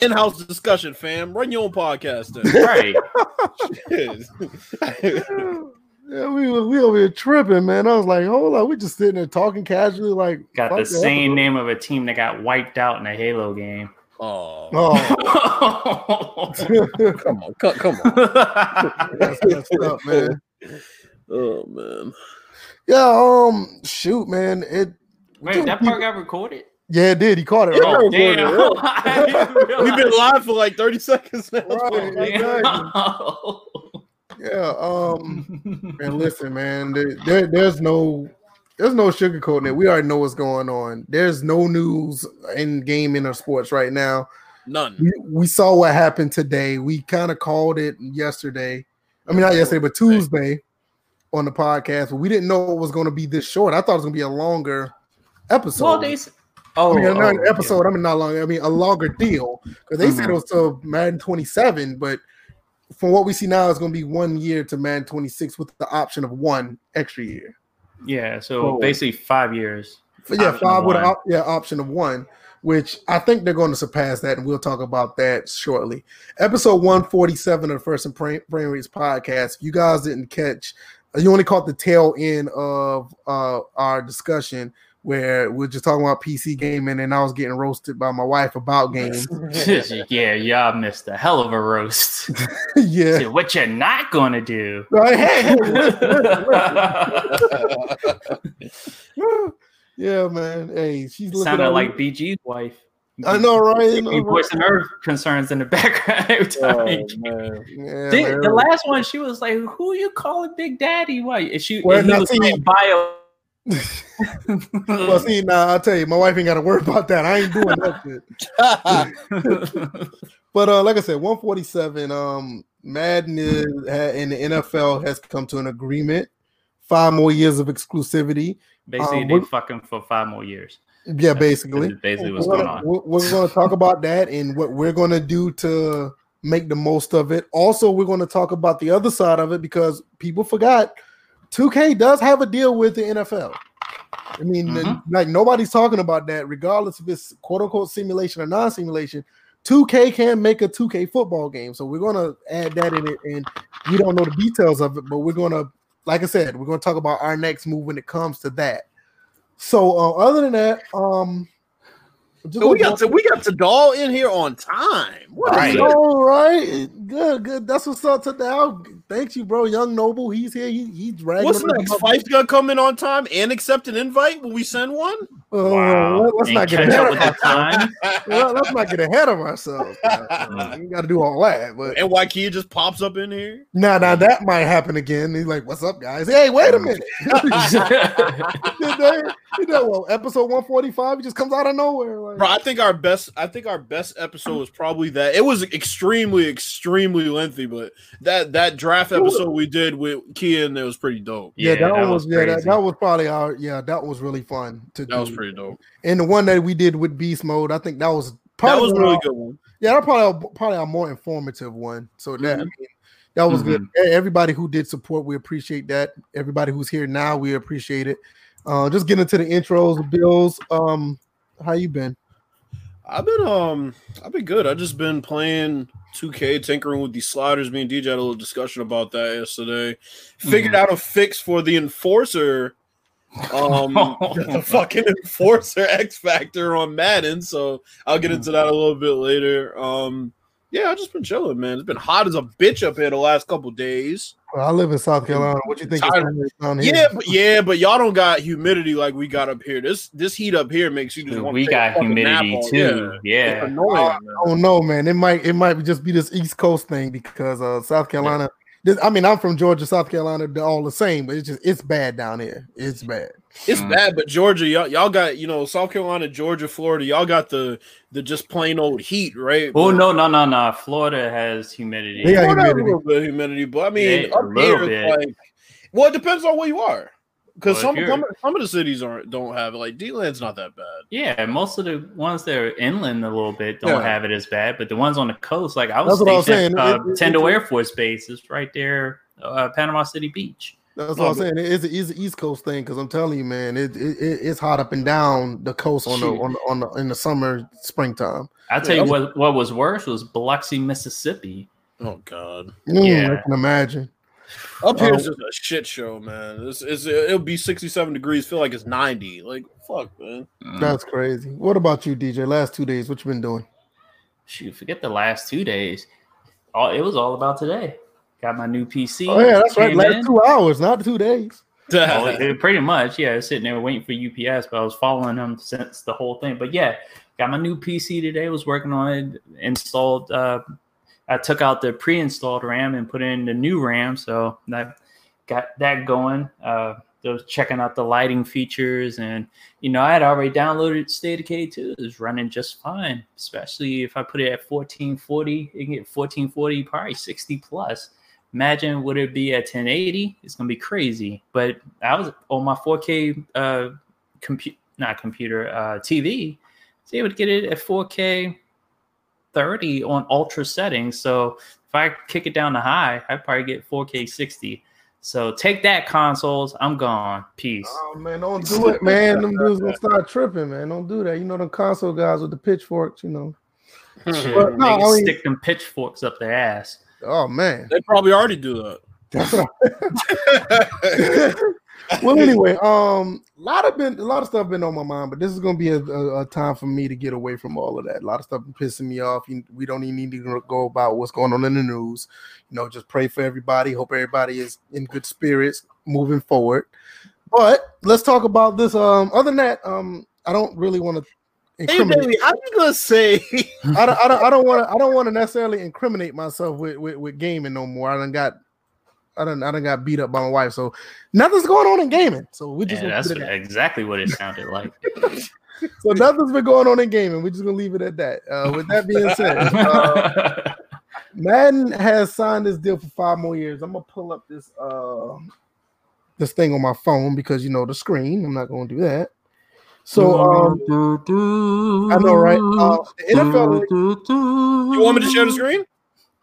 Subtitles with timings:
[0.00, 1.32] in-house discussion, fam.
[1.36, 2.44] Run your own podcast, then.
[2.64, 2.94] Right.
[6.10, 7.86] Yeah, we were we over here tripping, man.
[7.86, 10.86] I was like, hold on, we just sitting there talking casually, like Got the that.
[10.86, 13.90] same name of a team that got wiped out in a Halo game.
[14.18, 16.52] oh, Oh,
[17.18, 19.18] come on, come, come on.
[19.18, 20.40] that's messed up, man.
[21.30, 22.14] Oh man.
[22.86, 24.62] Yeah, um, shoot, man.
[24.62, 24.94] It
[25.42, 26.64] Wait, that part got recorded?
[26.88, 27.38] Yeah, it did.
[27.38, 27.82] He caught it Yeah.
[27.84, 28.38] Oh, damn.
[28.78, 31.66] I We've been live for like 30 seconds now.
[31.66, 32.14] Right.
[32.14, 32.64] realize.
[34.40, 36.92] Yeah, um, and listen, man.
[36.92, 38.28] There, there, there's no,
[38.76, 39.76] there's no sugarcoating it.
[39.76, 41.04] We already know what's going on.
[41.08, 42.24] There's no news
[42.56, 44.28] in gaming or sports right now.
[44.66, 44.96] None.
[45.00, 46.78] We, we saw what happened today.
[46.78, 48.84] We kind of called it yesterday.
[49.26, 50.60] I mean, not yesterday, but Tuesday
[51.32, 52.10] on the podcast.
[52.10, 53.74] But we didn't know it was going to be this short.
[53.74, 54.92] I thought it was going to be a longer
[55.50, 55.84] episode.
[55.84, 56.16] well, they.
[56.78, 57.86] Oh, I mean, not oh, an episode.
[57.86, 58.40] I mean, not long.
[58.40, 60.30] I mean, a longer deal because they said Mhm.
[60.30, 62.20] it was till Madden 27, but
[62.96, 65.76] from what we see now, it's going to be one year to Madden 26 with
[65.78, 67.54] the option of one extra year.
[68.06, 68.78] Yeah, yeah, so Oh.
[68.78, 70.00] basically five years.
[70.30, 72.26] Yeah, five with an op- yeah option of one,
[72.62, 76.04] which I think they're going to surpass that, and we'll talk about that shortly.
[76.38, 79.56] Episode 147 of the First and Frame Frame Rates podcast.
[79.56, 80.74] If you guys didn't catch,
[81.16, 84.72] you only caught the tail end of uh, our discussion
[85.08, 88.56] where we're just talking about PC gaming, and I was getting roasted by my wife
[88.56, 89.26] about games.
[90.10, 92.28] yeah, y'all missed a hell of a roast.
[92.76, 93.16] yeah.
[93.20, 94.84] Said, what you're not going to do.
[94.90, 95.56] Right, hey, hey,
[99.96, 100.68] yeah, man.
[100.76, 102.76] Hey, she's looking Sounded like BG's wife.
[103.24, 103.80] I know, right?
[103.96, 104.26] I know, You right?
[104.26, 106.76] voicing her concerns in the background every time.
[106.76, 107.64] Oh.
[107.66, 111.40] Yeah, the, the last one, she was like, "Who you calling Big Daddy?" Why?
[111.40, 113.14] And she Well, and he was saying bio.
[114.88, 117.24] Well, see, now I'll tell you, my wife ain't got to worry about that.
[117.24, 118.02] I ain't doing that
[120.02, 120.22] shit.
[120.58, 122.10] But uh, like I said, 147.
[122.10, 126.28] Um, Madden is, in the NFL has come to an agreement.
[126.88, 128.56] Five more years of exclusivity.
[128.88, 130.78] basically, Um, they fucking for five more years.
[131.06, 131.94] Yeah, This basically.
[131.94, 132.84] basically what's we're going gonna, on.
[132.86, 136.68] We're, we're going to talk about that and what we're going to do to make
[136.68, 137.46] the most of it.
[137.52, 140.94] Also, we're going to talk about the other side of it because people forgot
[141.52, 143.54] 2K does have a deal with the NFL.
[144.38, 145.02] I mean, Mhm.
[145.10, 149.24] like nobody's talking about that, regardless if it's quote unquote simulation or non simulation.
[149.64, 151.74] 2K can make a 2K football game.
[151.74, 153.18] So we're going to add that in it.
[153.24, 153.44] And
[153.90, 155.70] we don't know the details of it, but we're going to,
[156.06, 158.50] like I said, we're going to talk about our next move when it comes to
[158.50, 158.84] that.
[159.56, 161.48] So, uh, other than that, um,
[162.52, 165.24] So we got to we got to doll in here on time.
[165.30, 165.78] What Right.
[165.78, 166.88] all right.
[167.08, 167.66] Good, good.
[167.66, 168.82] That's what's up to now.
[169.08, 169.64] Thank you, bro.
[169.64, 170.68] Young Noble, he's here.
[170.68, 171.46] He, he's dragging.
[171.46, 171.90] What's him next?
[171.90, 172.00] up.
[172.00, 175.16] Fife's gonna come in on time and accept an invite when we send one.
[175.50, 176.20] Uh, Wow.
[176.24, 177.94] let- let's not get ahead of the time.
[178.26, 179.96] well, let's not get ahead of ourselves.
[180.04, 183.64] Uh, you got to do all that, but And Waikiki just pops up in here.
[183.72, 185.34] now, now that might happen again.
[185.34, 186.28] He's like, "What's up, guys?
[186.28, 187.02] Hey, wait a minute."
[188.80, 192.20] you know, you know, well, episode one forty five, he just comes out of nowhere.
[192.20, 195.34] Like, Bro, I think our best I think our best episode was probably that.
[195.34, 200.84] It was extremely, extremely lengthy, but that that draft episode we did with Kia that
[200.84, 201.52] was pretty dope.
[201.56, 204.82] yeah, that, one was, yeah, that, that was probably our yeah, that was really fun
[204.94, 205.80] to do That was pretty dope.
[206.04, 208.90] And the one that we did with Beast Mode, I think that was probably That
[208.90, 209.58] probably was a really our- good one.
[209.80, 212.08] Yeah, that probably probably our more informative one.
[212.16, 212.64] So that I Mhm.
[212.78, 212.88] mean,
[213.34, 213.82] that was good.
[213.82, 214.08] Mm-hmm.
[214.08, 216.14] E- Everybody who did support, we appreciate that.
[216.34, 218.16] Everybody who's here now, we appreciate it.
[218.66, 220.58] Uh, just getting into the intros, Bills.
[220.70, 221.18] Um,
[221.64, 222.16] how you been?
[223.10, 223.94] I've been um
[224.24, 224.66] I've been good.
[224.66, 227.70] I've just been playing 2K, tinkering with these sliders.
[227.70, 229.96] Me and DJ had a little discussion about that yesterday.
[230.38, 232.74] Figured out a fix for the enforcer.
[233.52, 237.42] Um the fucking enforcer X Factor on Madden.
[237.42, 239.78] So I'll get into that a little bit later.
[239.78, 240.32] Um
[240.70, 241.74] yeah, I've just been chilling, man.
[241.74, 244.34] It's been hot as a bitch up here the last couple days.
[244.54, 245.60] Well, I live in South Carolina.
[245.64, 246.04] What you think?
[246.04, 246.94] is down here?
[246.94, 249.80] Yeah, but yeah, but y'all don't got humidity like we got up here.
[249.80, 253.12] This this heat up here makes you just want we got humidity too.
[253.14, 253.64] It's Yeah.
[253.64, 253.96] annoying.
[253.96, 255.06] I, don't know, man!
[255.06, 258.48] It might it might just be this East Coast thing because uh South Carolina.
[258.84, 260.46] This, I mean, I'm from Georgia, South Carolina.
[260.46, 262.68] They're all the same, but it's just it's bad down here.
[262.76, 263.32] It's bad.
[263.66, 263.90] It's Mm.
[263.90, 267.78] bad, but Georgia, y'all, y'all got you know South Carolina, Georgia, Florida, y'all got the
[268.12, 269.70] the just plain old heat, right?
[269.74, 270.72] Oh no, no, no, no.
[270.72, 272.22] Florida has humidity.
[272.24, 274.86] They got Florida has a little bit of humidity, but I mean, Yeah, up little
[274.86, 275.18] here, bit.
[275.18, 275.34] like,
[275.92, 277.10] well, it depends on where you are,
[277.56, 279.78] because Well, some, some some of the cities aren't don't have it.
[279.78, 280.84] Like DeLand's not that bad.
[281.10, 284.02] Yeah, most of the ones that are inland a little bit don't Yeah.
[284.08, 286.32] have it as bad, but the ones on the coast, like I was That's what
[286.32, 286.78] I was saying.
[286.78, 290.28] at It- uh, it- Tyndall it- Air Force Base, is right there, uh, Panama City
[290.28, 290.77] Beach.
[290.98, 291.72] That's No, what I'm but- saying.
[291.72, 294.58] It's, it's an East Coast thing because I'm telling you, man, it, it it- it's
[294.58, 296.40] hot up and down the coast on the Shoot.
[296.42, 298.48] on the, on the in the summer, springtime.
[298.70, 301.68] I'll tell Yeah, you what, what was worse was Biloxi, Mississippi.
[302.00, 302.72] Oh God.
[302.88, 303.32] Mm, Yeah.
[303.38, 304.10] I can imagine.
[304.82, 306.66] Up here Um, it's just a shit show, man.
[306.66, 309.42] It's, it's it'll be 67 degrees, feel like it's 90.
[309.42, 310.46] Like fuck, man.
[310.64, 310.80] Mm.
[310.80, 311.50] That's crazy.
[311.50, 312.46] What about you, DJ?
[312.46, 313.64] Last two days, what you been doing?
[314.46, 316.06] Shoot, forget the last two days.
[316.74, 317.96] All it was all about today.
[318.40, 319.28] Got my new PC.
[319.28, 319.88] Oh yeah, that's right.
[319.88, 320.24] came Last in.
[320.26, 321.62] two hours, not two days.
[321.90, 323.30] Oh, it- pretty much, yeah.
[323.32, 326.34] I was sitting there waiting for UPS, but I was following them since the whole
[326.34, 326.58] thing.
[326.58, 326.96] But yeah,
[327.38, 328.50] got my new PC today.
[328.50, 329.42] Was working on it.
[329.58, 330.30] Installed.
[330.30, 330.60] Uh,
[331.28, 334.98] I took out the pre-installed RAM and put in the new RAM, so that
[335.46, 336.50] got that going.
[336.62, 339.46] Uh, I was checking out the lighting features, and
[339.80, 341.94] you know, I had already downloaded State of Decay 2.
[341.98, 345.70] It was running just fine, especially if I put it at 1440.
[345.74, 348.10] You can get 1440, probably 60 plus.
[348.54, 350.36] Imagine would it be at 1080?
[350.42, 351.42] It's gonna be crazy.
[351.52, 353.90] But I was on my 4K uh
[354.40, 356.56] compute not computer uh TV,
[357.04, 358.56] so able would get it at 4K
[359.52, 361.20] 30 on ultra settings.
[361.20, 361.58] So
[361.88, 364.82] if I kick it down to high, I'd probably get 4K 60.
[365.20, 366.74] So take that consoles.
[366.80, 367.44] I'm gone.
[367.56, 367.88] Peace.
[367.90, 369.42] Oh man, don't do it, man.
[369.42, 370.88] Them dudes gonna start tripping, man.
[370.88, 371.38] Don't do that.
[371.38, 373.54] You know the console guys with the pitchforks, you know.
[374.26, 376.98] Shit, But no, they I mean- stick them pitchforks up their ass.
[377.22, 377.88] Oh man.
[377.90, 379.00] they probably already do that.
[382.22, 385.30] Well, anyway, um, a lot of been a lot of stuff been on my mind,
[385.30, 387.76] but this is gonna be a, a, a time for me to get away from
[387.76, 388.22] all of that.
[388.22, 389.44] A lot of stuff pissing me off.
[389.46, 392.26] You- We don't even need to go about what's going on in the news.
[392.70, 393.92] You know, just pray for everybody.
[393.92, 396.86] Hope everybody is in good spirits moving forward.
[397.52, 398.94] But let's talk about this.
[398.94, 401.30] Um, other than that, um, I don't really want to
[401.78, 402.18] Hey, incriminate.
[402.18, 403.36] Bailey, how you gonna say?
[403.96, 406.78] I don't, I don't, I don't want to, I don't want to necessarily incriminate myself
[406.78, 408.10] with, with, with gaming no more.
[408.10, 408.54] I done got,
[409.36, 410.92] I done, I done got beat up by my wife, so
[411.32, 412.46] nothing's going on in gaming.
[412.50, 414.92] So we just, Yeah, that's leave it at exactly what it sounded like.
[416.00, 417.44] so nothing's been going on in gaming.
[417.44, 418.40] We're just gonna leave it at that.
[418.50, 420.74] Uh, with that being said, uh,
[421.34, 423.82] Madden has signed this deal for five more years.
[423.82, 425.36] I'm gonna pull up this, uh,
[426.38, 428.44] this thing on my phone because you know the screen.
[428.44, 429.30] I'm not gonna do that.
[430.08, 430.80] So um,
[432.10, 432.56] I know, right?
[432.56, 434.94] Uh, the NFL.
[434.94, 435.84] You want me to share the screen?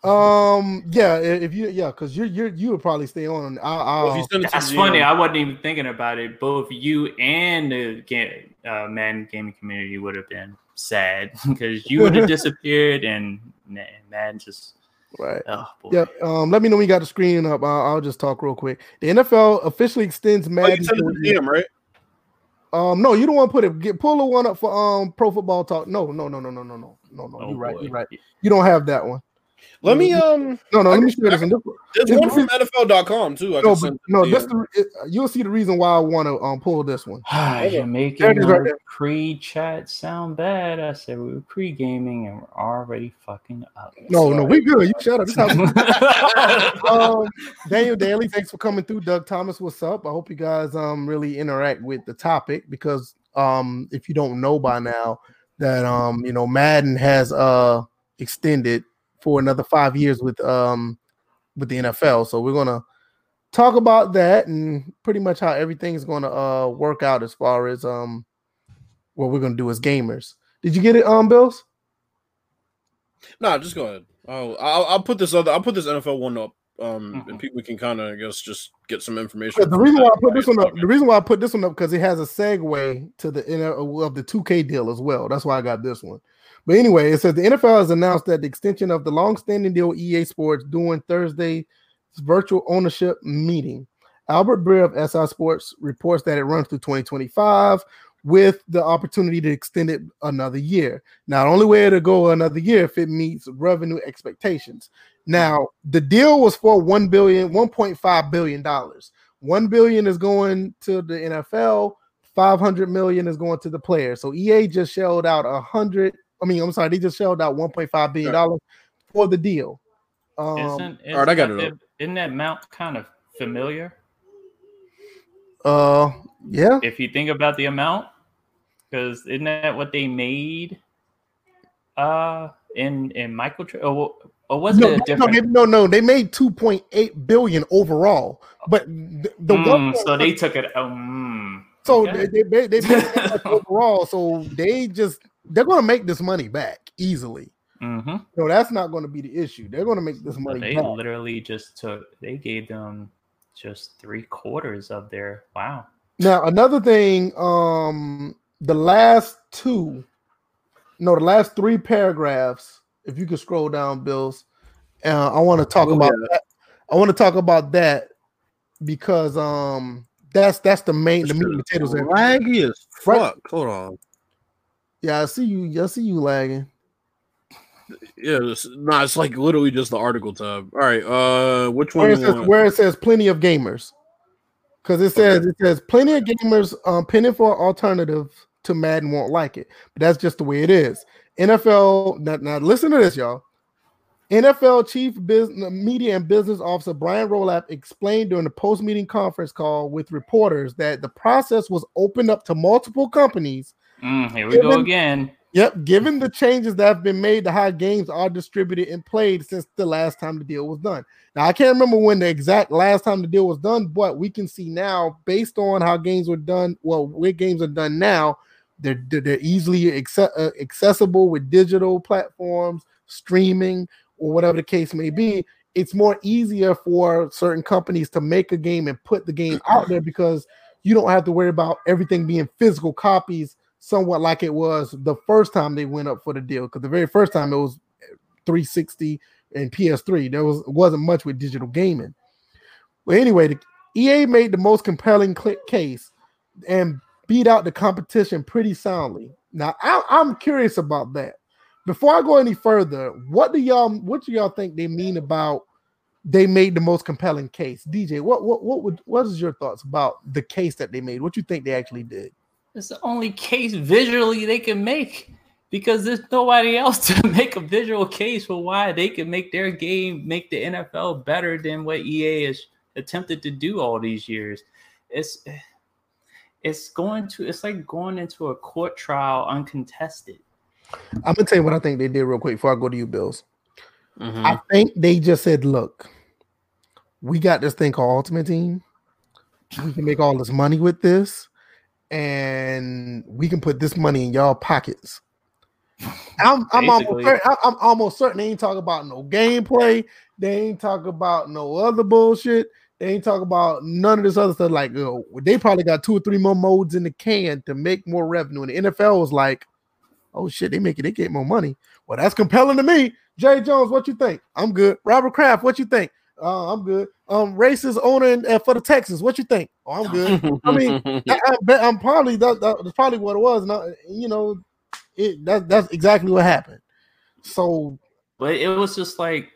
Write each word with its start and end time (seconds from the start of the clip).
Um. 0.04 0.84
Yeah. 0.92 1.18
If 1.18 1.52
you. 1.52 1.70
Yeah. 1.70 1.88
Because 1.88 2.16
you're. 2.16 2.28
You're. 2.28 2.50
You 2.50 2.70
would 2.72 2.84
probably 2.84 3.08
stay 3.08 3.26
on. 3.26 3.58
I'll. 3.64 4.06
Well, 4.06 4.12
if 4.12 4.18
you 4.18 4.28
send 4.32 4.46
it 4.46 4.52
That's 4.52 4.70
the 4.70 4.76
funny. 4.76 5.02
I 5.02 5.14
wasn't 5.14 5.38
even 5.38 5.58
thinking 5.64 5.88
about 5.88 6.20
it. 6.20 6.40
Both 6.40 6.68
you 6.70 7.08
and 7.16 7.72
the 7.72 8.02
ga- 8.02 8.52
uh, 8.66 8.88
Madden 8.88 9.28
gaming 9.32 9.54
community 9.54 9.98
would 9.98 10.16
have 10.16 10.30
been 10.30 10.56
sad 10.76 11.32
because 11.48 11.90
you 11.90 12.02
would 12.02 12.14
have 12.14 12.28
disappeared 12.36 13.04
and 13.04 13.40
man, 13.68 13.88
Madden 14.12 14.38
just 14.38 14.76
right. 15.18 15.42
oh 15.48 15.66
boy. 15.82 15.90
Yep. 15.92 16.22
Um. 16.22 16.52
Let 16.52 16.62
me 16.62 16.70
know 16.70 16.76
when 16.76 16.84
you 16.84 16.88
got 16.88 17.00
the 17.00 17.08
screen 17.08 17.48
up. 17.48 17.64
I'll, 17.64 17.96
I'll 17.96 18.02
just 18.02 18.20
talk 18.20 18.44
real 18.44 18.54
quick. 18.54 18.80
The 19.00 19.08
NFL 19.08 19.66
officially 19.66 20.06
extends 20.06 20.46
Oh, 20.46 20.52
you 20.52 20.56
Madden. 20.56 20.84
send 20.84 21.00
it 21.00 21.04
to 21.04 21.34
the 21.34 21.42
right? 21.42 21.66
Um. 22.76 23.02
No, 23.02 23.14
you 23.14 23.26
don't 23.26 23.36
want 23.36 23.50
to 23.50 23.52
put 23.52 23.64
it. 23.64 23.80
Get 23.80 24.00
pull 24.00 24.18
the 24.18 24.26
one 24.26 24.46
up 24.46 24.58
for 24.58 24.72
um 24.72 25.12
Pro 25.14 25.32
Football 25.32 25.64
Talk. 25.64 25.88
No. 25.88 26.12
No. 26.12 26.28
No. 26.28 26.40
No. 26.40 26.50
No. 26.50 26.64
No. 26.64 26.76
No. 26.78 26.98
No. 27.12 27.28
No. 27.28 27.40
Oh, 27.42 27.50
you're 27.50 27.58
right. 27.58 27.76
boy. 27.76 27.82
You're 27.82 27.92
right. 27.92 28.08
You 28.42 28.50
don't 28.50 28.66
have 28.66 28.86
that 28.88 29.06
one. 29.06 29.22
Let 29.82 29.98
me 29.98 30.14
um. 30.14 30.60
No. 30.74 30.82
No. 30.82 30.90
I 30.92 30.94
Let 30.96 31.04
me 31.04 31.12
show 31.12 31.24
you 31.24 31.30
this 31.30 31.42
one. 31.42 31.50
There's 31.94 32.08
This 32.10 32.20
one 32.20 32.30
from 32.30 32.48
NFL.com 32.50 33.36
too. 33.36 33.58
I 33.58 33.62
No. 33.62 33.76
can 33.76 33.92
But 33.92 34.00
no. 34.08 34.26
That's 34.30 34.44
you. 34.52 34.68
the. 34.74 34.82
It, 34.82 34.88
you'll 35.10 35.28
see 35.28 35.44
the 35.44 35.50
reason 35.50 35.78
why 35.78 35.96
I 35.96 36.00
want 36.00 36.28
to 36.28 36.40
um 36.42 36.60
pull 36.60 36.84
this 36.84 37.06
one. 37.06 37.22
You're 37.34 37.70
There 37.70 37.86
making 37.86 38.26
it 38.32 38.38
is 38.40 38.46
right 38.46 38.62
our 38.62 38.78
pre-chat 38.88 39.90
sound 39.90 40.38
bad. 40.38 40.80
I 40.80 40.94
said 40.94 41.20
we 41.20 41.34
were 41.34 41.42
pre-gaming 41.42 42.28
and 42.28 42.38
we're 42.42 42.48
already 42.58 43.14
fucking 43.26 43.64
up. 43.78 43.94
No. 44.10 44.32
No. 44.34 44.44
We 44.44 44.62
good. 44.62 44.88
You 44.88 44.94
shut 45.00 45.20
up. 45.20 45.28
This 45.28 45.36
how 45.36 45.50
um, 47.22 47.28
Daniel 47.70 47.96
Daly, 47.96 48.28
thanks 48.28 48.50
for 48.50 48.58
coming 48.58 48.84
through. 48.84 49.02
Doug 49.02 49.28
Thomas, 49.28 49.62
what's 49.62 49.84
up? 49.84 50.06
I 50.06 50.10
hope 50.10 50.30
you 50.30 50.36
guys 50.36 50.76
um 50.76 51.08
really 51.08 51.38
interact 51.38 51.82
with 51.82 52.06
the 52.06 52.14
topic 52.14 52.70
because 52.70 53.14
um 53.36 53.88
if 53.92 54.10
you 54.10 54.16
don't 54.16 54.42
know 54.42 54.58
by 54.58 54.80
now 54.80 55.20
that 55.60 55.86
um 55.86 56.26
you 56.26 56.34
know 56.34 56.48
Madden 56.48 56.96
has 56.96 57.32
uh 57.32 57.82
extended 58.20 58.84
for 59.26 59.40
another 59.40 59.64
five 59.64 59.96
years 59.98 60.22
with 60.22 60.40
um 60.46 60.98
with 61.58 61.68
the 61.68 61.78
NFL. 61.78 62.28
So 62.28 62.40
we're 62.40 62.54
gonna 62.54 62.80
talk 63.52 63.76
about 63.76 64.14
that 64.14 64.46
and 64.46 64.94
pretty 65.02 65.20
much 65.20 65.40
how 65.40 65.52
everything 65.52 65.96
is 65.96 66.06
gonna 66.06 66.30
uh 66.30 66.68
work 66.68 67.02
out 67.02 67.24
as 67.24 67.34
far 67.34 67.68
as 67.68 67.84
um 67.84 68.24
what 69.16 69.32
we're 69.32 69.40
gonna 69.40 69.56
do 69.56 69.72
as 69.72 69.80
gamers. 69.80 70.36
Did 70.62 70.76
you 70.76 70.82
get 70.82 70.96
it, 70.96 71.06
um, 71.06 71.28
Bills? 71.28 71.64
No, 73.40 73.58
just 73.58 73.74
go 73.76 73.86
ahead. 73.88 74.06
I'll, 74.28 74.56
I'll 74.60 74.86
I'll 74.86 75.04
put 75.04 75.18
this 75.18 75.34
other. 75.34 75.52
I'll 75.52 75.62
put 75.62 75.74
this 75.76 75.88
NFL 75.88 76.20
one 76.20 76.38
up. 76.38 76.52
Um, 76.78 77.14
Mhm. 77.14 77.30
and 77.30 77.40
people 77.40 77.62
can 77.64 77.78
kind 77.78 78.00
of 78.02 78.12
I 78.12 78.16
guess 78.16 78.40
just 78.42 78.72
get 78.88 79.02
some 79.02 79.18
information. 79.18 79.62
But 79.64 79.72
the 79.72 79.80
reason 79.80 80.02
why 80.02 80.10
I 80.10 80.20
put 80.22 80.34
this 80.36 80.46
one 80.46 80.60
up, 80.60 80.74
the 80.76 80.86
reason 80.86 81.08
why 81.08 81.18
I 81.18 81.22
put 81.22 81.40
this 81.40 81.54
one 81.54 81.64
up 81.64 81.72
because 81.72 81.94
it 81.94 82.02
has 82.02 82.20
a 82.20 82.24
segue 82.26 83.10
to 83.18 83.32
the 83.32 83.48
N- 83.50 83.62
of 83.64 84.14
the 84.14 84.24
2K 84.24 84.68
deal 84.68 84.92
as 84.92 85.00
well. 85.02 85.28
That's 85.30 85.46
why 85.46 85.58
I 85.58 85.62
got 85.64 85.82
this 85.82 86.04
one. 86.04 86.20
But 86.66 86.78
anyway, 86.78 87.12
it 87.12 87.22
says 87.22 87.34
the 87.34 87.44
NFL 87.44 87.80
has 87.80 87.92
announced 87.92 88.26
that 88.26 88.42
the 88.42 88.48
extension 88.48 88.90
of 88.92 89.04
the 89.04 89.12
long-standing 89.12 89.74
deal 89.74 89.90
with 89.90 90.00
EA 90.00 90.26
Sports 90.26 90.64
during 90.70 91.02
Thursday's 91.02 91.66
virtual 92.18 92.64
ownership 92.68 93.18
meeting. 93.24 93.88
Albert 94.30 94.66
Breer 94.66 94.86
of 94.86 95.10
SI 95.10 95.28
Sports 95.28 95.76
reports 95.80 96.24
that 96.24 96.38
it 96.38 96.44
runs 96.44 96.68
through 96.68 96.80
2025 96.80 97.84
with 98.24 98.64
the 98.68 98.84
opportunity 98.84 99.40
to 99.40 99.50
extend 99.50 99.92
it 99.92 100.02
another 100.24 100.58
year. 100.58 101.04
Now, 101.28 101.44
the 101.44 101.52
only 101.52 101.66
way 101.68 101.88
to 101.92 102.02
go 102.02 102.32
another 102.32 102.58
year 102.58 102.86
if 102.86 102.98
it 102.98 103.08
meets 103.08 103.48
revenue 103.48 104.00
expectations. 104.04 104.90
Now, 105.28 105.68
the 105.84 106.02
deal 106.02 106.42
was 106.42 106.56
for 106.56 106.82
1 106.82 107.08
billion, 107.10 107.50
1.5 107.50 108.32
billion 108.32 108.64
dollars. 108.64 109.12
1 109.42 109.68
billion 109.68 110.08
is 110.08 110.18
going 110.18 110.74
to 110.82 111.04
the 111.04 111.14
NFL, 111.14 111.94
500 112.34 112.90
million 112.90 113.28
is 113.28 113.38
going 113.38 113.60
to 113.60 113.70
the 113.70 113.80
players. 113.80 114.22
So 114.22 114.34
EA 114.34 114.68
just 114.68 114.92
shelled 114.92 115.28
out 115.28 115.46
a 115.46 115.52
100, 115.52 116.16
I 116.42 116.46
mean, 116.46 116.62
I'm 116.62 116.72
sorry, 116.72 116.90
they 116.90 117.00
just 117.00 117.18
shelled 117.18 117.42
out 117.42 117.56
1.5 117.56 118.14
billion 118.14 118.34
dollars 118.34 118.60
for 119.12 119.28
the 119.28 119.38
deal. 119.38 119.80
Um, 120.38 120.58
Isn't, 120.60 121.00
all 121.14 121.20
right, 121.20 121.30
I 121.30 121.36
got 121.36 121.50
isn't 121.50 121.60
it 121.60 121.70
that- 121.72 121.80
Isn't 122.00 122.14
that 122.16 122.30
amount 122.30 122.70
kind 122.72 122.98
of 122.98 123.06
familiar? 123.38 123.94
uh 125.64 126.12
yeah. 126.50 126.80
If 126.84 127.00
you 127.00 127.08
think 127.10 127.30
about 127.30 127.58
the 127.58 127.66
amount, 127.66 128.08
because 128.92 129.26
isn't 129.26 129.46
that 129.46 129.76
what 129.76 129.92
they 129.92 130.08
made? 130.08 130.80
Uh, 131.98 132.50
in 132.76 133.10
in 133.12 133.34
micro 133.34 133.66
or, 133.80 134.14
or 134.50 134.60
was 134.60 134.78
No, 134.78 134.88
it 134.90 134.92
a 134.92 134.98
no, 134.98 135.06
different? 135.06 135.34
they, 135.34 135.42
no, 135.42 135.64
no, 135.66 135.88
they 135.88 136.02
made 136.02 136.34
2.8 136.34 137.26
billion 137.26 137.64
overall, 137.72 138.44
but 138.68 138.86
the, 138.86 139.32
the 139.40 139.56
Mm, 139.56 139.66
one 139.70 139.96
so 139.96 140.18
they 140.18 140.34
took 140.34 140.58
it. 140.58 140.76
Um, 140.76 141.66
so 141.86 142.06
okay. 142.06 142.28
they, 142.28 142.44
they, 142.44 142.68
they 142.68 142.82
made 142.82 143.02
that 143.02 143.42
overall, 143.46 144.06
so 144.06 144.46
they 144.52 144.88
just 144.88 145.22
they're 145.50 145.66
gonna 145.66 145.82
make 145.82 146.06
this 146.06 146.22
money 146.22 146.48
back 146.48 146.92
easily. 146.98 147.52
hmm 147.80 148.18
No, 148.38 148.48
that's 148.48 148.72
not 148.72 148.88
going 148.88 149.04
to 149.04 149.10
be 149.10 149.22
the 149.22 149.36
issue. 149.36 149.68
They're 149.70 149.86
going 149.86 149.98
to 149.98 150.02
make 150.02 150.24
this 150.24 150.38
money 150.38 150.60
They 150.62 150.76
back. 150.76 150.86
literally 150.86 151.42
just 151.42 151.78
took. 151.78 152.04
They 152.22 152.38
gave 152.38 152.68
them 152.68 153.12
just 153.56 154.00
three 154.00 154.24
quarters 154.24 154.92
of 154.92 155.10
their 155.10 155.44
wow. 155.56 155.86
Now 156.20 156.46
another 156.46 156.80
thing, 156.80 157.34
um, 157.38 158.36
the 158.62 158.74
last 158.74 159.38
two, 159.52 160.04
no, 161.00 161.16
the 161.16 161.24
last 161.24 161.56
three 161.56 161.78
paragraphs. 161.78 162.82
If 163.04 163.20
you 163.20 163.26
could 163.28 163.40
scroll 163.40 163.70
down, 163.70 164.04
Bills, 164.04 164.46
uh, 165.04 165.32
I 165.32 165.40
want 165.40 165.60
to 165.60 165.66
talk 165.66 165.90
Oh, 165.90 165.94
about 165.96 166.14
yeah. 166.14 166.28
that. 166.32 166.42
I 166.92 166.96
want 166.96 167.10
to 167.10 167.14
talk 167.14 167.36
about 167.36 167.72
that 167.74 168.08
because 168.84 169.38
um, 169.38 170.08
that's 170.34 170.60
that's 170.60 170.82
the 170.82 170.94
main 170.94 171.28
the 171.28 171.34
meat 171.34 171.44
and 171.44 171.64
potatoes. 171.66 171.94
of 171.94 172.00
it. 172.00 172.06
Laggy 172.08 172.68
as 172.70 172.88
Right. 173.06 173.20
fuck. 173.20 173.38
Hold 173.50 173.68
on. 173.68 173.98
Yeah, 175.06 175.22
I 175.22 175.26
see 175.26 175.46
you. 175.46 175.84
I 175.84 175.86
see 175.86 176.02
you 176.02 176.20
lagging. 176.20 176.66
Yeah, 178.18 178.40
it's, 178.42 178.68
nah, 178.76 179.04
it's 179.04 179.16
like 179.16 179.38
literally 179.38 179.70
just 179.70 179.92
the 179.92 179.98
article 179.98 180.34
tab. 180.34 180.72
All 180.74 180.80
right, 180.80 181.04
uh, 181.04 181.70
which 181.70 181.94
one? 181.94 182.08
Where 182.08 182.14
it 182.14 182.20
says 182.20 182.48
where 182.48 182.66
it 182.66 182.74
says 182.74 182.96
plenty 182.96 183.28
of 183.28 183.40
gamers, 183.40 183.92
because 184.82 185.00
it 185.02 185.12
says 185.12 185.46
it 185.46 185.56
says 185.62 185.80
plenty 185.88 186.14
of 186.14 186.24
gamers 186.24 186.74
um 186.88 187.06
penning 187.06 187.36
for 187.36 187.56
alternative 187.56 188.30
to 188.64 188.74
Madden 188.74 189.12
won't 189.12 189.32
like 189.32 189.58
it, 189.58 189.68
but 189.94 190.02
that's 190.02 190.18
just 190.18 190.40
the 190.40 190.44
way 190.44 190.64
it 190.64 190.72
is. 190.72 191.06
NFL 191.38 192.20
now, 192.20 192.38
now 192.38 192.58
listen 192.58 192.90
to 192.90 192.98
this, 192.98 193.16
y'all. 193.16 193.44
NFL 194.32 194.90
Chief 194.90 195.14
Business 195.28 195.70
Media 195.70 196.16
and 196.16 196.28
Business 196.28 196.60
Officer 196.60 196.96
Brian 196.96 197.30
Rolapp 197.30 197.70
explained 197.70 198.32
during 198.32 198.46
the 198.46 198.50
post-meeting 198.50 199.06
conference 199.06 199.52
call 199.52 199.92
with 199.92 200.12
reporters 200.12 200.74
that 200.76 201.04
the 201.04 201.10
process 201.10 201.70
was 201.70 201.86
opened 201.96 202.32
up 202.32 202.44
to 202.46 202.56
multiple 202.56 203.08
companies 203.08 203.76
Mm, 204.06 204.32
here 204.32 204.48
we 204.48 204.58
go 204.58 204.80
again. 204.80 205.32
Yep, 205.54 205.86
given 205.86 206.20
the 206.20 206.30
changes 206.30 206.76
that 206.76 206.86
have 206.86 207.02
been 207.02 207.22
made 207.22 207.46
to 207.46 207.52
how 207.52 207.72
games 207.72 208.10
are 208.10 208.30
distributed 208.30 208.90
and 208.90 209.06
played 209.06 209.46
since 209.48 209.66
the 209.78 209.86
last 209.86 210.20
time 210.20 210.38
the 210.38 210.44
deal 210.44 210.68
was 210.68 210.80
done. 210.80 211.06
Now, 211.34 211.46
I 211.46 211.54
can't 211.54 211.74
remember 211.74 211.98
when 211.98 212.20
the 212.20 212.28
exact 212.28 212.72
last 212.72 213.06
time 213.06 213.22
the 213.22 213.28
deal 213.28 213.48
was 213.48 213.58
done, 213.58 213.88
but 213.88 214.18
we 214.18 214.30
can 214.30 214.50
see 214.50 214.70
now, 214.70 215.18
based 215.24 215.58
on 215.58 215.82
how 215.82 215.96
games 215.96 216.28
were 216.28 216.36
done, 216.36 216.78
well, 216.84 217.08
where 217.08 217.32
games 217.32 217.62
are 217.62 217.68
done 217.68 217.98
now, 217.98 218.38
they're 218.80 219.02
they're, 219.08 219.22
they're 219.22 219.40
easily 219.40 219.90
uh, 220.18 220.50
accessible 220.60 221.30
with 221.30 221.50
digital 221.50 222.02
platforms, 222.02 222.84
streaming, 223.06 223.88
or 224.18 224.34
whatever 224.34 224.58
the 224.58 224.64
case 224.64 224.94
may 224.94 225.10
be. 225.10 225.46
It's 225.74 225.94
more 225.94 226.20
easier 226.22 226.76
for 226.76 227.32
certain 227.32 227.64
companies 227.64 228.10
to 228.12 228.22
make 228.22 228.52
a 228.52 228.58
game 228.58 228.90
and 228.90 229.02
put 229.06 229.26
the 229.26 229.34
game 229.34 229.62
out 229.70 229.88
there 229.88 230.02
because 230.02 230.46
you 230.84 230.94
don't 230.94 231.10
have 231.10 231.24
to 231.24 231.32
worry 231.32 231.50
about 231.50 231.78
everything 231.88 232.28
being 232.28 232.50
physical 232.60 232.92
copies 232.92 233.56
somewhat 233.86 234.20
like 234.20 234.42
it 234.42 234.54
was 234.54 234.96
the 235.04 235.16
first 235.28 235.54
time 235.54 235.76
they 235.76 235.86
went 235.86 236.08
up 236.08 236.24
for 236.24 236.34
the 236.34 236.42
deal. 236.42 236.64
Because 236.64 236.82
the 236.82 236.90
very 236.90 237.06
first 237.06 237.32
time 237.32 237.54
it 237.54 237.58
was 237.58 237.80
360 238.48 239.22
and 239.54 239.72
PS3, 239.72 240.32
there 240.32 240.44
was 240.44 240.64
wasn't 240.66 241.04
much 241.04 241.24
with 241.24 241.38
digital 241.38 241.68
gaming. 241.68 242.16
Well, 243.06 243.20
anyway, 243.20 243.50
the 243.50 243.60
EA 243.96 244.26
made 244.26 244.52
the 244.52 244.58
most 244.58 244.84
compelling 244.84 245.36
case 245.68 246.10
and 246.68 247.00
beat 247.28 247.46
out 247.46 247.64
the 247.64 247.72
competition 247.72 248.44
pretty 248.44 248.74
soundly. 248.74 249.30
Now, 249.54 249.76
I, 249.82 250.02
I'm 250.10 250.36
curious 250.38 250.80
about 250.80 251.14
that. 251.14 251.36
Before 251.86 252.16
I 252.16 252.24
go 252.24 252.38
any 252.38 252.56
further, 252.56 253.12
what 253.30 253.54
do 253.54 253.60
y'all 253.60 253.92
what 254.00 254.26
do 254.26 254.32
y'all 254.32 254.50
think 254.50 254.76
they 254.76 254.88
mean 254.88 255.18
about 255.18 255.62
they 256.24 256.48
made 256.48 256.74
the 256.74 256.82
most 256.82 257.06
compelling 257.06 257.50
case? 257.50 257.86
DJ, 257.86 258.20
what 258.20 258.44
what 258.44 258.64
what 258.64 258.82
would 258.82 259.00
what 259.06 259.28
is 259.28 259.40
your 259.40 259.54
thoughts 259.54 259.84
about 259.84 260.16
the 260.34 260.42
case 260.42 260.74
that 260.76 260.92
they 260.92 261.02
made? 261.02 261.22
What 261.22 261.38
you 261.38 261.44
think 261.44 261.66
they 261.66 261.76
actually 261.76 262.02
did? 262.02 262.32
It's 262.76 262.90
the 262.90 263.00
only 263.04 263.32
case 263.32 263.74
visually 263.74 264.46
they 264.46 264.60
can 264.60 264.84
make 264.84 265.34
because 265.70 266.04
there's 266.04 266.22
nobody 266.32 266.78
else 266.78 267.08
to 267.08 267.28
make 267.28 267.56
a 267.56 267.62
visual 267.62 268.06
case 268.06 268.46
for 268.46 268.62
why 268.62 268.92
they 268.92 269.10
can 269.10 269.30
make 269.30 269.52
their 269.52 269.72
game 269.72 270.28
make 270.28 270.50
the 270.50 270.64
NFL 270.64 271.26
better 271.26 271.58
than 271.58 271.84
what 271.86 272.02
EA 272.02 272.46
has 272.46 272.62
attempted 272.96 273.42
to 273.44 273.52
do 273.52 273.80
all 273.80 274.00
these 274.00 274.28
years. 274.28 274.64
It's 275.10 275.44
it's 276.64 276.90
going 276.90 277.28
to 277.30 277.48
it's 277.48 277.64
like 277.64 277.86
going 277.86 278.18
into 278.18 278.48
a 278.48 278.56
court 278.56 278.98
trial 278.98 279.46
uncontested. 279.48 280.40
I'm 281.24 281.34
gonna 281.34 281.46
tell 281.46 281.58
you 281.58 281.64
what 281.64 281.74
I 281.74 281.80
think 281.80 282.00
they 282.00 282.08
did 282.08 282.24
real 282.24 282.40
quick 282.40 282.56
before 282.56 282.74
I 282.74 282.80
go 282.80 282.90
to 282.90 282.98
you, 282.98 283.08
Bills. 283.08 283.44
Mhm. 284.20 284.46
I 284.46 284.60
think 284.72 284.92
they 284.96 285.20
just 285.20 285.44
said, 285.44 285.66
"Look, 285.66 286.10
we 287.22 287.40
got 287.40 287.62
this 287.62 287.74
thing 287.74 287.92
called 287.92 288.18
Ultimate 288.18 288.48
Team. 288.48 288.82
We 289.84 289.94
can 289.94 290.06
make 290.06 290.20
all 290.20 290.38
this 290.38 290.52
money 290.52 290.80
with 290.80 291.02
this, 291.02 291.50
and 292.12 293.24
we 293.28 293.50
can 293.50 293.62
put 293.62 293.80
this 293.80 293.98
money 293.98 294.26
in 294.26 294.34
y'all 294.34 294.56
pockets." 294.56 295.22
I'm 296.40 296.68
I'm 296.74 296.90
almost 296.90 297.42
I'm 297.64 297.76
almost 297.80 298.18
certain 298.18 298.38
they 298.38 298.50
ain't 298.50 298.60
talking 298.60 298.80
about 298.80 299.08
no 299.08 299.24
gameplay. 299.24 300.06
They 300.38 300.62
ain't 300.62 300.82
talking 300.82 301.08
about 301.08 301.50
no 301.50 301.78
other 301.78 302.04
bullshit. 302.04 302.68
They 303.00 303.08
ain't 303.08 303.24
talking 303.24 303.44
about 303.44 303.84
none 303.84 304.20
of 304.20 304.24
this 304.24 304.38
other 304.38 304.54
stuff. 304.54 304.72
Like, 304.72 304.96
uh, 304.96 305.18
they 305.44 305.58
probably 305.58 305.84
got 305.84 306.04
two 306.04 306.16
or 306.16 306.20
three 306.22 306.38
more 306.38 306.56
modes 306.56 306.96
in 306.96 307.04
the 307.04 307.12
can 307.12 307.62
to 307.66 307.76
make 307.76 308.08
more 308.08 308.26
revenue. 308.26 308.64
And 308.64 308.70
the 308.70 308.92
NFL 308.92 309.20
was 309.20 309.34
like, 309.34 309.66
"Oh 310.34 310.48
shit, 310.48 310.72
they 310.72 310.80
make 310.80 311.00
it. 311.00 311.04
They 311.04 311.12
get 311.12 311.32
more 311.32 311.46
money." 311.46 311.76
Well, 312.08 312.18
that's 312.18 312.36
compelling 312.36 312.78
to 312.78 312.84
me. 312.84 313.14
Jay 313.38 313.60
Jones, 313.62 313.92
what 313.92 314.08
you 314.08 314.16
think? 314.16 314.42
I'm 314.56 314.72
good. 314.72 314.98
Robert 315.04 315.34
Kraft, 315.34 315.64
what 315.64 315.78
you 315.78 315.86
think? 315.86 316.12
Uh, 316.42 316.72
I'm 316.74 316.84
good. 316.84 317.08
Um, 317.28 317.56
racist 317.56 317.98
owner 318.04 318.28
in, 318.28 318.46
uh, 318.46 318.60
for 318.60 318.76
the 318.76 318.82
Texans, 318.82 319.24
what 319.24 319.38
you 319.40 319.44
think? 319.46 319.70
Oh, 319.86 320.04
I'm 320.06 320.12
good. 320.12 320.60
I 320.64 320.72
mean, 320.72 321.02
I, 321.30 321.40
I 321.46 321.56
bet 321.64 321.84
I'm 321.84 321.98
probably 321.98 322.36
that, 322.36 322.60
that- 322.62 322.78
that's 322.84 322.96
probably 322.96 323.18
what 323.18 323.36
it 323.36 323.40
was. 323.40 323.66
Not 323.66 323.88
you 324.08 324.28
know, 324.28 324.62
it 325.16 325.44
that, 325.46 325.68
that's 325.68 325.90
exactly 325.92 326.32
what 326.32 326.44
happened. 326.44 326.82
So 327.42 327.98
But 328.38 328.56
it 328.56 328.68
was 328.70 328.96
just 328.96 329.18
like 329.18 329.50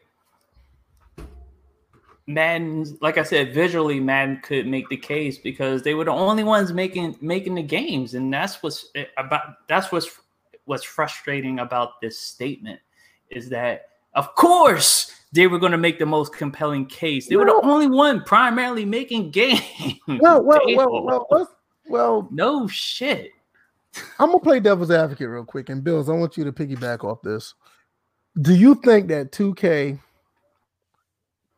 Madden, 2.26 2.98
like 3.02 3.18
I 3.18 3.24
said, 3.24 3.54
visually 3.54 4.00
Madden 4.00 4.40
could 4.44 4.68
make 4.68 4.88
the 4.90 4.98
case 4.98 5.38
because 5.38 5.82
they 5.82 5.96
were 5.96 6.06
the 6.06 6.12
only 6.12 6.44
ones 6.44 6.72
making 6.72 7.18
making 7.22 7.56
the 7.56 7.64
games, 7.64 8.14
and 8.14 8.32
that's 8.34 8.62
what's 8.62 8.88
eh, 8.96 9.06
about. 9.18 9.56
That's 9.68 9.92
what's 9.92 10.10
what's 10.66 10.84
frustrating 10.84 11.60
about 11.60 12.00
this 12.02 12.20
statement 12.20 12.80
is 13.32 13.50
that 13.50 13.90
of 14.14 14.34
course 14.36 15.12
they 15.32 15.48
were 15.48 15.60
going 15.60 15.72
to 15.72 15.78
make 15.78 16.00
the 16.00 16.06
most 16.06 16.34
compelling 16.34 16.86
case. 16.86 17.28
They 17.28 17.36
were 17.36 17.46
the 17.46 17.60
only 17.64 17.88
one 17.88 18.24
primarily 18.24 18.86
making 18.86 19.32
games. 19.32 19.62
well, 20.08 20.44
well, 20.44 20.62
well, 20.76 21.28
well, 21.30 21.50
well, 21.88 22.28
no 22.32 22.68
shit. 22.68 23.32
I'm 24.20 24.30
gonna 24.30 24.40
play 24.40 24.60
devil's 24.60 24.92
advocate 24.92 25.30
real 25.30 25.46
quick. 25.46 25.70
And 25.70 25.84
Bills, 25.84 26.10
I 26.10 26.14
want 26.14 26.38
you 26.38 26.44
to 26.44 26.52
piggyback 26.52 27.04
off 27.04 27.22
this. 27.22 27.54
Do 28.42 28.54
you 28.54 28.76
think 28.76 29.08
that 29.08 29.32
2K, 29.32 30.00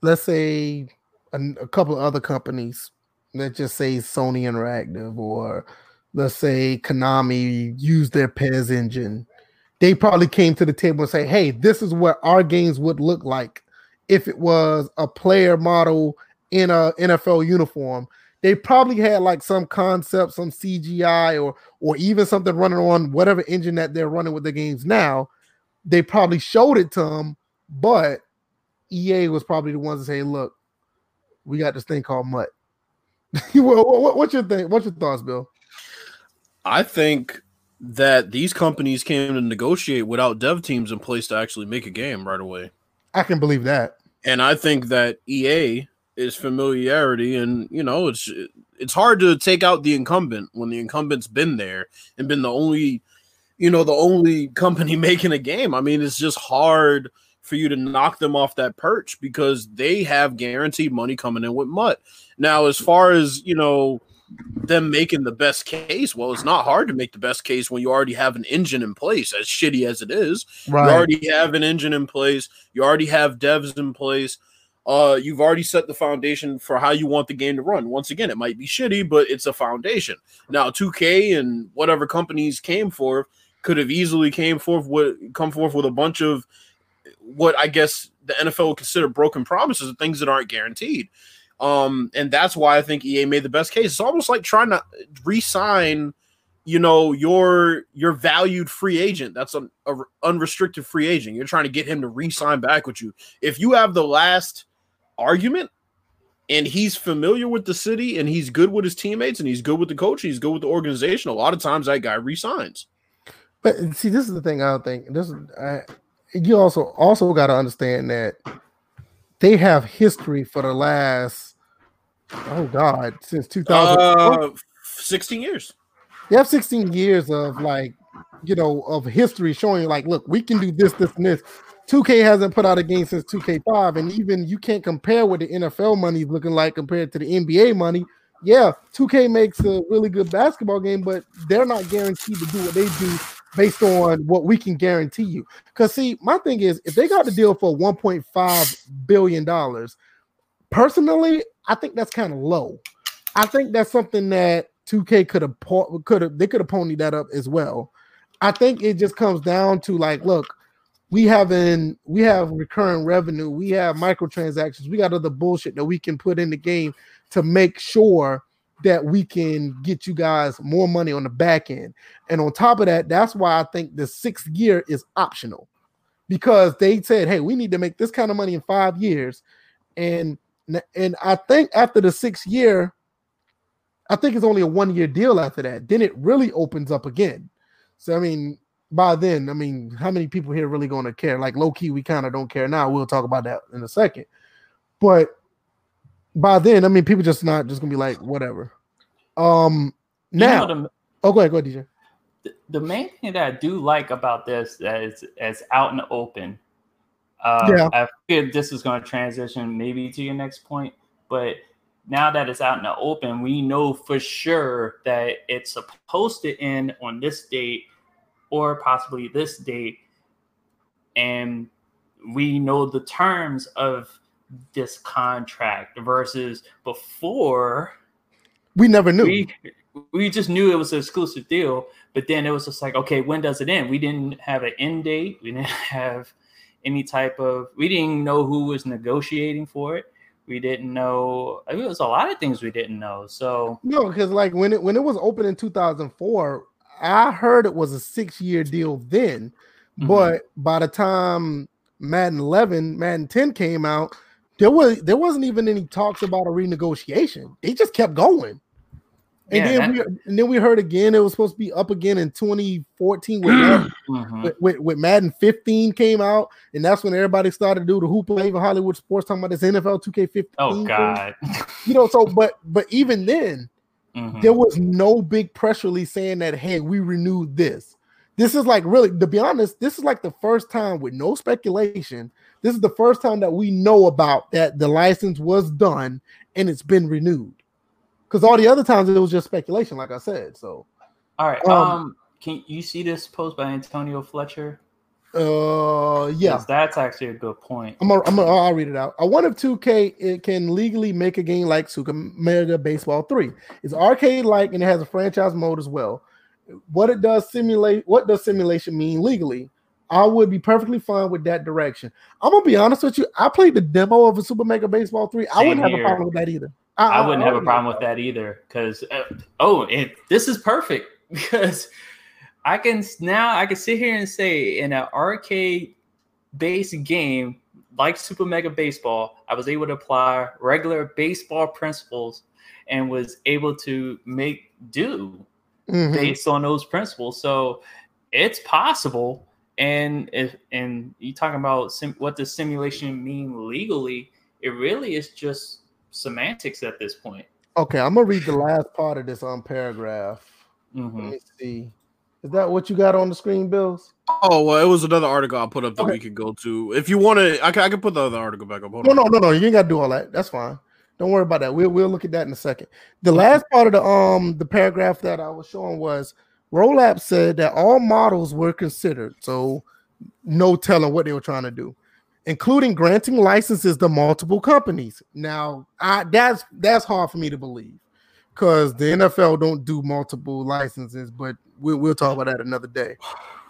let's 0.01 0.23
say 0.23 0.87
a, 1.33 1.39
a 1.61 1.67
couple 1.67 1.95
of 1.95 2.01
other 2.01 2.21
companies, 2.21 2.91
let's 3.33 3.57
just 3.57 3.75
say 3.75 3.97
Sony 3.97 4.43
Interactive 4.43 5.17
or 5.17 5.65
let's 6.13 6.35
say 6.35 6.79
Konami 6.83 7.73
use 7.77 8.09
their 8.09 8.27
PES 8.27 8.69
engine, 8.69 9.27
they 9.81 9.95
probably 9.95 10.27
came 10.27 10.53
to 10.55 10.63
the 10.63 10.71
table 10.71 11.01
and 11.01 11.09
say, 11.09 11.25
"Hey, 11.25 11.49
this 11.49 11.81
is 11.81 11.91
what 11.91 12.19
our 12.21 12.43
games 12.43 12.79
would 12.79 12.99
look 12.99 13.25
like 13.25 13.63
if 14.07 14.27
it 14.27 14.37
was 14.37 14.87
a 14.97 15.07
player 15.07 15.57
model 15.57 16.17
in 16.51 16.69
a 16.69 16.93
NFL 16.99 17.45
uniform." 17.45 18.07
They 18.41 18.53
probably 18.53 18.97
had 18.97 19.23
like 19.23 19.41
some 19.41 19.65
concept, 19.65 20.33
some 20.33 20.51
CGI, 20.51 21.43
or 21.43 21.55
or 21.79 21.97
even 21.97 22.27
something 22.27 22.55
running 22.55 22.77
on 22.77 23.11
whatever 23.11 23.43
engine 23.47 23.75
that 23.75 23.95
they're 23.95 24.07
running 24.07 24.33
with 24.33 24.43
the 24.43 24.51
games 24.51 24.85
now. 24.85 25.29
They 25.83 26.03
probably 26.03 26.37
showed 26.37 26.77
it 26.77 26.91
to 26.91 27.03
them, 27.03 27.35
but 27.67 28.21
EA 28.91 29.29
was 29.29 29.43
probably 29.43 29.71
the 29.71 29.79
ones 29.79 30.01
to 30.01 30.05
say, 30.05 30.21
"Look, 30.21 30.53
we 31.43 31.57
got 31.57 31.73
this 31.73 31.85
thing 31.85 32.03
called 32.03 32.27
MUT." 32.27 32.49
what, 33.53 34.01
what, 34.01 34.15
what's 34.15 34.33
your 34.33 34.43
thing? 34.43 34.69
What's 34.69 34.85
your 34.85 34.93
thoughts, 34.93 35.23
Bill? 35.23 35.49
I 36.65 36.83
think 36.83 37.41
that 37.81 38.31
these 38.31 38.53
companies 38.53 39.03
came 39.03 39.33
to 39.33 39.41
negotiate 39.41 40.05
without 40.05 40.37
dev 40.37 40.61
teams 40.61 40.91
in 40.91 40.99
place 40.99 41.27
to 41.27 41.35
actually 41.35 41.65
make 41.65 41.87
a 41.87 41.91
game 41.91 42.27
right 42.27 42.39
away. 42.39 42.69
I 43.13 43.23
can 43.23 43.39
believe 43.39 43.63
that. 43.63 43.97
And 44.23 44.41
I 44.41 44.53
think 44.53 44.87
that 44.87 45.19
EA 45.25 45.87
is 46.15 46.35
familiarity 46.35 47.35
and 47.35 47.67
you 47.71 47.81
know 47.81 48.07
it's 48.09 48.29
it's 48.77 48.93
hard 48.93 49.19
to 49.19 49.37
take 49.37 49.63
out 49.63 49.81
the 49.81 49.95
incumbent 49.95 50.49
when 50.53 50.69
the 50.69 50.77
incumbent's 50.77 51.25
been 51.25 51.55
there 51.55 51.87
and 52.17 52.27
been 52.27 52.41
the 52.41 52.51
only 52.51 53.01
you 53.57 53.71
know 53.71 53.83
the 53.83 53.93
only 53.93 54.47
company 54.63 54.95
making 54.95 55.31
a 55.31 55.39
game. 55.39 55.73
I 55.73 55.81
mean 55.81 56.01
it's 56.01 56.17
just 56.17 56.37
hard 56.37 57.09
for 57.41 57.55
you 57.55 57.67
to 57.67 57.75
knock 57.75 58.19
them 58.19 58.35
off 58.35 58.55
that 58.55 58.77
perch 58.77 59.19
because 59.19 59.67
they 59.69 60.03
have 60.03 60.37
guaranteed 60.37 60.93
money 60.93 61.15
coming 61.15 61.43
in 61.43 61.55
with 61.55 61.67
MUT. 61.67 61.99
Now 62.37 62.67
as 62.67 62.77
far 62.77 63.11
as, 63.11 63.41
you 63.43 63.55
know, 63.55 63.99
them 64.63 64.89
making 64.89 65.23
the 65.23 65.31
best 65.31 65.65
case, 65.65 66.15
well 66.15 66.31
it's 66.33 66.43
not 66.43 66.65
hard 66.65 66.87
to 66.87 66.93
make 66.93 67.11
the 67.11 67.19
best 67.19 67.43
case 67.43 67.69
when 67.69 67.81
you 67.81 67.91
already 67.91 68.13
have 68.13 68.35
an 68.35 68.45
engine 68.45 68.83
in 68.83 68.93
place 68.93 69.33
as 69.33 69.47
shitty 69.47 69.87
as 69.87 70.01
it 70.01 70.11
is. 70.11 70.45
Right. 70.67 70.85
You 70.85 70.91
already 70.91 71.29
have 71.29 71.53
an 71.53 71.63
engine 71.63 71.93
in 71.93 72.07
place. 72.07 72.49
You 72.73 72.83
already 72.83 73.07
have 73.07 73.39
devs 73.39 73.77
in 73.77 73.93
place. 73.93 74.37
Uh, 74.85 75.19
you've 75.21 75.41
already 75.41 75.63
set 75.63 75.87
the 75.87 75.93
foundation 75.93 76.57
for 76.57 76.79
how 76.79 76.89
you 76.89 77.05
want 77.05 77.27
the 77.27 77.33
game 77.33 77.55
to 77.55 77.61
run. 77.61 77.89
Once 77.89 78.09
again, 78.09 78.31
it 78.31 78.37
might 78.37 78.57
be 78.57 78.65
shitty, 78.65 79.07
but 79.07 79.29
it's 79.29 79.45
a 79.45 79.53
foundation. 79.53 80.15
Now, 80.49 80.71
2K 80.71 81.37
and 81.37 81.69
whatever 81.75 82.07
companies 82.07 82.59
came 82.59 82.89
forth 82.89 83.27
could 83.61 83.77
have 83.77 83.91
easily 83.91 84.31
came 84.31 84.57
forth 84.57 84.87
with 84.87 85.33
come 85.33 85.51
forth 85.51 85.75
with 85.75 85.85
a 85.85 85.91
bunch 85.91 86.21
of 86.21 86.47
what 87.19 87.57
I 87.57 87.67
guess 87.67 88.09
the 88.25 88.33
NFL 88.33 88.69
would 88.69 88.77
consider 88.77 89.07
broken 89.07 89.43
promises 89.43 89.89
and 89.89 89.97
things 89.97 90.19
that 90.19 90.29
aren't 90.29 90.49
guaranteed. 90.49 91.09
Um, 91.61 92.09
and 92.15 92.31
that's 92.31 92.57
why 92.57 92.77
I 92.77 92.81
think 92.81 93.05
EA 93.05 93.25
made 93.25 93.43
the 93.43 93.49
best 93.49 93.71
case. 93.71 93.85
It's 93.85 93.99
almost 93.99 94.29
like 94.29 94.41
trying 94.41 94.71
to 94.71 94.83
re-sign, 95.23 96.11
you 96.65 96.79
know, 96.79 97.11
your 97.13 97.83
your 97.93 98.13
valued 98.13 98.69
free 98.69 98.97
agent. 98.97 99.35
That's 99.35 99.53
an 99.53 99.69
unrestricted 100.23 100.87
free 100.87 101.07
agent. 101.07 101.35
You're 101.35 101.45
trying 101.45 101.65
to 101.65 101.69
get 101.69 101.87
him 101.87 102.01
to 102.01 102.07
re-sign 102.07 102.61
back 102.61 102.87
with 102.87 102.99
you. 102.99 103.13
If 103.43 103.59
you 103.59 103.73
have 103.73 103.93
the 103.93 104.03
last 104.03 104.65
argument 105.19 105.69
and 106.49 106.65
he's 106.65 106.95
familiar 106.95 107.47
with 107.47 107.65
the 107.65 107.75
city 107.75 108.17
and 108.17 108.27
he's 108.27 108.49
good 108.49 108.71
with 108.71 108.83
his 108.83 108.95
teammates 108.95 109.39
and 109.39 109.47
he's 109.47 109.61
good 109.61 109.79
with 109.79 109.89
the 109.89 109.95
coach, 109.95 110.23
he's 110.23 110.39
good 110.39 110.51
with 110.51 110.63
the 110.63 110.67
organization. 110.67 111.29
A 111.29 111.35
lot 111.35 111.53
of 111.53 111.61
times 111.61 111.85
that 111.85 111.99
guy 111.99 112.15
resigns. 112.15 112.87
But 113.61 113.75
see, 113.93 114.09
this 114.09 114.27
is 114.27 114.33
the 114.33 114.41
thing 114.41 114.63
I 114.63 114.71
don't 114.71 114.83
think. 114.83 115.13
This 115.13 115.29
is 115.29 115.35
I, 115.59 115.81
you 116.33 116.57
also 116.57 116.85
also 116.97 117.33
got 117.33 117.47
to 117.47 117.55
understand 117.55 118.09
that 118.09 118.35
they 119.37 119.57
have 119.57 119.85
history 119.85 120.43
for 120.43 120.63
the 120.63 120.73
last 120.73 121.50
oh 122.33 122.69
god. 122.71 123.15
Since 123.21 123.47
2000 123.47 123.99
uh, 123.99 124.49
16 124.83 125.41
years. 125.41 125.73
You 126.29 126.37
have 126.37 126.47
16 126.47 126.93
years 126.93 127.29
of 127.29 127.59
like 127.61 127.93
you 128.43 128.55
know 128.55 128.81
of 128.83 129.05
history 129.05 129.53
showing 129.53 129.87
like 129.87 130.05
look 130.07 130.27
we 130.27 130.41
can 130.41 130.59
do 130.59 130.71
this 130.71 130.93
this 130.93 131.15
and 131.15 131.25
this. 131.25 131.41
2k 131.87 132.23
hasn't 132.23 132.55
put 132.55 132.65
out 132.65 132.77
a 132.77 132.83
game 132.83 133.05
since 133.05 133.23
2k5 133.25 133.97
and 133.97 134.11
even 134.13 134.47
you 134.47 134.57
can't 134.57 134.83
compare 134.83 135.25
what 135.25 135.41
the 135.41 135.47
nfl 135.47 135.97
money 135.97 136.21
is 136.21 136.27
looking 136.27 136.51
like 136.51 136.75
compared 136.75 137.11
to 137.11 137.19
the 137.19 137.25
nba 137.25 137.75
money. 137.75 138.05
Yeah 138.43 138.71
2k 138.93 139.29
makes 139.29 139.59
a 139.61 139.81
really 139.89 140.09
good 140.09 140.31
basketball 140.31 140.79
game 140.79 141.01
but 141.01 141.23
they're 141.49 141.65
not 141.65 141.87
guaranteed 141.89 142.37
to 142.37 142.45
do 142.45 142.63
what 142.63 142.73
they 142.73 142.87
do 142.99 143.17
based 143.55 143.81
on 143.83 144.25
what 144.25 144.43
we 144.45 144.57
can 144.57 144.75
guarantee 144.75 145.23
you. 145.23 145.45
Because 145.65 145.93
see, 145.93 146.17
my 146.21 146.37
thing 146.39 146.61
is, 146.61 146.81
if 146.85 146.95
they 146.95 147.07
got 147.07 147.25
the 147.25 147.31
deal 147.31 147.53
for 147.53 147.75
1.5 147.77 148.87
billion 149.05 149.43
dollars, 149.43 149.97
personally, 150.69 151.43
I 151.67 151.75
think 151.75 151.95
that's 151.95 152.11
kind 152.11 152.33
of 152.33 152.39
low. 152.39 152.79
I 153.35 153.45
think 153.45 153.71
that's 153.71 153.91
something 153.91 154.29
that 154.29 154.69
2K 154.87 155.27
could 155.27 155.41
have 155.41 155.55
could 156.05 156.21
have 156.21 156.37
they 156.37 156.47
could 156.47 156.61
have 156.61 156.67
ponied 156.67 156.97
that 156.99 157.13
up 157.13 157.27
as 157.33 157.47
well. 157.47 157.91
I 158.41 158.51
think 158.51 158.81
it 158.81 158.95
just 158.95 159.15
comes 159.15 159.41
down 159.41 159.79
to 159.81 159.97
like, 159.97 160.25
look, 160.25 160.55
we 161.11 161.25
having 161.25 161.97
we 162.05 162.21
have 162.21 162.49
recurring 162.51 163.05
revenue, 163.05 163.49
we 163.49 163.69
have 163.71 163.95
microtransactions, 163.95 164.89
we 164.89 164.97
got 164.97 165.13
other 165.13 165.29
bullshit 165.29 165.75
that 165.75 165.85
we 165.85 165.99
can 165.99 166.17
put 166.17 166.39
in 166.39 166.49
the 166.49 166.57
game 166.57 166.93
to 167.29 167.43
make 167.43 167.79
sure 167.79 168.43
that 168.83 169.03
we 169.03 169.23
can 169.23 169.75
get 169.83 170.07
you 170.07 170.13
guys 170.13 170.59
more 170.61 170.87
money 170.87 171.11
on 171.11 171.23
the 171.23 171.29
back 171.29 171.69
end. 171.69 171.93
And 172.29 172.41
on 172.41 172.51
top 172.51 172.79
of 172.79 172.87
that, 172.87 173.07
that's 173.07 173.35
why 173.35 173.59
I 173.59 173.63
think 173.71 173.95
the 173.95 174.07
sixth 174.07 174.47
year 174.47 174.83
is 174.87 175.05
optional 175.15 175.67
because 176.27 176.75
they 176.77 177.01
said, 177.01 177.27
hey, 177.27 177.41
we 177.41 177.55
need 177.55 177.71
to 177.71 177.77
make 177.77 177.97
this 177.97 178.09
kind 178.09 178.31
of 178.31 178.37
money 178.37 178.55
in 178.55 178.61
five 178.61 178.97
years. 178.97 179.43
And 179.97 180.37
and 180.95 181.15
I 181.21 181.35
think 181.35 181.69
after 181.73 182.01
the 182.01 182.11
sixth 182.11 182.47
year, 182.47 182.93
I 184.09 184.15
think 184.15 184.35
it's 184.35 184.45
only 184.45 184.61
a 184.61 184.67
one 184.67 184.93
year 184.95 185.07
deal 185.07 185.39
after 185.39 185.61
that. 185.61 185.87
Then 185.87 186.01
it 186.01 186.15
really 186.17 186.51
opens 186.51 186.91
up 186.91 187.05
again. 187.05 187.49
So 187.97 188.15
I 188.15 188.19
mean, 188.19 188.57
by 188.91 189.15
then, 189.15 189.49
I 189.49 189.53
mean, 189.53 189.91
how 189.91 190.11
many 190.11 190.27
people 190.27 190.51
here 190.51 190.67
really 190.67 190.87
going 190.87 191.05
to 191.05 191.13
care? 191.13 191.39
Like 191.39 191.55
low 191.55 191.71
key, 191.71 191.91
we 191.91 192.03
kind 192.03 192.25
of 192.25 192.33
don't 192.33 192.49
care 192.49 192.67
now. 192.67 192.89
We'll 192.89 193.05
talk 193.05 193.23
about 193.23 193.45
that 193.45 193.61
in 193.73 193.83
a 193.83 193.87
second. 193.87 194.25
But 194.99 195.29
by 196.35 196.59
then, 196.59 196.85
I 196.85 196.87
mean, 196.87 197.05
people 197.05 197.23
just 197.23 197.43
not 197.43 197.67
just 197.67 197.81
gonna 197.81 197.89
be 197.89 197.97
like, 197.97 198.21
whatever. 198.21 198.71
Um, 199.37 199.93
now, 200.31 200.61
you 200.61 200.67
know, 200.67 200.81
the, 200.83 200.91
oh, 201.23 201.33
go 201.33 201.39
ahead, 201.39 201.51
go 201.51 201.57
ahead, 201.57 201.71
DJ. 201.71 201.87
The, 202.43 202.53
the, 202.69 202.79
main 202.79 203.09
thing 203.09 203.33
that 203.33 203.43
I 203.43 203.51
do 203.51 203.79
like 203.79 204.11
about 204.11 204.45
this 204.45 204.77
is 204.79 205.23
as 205.39 205.63
out 205.71 205.91
in 205.91 205.97
the 205.97 206.07
open. 206.09 206.57
Uh, 207.43 207.73
yeah. 207.75 207.89
I 207.93 208.07
figured 208.27 208.53
this 208.53 208.71
is 208.71 208.83
going 208.83 209.01
to 209.01 209.07
transition 209.07 209.77
maybe 209.77 210.11
to 210.11 210.23
your 210.23 210.33
next 210.33 210.63
point, 210.63 210.93
but 211.29 211.55
now 212.07 212.31
that 212.31 212.49
it's 212.49 212.61
out 212.61 212.77
in 212.77 212.83
the 212.83 212.95
open, 212.97 213.41
we 213.41 213.61
know 213.61 213.93
for 213.93 214.19
sure 214.19 214.97
that 215.05 215.37
it's 215.47 215.71
supposed 215.71 216.41
to 216.43 216.59
end 216.59 216.95
on 217.01 217.19
this 217.19 217.45
date 217.45 217.85
or 218.49 218.75
possibly 218.81 219.27
this 219.29 219.57
date, 219.57 219.99
and 221.15 221.67
we 222.33 222.59
know 222.59 222.85
the 222.85 222.99
terms 223.01 223.67
of 223.75 224.19
this 224.73 224.97
contract 224.99 225.99
versus 225.99 226.63
before 226.83 227.93
we 228.75 228.87
never 228.87 229.11
knew. 229.11 229.25
We, 229.25 229.47
we 230.11 230.29
just 230.29 230.49
knew 230.49 230.71
it 230.71 230.75
was 230.75 230.93
an 230.93 230.99
exclusive 230.99 231.47
deal, 231.47 231.87
but 232.13 232.27
then 232.27 232.45
it 232.45 232.51
was 232.51 232.65
just 232.65 232.81
like, 232.81 232.95
okay, 232.95 233.21
when 233.21 233.41
does 233.41 233.61
it 233.61 233.69
end? 233.69 233.89
We 233.89 233.97
didn't 233.97 234.39
have 234.39 234.63
an 234.63 234.71
end 234.79 235.03
date. 235.03 235.39
We 235.41 235.51
didn't 235.51 235.65
have 235.67 236.31
any 236.85 237.03
type 237.03 237.39
of. 237.39 237.67
We 237.75 237.87
didn't 237.87 238.23
know 238.23 238.45
who 238.45 238.65
was 238.65 238.85
negotiating 238.85 239.65
for 239.65 239.97
it. 239.97 240.05
We 240.47 240.59
didn't 240.59 240.93
know. 240.93 241.61
I 241.67 241.73
mean, 241.73 241.83
it 241.83 241.87
was 241.87 241.99
a 241.99 242.07
lot 242.07 242.31
of 242.31 242.37
things 242.37 242.61
we 242.61 242.71
didn't 242.71 242.99
know. 242.99 243.25
So 243.27 243.79
no, 243.83 244.09
because 244.09 244.31
like 244.31 244.53
when 244.53 244.73
it 244.73 244.81
when 244.81 244.95
it 244.95 245.03
was 245.03 245.17
open 245.19 245.45
in 245.45 245.55
2004, 245.55 246.63
I 247.01 247.31
heard 247.31 247.65
it 247.65 247.73
was 247.73 247.93
a 247.93 247.99
six 247.99 248.41
year 248.41 248.63
deal 248.63 248.97
then, 248.97 249.53
mm-hmm. 249.99 250.07
but 250.07 250.43
by 250.57 250.79
the 250.79 250.87
time 250.87 251.69
Madden 251.99 252.39
11, 252.39 252.97
Madden 252.97 253.27
10 253.27 253.53
came 253.53 253.85
out 253.85 254.15
there 254.61 254.69
was 254.69 255.01
there 255.01 255.17
wasn't 255.17 255.43
even 255.43 255.67
any 255.67 255.85
talks 255.87 256.21
about 256.21 256.45
a 256.45 256.51
renegotiation. 256.51 257.57
They 257.63 257.73
just 257.73 257.95
kept 257.95 258.13
going. 258.13 258.61
And 259.51 259.59
yeah, 259.59 259.77
then 259.77 259.91
we 259.91 260.01
and 260.25 260.39
then 260.39 260.47
we 260.47 260.57
heard 260.57 260.79
again 260.79 261.13
it 261.13 261.19
was 261.19 261.33
supposed 261.33 261.55
to 261.55 261.59
be 261.59 261.73
up 261.73 261.91
again 261.91 262.17
in 262.17 262.31
2014 262.31 263.41
with 263.41 263.53
Madden, 263.55 263.91
mm-hmm. 264.09 264.43
with, 264.43 264.55
with, 264.61 264.79
with, 264.79 264.97
Madden 264.97 265.33
15 265.39 265.91
came 265.93 266.21
out, 266.21 266.49
and 266.73 266.83
that's 266.83 267.03
when 267.03 267.13
everybody 267.13 267.51
started 267.51 267.81
to 267.81 267.85
do 267.85 267.99
the 267.99 268.07
hoop 268.07 268.29
even 268.31 268.61
Hollywood 268.61 268.95
sports 268.95 269.27
talking 269.27 269.43
about 269.43 269.51
this 269.51 269.61
NFL 269.61 270.03
2K15. 270.03 270.45
Oh 270.57 270.83
God. 270.85 271.35
You 271.85 271.93
know, 271.93 272.07
so 272.07 272.25
but 272.25 272.59
but 272.63 272.85
even 272.89 273.25
then, 273.25 273.69
mm-hmm. 274.15 274.39
there 274.41 274.53
was 274.53 274.77
no 274.77 275.21
big 275.21 275.53
press 275.53 275.83
release 275.83 276.11
saying 276.11 276.39
that 276.39 276.55
hey, 276.55 276.79
we 276.79 276.99
renewed 276.99 277.57
this. 277.57 277.97
This 278.37 278.55
is 278.55 278.65
like 278.65 278.83
really, 278.85 279.11
to 279.19 279.27
be 279.27 279.39
honest, 279.39 279.79
this 279.79 279.97
is 279.97 280.03
like 280.03 280.21
the 280.21 280.33
first 280.41 280.71
time 280.71 280.99
with 280.99 281.13
no 281.13 281.35
speculation 281.35 282.31
this 282.61 282.75
is 282.75 282.81
the 282.81 282.89
first 282.89 283.21
time 283.21 283.39
that 283.39 283.53
we 283.53 283.71
know 283.71 284.07
about 284.07 284.51
that 284.51 284.77
the 284.77 284.87
license 284.87 285.39
was 285.39 285.71
done 285.71 286.21
and 286.55 286.69
it's 286.69 286.83
been 286.83 287.07
renewed. 287.07 287.53
Because 288.31 288.45
all 288.45 288.55
the 288.55 288.67
other 288.67 288.83
times 288.83 289.09
it 289.09 289.19
was 289.19 289.29
just 289.29 289.45
speculation, 289.45 289.97
like 289.97 290.11
I 290.11 290.17
said. 290.17 290.55
So, 290.55 290.85
all 291.37 291.49
right. 291.49 291.63
Um, 291.65 291.71
um 291.71 292.15
can 292.41 292.63
you 292.65 292.81
see 292.81 293.03
this 293.03 293.27
post 293.27 293.57
by 293.57 293.65
Antonio 293.65 294.21
Fletcher? 294.21 294.79
Uh, 295.33 296.27
yeah, 296.37 296.63
that's 296.67 296.97
actually 296.97 297.27
a 297.27 297.33
good 297.33 297.59
point. 297.59 297.97
I'm 297.99 298.07
gonna, 298.07 298.21
I'm 298.25 298.39
I'll 298.39 298.73
read 298.73 298.87
it 298.87 298.95
out. 298.95 299.15
I 299.19 299.25
wonder 299.25 299.49
if 299.49 299.55
2K 299.55 300.15
it 300.17 300.43
can 300.43 300.73
legally 300.73 301.11
make 301.13 301.37
a 301.37 301.43
game 301.43 301.67
like 301.67 301.89
Super 301.89 302.13
Mega 302.13 302.77
Baseball 302.77 303.23
3. 303.23 303.51
It's 303.83 303.93
arcade 303.93 304.45
like 304.45 304.73
and 304.73 304.81
it 304.81 304.85
has 304.85 305.01
a 305.01 305.05
franchise 305.05 305.53
mode 305.53 305.79
as 305.79 305.87
well. 305.87 306.23
What 306.91 307.09
it 307.09 307.21
does 307.21 307.49
simulate, 307.51 308.07
what 308.07 308.27
does 308.27 308.43
simulation 308.43 308.97
mean 308.97 309.21
legally? 309.21 309.69
I 310.09 310.25
would 310.25 310.49
be 310.49 310.59
perfectly 310.59 310.99
fine 310.99 311.29
with 311.29 311.43
that 311.45 311.63
direction. 311.63 312.11
I'm 312.41 312.51
gonna 312.51 312.65
be 312.65 312.75
honest 312.75 313.03
with 313.03 313.17
you. 313.17 313.27
I 313.37 313.49
played 313.49 313.75
the 313.75 313.81
demo 313.81 314.25
of 314.25 314.37
a 314.37 314.43
Super 314.43 314.65
Mega 314.65 314.87
Baseball 314.87 315.27
3. 315.27 315.47
I 315.47 315.65
wouldn't 315.65 315.81
have 315.81 315.97
a 315.97 316.03
problem 316.03 316.25
with 316.25 316.35
that 316.35 316.49
either. 316.49 316.71
I, 317.09 317.19
I 317.19 317.27
wouldn't 317.27 317.43
have 317.43 317.55
a 317.55 317.61
problem 317.61 317.93
with 317.93 318.01
that 318.01 318.19
either. 318.19 318.63
Because 318.67 319.03
uh, 319.11 319.23
oh, 319.59 319.83
it, 319.83 320.15
this 320.29 320.47
is 320.47 320.57
perfect 320.59 321.07
because 321.31 321.87
I 322.65 322.77
can 322.77 323.03
now 323.19 323.55
I 323.55 323.65
can 323.65 323.75
sit 323.75 323.97
here 323.97 324.15
and 324.15 324.27
say 324.27 324.79
in 324.79 324.93
an 324.93 325.07
arcade 325.13 325.95
based 326.57 326.95
game 327.03 327.61
like 327.97 328.17
Super 328.17 328.45
Mega 328.45 328.69
Baseball, 328.69 329.43
I 329.47 329.55
was 329.55 329.67
able 329.67 329.87
to 329.87 329.93
apply 329.93 330.49
regular 330.59 331.11
baseball 331.15 331.67
principles 331.67 332.43
and 332.87 333.09
was 333.09 333.37
able 333.45 333.75
to 333.75 334.19
make 334.25 334.73
do 334.89 335.45
mm-hmm. 335.89 336.13
based 336.13 336.47
on 336.47 336.61
those 336.61 336.83
principles. 336.83 337.41
So 337.41 337.83
it's 338.31 338.59
possible 338.65 339.47
and 339.77 340.29
if 340.31 340.55
and 340.71 341.13
you 341.19 341.33
talking 341.33 341.59
about 341.59 341.91
sim, 341.91 342.15
what 342.19 342.35
does 342.35 342.53
simulation 342.53 343.23
mean 343.23 343.67
legally? 343.67 344.31
It 344.61 344.69
really 344.69 345.15
is 345.15 345.29
just 345.29 345.80
semantics 346.11 346.83
at 346.83 346.99
this 346.99 347.15
point. 347.15 347.45
Okay, 347.77 347.99
I'm 347.99 348.15
gonna 348.15 348.27
read 348.27 348.43
the 348.43 348.55
last 348.55 348.93
part 348.93 349.17
of 349.17 349.25
this 349.25 349.43
on 349.43 349.53
um, 349.53 349.63
paragraph. 349.63 350.41
Mm-hmm. 350.95 351.19
Let 351.19 351.31
me 351.31 351.39
see. 351.57 351.91
Is 352.43 352.51
that 352.51 352.69
what 352.69 352.89
you 352.89 352.95
got 352.95 353.15
on 353.15 353.29
the 353.29 353.35
screen, 353.35 353.69
Bills? 353.69 354.13
Oh 354.43 354.63
well, 354.63 354.83
it 354.83 354.87
was 354.87 355.03
another 355.03 355.27
article 355.27 355.57
I 355.57 355.67
put 355.67 355.85
up 355.85 355.95
that 355.95 356.03
okay. 356.03 356.13
we 356.13 356.19
could 356.19 356.35
go 356.35 356.53
to. 356.63 356.93
If 356.93 357.07
you 357.07 357.17
want 357.17 357.39
to, 357.39 357.63
I 357.63 357.71
can, 357.71 357.83
I 357.83 357.89
can 357.89 358.01
put 358.01 358.13
the 358.13 358.21
other 358.21 358.39
article 358.39 358.65
back 358.65 358.83
up. 358.83 358.91
Hold 358.91 359.05
no, 359.05 359.11
on. 359.11 359.15
no, 359.15 359.23
no, 359.25 359.39
no. 359.39 359.51
You 359.51 359.65
ain't 359.65 359.73
got 359.73 359.83
to 359.83 359.87
do 359.87 359.99
all 359.99 360.09
that. 360.09 360.31
That's 360.31 360.49
fine. 360.49 360.77
Don't 361.17 361.29
worry 361.29 361.43
about 361.43 361.61
that. 361.61 361.73
We'll 361.73 361.89
we'll 361.89 362.09
look 362.09 362.25
at 362.25 362.31
that 362.31 362.47
in 362.47 362.53
a 362.53 362.55
second. 362.55 362.87
The 363.21 363.31
last 363.31 363.63
part 363.71 363.87
of 363.87 363.93
the 363.93 364.03
um 364.03 364.57
the 364.57 364.65
paragraph 364.65 365.19
that 365.21 365.39
I 365.39 365.49
was 365.49 365.67
showing 365.67 365.99
was 365.99 366.33
Rolapp 366.73 367.21
said 367.21 367.57
that 367.57 367.73
all 367.73 367.99
models 367.99 368.55
were 368.55 368.73
considered, 368.73 369.35
so 369.39 369.83
no 370.43 370.75
telling 370.75 371.13
what 371.13 371.25
they 371.25 371.33
were 371.33 371.41
trying 371.41 371.63
to 371.63 371.71
do, 371.71 371.95
including 372.45 372.93
granting 372.93 373.37
licenses 373.37 373.97
to 373.97 374.09
multiple 374.09 374.59
companies. 374.59 375.21
Now, 375.33 375.87
I, 375.99 376.23
that's 376.25 376.63
that's 376.71 377.05
hard 377.05 377.31
for 377.31 377.37
me 377.37 377.49
to 377.49 377.57
believe 377.57 377.99
because 378.53 378.93
the 378.95 379.05
NFL 379.05 379.59
don't 379.59 379.85
do 379.85 380.01
multiple 380.01 380.65
licenses, 380.65 381.31
but 381.31 381.55
we'll, 381.79 381.97
we'll 381.97 382.15
talk 382.15 382.33
about 382.33 382.47
that 382.47 382.65
another 382.65 382.87
day. 382.87 383.17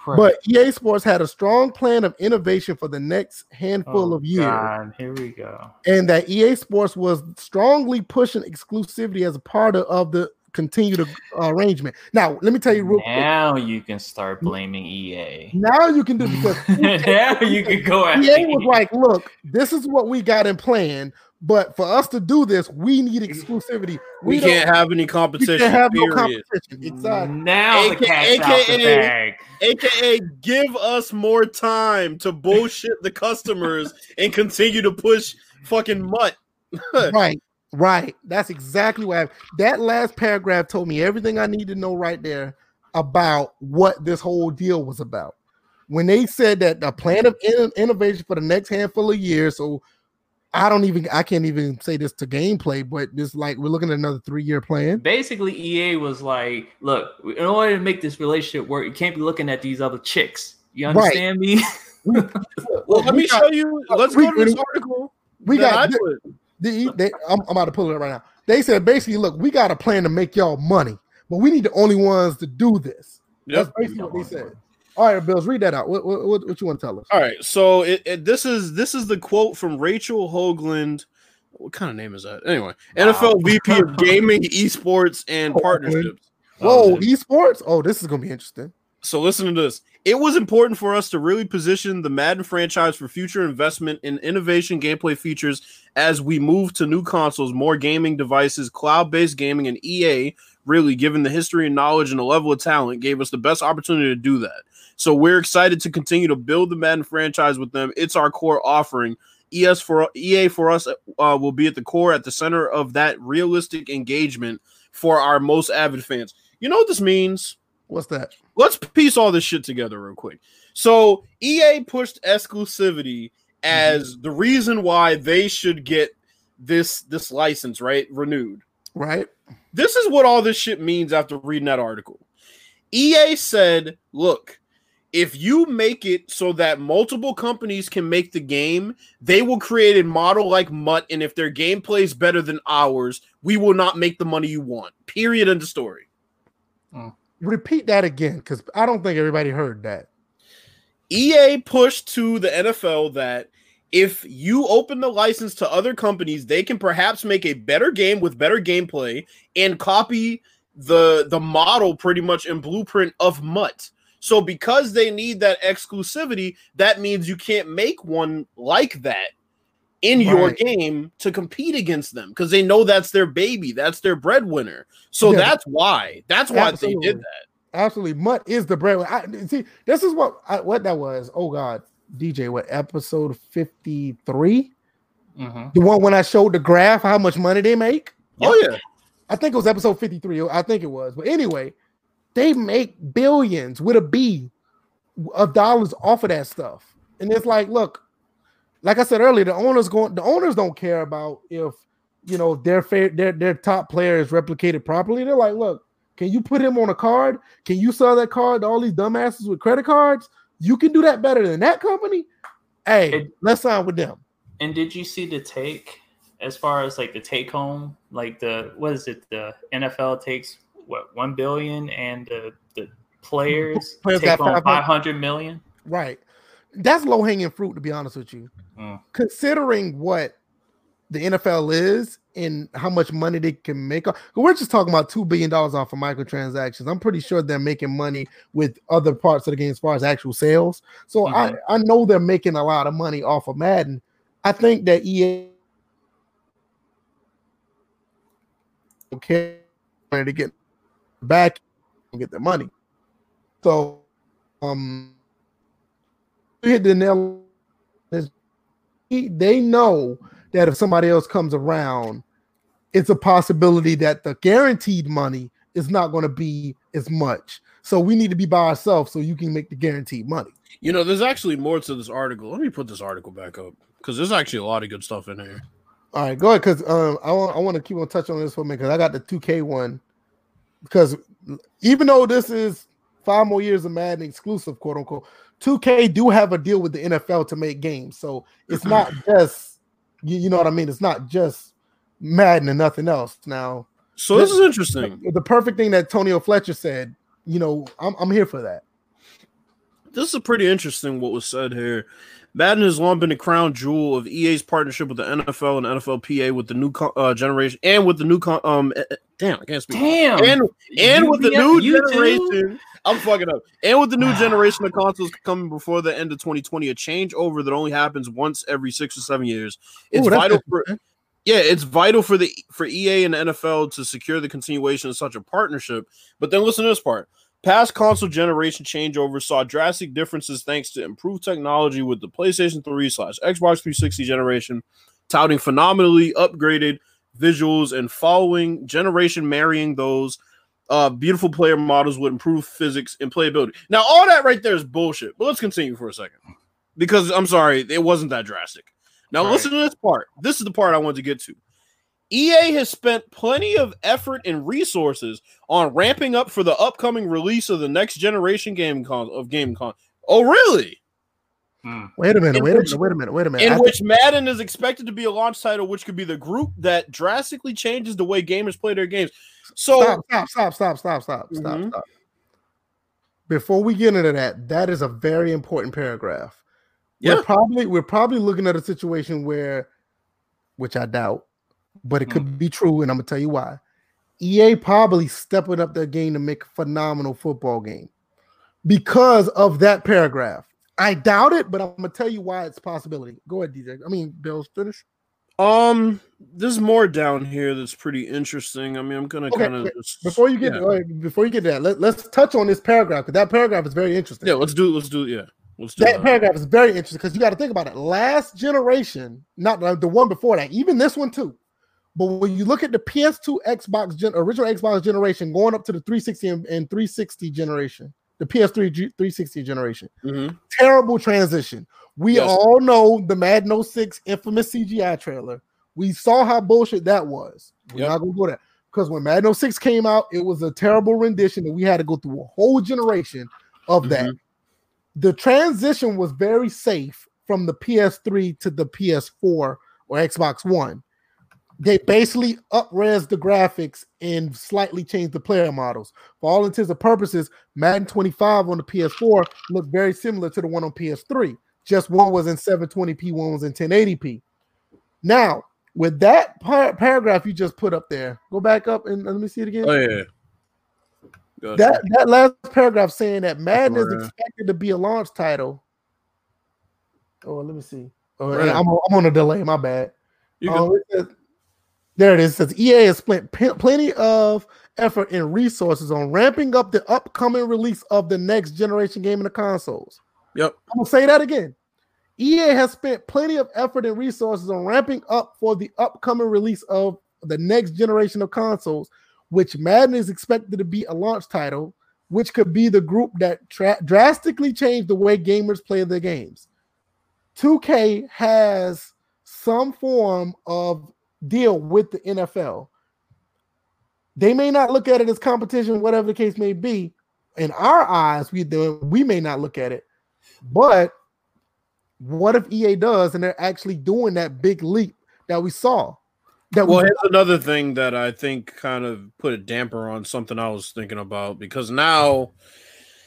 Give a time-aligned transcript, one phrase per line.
[0.08, 0.18] Right.
[0.18, 4.26] But EA Sports had a strong plan of innovation for the next handful oh, of
[4.26, 4.48] years.
[4.48, 5.70] God, here we go.
[5.86, 11.02] And that EA Sports was strongly pushing exclusivity as a part of, of the continued
[11.02, 11.06] uh,
[11.40, 11.96] arrangement.
[12.14, 13.68] Now, let me tell you real now quick.
[13.68, 15.52] you can start blaming EA.
[15.54, 19.88] Now you can do because now you can go EA was like, look, this is
[19.88, 21.14] what we got in plan.
[21.44, 23.98] But for us to do this, we need exclusivity.
[24.22, 25.54] We, we can't have any competition.
[25.54, 26.10] We can't have period.
[26.10, 26.84] no competition.
[26.84, 27.36] Exactly.
[27.36, 29.34] Now AKA, the cat's AKA, out the bag.
[29.62, 35.34] AKA, give us more time to bullshit the customers and continue to push
[35.64, 36.36] fucking MUT.
[37.12, 37.42] right.
[37.74, 38.16] Right.
[38.26, 39.40] That's exactly what happened.
[39.58, 42.56] That last paragraph told me everything I need to know right there
[42.94, 45.36] about what this whole deal was about.
[45.88, 49.58] When they said that the plan of in- innovation for the next handful of years,
[49.58, 49.82] so
[50.54, 53.90] I don't even I can't even say this to gameplay, but this like we're looking
[53.90, 55.00] at another three year plan.
[55.00, 59.22] Basically, EA was like, look, in order to make this relationship work, you can't be
[59.22, 60.56] looking at these other chicks.
[60.74, 61.58] You understand right.
[61.58, 61.64] me?
[62.06, 63.84] well, let me show you.
[63.90, 65.14] Let's we, go to this article.
[65.46, 65.90] We got
[66.62, 68.24] the, they, I'm, I'm about to pull it up right now.
[68.46, 70.98] They said basically, look, we got a plan to make y'all money,
[71.30, 73.20] but we need the only ones to do this.
[73.48, 73.66] Yep.
[73.66, 74.54] That's basically what they said.
[74.98, 75.88] All right, Bills, read that out.
[75.88, 77.08] What, what, what you want to tell us?
[77.12, 81.06] All right, so it, it, this is this is the quote from Rachel Hoagland.
[81.52, 82.42] What kind of name is that?
[82.46, 83.06] Anyway, wow.
[83.12, 86.30] NFL VP of Gaming, Esports, and Partnerships.
[86.60, 87.62] Whoa, um, esports!
[87.66, 88.74] Oh, this is gonna be interesting.
[89.02, 89.82] So listen to this.
[90.04, 94.18] It was important for us to really position the Madden franchise for future investment in
[94.20, 95.62] innovation gameplay features
[95.96, 100.36] as we move to new consoles, more gaming devices, cloud-based gaming, and EA
[100.66, 103.62] really given the history and knowledge and the level of talent gave us the best
[103.62, 104.64] opportunity to do that.
[104.96, 107.92] So we're excited to continue to build the Madden franchise with them.
[107.98, 109.18] It's our core offering.
[109.54, 112.94] ES for EA for us uh, will be at the core, at the center of
[112.94, 114.62] that realistic engagement
[114.92, 116.34] for our most avid fans.
[116.60, 117.58] You know what this means?
[117.92, 118.36] What's that?
[118.56, 120.40] Let's piece all this shit together real quick.
[120.74, 123.32] So EA pushed exclusivity
[123.64, 124.22] as mm-hmm.
[124.22, 126.12] the reason why they should get
[126.58, 128.62] this this license right renewed.
[128.96, 129.28] Right.
[129.74, 132.22] This is what all this shit means after reading that article.
[132.94, 134.62] EA said, "Look,
[135.12, 139.98] if you make it so that multiple companies can make the game, they will create
[139.98, 141.06] a model like MUT.
[141.10, 144.62] and if their gameplay is better than ours, we will not make the money you
[144.62, 144.94] want.
[145.08, 145.50] Period.
[145.50, 146.08] End of story.
[146.94, 150.10] Mm repeat that again because I don't think everybody heard that.
[151.10, 153.50] EA pushed to the NFL that
[153.92, 158.22] if you open the license to other companies, they can perhaps make a better game
[158.22, 159.26] with better gameplay
[159.56, 160.42] and copy
[160.74, 163.90] the the model pretty much in blueprint of MUT.
[164.22, 169.32] So because they need that exclusivity, that means you can't make one like that
[170.02, 170.28] in right.
[170.28, 174.88] your game to compete against them because they know that's their baby, that's their breadwinner.
[175.12, 175.38] So yeah.
[175.38, 176.24] that's why.
[176.28, 177.08] That's why Absolutely.
[177.08, 177.46] they did that.
[177.74, 179.48] Absolutely, MUT is the breadwinner.
[179.48, 181.30] see, this is what I, what that was.
[181.34, 181.84] Oh God,
[182.18, 184.74] DJ, what episode fifty three?
[185.40, 185.68] mm mm-hmm.
[185.74, 188.14] The one when I showed the graph how much money they make.
[188.42, 188.78] Oh yeah,
[189.30, 190.42] I think it was episode fifty three.
[190.42, 191.16] I think it was.
[191.16, 191.74] But anyway,
[192.34, 194.52] they make billions with a B
[195.34, 198.04] of dollars off of that stuff, and it's like, look,
[198.84, 201.74] like I said earlier, the owners going the owners don't care about if
[202.26, 205.24] you know their fair their their top player is replicated properly.
[205.24, 205.86] They're like, look,
[206.18, 207.38] can you put him on a card?
[207.66, 210.30] Can you sell that card to all these dumbasses with credit cards?
[210.60, 212.26] You can do that better than that company.
[212.86, 214.18] Hey, it, let's sign with them.
[214.60, 216.00] And did you see the take
[216.40, 217.96] as far as like the take home?
[218.12, 219.26] Like the what is it?
[219.30, 222.88] The NFL takes what one billion and the the
[223.22, 225.62] players, players take home five hundred million.
[225.86, 226.20] Right
[226.74, 228.50] that's low hanging fruit, to be honest with you.
[228.80, 229.02] Mm.
[229.14, 230.38] Considering what
[231.12, 234.06] the NFL is and how much money they can make.
[234.34, 236.90] We're just talking about two billion dollars off of microtransactions.
[236.90, 240.04] I'm pretty sure they're making money with other parts of the game as far as
[240.04, 240.82] actual sales.
[241.08, 241.36] So mm-hmm.
[241.36, 244.02] I, I know they're making a lot of money off of Madden.
[244.44, 245.50] I think that EA
[249.14, 249.58] okay
[250.12, 250.52] to get
[251.22, 251.60] back
[252.12, 252.70] and get their money.
[253.64, 254.02] So
[254.62, 255.14] um
[256.62, 257.42] hit the nail.
[259.10, 260.18] They know
[260.54, 262.24] that if somebody else comes around,
[262.94, 267.62] it's a possibility that the guaranteed money is not going to be as much.
[267.82, 270.52] So we need to be by ourselves so you can make the guaranteed money.
[270.82, 272.50] You know, there's actually more to this article.
[272.50, 275.28] Let me put this article back up because there's actually a lot of good stuff
[275.28, 275.62] in here.
[276.14, 276.62] All right, go ahead.
[276.62, 278.80] Because um, I want I want to keep on touching on this for a minute
[278.80, 280.00] because I got the 2K one.
[280.84, 281.16] Because
[281.82, 282.88] even though this is
[283.24, 285.26] five more years of Madden exclusive, quote unquote,
[285.62, 288.18] 2K do have a deal with the NFL to make games.
[288.18, 289.72] So it's not just
[290.24, 290.90] you, you know what I mean?
[290.90, 291.74] It's not just
[292.20, 293.38] Madden and nothing else.
[293.46, 295.20] Now, so this, this is interesting.
[295.24, 298.84] The, the, perfect thing that Tonio Fletcher said, you know, I'm, I'm here for that.
[300.12, 302.08] this is pretty interesting what was said here.
[302.54, 306.52] Madden has long been the crown jewel of EA's partnership with the NFL and NFLPA
[306.52, 309.66] with the new uh, generation and with the new con- um eh, eh, damn I
[309.66, 310.44] can't speak Damn.
[310.44, 310.62] and
[310.98, 312.12] and with the new you too?
[312.12, 316.32] generation I'm fucking up and with the new generation of consoles coming before the end
[316.32, 319.78] of 2020 a changeover that only happens once every six or seven years
[320.12, 320.86] it's Ooh, vital for
[321.44, 325.18] yeah, it's vital for the for EA and the NFL to secure the continuation of
[325.18, 326.08] such a partnership.
[326.40, 327.30] But then listen to this part.
[327.64, 333.10] Past console generation changeovers saw drastic differences thanks to improved technology with the PlayStation 3
[333.10, 334.82] slash Xbox 360 generation,
[335.30, 336.98] touting phenomenally upgraded
[337.40, 340.40] visuals and following generation marrying those
[340.90, 343.72] uh, beautiful player models with improved physics and playability.
[343.90, 345.38] Now, all that right there is bullshit.
[345.38, 346.40] But let's continue for a second.
[346.98, 348.86] Because I'm sorry, it wasn't that drastic.
[349.32, 349.52] Now, Right.
[349.52, 350.28] listen to this part.
[350.42, 351.56] This is the part I want to get to.
[352.32, 357.70] EA has spent plenty of effort and resources on ramping up for the upcoming release
[357.70, 359.94] of the next generation game con- of game con.
[360.28, 361.02] Oh, really?
[361.84, 362.06] Hmm.
[362.18, 362.58] Wait a minute.
[362.58, 362.98] In Wait a minute.
[363.00, 363.34] Wait a minute.
[363.34, 363.66] Wait a minute.
[363.66, 366.38] In I which Madden is expected to be a launch title, which could be the
[366.38, 369.32] group that drastically changes the way gamers play their games.
[369.76, 371.90] So, stop, stop, stop, stop, stop, stop, stop, Mhm.
[371.90, 372.04] stop.
[373.48, 376.62] Before we get into that, that is a very important paragraph.
[377.20, 377.36] Yeah.
[377.36, 379.90] We're probably we're probably looking at a situation where,
[380.78, 381.46] which I doubt,
[382.04, 383.80] but it could be true, and I'm gonna tell you why.
[384.40, 388.10] EA probably stepping up their game to make a phenomenal football game
[388.88, 390.66] because of that paragraph.
[390.98, 393.38] I doubt it, but I'm gonna tell you why it's a possibility.
[393.48, 394.00] Go ahead, DJ.
[394.06, 395.04] I mean, Bill's finish.
[395.60, 396.20] um,
[396.56, 398.98] there's more down here that's pretty interesting.
[398.98, 399.92] I mean, I'm gonna Okay, kind of
[400.24, 400.82] Before you get yeah.
[400.82, 403.94] uh, before you get that, let, let's touch on this paragraph because that paragraph is
[403.94, 404.48] very interesting.
[404.48, 404.92] yeah, let's do it.
[404.92, 405.30] let's do it.
[405.30, 405.46] yeah,
[405.78, 406.24] let's do that that.
[406.24, 407.96] paragraph is very interesting because you got to think about it.
[407.96, 411.56] Last generation, not the one before that, even this one too.
[412.16, 415.92] But when you look at the PS2 Xbox gen, original Xbox generation going up to
[415.94, 420.58] the 360 and, and 360 generation, the PS3 G- 360 generation, Mhm.
[420.72, 421.88] terrible transition.
[422.18, 422.50] We Yes.
[422.50, 425.62] all know the Madden 06 infamous CGI trailer.
[425.96, 427.72] We saw how bullshit that was.
[427.94, 428.10] We're Yep.
[428.10, 428.60] not gonna go there
[428.92, 432.04] because when Madden 06 came out, it was a terrible rendition, and we had to
[432.04, 433.48] go through a whole generation
[433.88, 434.26] of that.
[434.26, 435.20] Mm-hmm.
[435.22, 441.04] The transition was very safe from the PS3 to the PS4 or Xbox One.
[441.84, 446.14] They basically upres the graphics and slightly changed the player models.
[446.40, 450.68] For all intents and purposes, Madden 25 on the PS4 looked very similar to the
[450.68, 451.58] one on PS3.
[451.84, 454.44] Just one was in 720p, one was in 1080p.
[455.24, 455.64] Now,
[455.96, 459.48] with that par- paragraph you just put up there, go back up and let me
[459.48, 459.86] see it again.
[459.90, 460.22] Oh yeah.
[461.62, 461.78] Gotcha.
[461.78, 465.84] that that last paragraph saying that Madden is expected to be a launch title.
[467.44, 468.12] Oh, let me see.
[468.40, 468.70] Oh, Right.
[468.70, 469.64] I'm, I'm on a delay.
[469.64, 470.12] My bad.
[470.60, 471.36] You Oh, go- it says-
[472.18, 472.52] there it is.
[472.52, 477.08] It says EA has spent p- plenty of effort and resources on ramping up the
[477.10, 480.20] upcoming release of the next generation game in the consoles.
[480.56, 480.76] Yep.
[480.92, 481.76] I'm gonna say that again.
[482.38, 486.84] EA has spent plenty of effort and resources on ramping up for the upcoming release
[486.84, 489.10] of the next generation of consoles,
[489.50, 491.94] which Madden is expected to be a launch title,
[492.30, 496.68] which could be the group that tra- drastically changed the way gamers play their games.
[497.58, 501.12] 2K has some form of
[501.48, 502.88] deal with the NFL.
[504.36, 507.14] They may not look at it as competition, whatever the case may be.
[507.58, 510.06] In our eyes, we do we may not look at it,
[510.62, 511.12] but
[512.20, 515.16] what if EA does and they're actually doing that big leap
[515.50, 516.16] that we saw?
[516.72, 520.24] That Well, we, here's another thing that I think kind of put a damper on
[520.24, 522.52] something I was thinking about because now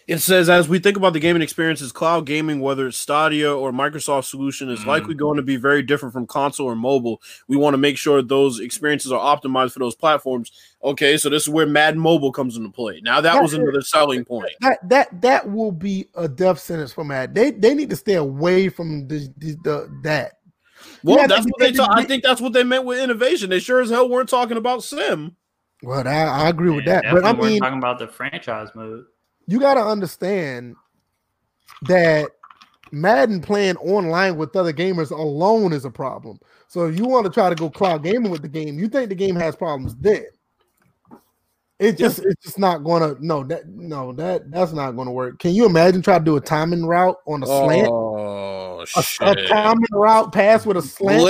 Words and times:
it 0.07 0.19
says 0.19 0.49
as 0.51 0.69
we 0.69 0.79
think 0.79 0.97
about 0.97 1.13
the 1.15 1.21
gaming 1.21 1.41
experiences, 1.43 1.93
cloud 1.93 2.27
gaming, 2.27 2.61
whether 2.61 2.87
it's 2.89 2.99
Stadia 2.99 3.55
or 3.55 3.73
Microsoft 3.73 4.25
solution, 4.25 4.69
is 4.69 4.81
Mhm. 4.81 4.87
likely 4.87 5.15
going 5.15 5.37
to 5.37 5.43
be 5.43 5.57
very 5.57 5.83
different 5.83 6.13
from 6.13 6.27
console 6.27 6.67
or 6.67 6.77
mobile. 6.77 7.23
We 7.49 7.57
want 7.57 7.75
to 7.75 7.79
make 7.79 7.97
sure 7.97 8.21
those 8.23 8.61
experiences 8.61 9.13
are 9.13 9.21
optimized 9.37 9.73
for 9.73 9.79
those 9.79 9.95
platforms. 9.95 10.53
Okay, 10.83 11.17
so 11.17 11.29
this 11.31 11.43
is 11.45 11.49
where 11.49 11.67
Madden 11.67 11.99
Mobile 12.01 12.33
comes 12.33 12.57
into 12.57 12.69
play. 12.71 13.01
Now 13.03 13.21
that 13.23 13.41
was 13.41 13.55
another 13.55 13.81
selling 13.83 14.25
point. 14.25 14.51
that 14.61 14.79
that 14.89 15.23
that 15.23 15.51
will 15.51 15.73
be 15.73 16.09
a 16.15 16.29
death 16.29 16.59
sentence 16.59 16.93
for 16.93 17.05
Matt. 17.05 17.35
They 17.35 17.51
they 17.53 17.75
need 17.75 17.91
to 17.91 17.97
stay 17.97 18.15
away 18.15 18.69
from 18.69 19.09
the, 19.09 19.29
the, 19.39 19.57
the 19.65 20.01
that. 20.03 20.33
Well, 21.03 21.17
Yeah, 21.17 21.27
that's 21.27 21.45
they- 21.47 21.51
what 21.51 21.61
they. 21.61 21.71
they- 21.71 21.77
Ta- 21.79 21.89
I 21.93 22.05
think 22.05 22.23
that's 22.23 22.41
what 22.43 22.53
they 22.53 22.63
meant 22.65 22.85
with 22.85 22.99
innovation. 22.99 23.49
They 23.51 23.59
sure 23.59 23.81
as 23.81 23.91
hell 23.91 24.09
weren't 24.09 24.29
talking 24.29 24.57
about 24.59 24.83
sim. 24.83 25.37
Well, 25.83 26.07
I, 26.07 26.13
I 26.25 26.49
agree 26.49 26.71
with 26.71 26.85
that, 26.87 27.05
but 27.05 27.19
I 27.25 27.33
definitely 27.33 27.41
we're 27.41 27.51
mean, 27.53 27.61
talking 27.61 27.79
about 27.79 27.99
the 27.99 28.07
franchise 28.09 28.69
mode. 28.75 29.05
You 29.47 29.61
got 29.61 29.75
to 29.75 29.83
understand 29.83 30.77
that 31.83 32.31
Madden 32.93 33.41
playing 33.41 33.77
online 33.79 34.37
with 34.37 34.55
other 34.57 34.73
gamers 34.73 35.11
alone 35.11 35.73
is 35.73 35.85
a 35.85 35.91
problem. 35.91 36.39
So 36.69 36.87
if 36.87 36.99
you 36.99 37.07
want 37.07 37.27
to 37.27 37.33
try 37.33 37.49
to 37.49 37.55
go 37.55 37.71
cloud 37.71 38.03
gaming 38.03 38.31
with 38.31 38.43
the 38.43 38.49
game, 38.49 38.79
you 38.79 38.89
think 38.89 39.09
the 39.09 39.15
game 39.15 39.37
has 39.37 39.57
problems 39.57 39.95
then. 39.97 40.27
It 41.81 41.99
just 41.99 42.21
it's 42.21 42.43
just 42.43 42.59
not 42.59 42.85
gonna 42.85 43.17
no 43.19 43.43
that 43.45 43.69
no 43.69 44.13
that 44.13 44.49
that's 44.51 44.73
not 44.73 44.93
gonna 44.93 45.11
work. 45.11 45.41
Can 45.41 45.55
you 45.55 45.67
imagine 45.67 46.03
trying 46.03 46.21
to 46.21 46.25
do 46.25 46.37
a 46.37 46.41
timing 46.41 46.87
route 46.87 47.17
on 47.27 47.43
a 47.43 47.47
slant? 47.47 47.89
Oh 47.91 48.85
A, 48.97 49.31
a 49.31 49.47
timing 49.49 49.85
route 49.93 50.33
pass 50.33 50.65
with 50.65 50.77
a 50.77 50.83
slant. 50.83 51.21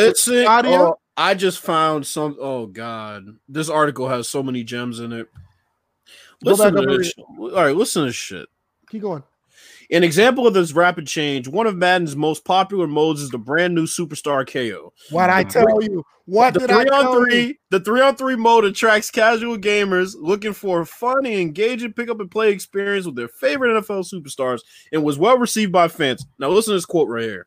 audio? 0.46 0.72
oh, 0.72 0.98
I 1.16 1.34
just 1.34 1.60
found 1.60 2.06
some. 2.06 2.36
Oh 2.38 2.66
God, 2.66 3.38
this 3.48 3.70
article 3.70 4.08
has 4.08 4.28
so 4.28 4.42
many 4.42 4.64
gems 4.64 5.00
in 5.00 5.12
it. 5.12 5.28
Go 6.44 6.50
Listen 6.50 6.74
to 6.74 6.82
up 6.82 6.88
and 6.88 7.00
this. 7.00 7.14
All 7.38 7.50
right, 7.52 7.74
listen 7.74 8.02
to 8.02 8.06
this 8.06 8.16
shit. 8.16 8.48
Keep 8.90 9.02
going. 9.02 9.22
An 9.90 10.02
example 10.02 10.46
of 10.46 10.54
this 10.54 10.72
rapid 10.72 11.06
change, 11.06 11.46
one 11.46 11.66
of 11.66 11.76
Madden's 11.76 12.16
most 12.16 12.44
popular 12.44 12.86
modes 12.86 13.20
is 13.20 13.30
the 13.30 13.38
brand 13.38 13.74
new 13.74 13.86
Superstar 13.86 14.46
KO. 14.46 14.92
What 15.10 15.30
I 15.30 15.44
tell 15.44 15.82
you? 15.82 16.04
What 16.26 16.54
the 16.54 16.60
did 16.60 16.70
three 16.70 16.80
I 16.80 16.84
tell 16.84 16.94
on 16.94 17.20
you? 17.20 17.30
three, 17.30 17.58
the 17.70 17.80
three 17.80 18.00
on 18.00 18.16
three 18.16 18.36
mode 18.36 18.64
attracts 18.64 19.10
casual 19.10 19.58
gamers 19.58 20.14
looking 20.18 20.54
for 20.54 20.80
a 20.80 20.86
fun 20.86 21.26
and 21.26 21.34
engaging 21.34 21.92
pick 21.92 22.08
up 22.08 22.20
and 22.20 22.30
play 22.30 22.50
experience 22.50 23.04
with 23.06 23.16
their 23.16 23.28
favorite 23.28 23.82
NFL 23.82 24.10
superstars 24.10 24.60
and 24.92 25.04
was 25.04 25.18
well 25.18 25.38
received 25.38 25.72
by 25.72 25.88
fans. 25.88 26.26
Now 26.38 26.48
listen 26.48 26.72
to 26.72 26.76
this 26.76 26.86
quote 26.86 27.08
right 27.08 27.24
here. 27.24 27.46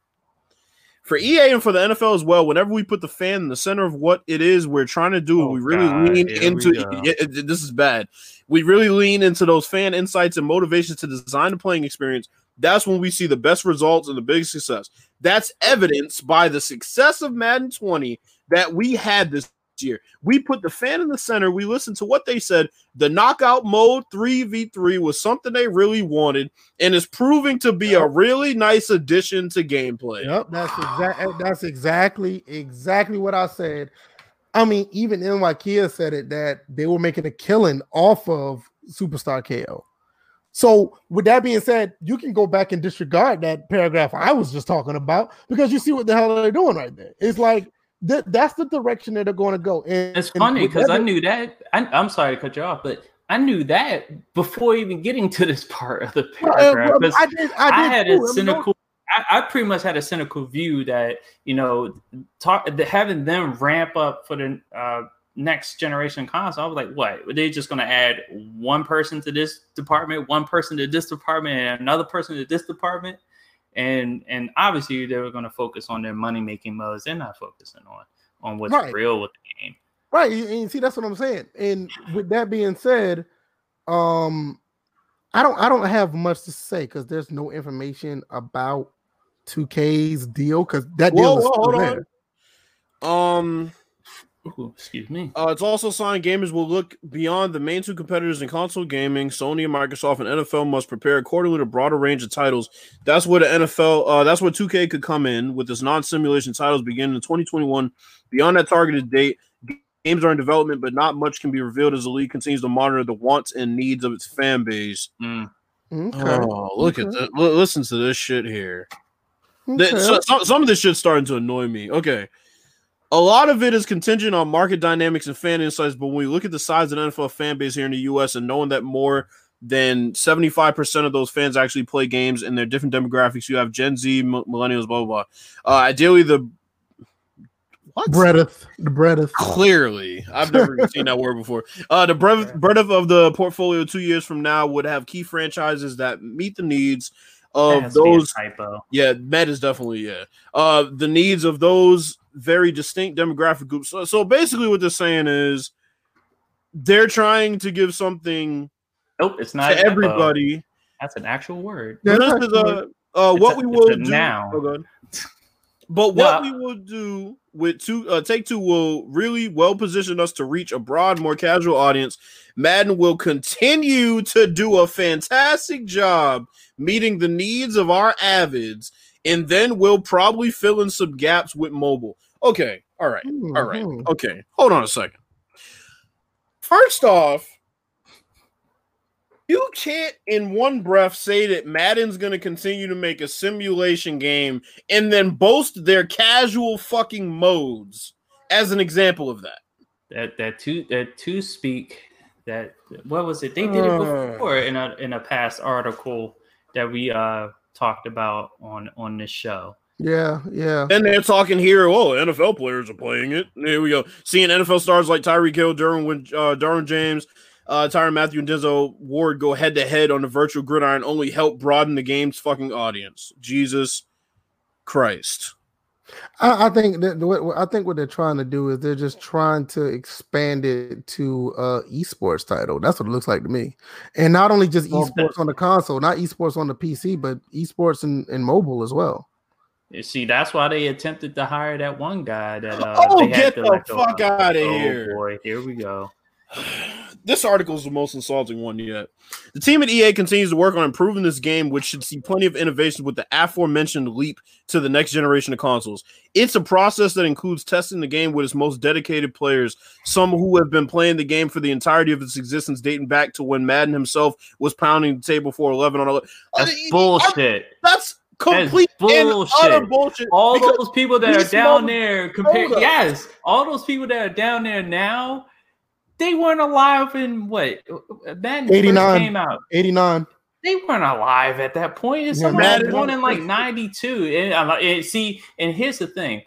For 1.07 1.17
EA 1.17 1.51
and 1.51 1.63
for 1.63 1.71
the 1.71 1.79
NFL 1.79 2.15
as 2.15 2.23
well, 2.25 2.45
whenever 2.45 2.73
we 2.73 2.83
put 2.83 2.99
the 2.99 3.07
fan 3.07 3.43
in 3.43 3.47
the 3.47 3.55
center 3.55 3.85
of 3.85 3.93
what 3.93 4.23
it 4.27 4.41
is 4.41 4.67
we're 4.67 4.85
trying 4.85 5.13
to 5.13 5.21
do, 5.21 5.41
Oh, 5.41 5.51
we 5.51 5.61
really 5.61 5.87
God, 5.87 6.09
lean 6.09 6.27
into 6.43 6.69
it- 7.05 7.47
this 7.47 7.63
is 7.63 7.71
bad. 7.71 8.07
We 8.49 8.63
really 8.63 8.89
lean 8.89 9.23
into 9.23 9.45
those 9.45 9.65
fan 9.65 9.93
insights 9.93 10.35
and 10.35 10.45
motivations 10.45 10.99
to 10.99 11.07
design 11.07 11.51
the 11.51 11.57
playing 11.57 11.85
experience. 11.85 12.27
That's 12.57 12.85
when 12.85 12.99
we 12.99 13.09
see 13.09 13.25
the 13.25 13.37
best 13.37 13.63
results 13.63 14.09
and 14.09 14.17
the 14.17 14.21
biggest 14.21 14.51
success. 14.51 14.89
That's 15.21 15.51
evidenced 15.61 16.27
by 16.27 16.49
the 16.49 16.59
success 16.59 17.21
of 17.21 17.33
Madden 17.33 17.71
20 17.71 18.19
that 18.49 18.73
we 18.73 18.93
had 18.93 19.31
this 19.31 19.49
year. 19.81 19.99
We 20.21 20.39
put 20.39 20.61
the 20.61 20.69
fan 20.69 21.01
in 21.01 21.07
the 21.07 21.17
center. 21.17 21.51
We 21.51 21.65
listened 21.65 21.97
to 21.97 22.05
what 22.05 22.25
they 22.25 22.39
said. 22.39 22.69
The 22.95 23.09
knockout 23.09 23.65
mode 23.65 24.03
3v3 24.13 24.99
was 24.99 25.19
something 25.19 25.53
they 25.53 25.67
really 25.67 26.01
wanted 26.01 26.51
and 26.79 26.95
is 26.95 27.05
proving 27.05 27.59
to 27.59 27.71
be 27.71 27.93
a 27.93 28.05
really 28.05 28.53
nice 28.53 28.89
addition 28.89 29.49
to 29.49 29.63
gameplay. 29.63 30.25
Yep, 30.25 30.47
that's 30.51 30.77
exactly 30.77 31.33
that's 31.39 31.63
exactly 31.63 32.43
exactly 32.47 33.17
what 33.17 33.33
I 33.33 33.47
said. 33.47 33.91
I 34.53 34.65
mean, 34.65 34.87
even 34.91 35.19
NYKia 35.19 35.91
said 35.91 36.13
it 36.13 36.29
that 36.29 36.61
they 36.67 36.87
were 36.87 36.99
making 36.99 37.25
a 37.25 37.31
killing 37.31 37.81
off 37.91 38.27
of 38.27 38.63
Superstar 38.89 39.45
KO. 39.45 39.85
So, 40.51 40.97
with 41.09 41.25
that 41.25 41.43
being 41.43 41.59
said, 41.59 41.93
you 42.01 42.17
can 42.17 42.33
go 42.33 42.47
back 42.47 42.71
and 42.71 42.81
disregard 42.81 43.41
that 43.41 43.69
paragraph 43.69 44.15
I 44.15 44.33
was 44.33 44.51
just 44.51 44.65
talking 44.65 44.95
about 44.95 45.31
because 45.47 45.71
you 45.71 45.77
see 45.77 45.91
what 45.91 46.07
the 46.07 46.15
hell 46.15 46.33
they're 46.35 46.51
doing 46.51 46.75
right 46.75 46.95
there. 46.95 47.13
It's 47.19 47.37
like 47.37 47.71
that 48.01 48.31
that's 48.31 48.53
the 48.53 48.65
direction 48.65 49.15
that 49.15 49.25
they're 49.25 49.33
going 49.33 49.53
to 49.53 49.57
go. 49.57 49.83
And 49.83 50.15
It's 50.15 50.29
funny 50.29 50.67
because 50.67 50.89
I 50.89 50.97
knew 50.97 51.21
that. 51.21 51.61
I, 51.73 51.85
I'm 51.87 52.09
sorry 52.09 52.35
to 52.35 52.41
cut 52.41 52.55
you 52.55 52.63
off, 52.63 52.83
but 52.83 53.03
I 53.29 53.37
knew 53.37 53.63
that 53.65 54.33
before 54.33 54.75
even 54.75 55.01
getting 55.01 55.29
to 55.31 55.45
this 55.45 55.65
part 55.65 56.03
of 56.03 56.13
the 56.13 56.29
Well, 56.41 56.53
paragraph. 56.53 57.13
I 57.17 57.25
did. 57.25 57.51
I, 57.57 57.69
I, 57.69 57.87
had 57.87 58.07
too. 58.07 58.23
A 58.23 58.27
cynical. 58.29 58.75
I, 59.09 59.39
I 59.39 59.41
pretty 59.41 59.67
much 59.67 59.83
had 59.83 59.97
a 59.97 60.01
cynical 60.01 60.45
view 60.45 60.85
that 60.85 61.17
you 61.43 61.55
know, 61.55 62.01
talk 62.39 62.69
the, 62.75 62.85
having 62.85 63.25
them 63.25 63.53
ramp 63.53 63.95
up 63.95 64.27
for 64.27 64.35
the 64.35 64.61
uh, 64.75 65.03
next 65.35 65.79
generation 65.79 66.27
console. 66.27 66.65
I 66.65 66.67
was 66.67 66.75
like, 66.75 66.93
what? 66.93 67.25
Were 67.25 67.33
they 67.33 67.49
just 67.49 67.69
going 67.69 67.79
to 67.79 67.85
add 67.85 68.23
one 68.29 68.83
person 68.83 69.21
to 69.21 69.31
this 69.31 69.61
department, 69.75 70.27
one 70.29 70.43
person 70.43 70.77
to 70.77 70.87
this 70.87 71.07
department, 71.07 71.57
and 71.57 71.81
another 71.81 72.03
person 72.03 72.35
to 72.35 72.45
this 72.45 72.65
department? 72.65 73.17
And 73.77 74.25
and 74.27 74.49
obviously 74.57 75.05
they 75.05 75.17
were 75.17 75.31
going 75.31 75.45
to 75.45 75.49
focus 75.49 75.85
on 75.87 76.01
their 76.01 76.13
money 76.13 76.41
making 76.41 76.75
modes. 76.75 77.05
They're 77.05 77.15
not 77.15 77.37
focusing 77.37 77.81
on 77.87 78.03
on 78.41 78.57
what's 78.57 78.73
Right. 78.73 78.93
real 78.93 79.21
with 79.21 79.31
the 79.31 79.63
game. 79.63 79.75
Right, 80.11 80.31
and 80.31 80.49
and 80.49 80.71
see 80.71 80.79
that's 80.79 80.97
what 80.97 81.05
I'm 81.05 81.15
saying. 81.15 81.45
And 81.57 81.89
with 82.13 82.27
that 82.29 82.49
being 82.49 82.75
said, 82.75 83.25
um, 83.87 84.59
I 85.33 85.43
don't 85.43 85.59
I 85.59 85.69
don't 85.69 85.85
have 85.85 86.13
much 86.13 86.43
to 86.43 86.51
say 86.51 86.81
because 86.81 87.05
there's 87.05 87.29
no 87.31 87.51
information 87.51 88.23
about 88.29 88.91
2K's 89.47 90.27
deal 90.27 90.63
because 90.65 90.85
that 90.97 91.15
deal 91.15 91.23
Whoa, 91.23 91.37
is 91.37 91.45
whoa, 91.45 91.51
still 91.51 91.63
hold 91.63 91.75
on. 91.75 92.05
there. 93.01 93.09
Um, 93.09 93.71
Ooh, 94.59 94.73
excuse 94.75 95.09
me. 95.09 95.31
uh, 95.35 95.47
it's 95.49 95.61
also 95.61 95.89
signed 95.89 96.23
gamers 96.23 96.51
will 96.51 96.67
look 96.67 96.95
beyond 97.09 97.53
the 97.53 97.59
main 97.59 97.81
two 97.81 97.93
competitors 97.95 98.41
in 98.41 98.49
console 98.49 98.85
gaming. 98.85 99.29
Sony 99.29 99.65
and 99.65 99.73
Microsoft 99.73 100.19
and 100.19 100.27
NFL 100.27 100.67
must 100.69 100.87
prepare 100.87 101.17
accordingly 101.17 101.57
to 101.59 101.65
broader 101.65 101.97
range 101.97 102.23
of 102.23 102.29
titles. 102.29 102.69
That's 103.05 103.25
where 103.27 103.39
the 103.39 103.45
NFL, 103.45 104.03
uh, 104.07 104.23
that's 104.23 104.41
where 104.41 104.51
2K 104.51 104.89
could 104.89 105.03
come 105.03 105.25
in 105.25 105.55
with 105.55 105.69
its 105.69 105.81
non-simulation 105.81 106.53
titles 106.53 106.81
beginning 106.81 107.15
in 107.15 107.21
2021. 107.21 107.91
Beyond 108.29 108.57
that 108.57 108.67
targeted 108.69 109.09
date, 109.09 109.37
games 110.05 110.23
are 110.23 110.31
in 110.31 110.37
development, 110.37 110.81
but 110.81 110.93
not 110.93 111.15
much 111.15 111.41
can 111.41 111.51
be 111.51 111.61
revealed 111.61 111.93
as 111.93 112.03
the 112.05 112.09
league 112.09 112.31
continues 112.31 112.61
to 112.61 112.69
monitor 112.69 113.03
the 113.03 113.13
wants 113.13 113.53
and 113.53 113.75
needs 113.75 114.03
of 114.03 114.13
its 114.13 114.25
fan 114.25 114.63
base. 114.63 115.09
Mm. 115.21 115.49
Okay. 115.91 116.19
Oh, 116.21 116.71
look 116.75 116.99
at 116.99 117.09
that! 117.11 117.29
L- 117.37 117.53
listen 117.53 117.81
to 117.83 117.95
this 117.95 118.17
shit 118.17 118.43
here. 118.45 118.89
That- 119.67 119.93
okay. 119.93 119.99
so- 119.99 120.19
some, 120.21 120.43
some 120.45 120.61
of 120.61 120.67
this 120.67 120.79
shit's 120.79 120.99
starting 120.99 121.23
to 121.25 121.35
annoy 121.37 121.67
me. 121.67 121.89
Okay. 121.91 122.27
A 123.11 123.19
lot 123.19 123.49
of 123.49 123.63
it 123.63 123.73
is 123.73 123.85
contingent 123.85 124.35
on 124.35 124.49
market 124.49 124.81
dynamics 124.81 125.27
and 125.27 125.37
fan 125.37 125.61
insights, 125.61 125.95
but 125.95 126.07
when 126.07 126.15
we 126.15 126.27
look 126.27 126.43
at 126.43 126.51
the 126.51 126.59
size 126.59 126.91
of 126.91 126.97
the 126.97 127.09
NFL 127.09 127.31
fan 127.31 127.57
base 127.57 127.75
here 127.75 127.85
in 127.85 127.91
the 127.91 127.99
US 127.99 128.35
and 128.35 128.45
knowing 128.45 128.69
that 128.69 128.83
more 128.83 129.29
than 129.61 130.11
75% 130.11 131.05
of 131.05 131.13
those 131.13 131.29
fans 131.29 131.55
actually 131.55 131.83
play 131.83 132.05
games 132.05 132.43
and 132.43 132.57
they're 132.57 132.65
different 132.65 132.93
demographics, 132.93 133.47
you 133.47 133.55
have 133.55 133.71
Gen 133.71 133.95
Z, 133.95 134.19
m- 134.19 134.43
millennials, 134.47 134.87
blah, 134.87 135.05
blah, 135.05 135.05
blah. 135.05 135.23
Uh, 135.65 135.77
ideally, 135.83 136.23
the. 136.23 136.49
What? 137.93 138.11
Breadth, 138.11 138.67
the 138.77 138.91
breadth. 138.91 139.33
Clearly, 139.33 140.23
I've 140.31 140.51
never 140.51 140.75
even 140.75 140.89
seen 140.89 141.05
that 141.05 141.17
word 141.17 141.35
before. 141.35 141.63
Uh, 141.89 142.05
the 142.05 142.13
breadth, 142.13 142.53
breadth 142.53 142.91
of 142.91 143.07
the 143.07 143.31
portfolio 143.31 143.85
two 143.85 144.01
years 144.01 144.23
from 144.23 144.43
now 144.43 144.67
would 144.67 144.85
have 144.85 145.07
key 145.07 145.23
franchises 145.23 145.97
that 145.97 146.21
meet 146.21 146.55
the 146.55 146.61
needs 146.61 147.11
of 147.55 147.81
has 147.81 147.93
to 147.95 148.03
be 148.03 148.11
those 148.11 148.31
typo. 148.33 148.85
yeah, 148.91 149.13
Met 149.13 149.49
is 149.49 149.59
definitely 149.59 150.01
yeah. 150.01 150.25
Uh, 150.53 150.85
the 150.93 151.07
needs 151.07 151.43
of 151.43 151.59
those 151.59 152.16
very 152.37 152.71
distinct 152.71 153.17
demographic 153.19 153.67
groups. 153.67 153.89
So, 153.89 154.05
so 154.05 154.23
basically, 154.23 154.67
what 154.67 154.79
they're 154.79 154.89
saying 154.89 155.27
is 155.27 155.71
they're 156.73 157.07
trying 157.07 157.59
to 157.59 157.71
give 157.71 157.93
something 157.95 158.69
Nope, 159.19 159.37
it's 159.39 159.55
not 159.55 159.69
to 159.69 159.75
a 159.81 159.85
everybody. 159.89 160.63
That's 161.01 161.15
an 161.15 161.25
actual 161.25 161.61
word. 161.61 161.99
This 162.03 162.17
is, 162.17 162.53
uh, 162.53 162.85
uh, 163.15 163.35
what 163.35 163.55
a- 163.55 163.59
we 163.59 163.65
will 163.65 163.87
do. 163.87 163.97
noun. 163.97 164.51
Oh, 164.53 164.77
But 165.89 166.15
what 166.15 166.43
No. 166.43 166.51
we 166.51 166.57
will 166.59 166.75
do 166.75 167.37
with 167.53 167.79
two 167.79 168.09
uh, 168.09 168.21
take 168.21 168.45
two 168.45 168.59
will 168.59 169.07
really 169.07 169.47
well 169.47 169.73
position 169.73 170.19
us 170.19 170.33
to 170.33 170.43
reach 170.43 170.71
a 170.73 170.79
broad, 170.79 171.19
more 171.19 171.35
casual 171.35 171.77
audience. 171.77 172.17
Madden 172.57 172.97
will 172.97 173.15
continue 173.15 174.21
to 174.23 174.47
do 174.47 174.79
a 174.79 174.87
fantastic 174.87 175.85
job 175.85 176.45
meeting 176.77 177.17
the 177.19 177.27
needs 177.29 177.77
of 177.77 177.89
our 177.89 178.13
avids, 178.21 178.91
and 179.23 179.47
then 179.47 179.77
we'll 179.77 180.01
probably 180.01 180.51
fill 180.51 180.81
in 180.81 180.89
some 180.89 181.15
gaps 181.15 181.55
with 181.55 181.71
mobile. 181.71 182.17
Okay, 182.43 182.83
all 182.99 183.09
right, 183.09 183.25
all 183.25 183.63
right, 183.63 183.83
Mhm. 183.83 184.07
okay. 184.07 184.43
Hold 184.53 184.71
on 184.71 184.83
a 184.83 184.87
second. 184.87 185.19
First 186.61 187.03
off, 187.03 187.47
you 189.47 189.69
can't 189.73 190.13
in 190.27 190.51
one 190.51 190.81
breath 190.81 191.15
say 191.15 191.47
that 191.47 191.65
Madden's 191.65 192.17
going 192.17 192.31
to 192.31 192.39
continue 192.39 192.87
to 192.87 192.95
make 192.95 193.21
a 193.21 193.27
simulation 193.27 194.19
game 194.19 194.61
and 194.89 195.11
then 195.11 195.29
boast 195.31 195.85
their 195.85 196.05
casual 196.05 196.77
fucking 196.77 197.29
modes 197.29 198.13
as 198.51 198.71
an 198.71 198.79
example 198.81 199.29
of 199.29 199.41
that. 199.43 199.59
That 200.09 200.37
that 200.37 200.59
two 200.59 200.85
that 200.89 201.17
two 201.17 201.41
speak 201.41 202.01
that 202.45 202.75
what 203.05 203.25
was 203.25 203.43
it? 203.43 203.55
They 203.55 203.67
did 203.67 203.85
it 203.85 203.91
Uh. 203.91 204.31
before 204.33 204.57
in 204.57 204.75
a 204.75 204.95
in 204.99 205.13
a 205.13 205.19
past 205.19 205.61
article 205.61 206.37
that 206.75 206.89
we 206.89 207.11
uh 207.11 207.49
talked 207.73 208.07
about 208.07 208.51
on 208.61 208.89
on 208.97 209.17
this 209.17 209.31
show. 209.31 209.75
Yeah, 209.99 210.41
yeah. 210.51 210.85
Then 210.87 211.03
they're 211.03 211.21
talking 211.21 211.57
here, 211.57 211.87
oh, 211.87 212.09
NFL 212.09 212.57
players 212.57 212.89
are 212.89 212.93
playing 212.95 213.31
it. 213.31 213.47
Here 213.55 213.81
we 213.81 213.89
go. 213.89 214.05
Seeing 214.23 214.49
NFL 214.49 214.81
stars 214.81 215.09
like 215.09 215.23
Tyreek 215.23 215.55
Hill, 215.55 215.73
Derwin, 215.75 216.31
uh, 216.33 216.55
Derwin 216.55 216.85
James, 216.85 217.25
uh, 217.65 217.87
Tyrann 217.91 218.13
Mathieu, 218.13 218.39
and 218.39 218.47
Denzel 218.47 218.95
Ward 218.99 219.39
go 219.39 219.53
head 219.53 219.75
to 219.75 219.87
head 219.87 220.11
on 220.11 220.21
the 220.21 220.27
virtual 220.27 220.63
gridiron 220.63 221.03
only 221.03 221.31
help 221.31 221.59
broaden 221.59 221.95
the 221.95 222.03
game's 222.03 222.37
fucking 222.37 222.71
audience. 222.71 223.31
Jesus 223.39 224.03
Christ. 224.85 225.55
I, 226.39 226.67
I 226.67 226.69
think 226.69 227.01
that 227.01 227.17
what 227.19 227.43
what- 227.43 227.57
I 227.57 227.65
think 227.65 227.85
what 227.85 227.97
they're 227.97 228.07
trying 228.07 228.37
to 228.37 228.45
do 228.45 228.69
is 228.69 228.79
they're 228.79 228.95
just 228.95 229.19
trying 229.19 229.65
to 229.67 229.85
expand 229.85 230.63
it 230.63 231.05
to 231.07 231.53
uh 231.57 231.81
esports 231.91 232.45
title. 232.47 232.79
That's 232.79 232.99
what 232.99 233.09
it 233.09 233.11
looks 233.11 233.27
like 233.27 233.43
to 233.43 233.49
me. 233.49 233.75
And 234.15 234.31
not 234.31 234.51
only 234.51 234.67
just 234.69 234.89
esports 234.89 235.37
on 235.37 235.47
the 235.47 235.53
console, 235.53 235.99
not 235.99 236.17
esports 236.17 236.55
on 236.55 236.67
the 236.67 236.75
PC, 236.75 237.19
but 237.19 237.39
esports 237.53 238.03
and, 238.03 238.27
in 238.29 238.43
mobile 238.43 238.83
as 238.83 238.93
well. 238.93 239.27
You 239.89 240.03
see, 240.03 240.25
that's 240.25 240.53
why 240.53 240.67
they 240.67 240.87
attempted 240.87 241.33
to 241.35 241.45
hire 241.45 241.77
that 241.77 241.97
one 241.97 242.23
guy 242.23 242.59
that 242.59 242.81
uh 242.83 242.95
Oh, 243.09 243.19
they 243.19 243.27
had 243.27 243.35
get 243.35 243.55
to 243.55 243.61
the 243.61 243.67
let 243.69 243.87
go 243.87 243.95
fuck 243.97 244.19
out 244.19 244.39
of. 244.41 244.41
outta 244.41 244.59
Oh, 244.63 244.77
here. 244.79 245.15
boy, 245.15 245.37
here 245.43 245.61
we 245.61 245.75
go. 245.75 246.11
This 247.25 247.43
article 247.43 247.75
is 247.75 247.83
the 247.83 247.91
most 247.91 248.13
insulting 248.15 248.61
one 248.61 248.79
yet. 248.79 249.09
The 249.53 249.59
team 249.59 249.83
at 249.83 249.89
EA 249.89 250.13
continues 250.13 250.51
to 250.51 250.55
work 250.55 250.77
on 250.77 250.85
improving 250.85 251.23
this 251.23 251.41
game, 251.41 251.69
which 251.69 251.83
should 251.83 252.01
see 252.01 252.21
plenty 252.21 252.45
of 252.45 252.55
innovations 252.55 253.01
with 253.01 253.17
the 253.17 253.27
aforementioned 253.33 254.07
leap 254.15 254.39
to 254.67 254.79
the 254.79 254.87
next 254.87 255.11
generation 255.11 255.51
of 255.51 255.59
consoles. 255.59 256.05
It's 256.33 256.55
a 256.55 256.61
process 256.61 257.13
that 257.15 257.25
includes 257.25 257.65
testing 257.65 257.99
the 257.99 258.07
game 258.07 258.31
with 258.31 258.45
its 258.45 258.55
most 258.55 258.79
dedicated 258.79 259.33
players, 259.33 259.75
some 260.05 260.29
who 260.31 260.55
have 260.57 260.69
been 260.69 260.87
playing 260.87 261.17
the 261.17 261.25
game 261.25 261.49
for 261.49 261.59
the 261.59 261.71
entirety 261.71 262.13
of 262.13 262.21
its 262.21 262.37
existence, 262.37 262.79
dating 262.79 263.07
back 263.07 263.33
to 263.33 263.43
when 263.43 263.65
Madden 263.65 263.93
himself 263.93 264.35
was 264.59 264.73
pounding 264.73 265.17
the 265.17 265.21
table 265.23 265.51
for 265.51 265.73
11 265.73 265.99
on 265.99 266.07
11. 266.07 266.29
That's 266.55 266.71
I 266.71 266.75
mean, 266.75 266.89
bullshit. 266.91 267.65
That's 267.83 267.83
That 267.83 267.99
is 267.99 268.15
complete 268.39 268.89
and 268.99 269.29
bullshit. 269.29 269.53
utter 269.63 269.85
bullshit. 269.85 270.27
all 270.31 270.59
those 270.59 270.89
people 270.91 271.19
that 271.19 271.35
are 271.35 271.49
down 271.49 271.85
there 271.85 272.29
compared 272.29 272.67
Hold 272.67 272.73
up. 272.73 272.79
yes 272.81 273.27
all 273.43 273.65
those 273.65 273.83
people 273.83 274.05
that 274.07 274.29
are 274.31 274.33
down 274.33 274.63
there 274.63 274.83
now 274.83 275.45
they 276.19 276.33
weren't 276.35 276.59
alive 276.61 277.15
in 277.15 277.47
what 277.47 277.79
Madden 278.37 278.67
first 278.67 278.73
89. 278.73 279.19
came 279.19 279.35
out 279.35 279.59
89. 279.71 280.25
They 280.63 280.75
weren't 280.87 281.03
alive 281.03 281.59
at 281.59 281.75
that 281.75 281.95
point. 281.95 282.27
It's 282.27 282.39
Yeah, 282.39 282.47
someone 282.47 282.63
Madden- 282.63 282.91
born 282.91 283.09
in 283.11 283.21
like 283.21 283.39
'92. 283.39 284.25
And, 284.25 284.53
uh, 284.53 284.73
and 284.73 285.05
see, 285.05 285.41
and 285.59 285.73
here's 285.75 285.99
the 285.99 286.07
thing: 286.07 286.41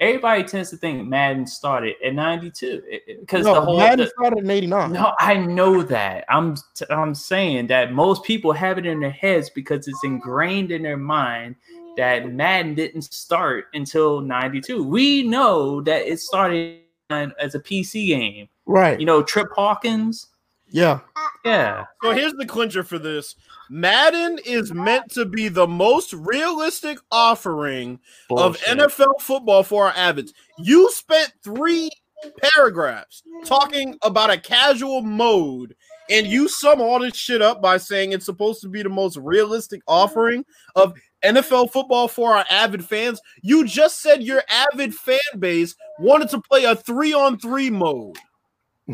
everybody 0.00 0.42
tends 0.42 0.70
to 0.70 0.76
think 0.76 1.06
Madden 1.06 1.46
started 1.46 1.94
in 2.02 2.16
'92 2.16 2.82
because 3.20 3.44
No, 3.44 3.54
the 3.54 3.60
whole. 3.60 3.78
Madden 3.78 4.06
the- 4.06 4.10
started 4.18 4.38
in 4.40 4.50
'89. 4.50 4.92
no, 4.92 5.12
I 5.20 5.34
know 5.36 5.82
that. 5.82 6.24
I'm 6.28 6.56
I'm 6.90 7.14
saying 7.14 7.66
that 7.68 7.92
most 7.92 8.24
people 8.24 8.52
have 8.52 8.78
it 8.78 8.86
in 8.86 9.00
their 9.00 9.10
heads 9.10 9.50
because 9.50 9.86
it's 9.86 10.02
ingrained 10.04 10.70
in 10.72 10.82
their 10.82 10.96
mind 10.96 11.56
that 11.96 12.32
Madden 12.32 12.74
didn't 12.74 13.02
start 13.02 13.66
until 13.74 14.20
'92. 14.20 14.82
We 14.82 15.22
know 15.22 15.80
that 15.82 16.06
it 16.06 16.18
started 16.20 16.80
as 17.10 17.54
a 17.54 17.60
PC 17.60 18.06
game. 18.08 18.48
Right. 18.66 18.98
You 18.98 19.06
know, 19.06 19.22
Trip 19.22 19.48
Hawkins. 19.54 20.28
Yeah. 20.70 21.00
Yeah. 21.44 21.84
So 22.02 22.12
here's 22.12 22.34
the 22.34 22.46
clincher 22.46 22.82
for 22.82 22.98
this. 22.98 23.34
Madden 23.70 24.38
is 24.44 24.72
meant 24.72 25.10
to 25.12 25.24
be 25.24 25.48
the 25.48 25.66
most 25.66 26.12
realistic 26.12 26.98
offering 27.10 28.00
Bullshit. 28.28 28.68
of 28.68 28.78
NFL 28.78 29.20
football 29.20 29.62
for 29.62 29.86
our 29.86 29.92
avids. 29.92 30.32
You 30.58 30.90
spent 30.90 31.32
three 31.42 31.90
paragraphs 32.42 33.22
talking 33.44 33.96
about 34.02 34.30
a 34.30 34.38
casual 34.38 35.02
mode, 35.02 35.74
and 36.10 36.26
you 36.26 36.48
sum 36.48 36.80
all 36.80 36.98
this 36.98 37.16
shit 37.16 37.40
up 37.40 37.62
by 37.62 37.76
saying 37.76 38.12
it's 38.12 38.26
supposed 38.26 38.60
to 38.62 38.68
be 38.68 38.82
the 38.82 38.88
most 38.88 39.16
realistic 39.16 39.80
offering 39.86 40.44
of 40.76 40.94
NFL 41.24 41.70
football 41.70 42.08
for 42.08 42.36
our 42.36 42.44
avid 42.50 42.84
fans. 42.84 43.20
You 43.42 43.66
just 43.66 44.00
said 44.00 44.22
your 44.22 44.42
avid 44.48 44.94
fan 44.94 45.18
base 45.38 45.74
wanted 45.98 46.28
to 46.30 46.40
play 46.40 46.64
a 46.64 46.74
three 46.74 47.14
on 47.14 47.38
three 47.38 47.70
mode. 47.70 48.16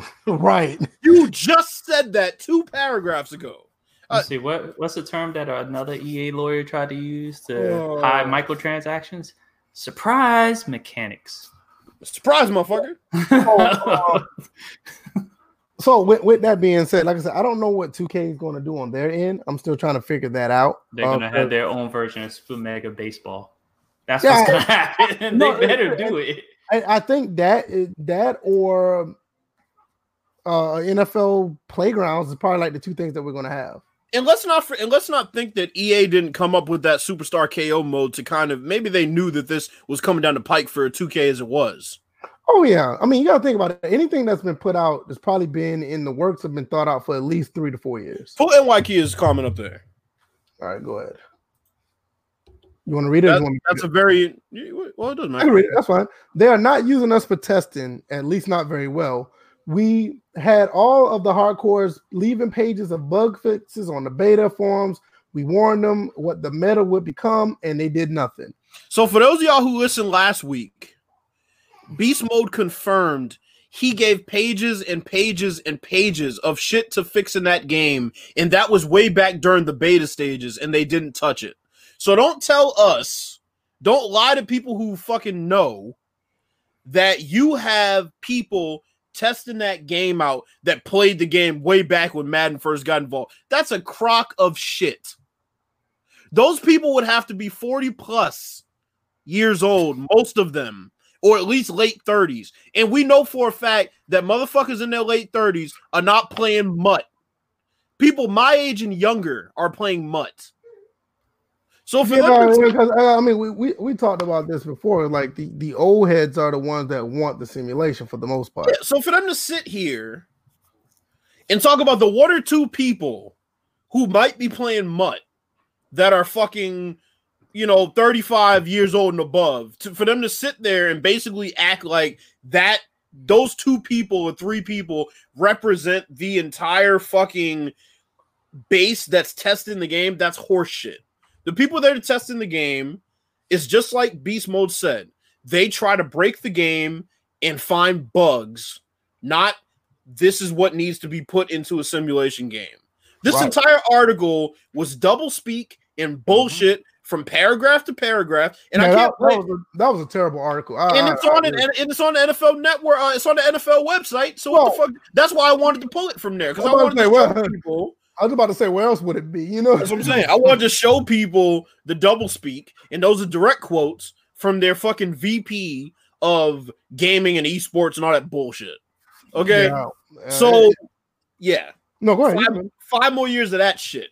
Right. 0.27 0.81
You 1.03 1.29
just 1.31 1.85
said 1.87 2.13
that 2.15 2.39
two 2.39 2.65
paragraphs 2.65 3.33
ago. 3.33 3.69
Let's 4.11 4.29
see 4.29 4.39
what 4.39 4.79
what's 4.79 4.95
the 4.95 5.03
term 5.03 5.33
that 5.33 5.49
another 5.49 5.95
EA 5.95 6.31
lawyer 6.31 6.63
tried 6.63 6.91
to 6.91 6.95
use 6.95 7.41
to 7.43 7.73
Oh. 7.73 8.01
hide 8.01 8.27
microtransactions? 8.27 9.33
Surprise 9.73 10.69
mechanics. 10.69 11.51
Surprise, 12.03 12.49
motherfucker. 12.51 12.97
Oh, 13.33 14.25
So 15.79 16.01
with, 16.03 16.23
with 16.25 16.41
that 16.43 16.59
being 16.61 16.87
said, 16.87 17.05
like 17.05 17.19
I 17.19 17.21
said, 17.21 17.33
I 17.35 17.43
don't 17.43 17.61
know 17.61 17.69
what 17.69 17.93
2K 17.93 18.31
is 18.33 18.37
going 18.39 18.55
to 18.55 18.63
do 18.63 18.79
on 18.79 18.91
their 18.91 19.11
end. 19.11 19.43
I'm 19.47 19.59
still 19.59 19.77
trying 19.77 19.95
to 19.95 20.01
figure 20.01 20.31
that 20.31 20.51
out. 20.51 20.77
They're 20.95 21.05
Uh, 21.05 21.13
gonna 21.13 21.29
have 21.29 21.51
their 21.51 21.67
own 21.67 21.91
version 21.91 22.23
of 22.23 22.33
Super 22.33 22.57
Mega 22.57 22.89
Baseball. 22.91 23.57
That's 24.07 24.25
Yeah, 24.25 24.39
what's 24.41 24.51
gonna 24.51 24.61
happen. 24.65 25.37
no, 25.39 25.59
they 25.59 25.67
better 25.67 25.93
it- 25.93 25.99
do 26.09 26.17
it. 26.17 26.45
I, 26.73 26.97
I 26.97 27.01
think 27.01 27.37
that 27.37 27.69
is, 27.69 27.89
that 27.99 28.41
or 28.43 29.15
uh, 30.47 30.79
NFL 30.81 31.59
playgrounds 31.69 32.31
is 32.31 32.37
probably 32.37 32.61
like 32.61 32.73
the 32.73 32.79
two 32.79 32.95
things 32.95 33.13
that 33.15 33.23
we're 33.23 33.33
going 33.33 33.45
to 33.45 33.51
have. 33.51 33.81
And 34.15 34.25
let's 34.25 34.47
not 34.47 34.65
for, 34.65 34.75
and 34.81 34.91
let's 34.91 35.11
not 35.11 35.33
think 35.33 35.55
that 35.57 35.77
EA 35.77 36.07
didn't 36.07 36.33
come 36.33 36.55
up 36.55 36.69
with 36.69 36.83
that 36.85 37.01
superstar 37.01 37.51
KO 37.53 37.83
mode 37.83 38.15
to 38.15 38.23
kind 38.23 38.51
of 38.53 38.63
maybe 38.63 38.89
they 38.89 39.05
knew 39.05 39.31
that 39.33 39.49
this 39.49 39.69
was 39.89 40.01
coming 40.01 40.23
down 40.23 40.35
the 40.35 40.41
pike 40.41 40.69
for 40.69 40.87
a 40.87 40.91
2K 40.91 41.29
as 41.29 41.41
it 41.41 41.49
was. 41.49 41.99
Oh 42.49 42.63
yeah, 42.63 42.97
I 43.01 43.07
mean 43.07 43.21
you 43.23 43.29
got 43.29 43.39
to 43.39 43.43
think 43.43 43.57
about 43.57 43.73
it. 43.73 43.81
Anything 43.83 44.25
that's 44.25 44.43
been 44.43 44.57
put 44.57 44.77
out 44.77 45.09
that's 45.09 45.19
probably 45.19 45.49
been 45.49 45.83
in 45.83 46.05
the 46.05 46.13
works 46.13 46.43
have 46.45 46.55
been 46.55 46.67
thought 46.67 46.87
out 46.87 47.05
for 47.05 47.17
at 47.17 47.25
least 47.25 47.53
three 47.55 47.73
to 47.73 47.79
four 47.79 47.99
years. 47.99 48.35
Full 48.39 48.49
NY 48.65 48.83
is 48.89 49.15
comment 49.17 49.47
up 49.49 49.57
there. 49.57 49.83
All 50.63 50.69
right, 50.69 50.83
go 50.83 51.01
ahead. 51.01 51.17
You 52.87 52.95
want 52.95 53.07
to 53.07 53.11
read 53.11 53.25
it? 53.25 53.27
That- 53.27 53.39
you 53.39 53.43
want 53.43 53.55
me 53.55 53.59
to 53.59 53.65
That's 53.69 53.83
a 53.83 53.89
very 53.89 54.35
well. 54.97 55.11
It 55.11 55.17
doesn't 55.17 55.33
matter. 55.33 55.59
it. 55.59 55.67
That's 55.75 55.89
fine. 55.89 56.07
They 56.37 56.47
are 56.47 56.57
not 56.57 56.87
using 56.87 57.11
us 57.11 57.25
for 57.25 57.35
testing, 57.37 58.03
at 58.11 58.25
least 58.25 58.47
not 58.47 58.69
very 58.69 58.89
well. 58.89 59.33
We 59.67 60.21
had 60.37 60.69
all 60.69 61.09
of 61.09 61.23
the 61.23 61.33
hardcores 61.33 61.99
leaving 62.13 62.51
pages 62.51 62.91
of 62.91 63.09
bug 63.09 63.41
fixes 63.41 63.89
on 63.89 64.05
the 64.05 64.11
beta 64.11 64.51
forums. 64.51 65.01
We 65.33 65.45
warned 65.45 65.85
them 65.85 66.11
what 66.17 66.43
the 66.43 66.51
meta 66.51 66.83
would 66.83 67.05
become, 67.05 67.59
and 67.63 67.79
they 67.79 67.89
did 67.89 68.11
nothing. 68.11 68.55
So 68.89 69.07
for 69.07 69.19
those 69.19 69.39
of 69.39 69.43
y'all 69.43 69.63
who 69.63 69.79
listened 69.79 70.11
last 70.11 70.45
week, 70.45 70.97
Beast 71.97 72.25
Mode 72.31 72.53
confirmed 72.53 73.39
he 73.71 73.93
gave 73.93 74.27
pages 74.27 74.83
and 74.83 75.05
pages 75.05 75.61
and 75.61 75.81
pages 75.81 76.39
of 76.39 76.59
shit 76.59 76.91
to 76.93 77.05
fix 77.05 77.37
in 77.37 77.45
that 77.45 77.67
game, 77.67 78.13
and 78.37 78.51
that 78.51 78.71
was 78.71 78.87
way 78.87 79.09
back 79.09 79.41
during 79.41 79.67
the 79.67 79.73
beta 79.73 80.07
stages, 80.07 80.57
and 80.57 80.73
they 80.73 80.85
didn't 80.85 81.15
touch 81.15 81.43
it. 81.43 81.57
So 81.99 82.17
don't 82.17 82.43
tell 82.43 82.75
us, 82.79 83.41
don't 83.83 84.11
lie 84.11 84.35
to 84.35 84.45
people 84.45 84.79
who 84.79 84.97
fucking 84.97 85.49
know 85.49 85.97
that 86.87 87.23
you 87.23 87.57
have 87.57 88.11
people 88.21 88.83
testing 89.17 89.59
that 89.59 89.87
game 89.87 90.21
out 90.21 90.45
that 90.63 90.85
played 90.85 91.19
the 91.19 91.27
game 91.27 91.63
way 91.63 91.83
back 91.83 92.15
when 92.15 92.31
Madden 92.31 92.59
first 92.59 92.85
got 92.85 93.03
involved. 93.03 93.33
That's 93.51 93.73
a 93.73 93.81
crock 93.81 94.35
of 94.39 94.59
shit. 94.59 95.15
Those 96.33 96.61
people 96.61 96.95
would 96.95 97.05
have 97.05 97.27
to 97.27 97.35
be 97.35 97.49
40 97.49 97.91
plus 97.93 98.63
years 99.25 99.63
old, 99.63 99.99
most 100.15 100.39
of 100.39 100.53
them, 100.53 100.93
or 101.23 101.37
at 101.37 101.47
least 101.47 101.71
late 101.71 102.01
30s. 102.07 102.53
And 102.75 102.91
we 102.91 103.05
know 103.05 103.25
for 103.25 103.49
a 103.49 103.53
fact 103.53 103.91
that 104.09 104.25
motherfuckers 104.25 104.83
in 104.83 104.91
their 104.91 105.03
late 105.03 105.33
30s 105.33 105.73
are 105.93 106.03
not 106.03 106.31
playing 106.31 106.77
MUT. 106.77 107.05
People 107.99 108.29
my 108.29 108.55
age 108.55 108.83
and 108.83 108.95
younger 108.95 109.53
are 109.57 109.71
playing 109.71 110.09
MUT. 110.09 110.53
So 111.87 112.05
for 112.05 112.17
You 112.17 112.23
know, 112.23 112.67
because, 112.67 112.91
uh, 112.91 113.17
I 113.17 113.21
mean, 113.21 113.39
we, 113.39 113.49
we, 113.49 113.73
we 113.79 113.95
talked 113.95 114.21
about 114.21 114.49
this 114.49 114.65
before. 114.65 115.09
Like 115.09 115.37
the, 115.37 115.53
the 115.55 115.73
old 115.73 116.09
heads 116.09 116.37
are 116.37 116.51
the 116.51 116.59
ones 116.59 116.89
that 116.89 117.07
want 117.07 117.39
the 117.39 117.47
simulation 117.47 118.09
for 118.09 118.17
the 118.17 118.27
most 118.27 118.53
part. 118.53 118.67
Yeah, 118.69 118.83
so 118.83 119.01
for 119.01 119.13
them 119.13 119.29
to 119.29 119.37
sit 119.37 119.69
here 119.69 120.27
and 121.49 121.63
talk 121.63 121.81
about 121.81 122.01
the 122.01 122.09
one 122.09 122.33
or 122.33 122.41
two 122.41 122.67
people 122.67 123.37
who 123.93 124.09
might 124.09 124.37
be 124.37 124.49
playing 124.49 124.89
MUT 124.89 125.21
that 125.93 126.13
are 126.13 126.25
fucking, 126.25 126.97
you 127.53 127.67
know, 127.69 127.87
35 127.91 128.67
years 128.67 128.93
old 128.93 129.15
and 129.15 129.21
above, 129.21 129.79
to, 129.79 129.95
for 129.95 130.05
them 130.05 130.23
to 130.23 130.29
sit 130.29 130.61
there 130.61 130.89
and 130.89 131.05
basically 131.05 131.57
act 131.57 131.85
like 131.85 132.19
that 132.47 132.81
those 133.13 133.55
two 133.55 133.81
people 133.81 134.19
or 134.25 134.33
three 134.33 134.61
people 134.61 135.07
represent 135.37 136.05
the 136.11 136.39
entire 136.39 136.99
fucking 136.99 137.71
base 138.69 139.07
that's 139.07 139.35
testing 139.35 139.79
the 139.79 139.87
game, 139.87 140.19
that's 140.19 140.37
horseshit. 140.37 140.97
The 141.47 141.53
people 141.55 141.81
that 141.81 141.97
are 141.97 142.01
testing 142.01 142.39
the 142.39 142.47
game 142.47 143.01
is 143.51 143.67
just 143.67 143.93
like 143.95 144.23
Beast 144.23 144.49
Mode 144.49 144.71
said. 144.71 145.09
They 145.45 145.69
try 145.69 145.97
to 145.97 146.05
break 146.05 146.43
the 146.43 146.51
game 146.51 147.07
and 147.41 147.61
find 147.61 148.13
bugs, 148.13 148.81
not 149.23 149.55
this 150.05 150.41
is 150.41 150.53
what 150.53 150.75
needs 150.75 150.99
to 151.01 151.09
be 151.09 151.21
put 151.23 151.51
into 151.51 151.79
a 151.81 151.85
simulation 151.85 152.49
game. 152.49 152.67
This 153.23 153.35
Right. 153.37 153.45
entire 153.47 153.81
article 153.91 154.55
was 154.75 154.95
double 154.97 155.31
speak 155.31 155.79
and 155.99 156.25
bullshit 156.25 156.83
from 157.03 157.25
paragraph 157.25 157.85
to 157.85 157.95
paragraph, 157.95 158.59
and 158.73 158.83
I 158.83 158.87
can't 158.87 158.97
that, 158.97 159.29
that, 159.29 159.39
was 159.39 159.61
a, 159.75 159.79
that 159.79 159.93
was 159.93 160.01
a 160.03 160.07
terrible 160.07 160.41
article. 160.41 160.77
I- 160.77 160.97
And 160.99 161.07
I- 161.09 161.13
it's 161.15 161.25
on 161.25 161.45
I 161.45 161.49
it, 161.49 161.55
agree. 161.55 161.75
and 161.81 161.91
it's 161.91 162.01
on 162.01 162.15
the 162.15 162.21
NFL 162.21 162.55
Network. 162.61 162.99
Uh, 162.99 163.13
it's 163.15 163.27
on 163.27 163.37
the 163.37 163.43
NFL 163.43 163.85
website. 163.87 164.39
So 164.41 164.51
what 164.51 164.73
the 164.73 164.77
fuck? 164.77 164.91
That's 165.15 165.33
why 165.33 165.49
I 165.49 165.53
wanted 165.53 165.83
to 165.83 165.89
pull 165.89 166.09
it 166.09 166.21
from 166.21 166.37
there 166.39 166.53
because 166.53 166.67
I 166.67 166.71
I 166.71 166.75
wanted 166.75 166.97
to 166.97 167.07
about 167.09 167.29
to 167.29 167.35
say, 167.35 167.43
well- 167.43 167.49
people. 167.51 167.97
I 168.19 168.25
was 168.25 168.33
about 168.33 168.47
to 168.47 168.55
say, 168.55 168.69
where 168.69 168.87
else 168.87 169.03
would 169.03 169.17
it 169.17 169.31
be? 169.31 169.45
You 169.45 169.63
know, 169.63 169.77
That's 169.77 169.91
what 169.91 169.99
I'm 169.99 170.05
saying. 170.05 170.27
I 170.29 170.37
wanted 170.37 170.61
to 170.61 170.69
show 170.69 171.03
people 171.03 171.67
the 171.85 171.95
double 171.95 172.29
speak, 172.29 172.73
and 172.91 173.03
those 173.03 173.21
are 173.21 173.27
direct 173.27 173.61
quotes 173.61 174.15
from 174.35 174.61
their 174.61 174.75
fucking 174.75 175.15
VP 175.15 175.93
of 176.23 176.71
gaming 176.95 177.37
and 177.39 177.47
esports 177.47 177.97
and 177.97 178.05
all 178.05 178.13
that 178.13 178.31
bullshit. 178.31 178.79
Okay, 179.35 179.67
Yeah. 179.67 179.87
Uh, 180.27 180.31
so 180.31 180.73
yeah, 181.39 181.73
no, 182.01 182.17
go 182.17 182.27
ahead. 182.27 182.39
five, 182.39 182.63
five 182.79 183.13
more 183.13 183.29
years 183.29 183.53
of 183.53 183.59
that 183.59 183.79
shit. 183.79 184.09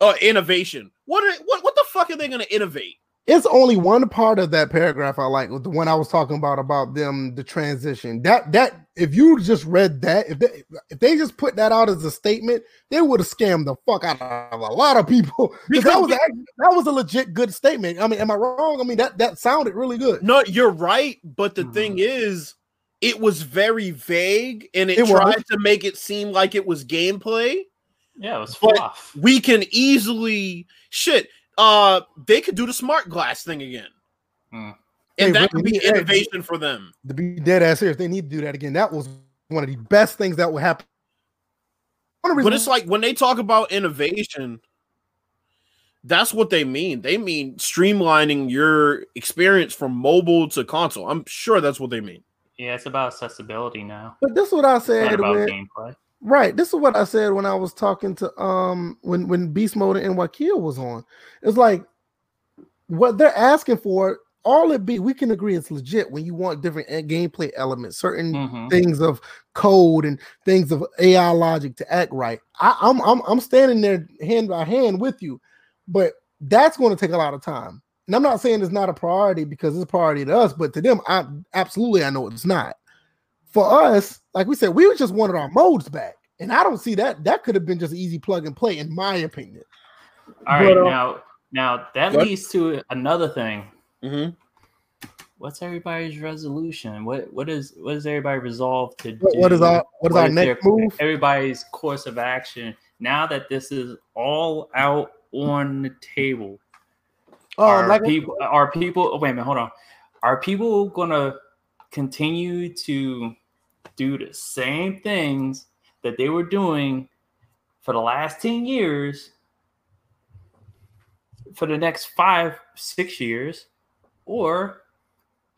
Uh, 0.00 0.14
innovation. 0.20 0.90
What 1.04 1.22
are 1.24 1.42
what 1.44 1.62
what 1.62 1.74
the 1.74 1.84
fuck 1.88 2.10
are 2.10 2.16
they 2.16 2.28
gonna 2.28 2.46
innovate? 2.50 2.96
It's 3.28 3.46
only 3.46 3.76
one 3.76 4.08
part 4.08 4.40
of 4.40 4.50
that 4.50 4.70
paragraph 4.70 5.16
I 5.16 5.26
like, 5.26 5.48
the 5.62 5.70
one 5.70 5.86
I 5.86 5.94
was 5.94 6.08
talking 6.08 6.36
about 6.36 6.58
about 6.58 6.94
them 6.94 7.36
the 7.36 7.44
transition. 7.44 8.20
That 8.22 8.50
that 8.50 8.80
if 8.96 9.14
you 9.14 9.38
just 9.40 9.64
read 9.64 10.02
that, 10.02 10.28
if 10.28 10.40
they 10.40 10.64
if 10.90 10.98
they 10.98 11.16
just 11.16 11.36
put 11.36 11.54
that 11.54 11.70
out 11.70 11.88
as 11.88 12.04
a 12.04 12.10
statement, 12.10 12.64
they 12.90 13.00
would 13.00 13.20
have 13.20 13.28
scammed 13.28 13.66
the 13.66 13.76
fuck 13.86 14.02
out 14.02 14.20
of 14.52 14.60
a 14.60 14.64
lot 14.72 14.96
of 14.96 15.06
people. 15.06 15.54
Because 15.68 15.84
that 15.84 16.00
was 16.00 16.08
we- 16.08 16.14
act- 16.14 16.48
that 16.58 16.72
was 16.74 16.86
a 16.88 16.90
legit 16.90 17.32
good 17.32 17.54
statement. 17.54 18.00
I 18.00 18.08
mean, 18.08 18.18
am 18.18 18.30
I 18.30 18.34
wrong? 18.34 18.80
I 18.80 18.84
mean 18.84 18.96
that 18.98 19.18
that 19.18 19.38
sounded 19.38 19.74
really 19.74 19.98
good. 19.98 20.24
No, 20.24 20.42
you're 20.46 20.70
right, 20.70 21.18
but 21.22 21.54
the 21.54 21.62
Mhm. 21.62 21.74
thing 21.74 21.98
is, 22.00 22.54
it 23.00 23.20
was 23.20 23.42
very 23.42 23.92
vague, 23.92 24.68
and 24.74 24.90
it, 24.90 24.98
It 24.98 25.02
was. 25.02 25.10
tried 25.12 25.44
to 25.52 25.58
make 25.60 25.84
it 25.84 25.96
seem 25.96 26.32
like 26.32 26.56
it 26.56 26.66
was 26.66 26.84
gameplay. 26.84 27.60
Yeah, 28.16 28.36
it 28.38 28.40
was 28.40 28.56
But- 28.60 28.76
fluff. 28.76 29.12
we 29.18 29.40
can 29.40 29.62
easily 29.70 30.66
shit. 30.90 31.28
Uh, 31.58 32.00
they 32.26 32.40
could 32.40 32.54
do 32.54 32.66
the 32.66 32.72
smart 32.72 33.08
glass 33.08 33.44
thing 33.44 33.62
again, 33.62 33.88
Hmm. 34.50 34.70
They 35.18 35.26
and 35.26 35.34
that 35.34 35.50
could 35.50 35.62
be 35.64 35.72
need- 35.72 35.82
hey, 35.82 35.88
innovation 35.90 36.42
for 36.42 36.56
them. 36.58 36.92
To 37.06 37.12
be 37.14 37.34
dead 37.36 37.62
ass 37.62 37.80
serious, 37.80 37.96
they 37.98 38.08
need 38.08 38.30
to 38.30 38.36
do 38.36 38.42
that 38.42 38.54
again. 38.54 38.72
That 38.72 38.90
was 38.92 39.08
one 39.48 39.62
of 39.62 39.68
the 39.68 39.76
best 39.76 40.16
things 40.16 40.36
that 40.36 40.50
would 40.50 40.62
happen. 40.62 40.86
One 42.22 42.42
But 42.42 42.54
it's 42.54 42.66
like 42.66 42.84
when 42.86 43.00
they 43.02 43.12
talk 43.12 43.38
about 43.38 43.70
innovation, 43.72 44.60
that's 46.04 46.32
what 46.32 46.50
they 46.50 46.64
mean. 46.64 47.02
They 47.02 47.18
mean 47.18 47.56
streamlining 47.56 48.50
your 48.50 49.04
experience 49.14 49.74
from 49.74 49.92
mobile 49.92 50.48
to 50.50 50.64
console. 50.64 51.08
I'm 51.10 51.24
sure 51.26 51.60
that's 51.60 51.78
what 51.78 51.90
they 51.90 52.00
mean. 52.00 52.22
Yeah, 52.58 52.74
it's 52.74 52.86
about 52.86 53.12
accessibility 53.12 53.82
now. 53.82 54.16
but 54.20 54.34
this 54.34 54.48
is 54.48 54.52
what 54.54 54.64
I 54.64 54.76
It's 54.76 54.88
not 54.88 54.94
said. 54.94 55.12
about 55.14 55.48
gameplay. 55.48 55.94
Right. 56.22 56.56
This 56.56 56.68
is 56.68 56.74
what 56.74 56.96
I 56.96 57.02
said 57.02 57.32
when 57.32 57.46
I 57.46 57.54
was 57.54 57.74
talking 57.74 58.14
to 58.16 58.40
um 58.40 58.96
when 59.02 59.26
when 59.26 59.52
Beast 59.52 59.74
Mode 59.74 59.96
and 59.96 60.16
Wakil 60.16 60.60
was 60.60 60.78
on. 60.78 61.04
It's 61.42 61.56
like 61.56 61.84
what 62.86 63.18
they're 63.18 63.36
asking 63.36 63.78
for. 63.78 64.20
All 64.44 64.72
it 64.72 64.84
be, 64.84 64.98
we 64.98 65.14
can 65.14 65.30
agree 65.30 65.54
it's 65.54 65.70
legit 65.70 66.10
when 66.10 66.24
you 66.24 66.34
want 66.34 66.62
different 66.62 66.88
gameplay 67.08 67.52
elements, 67.56 67.96
certain 67.96 68.32
mm-hmm. 68.32 68.66
things 68.66 69.00
of 69.00 69.20
code 69.54 70.04
and 70.04 70.18
things 70.44 70.72
of 70.72 70.84
AI 70.98 71.30
logic 71.30 71.76
to 71.76 71.92
act 71.92 72.12
right. 72.12 72.40
I, 72.60 72.76
I'm 72.80 73.00
I'm 73.02 73.20
I'm 73.22 73.38
standing 73.38 73.80
there 73.80 74.08
hand 74.20 74.48
by 74.48 74.64
hand 74.64 75.00
with 75.00 75.22
you, 75.22 75.40
but 75.86 76.14
that's 76.40 76.76
going 76.76 76.94
to 76.94 77.00
take 77.00 77.14
a 77.14 77.18
lot 77.18 77.34
of 77.34 77.42
time. 77.42 77.82
And 78.08 78.16
I'm 78.16 78.22
not 78.22 78.40
saying 78.40 78.62
it's 78.62 78.72
not 78.72 78.88
a 78.88 78.94
priority 78.94 79.44
because 79.44 79.76
it's 79.76 79.84
a 79.84 79.86
priority 79.86 80.24
to 80.24 80.36
us, 80.36 80.52
but 80.52 80.72
to 80.74 80.80
them, 80.80 81.00
I 81.06 81.24
absolutely 81.54 82.02
I 82.02 82.10
know 82.10 82.26
it's 82.26 82.44
not. 82.44 82.76
For 83.52 83.82
us, 83.82 84.20
like 84.34 84.46
we 84.46 84.56
said, 84.56 84.70
we 84.70 84.94
just 84.96 85.14
wanted 85.14 85.36
our 85.36 85.50
modes 85.50 85.88
back, 85.88 86.14
and 86.40 86.52
I 86.52 86.62
don't 86.62 86.78
see 86.78 86.94
that. 86.96 87.22
That 87.24 87.44
could 87.44 87.54
have 87.54 87.66
been 87.66 87.78
just 87.78 87.94
easy 87.94 88.18
plug 88.18 88.46
and 88.46 88.56
play, 88.56 88.78
in 88.78 88.94
my 88.94 89.16
opinion. 89.16 89.62
All 90.46 90.58
right, 90.58 90.74
but, 90.74 90.78
uh, 90.78 90.84
now 90.88 91.22
now 91.52 91.86
that 91.94 92.14
what? 92.14 92.26
leads 92.26 92.48
to 92.48 92.82
another 92.90 93.28
thing. 93.28 93.64
Mm-hmm. 94.02 94.30
What's 95.38 95.60
everybody's 95.60 96.18
resolution? 96.18 97.04
What 97.04 97.32
what 97.32 97.50
is 97.50 97.74
what 97.76 97.96
is 97.96 98.06
everybody 98.06 98.38
resolved 98.38 98.98
to 99.00 99.12
what, 99.16 99.32
do? 99.32 99.40
What 99.40 99.52
is 99.52 99.60
our 99.60 99.84
what 100.00 100.12
is 100.12 100.14
what 100.14 100.20
our 100.22 100.28
is 100.28 100.34
next 100.34 100.62
their, 100.62 100.72
move? 100.72 100.96
Everybody's 100.98 101.64
course 101.72 102.06
of 102.06 102.16
action 102.16 102.74
now 103.00 103.26
that 103.26 103.48
this 103.48 103.70
is 103.70 103.96
all 104.14 104.70
out 104.74 105.12
on 105.32 105.82
the 105.82 105.94
table. 106.14 106.58
Oh, 107.58 107.66
are 107.66 107.86
like 107.88 108.04
people 108.04 108.36
are 108.40 108.70
people 108.70 109.10
oh, 109.12 109.18
wait 109.18 109.30
a 109.30 109.34
minute, 109.34 109.44
hold 109.44 109.58
on. 109.58 109.70
Are 110.22 110.40
people 110.40 110.88
gonna 110.88 111.34
continue 111.90 112.72
to 112.72 113.34
do 113.96 114.18
the 114.18 114.32
same 114.32 115.00
things 115.00 115.66
that 116.02 116.16
they 116.16 116.28
were 116.28 116.44
doing 116.44 117.08
for 117.80 117.92
the 117.92 118.00
last 118.00 118.40
10 118.40 118.66
years 118.66 119.30
for 121.54 121.66
the 121.66 121.76
next 121.76 122.06
five, 122.06 122.58
six 122.74 123.20
years? 123.20 123.66
Or 124.24 124.82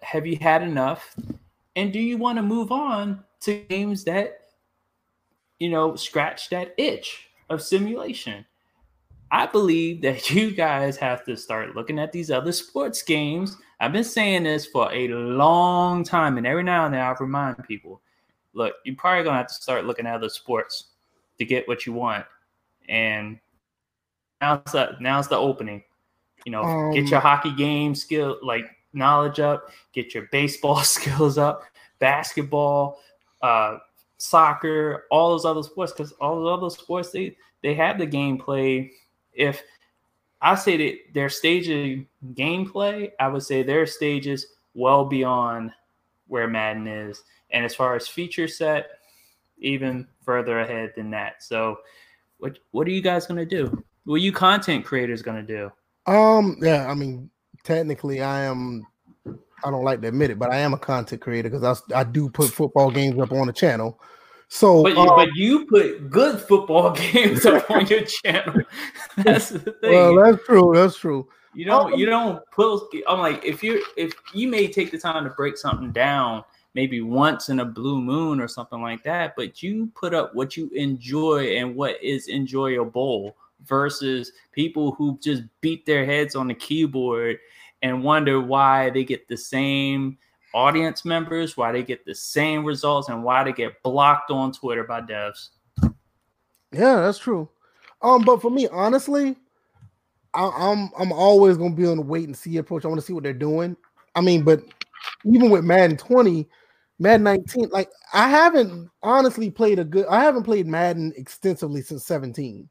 have 0.01 0.27
you 0.27 0.37
had 0.37 0.63
enough? 0.63 1.15
And 1.77 1.93
do 1.93 2.01
you 2.01 2.19
want 2.19 2.39
to 2.39 2.43
move 2.43 2.73
on 2.73 3.25
to 3.41 3.61
games 3.69 4.05
that, 4.05 4.49
you 5.59 5.71
know, 5.71 5.97
scratch 5.97 6.51
that 6.51 6.75
itch 6.79 7.29
of 7.51 7.63
simulation? 7.63 8.45
I 9.31 9.47
believe 9.47 10.03
that 10.03 10.31
you 10.35 10.53
guys 10.53 10.97
have 10.99 11.25
to 11.25 11.37
start 11.37 11.75
looking 11.75 11.99
at 11.99 12.13
these 12.13 12.31
other 12.31 12.53
sports 12.53 13.03
games. 13.03 13.57
I've 13.81 13.93
been 13.93 14.05
saying 14.05 14.45
this 14.45 14.67
for 14.67 14.93
a 14.93 15.09
long 15.09 16.05
time, 16.05 16.39
and 16.39 16.47
every 16.47 16.63
now 16.63 16.87
and 16.87 16.95
then 16.95 17.01
I 17.01 17.15
remind 17.19 17.63
people 17.65 18.01
look, 18.55 18.75
you're 18.85 18.97
probably 18.97 19.25
gonna 19.25 19.39
have 19.39 19.49
to 19.49 19.55
start 19.55 19.85
looking 19.85 20.07
at 20.07 20.15
other 20.15 20.29
sports 20.29 20.85
to 21.39 21.45
get 21.45 21.69
what 21.69 21.87
you 21.87 21.93
want. 21.93 22.25
And 22.89 23.39
now's 24.41 24.73
the 24.73 24.97
now's 25.01 25.29
the 25.29 25.37
opening. 25.37 25.83
You 26.45 26.53
know, 26.53 26.63
um, 26.63 26.93
get 26.93 27.09
your 27.09 27.21
hockey 27.21 27.53
game 27.55 27.95
skill 27.95 28.39
like 28.43 28.67
knowledge 28.93 29.41
up, 29.41 29.71
get 29.93 30.15
your 30.15 30.29
baseball 30.31 30.81
skills 30.85 31.39
up, 31.39 31.63
basketball, 31.99 32.99
uh, 33.43 33.79
soccer, 34.19 35.05
all 35.11 35.31
those 35.31 35.45
other 35.45 35.63
sports, 35.63 35.93
because 35.93 36.13
all 36.13 36.37
those 36.37 36.59
other 36.59 36.71
sports 36.71 37.11
they 37.11 37.37
they 37.63 37.75
have 37.75 37.99
the 37.99 38.07
gameplay. 38.07 38.91
If 39.33 39.63
I 40.41 40.55
say 40.55 40.77
that 40.77 41.15
their 41.15 41.29
stage 41.29 41.69
of 41.69 42.05
gameplay, 42.35 43.11
I 43.19 43.29
would 43.29 43.43
say 43.43 43.63
their 43.63 43.87
stages 43.87 44.47
well 44.75 45.05
beyond 45.05 45.73
where 46.29 46.49
Madden 46.49 46.87
is. 46.87 47.23
And 47.55 47.65
as 47.65 47.75
far 47.75 47.97
as 47.97 48.07
feature 48.07 48.49
set, 48.49 48.99
even 49.59 50.07
further 50.25 50.61
ahead 50.61 50.93
than 50.97 51.11
that. 51.13 51.43
So 51.43 51.79
what 52.39 52.59
what 52.73 52.87
are 52.87 52.91
you 52.91 53.01
guys 53.01 53.27
gonna 53.27 53.47
do? 53.47 53.83
What 54.05 54.17
are 54.17 54.19
you 54.19 54.33
content 54.33 54.85
creators 54.85 55.23
gonna 55.23 55.43
do? 55.43 55.71
Um, 56.07 56.59
yeah, 56.61 56.91
I 56.91 56.95
mean, 56.95 57.31
technically 57.63 58.21
I 58.21 58.43
am 58.43 58.87
I 59.65 59.71
don't 59.71 59.85
like 59.85 60.03
to 60.03 60.09
admit 60.09 60.31
it, 60.31 60.39
but 60.39 60.51
I 60.51 60.59
am 60.59 60.75
a 60.75 60.79
content 60.79 61.23
creator 61.23 61.49
because 61.49 61.83
I, 61.93 62.01
I 62.01 62.05
do 62.05 62.29
put 62.29 62.51
football 62.51 62.91
games 62.91 63.19
up 63.19 63.33
on 63.33 63.47
the 63.47 63.53
channel. 63.53 63.99
So, 64.49 64.83
but 64.83 64.93
you, 64.93 65.01
um, 65.01 65.17
but 65.17 65.29
you 65.35 65.67
put 65.67 66.11
good 66.11 66.41
football 66.41 66.91
games 67.13 67.47
up 67.47 67.71
on 67.71 67.87
your 67.87 68.03
channel. 68.25 68.61
That's 69.17 69.49
the 69.49 69.73
thing. 69.73 69.91
Well, 69.91 70.17
that's 70.17 70.45
true. 70.45 70.73
That's 70.75 70.97
true. 70.97 71.29
You 71.55 71.65
don't. 71.67 71.93
Um, 71.95 71.99
you 71.99 72.07
don't 72.07 72.43
put. 72.51 72.83
I'm 73.09 73.21
like, 73.21 73.45
if 73.45 73.63
you 73.63 73.85
if 73.97 74.13
you 74.33 74.49
may 74.49 74.67
take 74.67 74.91
the 74.91 74.99
time 74.99 75.25
to 75.25 75.31
break 75.31 75.57
something 75.57 75.93
down 75.93 76.45
maybe 76.75 77.01
once 77.01 77.49
in 77.49 77.61
a 77.61 77.65
blue 77.65 78.01
moon 78.01 78.41
or 78.41 78.49
something 78.49 78.83
like 78.83 79.03
that, 79.05 79.35
but 79.37 79.63
you 79.63 79.91
put 79.95 80.13
up 80.13 80.35
what 80.35 80.57
you 80.57 80.69
enjoy 80.75 81.57
and 81.57 81.75
what 81.75 82.03
is 82.03 82.29
enjoyable 82.29 83.37
versus 83.65 84.33
people 84.53 84.93
who 84.93 85.19
just 85.23 85.43
beat 85.61 85.87
their 85.87 86.05
heads 86.05 86.35
on 86.35 86.49
the 86.49 86.55
keyboard 86.55 87.39
and 87.83 88.03
wonder 88.03 88.41
why 88.41 88.91
they 88.91 89.05
get 89.05 89.29
the 89.29 89.37
same 89.37 90.19
audience 90.53 91.05
members, 91.05 91.57
why 91.57 91.73
they 91.73 91.83
get 91.83 92.05
the 92.05 92.15
same 92.15 92.65
results, 92.65 93.09
and 93.09 93.23
why 93.23 93.45
they 93.45 93.53
get 93.53 93.83
blocked 93.83 94.31
on 94.31 94.53
Twitter 94.53 94.85
by 94.85 95.01
devs. 95.01 95.51
Yeah, 96.73 97.01
that's 97.01 97.19
true. 97.19 97.49
Um, 98.03 98.23
but 98.23 98.43
for 98.43 98.51
me, 98.51 98.69
honestly, 98.69 99.37
I, 100.35 100.45
am 100.45 100.53
I'm, 100.57 100.91
I'm 100.99 101.13
always 101.13 101.57
gonna 101.57 101.75
be 101.75 101.87
on 101.87 101.97
the 101.97 102.03
wait 102.03 102.27
and 102.27 102.37
see 102.37 102.57
approach. 102.57 102.85
I 102.85 102.89
want 102.89 103.01
to 103.01 103.07
see 103.07 103.13
what 103.13 103.23
they're 103.23 103.33
doing. 103.33 103.77
I 104.15 104.21
mean, 104.21 104.43
but 104.43 104.63
even 105.25 105.51
with 105.51 105.65
Madden 105.65 105.97
20, 105.97 106.49
Madden 106.99 107.25
19, 107.25 107.69
like 107.71 107.91
I 108.13 108.29
haven't 108.29 108.91
honestly 109.03 109.51
played 109.51 109.79
a 109.79 109.85
good, 109.85 110.07
I 110.07 110.23
haven't 110.23 110.45
played 110.45 110.67
Madden 110.67 111.13
extensively 111.17 111.83
since 111.83 112.05
17. 112.07 112.69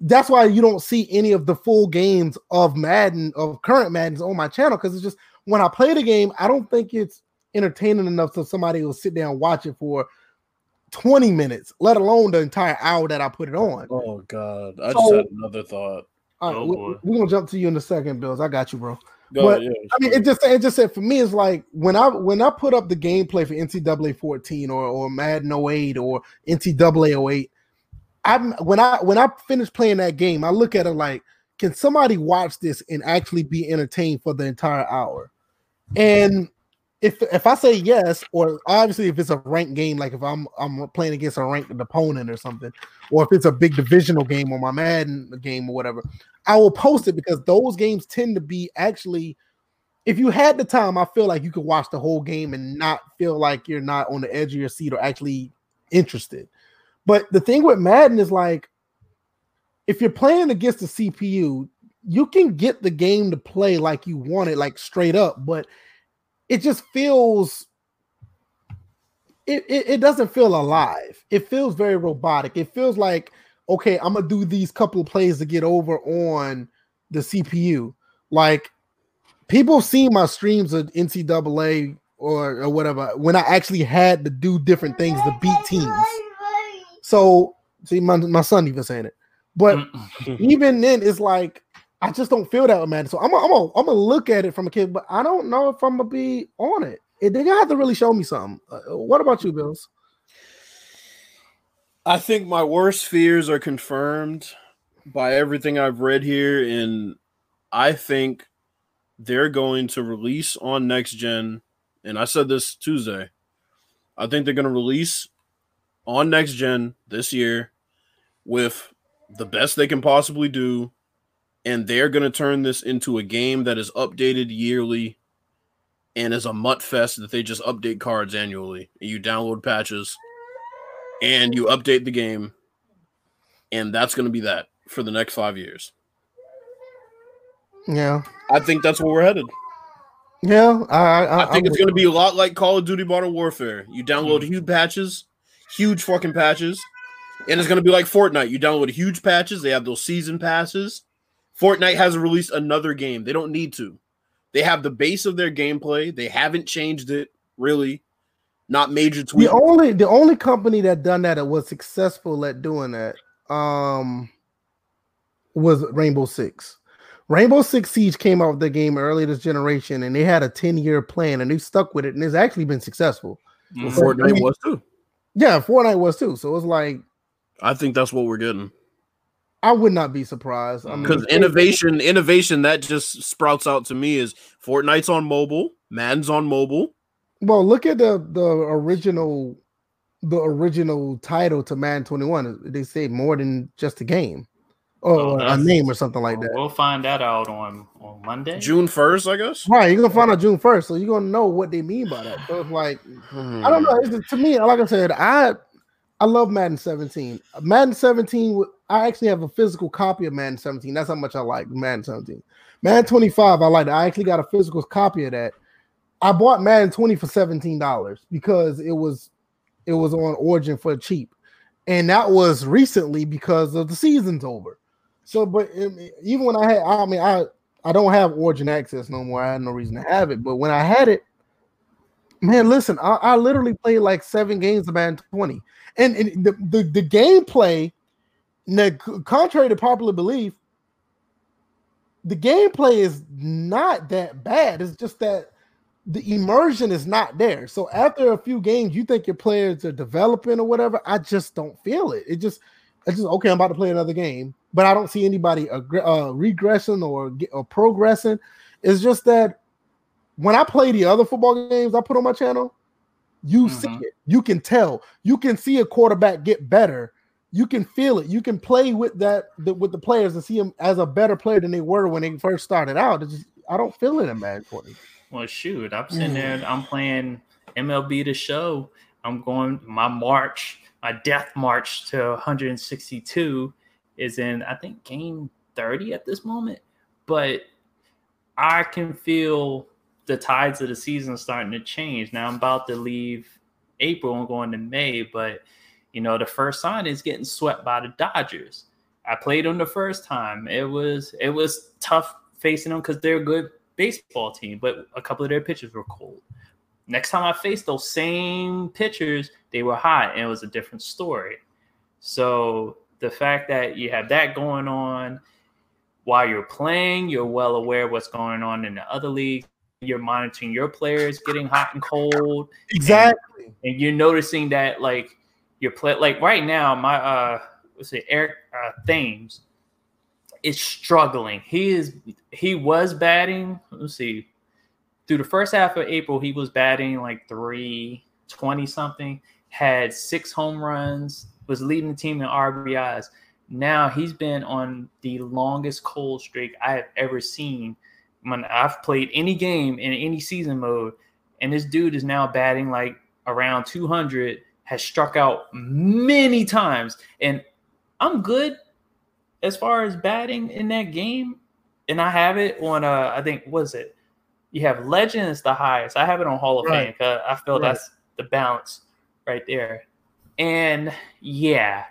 That's 0.00 0.30
why 0.30 0.44
you 0.44 0.62
don't 0.62 0.82
see 0.82 1.08
any 1.10 1.32
of 1.32 1.46
the 1.46 1.56
full 1.56 1.88
games 1.88 2.38
of 2.52 2.76
Madden, 2.76 3.32
of 3.34 3.60
current 3.62 3.90
Maddens 3.90 4.22
on 4.22 4.36
my 4.36 4.46
channel, 4.46 4.78
because 4.78 4.94
it's 4.94 5.02
just 5.02 5.18
when 5.44 5.60
I 5.60 5.68
play 5.68 5.92
the 5.92 6.02
game, 6.02 6.32
I 6.38 6.46
don't 6.46 6.70
think 6.70 6.94
it's 6.94 7.22
entertaining 7.54 8.06
enough 8.06 8.34
so 8.34 8.44
somebody 8.44 8.82
will 8.84 8.92
sit 8.92 9.14
down 9.14 9.32
and 9.32 9.40
watch 9.40 9.66
it 9.66 9.74
for 9.78 10.06
20 10.92 11.32
minutes, 11.32 11.72
let 11.80 11.96
alone 11.96 12.30
the 12.30 12.40
entire 12.40 12.78
hour 12.80 13.08
that 13.08 13.20
I 13.20 13.28
put 13.28 13.48
it 13.48 13.56
on. 13.56 13.88
Oh 13.90 14.18
god. 14.28 14.78
I 14.80 14.92
so, 14.92 14.98
just 15.00 15.14
had 15.14 15.26
another 15.32 15.62
thought. 15.62 16.04
All 16.40 16.52
right, 16.52 16.58
oh, 16.58 16.66
we, 17.02 17.10
we're 17.10 17.18
gonna 17.18 17.30
jump 17.30 17.50
to 17.50 17.58
you 17.58 17.66
in 17.68 17.76
a 17.76 17.80
second, 17.80 18.20
Bills. 18.20 18.40
I 18.40 18.46
got 18.48 18.72
you, 18.72 18.78
bro. 18.78 18.96
But 19.32 19.62
yeah, 19.62 19.70
I 19.92 19.96
mean, 20.00 20.12
it 20.12 20.24
just 20.24 20.42
it 20.42 20.62
just 20.62 20.76
said 20.76 20.92
for 20.92 21.00
me, 21.00 21.20
it's 21.20 21.32
like 21.32 21.64
when 21.72 21.96
I 21.96 22.08
when 22.08 22.40
I 22.40 22.50
put 22.50 22.74
up 22.74 22.88
the 22.88 22.96
gameplay 22.96 23.46
for 23.46 23.54
NCAA 23.54 24.18
14 24.18 24.70
or 24.70 24.84
or 24.86 25.10
Madden 25.10 25.52
08 25.52 25.98
or 25.98 26.22
NCAA 26.46 27.32
08, 27.32 27.50
I'm 28.24 28.52
when 28.54 28.80
I 28.80 28.98
when 29.02 29.18
I 29.18 29.28
finish 29.46 29.72
playing 29.72 29.98
that 29.98 30.16
game, 30.16 30.44
I 30.44 30.50
look 30.50 30.74
at 30.74 30.86
it 30.86 30.92
like, 30.92 31.22
can 31.58 31.74
somebody 31.74 32.16
watch 32.16 32.58
this 32.60 32.82
and 32.88 33.02
actually 33.04 33.42
be 33.42 33.70
entertained 33.70 34.22
for 34.22 34.32
the 34.32 34.44
entire 34.44 34.86
hour? 34.88 35.30
And 35.96 36.48
if 37.00 37.22
if 37.22 37.46
I 37.46 37.54
say 37.54 37.74
yes, 37.74 38.24
or 38.32 38.60
obviously 38.66 39.08
if 39.08 39.18
it's 39.18 39.30
a 39.30 39.38
ranked 39.44 39.74
game, 39.74 39.98
like 39.98 40.12
if 40.12 40.22
I'm 40.22 40.48
I'm 40.58 40.88
playing 40.90 41.14
against 41.14 41.36
a 41.36 41.44
ranked 41.44 41.70
opponent 41.70 42.28
or 42.28 42.36
something, 42.36 42.72
or 43.10 43.22
if 43.22 43.28
it's 43.32 43.44
a 43.44 43.52
big 43.52 43.76
divisional 43.76 44.24
game 44.24 44.50
or 44.50 44.58
my 44.58 44.72
Madden 44.72 45.30
game 45.40 45.68
or 45.70 45.76
whatever, 45.76 46.02
I 46.46 46.56
will 46.56 46.70
post 46.70 47.06
it 47.06 47.14
because 47.14 47.42
those 47.44 47.76
games 47.76 48.06
tend 48.06 48.34
to 48.34 48.40
be 48.40 48.70
actually. 48.76 49.36
If 50.06 50.18
you 50.18 50.30
had 50.30 50.56
the 50.56 50.64
time, 50.64 50.96
I 50.96 51.04
feel 51.14 51.26
like 51.26 51.42
you 51.42 51.50
could 51.50 51.64
watch 51.64 51.88
the 51.92 52.00
whole 52.00 52.22
game 52.22 52.54
and 52.54 52.78
not 52.78 53.00
feel 53.18 53.38
like 53.38 53.68
you're 53.68 53.82
not 53.82 54.10
on 54.10 54.22
the 54.22 54.34
edge 54.34 54.54
of 54.54 54.60
your 54.60 54.70
seat 54.70 54.94
or 54.94 55.02
actually 55.02 55.52
interested. 55.90 56.48
But 57.04 57.30
the 57.30 57.40
thing 57.40 57.62
with 57.62 57.78
Madden 57.78 58.18
is 58.18 58.32
like, 58.32 58.70
if 59.86 60.00
you're 60.00 60.08
playing 60.08 60.50
against 60.50 60.80
the 60.80 60.86
CPU, 60.86 61.68
you 62.06 62.26
can 62.26 62.56
get 62.56 62.82
the 62.82 62.90
game 62.90 63.30
to 63.30 63.36
play 63.36 63.76
like 63.76 64.06
you 64.06 64.16
want 64.16 64.48
it, 64.48 64.56
like 64.56 64.78
straight 64.78 65.14
up, 65.14 65.44
but 65.44 65.66
it 66.48 66.58
just 66.58 66.84
feels 66.92 67.66
it, 69.46 69.64
it, 69.68 69.88
it, 69.88 70.00
doesn't 70.00 70.32
feel 70.32 70.54
alive. 70.54 71.24
It 71.30 71.48
feels 71.48 71.74
very 71.74 71.96
robotic. 71.96 72.56
It 72.56 72.72
feels 72.74 72.98
like 72.98 73.32
okay, 73.68 73.98
I'm 73.98 74.14
gonna 74.14 74.26
do 74.26 74.44
these 74.44 74.70
couple 74.70 75.00
of 75.00 75.06
plays 75.06 75.38
to 75.38 75.44
get 75.44 75.64
over 75.64 75.98
on 76.00 76.68
the 77.10 77.20
CPU. 77.20 77.94
Like 78.30 78.70
people 79.48 79.80
see 79.80 80.08
my 80.08 80.26
streams 80.26 80.72
of 80.72 80.92
NCAA 80.92 81.96
or, 82.18 82.62
or 82.62 82.68
whatever 82.68 83.10
when 83.16 83.36
I 83.36 83.40
actually 83.40 83.82
had 83.82 84.24
to 84.24 84.30
do 84.30 84.58
different 84.58 84.98
things 84.98 85.20
to 85.22 85.36
beat 85.40 85.56
teams. 85.66 86.06
So 87.02 87.56
see 87.84 88.00
my, 88.00 88.16
my 88.16 88.42
son 88.42 88.68
even 88.68 88.82
saying 88.82 89.06
it. 89.06 89.14
But 89.56 89.88
even 90.38 90.80
then, 90.80 91.02
it's 91.02 91.18
like 91.18 91.64
I 92.00 92.12
just 92.12 92.30
don't 92.30 92.50
feel 92.50 92.66
that 92.66 92.80
with 92.80 92.88
Madden. 92.88 93.08
So 93.08 93.18
I'm 93.18 93.30
gonna, 93.30 93.44
I'm 93.44 93.50
gonna, 93.50 93.72
I'm 93.74 93.86
look 93.86 94.30
at 94.30 94.44
it 94.44 94.54
from 94.54 94.66
a 94.66 94.70
kid, 94.70 94.92
but 94.92 95.04
I 95.08 95.22
don't 95.22 95.50
know 95.50 95.68
if 95.68 95.82
I'm 95.82 95.96
gonna 95.96 96.08
be 96.08 96.48
on 96.58 96.84
it. 96.84 97.00
They're 97.20 97.30
gonna 97.30 97.58
have 97.58 97.68
to 97.68 97.76
really 97.76 97.94
show 97.94 98.12
me 98.12 98.22
something. 98.22 98.60
Uh, 98.70 98.96
what 98.96 99.20
about 99.20 99.42
you, 99.42 99.52
Bills? 99.52 99.88
I 102.06 102.18
think 102.18 102.46
my 102.46 102.62
worst 102.62 103.06
fears 103.06 103.50
are 103.50 103.58
confirmed 103.58 104.52
by 105.04 105.34
everything 105.34 105.78
I've 105.78 106.00
read 106.00 106.22
here, 106.22 106.62
and 106.66 107.16
I 107.72 107.92
think 107.92 108.46
they're 109.18 109.48
going 109.48 109.88
to 109.88 110.02
release 110.02 110.56
on 110.56 110.86
next 110.86 111.12
gen. 111.12 111.62
And 112.04 112.18
I 112.18 112.24
said 112.24 112.48
this 112.48 112.74
Tuesday. 112.74 113.30
I 114.16 114.26
think 114.26 114.44
they're 114.44 114.54
going 114.54 114.64
to 114.64 114.70
release 114.70 115.28
on 116.06 116.30
next 116.30 116.54
gen 116.54 116.94
this 117.06 117.32
year 117.32 117.72
with 118.44 118.92
the 119.28 119.44
best 119.44 119.76
they 119.76 119.86
can 119.86 120.00
possibly 120.00 120.48
do, 120.48 120.92
and 121.64 121.86
they're 121.86 122.08
going 122.08 122.22
to 122.22 122.30
turn 122.30 122.62
this 122.62 122.82
into 122.82 123.18
a 123.18 123.22
game 123.22 123.64
that 123.64 123.78
is 123.78 123.90
updated 123.92 124.46
yearly 124.48 125.18
and 126.16 126.34
is 126.34 126.46
a 126.46 126.52
MUT 126.52 126.82
fest 126.82 127.16
that 127.20 127.30
they 127.30 127.42
just 127.42 127.62
update 127.62 128.00
cards 128.00 128.34
annually. 128.34 128.90
You 129.00 129.20
download 129.20 129.62
patches 129.62 130.16
and 131.22 131.54
you 131.54 131.66
update 131.66 132.04
the 132.04 132.10
game, 132.10 132.54
and 133.70 133.94
that's 133.94 134.14
going 134.14 134.26
to 134.26 134.32
be 134.32 134.40
that 134.40 134.66
for 134.88 135.02
the 135.02 135.10
next 135.10 135.34
five 135.34 135.56
years. 135.56 135.92
Yeah, 137.86 138.22
I 138.50 138.60
think 138.60 138.82
that's 138.82 139.00
where 139.00 139.12
we're 139.12 139.22
headed. 139.22 139.46
yeah. 140.42 140.84
I 140.90 141.24
I, 141.24 141.42
I 141.42 141.52
think 141.52 141.66
I'm 141.66 141.72
it's 141.72 141.76
going 141.76 141.88
to 141.88 141.94
be 141.94 142.04
a 142.04 142.10
lot 142.10 142.34
like 142.36 142.54
Call 142.54 142.78
of 142.78 142.84
Duty 142.84 143.04
Modern 143.04 143.32
Warfare. 143.32 143.86
You 143.90 144.04
download 144.04 144.40
hmm. 144.40 144.52
huge 144.52 144.66
patches, 144.66 145.24
huge 145.76 146.02
fucking 146.02 146.34
patches, 146.34 146.80
and 147.48 147.58
it's 147.58 147.68
going 147.68 147.78
to 147.78 147.84
be 147.84 147.90
like 147.90 148.06
Fortnite. 148.06 148.50
You 148.50 148.58
download 148.58 148.90
huge 148.90 149.22
patches. 149.22 149.62
They 149.62 149.70
have 149.70 149.84
those 149.84 150.02
season 150.02 150.38
passes. 150.38 151.02
Fortnite 151.60 151.96
hasn't 151.96 152.22
released 152.22 152.52
another 152.52 152.94
game. 152.94 153.24
They 153.24 153.32
don't 153.32 153.52
need 153.52 153.72
to. 153.74 153.98
They 154.52 154.62
have 154.62 154.82
the 154.82 154.90
base 154.90 155.26
of 155.26 155.36
their 155.36 155.50
gameplay. 155.50 156.14
They 156.14 156.28
haven't 156.28 156.66
changed 156.66 157.10
it 157.10 157.30
really. 157.56 158.02
Not 158.68 158.92
major 158.92 159.24
tweaks. 159.24 159.50
The 159.50 159.58
only 159.58 159.92
the 159.92 160.08
only 160.08 160.36
company 160.36 160.80
that 160.82 161.02
done 161.02 161.22
that 161.22 161.34
that 161.34 161.46
was 161.46 161.66
successful 161.66 162.44
at 162.44 162.60
doing 162.62 162.92
that 162.92 163.16
um 163.50 164.28
was 165.54 165.84
Rainbow 165.92 166.26
Six. 166.26 166.76
Rainbow 167.28 167.62
Six 167.62 167.90
Siege 167.90 168.18
came 168.18 168.40
out 168.40 168.50
with 168.50 168.60
the 168.60 168.70
game 168.70 168.96
early 168.96 169.24
this 169.24 169.38
generation 169.40 170.02
and 170.02 170.14
they 170.14 170.24
had 170.24 170.42
a 170.42 170.48
10 170.48 170.78
year 170.78 171.02
plan 171.02 171.40
and 171.40 171.50
they 171.50 171.58
stuck 171.58 171.94
with 171.94 172.04
it 172.04 172.14
and 172.14 172.22
it's 172.22 172.34
actually 172.34 172.64
been 172.64 172.80
successful. 172.80 173.40
Mhm. 173.76 173.90
Fortnite 173.90 174.40
was 174.40 174.56
too. 174.64 174.80
Yeah, 175.34 175.60
Fortnite 175.60 175.98
was 175.98 176.18
too. 176.18 176.36
So 176.36 176.54
it's 176.56 176.64
like 176.64 177.00
I 177.60 177.74
think 177.74 177.94
that's 177.94 178.12
what 178.12 178.26
we're 178.26 178.36
getting. 178.36 178.70
I 179.62 179.72
would 179.72 179.92
not 179.92 180.12
be 180.12 180.24
surprised. 180.24 180.86
I 180.86 180.90
mean, 180.94 181.02
Because 181.02 181.24
innovation, 181.26 182.00
innovation 182.00 182.62
that 182.62 182.80
just 182.80 183.22
sprouts 183.22 183.66
out 183.66 183.86
to 183.86 183.94
me 183.94 184.16
is 184.16 184.34
Fortnite's 184.64 185.08
on 185.08 185.24
mobile, 185.24 185.70
Madden's 185.90 186.30
on 186.30 186.46
mobile. 186.46 186.94
Well, 187.40 187.64
look 187.64 187.86
at 187.86 187.98
the 187.98 188.24
the 188.32 188.44
original 188.44 189.58
the 190.22 190.38
original 190.38 191.18
title 191.18 191.62
to 191.64 191.76
Madden 191.76 192.04
21. 192.04 192.60
They 192.64 192.82
say 192.82 193.08
more 193.08 193.36
than 193.36 193.70
just 193.76 194.00
a 194.00 194.04
game 194.04 194.46
or 195.00 195.20
Oh, 195.20 195.38
a 195.38 195.56
name 195.56 195.88
or 195.88 195.94
something 195.94 196.22
like 196.22 196.40
that. 196.40 196.50
We'll 196.54 196.68
find 196.68 197.04
that 197.04 197.22
out 197.22 197.48
on 197.48 197.86
on 198.00 198.22
Monday. 198.24 198.58
June 198.58 198.88
first, 198.88 199.28
I 199.28 199.36
guess. 199.36 199.68
Right, 199.68 199.92
you're 199.92 200.02
gonna 200.02 200.14
find 200.14 200.30
out 200.30 200.40
June 200.40 200.58
1st, 200.58 200.84
so 200.84 200.94
you're 200.96 201.08
gonna 201.08 201.26
know 201.26 201.46
what 201.46 201.70
they 201.70 201.82
mean 201.82 202.08
by 202.08 202.24
that. 202.24 202.38
So 202.48 202.60
it's 202.60 202.70
like 202.70 203.00
I 203.32 203.34
don't 203.34 203.62
hmm. 203.62 203.84
know. 203.84 203.98
It's 204.02 204.10
just- 204.10 204.30
to 204.30 204.36
me, 204.36 204.58
like 204.58 204.80
I 204.80 204.86
said, 204.86 205.12
I 205.12 205.54
I 206.20 206.24
love 206.24 206.50
Madden 206.50 206.76
17. 206.76 207.40
Madden 207.60 207.94
17. 207.94 208.64
I 208.88 209.06
actually 209.06 209.28
have 209.28 209.42
a 209.42 209.48
physical 209.48 209.88
copy 209.88 210.26
of 210.26 210.32
Madden 210.32 210.58
17. 210.58 210.92
That's 210.92 211.08
how 211.08 211.14
much 211.14 211.36
I 211.36 211.40
like 211.40 211.68
Madden 211.68 212.04
17. 212.04 212.42
Madden 212.82 213.04
25. 213.04 213.62
I 213.62 213.66
like. 213.66 213.88
I 213.88 214.06
actually 214.06 214.24
got 214.24 214.40
a 214.40 214.44
physical 214.44 214.82
copy 214.82 215.24
of 215.24 215.32
that. 215.32 215.52
I 216.20 216.32
bought 216.32 216.62
Madden 216.62 216.90
20 216.90 217.14
for 217.14 217.26
17 217.26 217.78
dollars 217.78 218.26
because 218.30 218.80
it 218.80 218.90
was 218.92 219.30
it 219.86 219.92
was 219.92 220.12
on 220.12 220.34
Origin 220.38 220.76
for 220.76 220.96
cheap, 220.96 221.32
and 221.86 222.10
that 222.10 222.30
was 222.30 222.66
recently 222.66 223.24
because 223.24 223.74
of 223.74 223.88
the 223.88 223.94
season's 223.96 224.44
over. 224.44 224.78
So, 225.24 225.46
but 225.46 225.70
um, 225.76 225.98
even 226.22 226.44
when 226.44 226.56
I 226.56 226.72
had, 226.72 226.82
I 226.82 227.06
mean, 227.06 227.20
I 227.20 227.44
I 227.84 227.92
don't 227.92 228.12
have 228.12 228.32
Origin 228.32 228.68
access 228.68 229.08
no 229.08 229.22
more. 229.22 229.42
I 229.42 229.52
had 229.52 229.62
no 229.62 229.70
reason 229.70 229.94
to 229.94 230.02
have 230.02 230.30
it. 230.30 230.42
But 230.42 230.56
when 230.56 230.70
I 230.72 230.82
had 230.82 231.08
it, 231.08 231.22
man, 232.40 232.68
listen, 232.68 232.98
I, 233.00 233.14
I 233.16 233.36
literally 233.36 233.74
played 233.74 234.00
like 234.00 234.22
seven 234.22 234.58
games 234.58 234.88
of 234.88 234.94
Madden 234.94 235.20
20, 235.30 235.60
and, 235.98 236.16
and 236.16 236.44
the, 236.44 236.52
the 236.52 236.82
the 236.84 237.02
gameplay, 237.02 237.92
contrary 239.24 239.68
to 239.68 239.76
popular 239.76 240.12
belief, 240.12 240.54
the 242.24 242.36
gameplay 242.36 242.98
is 242.98 243.22
not 243.30 244.08
that 244.08 244.44
bad. 244.44 244.80
It's 244.80 244.96
just 244.96 245.18
that 245.18 245.50
the 246.06 246.34
immersion 246.34 246.90
is 246.90 247.06
not 247.06 247.36
there. 247.36 247.66
So 247.66 247.90
after 247.90 248.32
a 248.32 248.38
few 248.38 248.60
games, 248.60 248.94
you 248.94 249.04
think 249.04 249.26
your 249.26 249.36
players 249.36 249.84
are 249.84 249.92
developing 249.92 250.58
or 250.58 250.66
whatever. 250.66 251.00
I 251.04 251.18
just 251.18 251.54
don't 251.54 251.78
feel 251.84 252.12
it. 252.12 252.24
It 252.26 252.36
just, 252.36 252.60
it's 253.06 253.18
just 253.18 253.28
okay. 253.28 253.50
I'm 253.50 253.56
about 253.56 253.68
to 253.68 253.74
play 253.74 253.90
another 253.90 254.14
game, 254.14 254.54
but 254.72 254.86
I 254.86 254.94
don't 254.94 255.10
see 255.10 255.26
anybody 255.26 255.68
uh, 255.68 255.80
regressing 255.80 257.06
or, 257.06 257.36
or 257.52 257.64
progressing. 257.64 258.38
It's 258.82 259.02
just 259.02 259.24
that 259.26 259.60
when 260.36 260.54
I 260.54 260.64
play 260.64 260.92
the 260.92 261.04
other 261.04 261.24
football 261.24 261.68
games 261.68 261.94
I 261.94 262.00
put 262.00 262.16
on 262.16 262.24
my 262.24 262.32
channel, 262.32 262.74
you 263.42 263.68
see 263.68 263.88
Mhm. 263.88 264.02
it. 264.02 264.14
You 264.26 264.42
can 264.42 264.60
tell. 264.60 265.02
You 265.22 265.38
can 265.38 265.56
see 265.56 265.78
a 265.78 265.84
quarterback 265.84 266.42
get 266.44 266.68
better. 266.68 267.12
You 267.50 267.66
can 267.66 267.84
feel 267.84 268.18
it. 268.18 268.26
You 268.26 268.42
can 268.42 268.58
play 268.58 268.92
with 268.92 269.18
that 269.18 269.50
the, 269.58 269.72
with 269.72 269.92
the 269.92 269.98
players 269.98 270.34
and 270.34 270.44
see 270.44 270.58
them 270.58 270.74
as 270.78 270.98
a 270.98 271.06
better 271.06 271.36
player 271.36 271.60
than 271.60 271.70
they 271.70 271.80
were 271.80 272.08
when 272.08 272.22
they 272.22 272.36
first 272.38 272.64
started 272.64 272.96
out. 272.96 273.22
It's 273.22 273.32
just, 273.32 273.46
I 273.68 273.76
don't 273.76 273.94
feel 273.94 274.20
it 274.20 274.28
in 274.28 274.38
Madden 274.38 274.64
20. 274.64 274.94
Well, 275.30 275.46
shoot, 275.46 275.92
I'm 275.92 276.08
sitting 276.10 276.34
there. 276.34 276.62
I'm 276.66 276.82
playing 276.82 277.40
MLB 277.76 278.24
The 278.24 278.34
Show. 278.34 278.90
I'm 279.24 279.42
going 279.42 279.80
my 279.84 280.08
march, 280.08 280.80
my 281.02 281.12
death 281.24 281.52
march 281.56 282.06
to 282.10 282.30
162 282.32 283.72
is 284.16 284.38
in 284.38 284.62
I 284.62 284.74
think 284.74 285.04
game 285.04 285.48
30 285.76 286.12
at 286.14 286.24
this 286.26 286.44
moment. 286.44 286.80
But 287.26 287.62
I 288.56 288.82
can 288.82 289.12
feel 289.14 289.86
the 290.28 290.36
tides 290.36 290.80
of 290.80 290.88
the 290.88 290.94
season 290.94 291.36
starting 291.36 291.72
to 291.72 291.80
change. 291.80 292.32
Now 292.32 292.46
I'm 292.46 292.54
about 292.54 292.86
to 292.86 292.94
leave 292.94 293.58
April 293.98 294.38
and 294.38 294.46
going 294.46 294.70
to 294.70 294.78
May, 294.78 295.22
but 295.22 295.62
you 296.12 296.20
know 296.20 296.38
the 296.38 296.46
first 296.46 296.80
sign 296.80 297.06
is 297.06 297.22
getting 297.22 297.44
swept 297.44 297.84
by 297.84 298.00
the 298.00 298.14
Dodgers. 298.16 298.84
I 299.26 299.34
played 299.34 299.64
them 299.64 299.78
the 299.78 299.86
first 299.86 300.24
time. 300.24 300.68
It 300.68 300.84
was 300.84 301.34
it 301.40 301.50
was 301.50 301.94
tough 301.98 302.36
facing 302.58 302.90
them 302.90 303.00
because 303.00 303.20
they're 303.20 303.38
a 303.38 303.44
good 303.44 303.70
baseball 303.96 304.52
team, 304.52 304.78
but 304.78 305.06
a 305.16 305.22
couple 305.22 305.44
of 305.44 305.48
their 305.48 305.60
pitchers 305.60 305.92
were 305.92 306.04
cold. 306.04 306.40
Next 307.08 307.30
time 307.30 307.42
I 307.42 307.52
faced 307.52 307.86
those 307.86 308.08
same 308.08 308.90
pitchers, 308.90 309.50
they 309.72 309.82
were 309.82 309.96
hot, 309.96 310.32
and 310.32 310.42
it 310.42 310.46
was 310.46 310.62
a 310.62 310.66
different 310.66 311.02
story. 311.02 311.56
So 312.20 312.98
the 313.20 313.30
fact 313.30 313.68
that 313.68 313.96
you 313.96 314.10
have 314.10 314.28
that 314.28 314.54
going 314.54 314.88
on 314.88 315.40
while 316.24 316.46
you're 316.46 316.64
playing, 316.64 317.30
you're 317.30 317.46
well 317.46 317.76
aware 317.76 318.08
what's 318.08 318.28
going 318.28 318.62
on 318.62 318.84
in 318.84 318.94
the 318.94 319.10
other 319.10 319.28
league. 319.28 319.66
You're 320.00 320.18
monitoring 320.18 320.70
your 320.72 320.86
players 320.88 321.40
getting 321.44 321.66
hot 321.66 321.88
and 321.92 322.00
cold, 322.02 322.68
Exactly. 322.90 323.72
and 323.82 324.00
you're 324.00 324.12
noticing 324.12 324.68
that 324.68 325.00
like 325.00 325.36
your 325.80 325.90
play 325.90 326.14
like 326.14 326.40
right 326.40 326.64
now 326.64 326.94
my 326.94 327.16
uh 327.16 327.60
what's 327.96 328.12
it 328.12 328.24
eric 328.28 328.52
uh 328.72 328.90
thames 329.06 329.62
is 330.62 330.80
struggling. 330.80 331.60
He 331.66 331.90
is 331.90 332.14
he 332.52 332.76
was 332.76 333.12
batting 333.12 333.80
let's 333.90 334.14
see 334.14 334.46
through 335.26 335.38
the 335.38 335.44
first 335.44 335.74
half 335.74 335.96
of 335.96 336.06
april 336.06 336.38
he 336.38 336.52
was 336.52 336.70
batting 336.70 337.20
like 337.20 337.48
320 337.48 338.86
something 338.86 339.40
had 339.68 340.12
six 340.12 340.52
home 340.52 340.78
runs 340.82 341.46
was 341.66 341.82
leading 341.82 342.08
the 342.10 342.16
team 342.16 342.40
in 342.40 342.48
rbis 342.48 343.26
now 343.68 344.08
he's 344.08 344.32
been 344.32 344.64
on 344.64 345.08
the 345.20 345.38
longest 345.40 346.02
cold 346.02 346.40
streak 346.40 346.72
i 346.82 346.92
have 346.92 347.04
ever 347.16 347.40
seen 347.40 347.94
when 348.42 348.64
i've 348.66 349.02
played 349.02 349.30
any 349.34 349.54
game 349.54 349.98
in 349.98 350.12
any 350.12 350.38
season 350.40 350.78
mode 350.78 351.12
and 351.60 351.72
this 351.72 351.84
dude 351.84 352.14
is 352.14 352.24
now 352.24 352.46
batting 352.46 352.90
like 352.90 353.16
around 353.46 353.84
200 353.84 354.60
has 354.84 355.02
struck 355.02 355.36
out 355.36 355.64
many 355.74 356.64
times. 356.64 357.16
And 357.40 357.62
i'm 358.20 358.42
good 358.42 358.76
as 359.62 359.76
far 359.76 360.04
as 360.04 360.14
batting 360.16 360.70
in 360.70 360.88
that 360.88 361.04
game 361.12 361.56
and 362.08 362.20
i 362.20 362.30
have 362.30 362.56
it 362.58 362.80
on 362.82 363.04
uh 363.04 363.32
i 363.34 363.42
think 363.42 363.62
was 363.66 363.94
it? 363.94 364.14
You 364.70 364.82
have 364.82 365.06
legends 365.06 365.62
the 365.62 365.72
highest. 365.74 366.16
I 366.16 366.26
have 366.26 366.40
it 366.42 366.46
on 366.46 366.58
hall 366.58 366.78
of 366.80 366.86
Right. 366.86 367.06
fame 367.06 367.12
because 367.18 367.40
i 367.46 367.54
feel 367.56 367.80
Right. 367.80 367.88
that's 367.88 368.10
the 368.36 368.44
balance 368.44 369.02
right 369.46 369.62
there. 369.66 370.04
And 370.58 371.12
yeah 371.40 372.04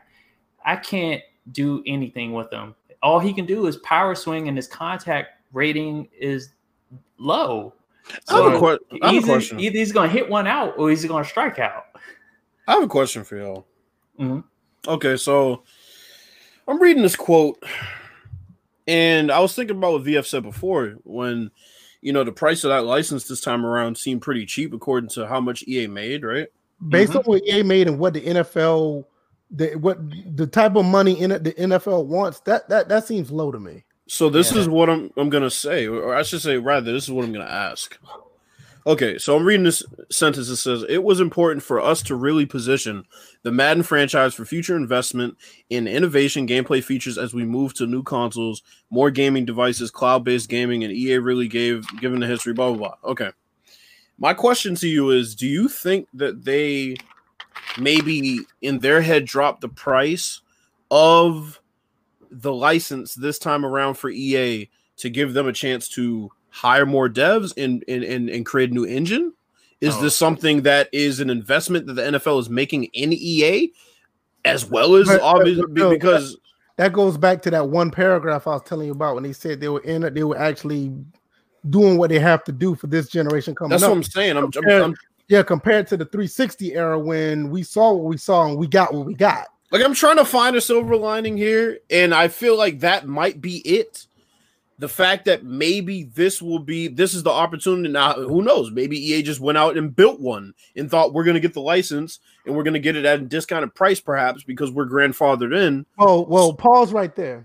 i 0.66 0.76
can't 0.76 1.22
do 1.54 1.82
anything 1.86 2.34
with 2.34 2.52
him. 2.52 2.76
All 3.02 3.20
he 3.20 3.32
can 3.34 3.46
do 3.46 3.68
is 3.68 3.78
power 3.78 4.14
swing 4.16 4.48
and 4.50 4.58
his 4.58 4.68
contact 4.68 5.30
rating 5.54 6.08
is 6.18 6.54
low 7.18 7.74
I 8.30 8.36
have, 8.38 8.54
a 8.54 8.58
So, 8.58 8.60
que- 8.60 9.00
I 9.02 9.06
have 9.08 9.14
a 9.14 9.18
either, 9.18 9.26
question. 9.28 9.60
either 9.60 9.78
he's 9.78 9.92
going 9.92 10.10
to 10.10 10.14
hit 10.14 10.30
one 10.30 10.48
out 10.48 10.76
or 10.78 10.90
he's 10.90 11.04
going 11.06 11.24
to 11.24 11.30
strike 11.30 11.60
out. 11.60 11.84
I 12.68 12.74
have 12.74 12.84
a 12.84 12.88
question 12.88 13.24
for 13.26 13.38
y'all. 13.38 13.66
Mhm. 14.20 14.44
Okay, 14.88 15.18
so 15.18 15.64
I'm 16.68 16.82
reading 16.82 17.04
this 17.04 17.16
quote, 17.18 17.62
and 18.88 19.32
I 19.32 19.40
was 19.40 19.54
thinking 19.56 19.78
about 19.78 19.94
what 19.94 20.04
VF 20.04 20.26
said 20.26 20.44
before 20.44 20.96
when 21.04 21.52
you 22.02 22.14
know 22.14 22.24
the 22.24 22.32
price 22.32 22.64
of 22.64 22.70
that 22.70 22.86
license 22.86 23.28
this 23.28 23.42
time 23.42 23.66
around 23.66 23.98
seemed 23.98 24.22
pretty 24.22 24.46
cheap 24.46 24.74
according 24.74 25.10
to 25.12 25.28
how 25.28 25.42
much 25.42 25.64
EA 25.68 25.88
made, 25.88 26.24
right? 26.24 26.48
Based 26.90 27.12
Mhm. 27.12 27.18
on 27.18 27.24
what 27.24 27.44
EA 27.48 27.64
made 27.64 27.88
and 27.88 28.00
what 28.00 28.14
the 28.14 28.22
NFL, 28.22 29.06
the 29.52 29.76
what 29.76 29.98
the 30.36 30.48
type 30.48 30.76
of 30.76 30.86
money 30.86 31.20
in 31.20 31.32
it 31.32 31.44
the 31.44 31.54
NFL 31.60 32.06
wants, 32.06 32.40
that 32.42 32.70
that 32.70 32.88
that 32.90 33.06
seems 33.06 33.32
low 33.32 33.52
to 33.52 33.60
me. 33.60 33.84
So 34.08 34.30
this 34.30 34.54
Yeah. 34.54 34.60
is 34.62 34.70
what 34.70 34.90
I'm 34.90 35.12
I'm 35.18 35.30
gonna 35.30 35.50
say, 35.52 35.88
or 35.88 36.16
I 36.16 36.24
should 36.24 36.42
say 36.42 36.58
rather, 36.58 36.92
this 36.92 37.04
is 37.04 37.12
what 37.12 37.26
I'm 37.26 37.34
gonna 37.34 37.46
ask. 37.46 37.98
Okay, 38.86 39.18
so 39.18 39.36
I'm 39.36 39.44
reading 39.44 39.66
this 39.66 39.84
sentence 40.10 40.48
that 40.48 40.56
says 40.56 40.86
it 40.88 41.04
was 41.04 41.20
important 41.20 41.62
for 41.62 41.82
us 41.82 42.02
to 42.04 42.16
really 42.16 42.46
position 42.46 43.04
the 43.44 43.52
Madden 43.52 43.84
franchise 43.84 44.34
for 44.34 44.46
future 44.46 44.78
investment 44.78 45.36
in 45.70 45.90
innovation, 45.90 46.48
gameplay 46.48 46.82
features 46.82 47.18
as 47.18 47.34
we 47.34 47.44
move 47.44 47.74
to 47.74 47.86
new 47.86 48.02
consoles, 48.02 48.64
more 48.90 49.12
gaming 49.12 49.44
devices, 49.44 49.92
cloud-based 49.92 50.48
gaming, 50.48 50.86
and 50.86 50.94
EA 50.94 51.18
really 51.18 51.50
gave 51.50 51.86
given 52.00 52.22
the 52.22 52.28
history, 52.28 52.54
blah 52.54 52.70
blah 52.72 52.78
blah. 52.78 53.12
Okay. 53.12 53.32
My 54.18 54.34
question 54.34 54.74
to 54.76 54.88
you 54.88 55.10
is 55.12 55.36
do 55.36 55.48
you 55.48 55.68
think 55.68 56.08
that 56.14 56.46
they 56.46 56.96
maybe 57.78 58.40
in 58.62 58.80
their 58.80 59.02
head 59.02 59.26
dropped 59.26 59.62
the 59.62 59.70
price 59.70 60.42
of 60.90 61.60
the 62.32 62.54
license 62.54 63.14
this 63.16 63.40
time 63.40 63.66
around 63.66 63.96
for 63.96 64.10
EA 64.10 64.70
to 64.98 65.10
give 65.10 65.34
them 65.34 65.48
a 65.48 65.54
chance 65.54 65.88
to 65.90 66.32
hire 66.50 66.86
more 66.86 67.08
devs 67.10 67.54
and 67.58 67.84
and 67.88 68.04
and, 68.04 68.30
and 68.30 68.46
create 68.46 68.72
a 68.72 68.74
new 68.74 68.86
engine? 68.86 69.34
Is 69.80 69.96
Oh. 69.96 70.02
this 70.02 70.16
something 70.16 70.64
that 70.64 70.90
is 70.92 71.20
an 71.20 71.30
investment 71.30 71.86
that 71.88 71.94
the 71.94 72.02
NFL 72.02 72.40
is 72.40 72.50
making 72.50 72.86
in 72.94 73.14
EA 73.14 73.72
as 74.46 74.66
well 74.66 74.96
as 74.96 75.08
But- 75.08 75.20
but- 75.20 75.24
obviously 75.24 75.62
but 75.64 75.72
no, 75.74 75.90
because 75.92 76.38
That 76.78 76.94
goes 76.94 77.18
back 77.18 77.42
to 77.44 77.50
that 77.52 77.70
one 77.70 77.90
paragraph 77.92 78.46
I 78.48 78.52
was 78.52 78.62
telling 78.64 78.86
you 78.88 78.92
about 78.94 79.16
when 79.16 79.24
they 79.24 79.34
said 79.34 79.60
they 79.60 79.68
were 79.70 79.82
in 79.82 80.04
it, 80.04 80.14
they 80.14 80.24
were 80.24 80.38
actually 80.38 80.94
doing 81.72 81.98
what 81.98 82.10
they 82.12 82.20
have 82.20 82.44
to 82.46 82.52
do 82.52 82.76
for 82.76 82.86
this 82.88 83.08
generation 83.10 83.56
coming 83.56 83.72
that's 83.72 83.82
up. 83.84 83.90
what 83.90 83.98
I'm 83.98 84.04
saying. 84.04 84.38
I'm, 84.38 84.46
I'm, 84.56 84.84
I'm 84.84 84.96
yeah, 85.28 85.42
compared 85.44 85.88
to 85.88 85.98
the 85.98 86.06
360 86.06 86.74
era 86.76 86.98
when 87.00 87.50
we 87.50 87.62
saw 87.64 87.92
what 87.94 88.06
we 88.06 88.16
saw 88.18 88.46
and 88.48 88.58
we 88.58 88.68
got 88.68 88.94
what 88.94 89.06
we 89.08 89.14
got. 89.16 89.48
Like 89.72 89.84
I'm 89.84 89.94
trying 89.94 90.18
to 90.18 90.26
find 90.26 90.56
a 90.56 90.62
silver 90.62 90.96
lining 90.96 91.38
here, 91.38 91.80
and 91.90 92.14
I 92.14 92.28
feel 92.28 92.58
like 92.58 92.80
that 92.82 93.08
might 93.08 93.42
be 93.42 93.58
it. 93.60 94.06
The 94.80 94.88
fact 94.88 95.26
that 95.26 95.44
maybe 95.44 96.04
this 96.04 96.40
will 96.40 96.60
be 96.60 96.88
this 96.88 97.16
is 97.16 97.24
the 97.24 97.32
opportunity 97.32 97.90
now. 97.90 98.14
Who 98.14 98.44
knows? 98.44 98.70
Maybe 98.70 98.98
EA 99.00 99.24
just 99.24 99.40
went 99.40 99.58
out 99.58 99.76
and 99.76 99.96
built 99.96 100.20
one 100.20 100.54
and 100.76 100.90
thought 100.90 101.14
we're 101.14 101.24
going 101.24 101.34
to 101.34 101.40
get 101.40 101.56
the 101.56 101.62
license 101.62 102.20
and 102.46 102.56
we're 102.56 102.62
going 102.64 102.76
to 102.76 102.80
get 102.80 102.96
it 102.96 103.04
at 103.04 103.20
a 103.20 103.24
discounted 103.24 103.74
price, 103.74 104.00
perhaps 104.00 104.44
because 104.44 104.70
we're 104.70 104.86
grandfathered 104.88 105.56
in. 105.58 105.84
Oh 105.98 106.22
well, 106.22 106.54
pause 106.54 106.94
right 106.94 107.16
there. 107.16 107.44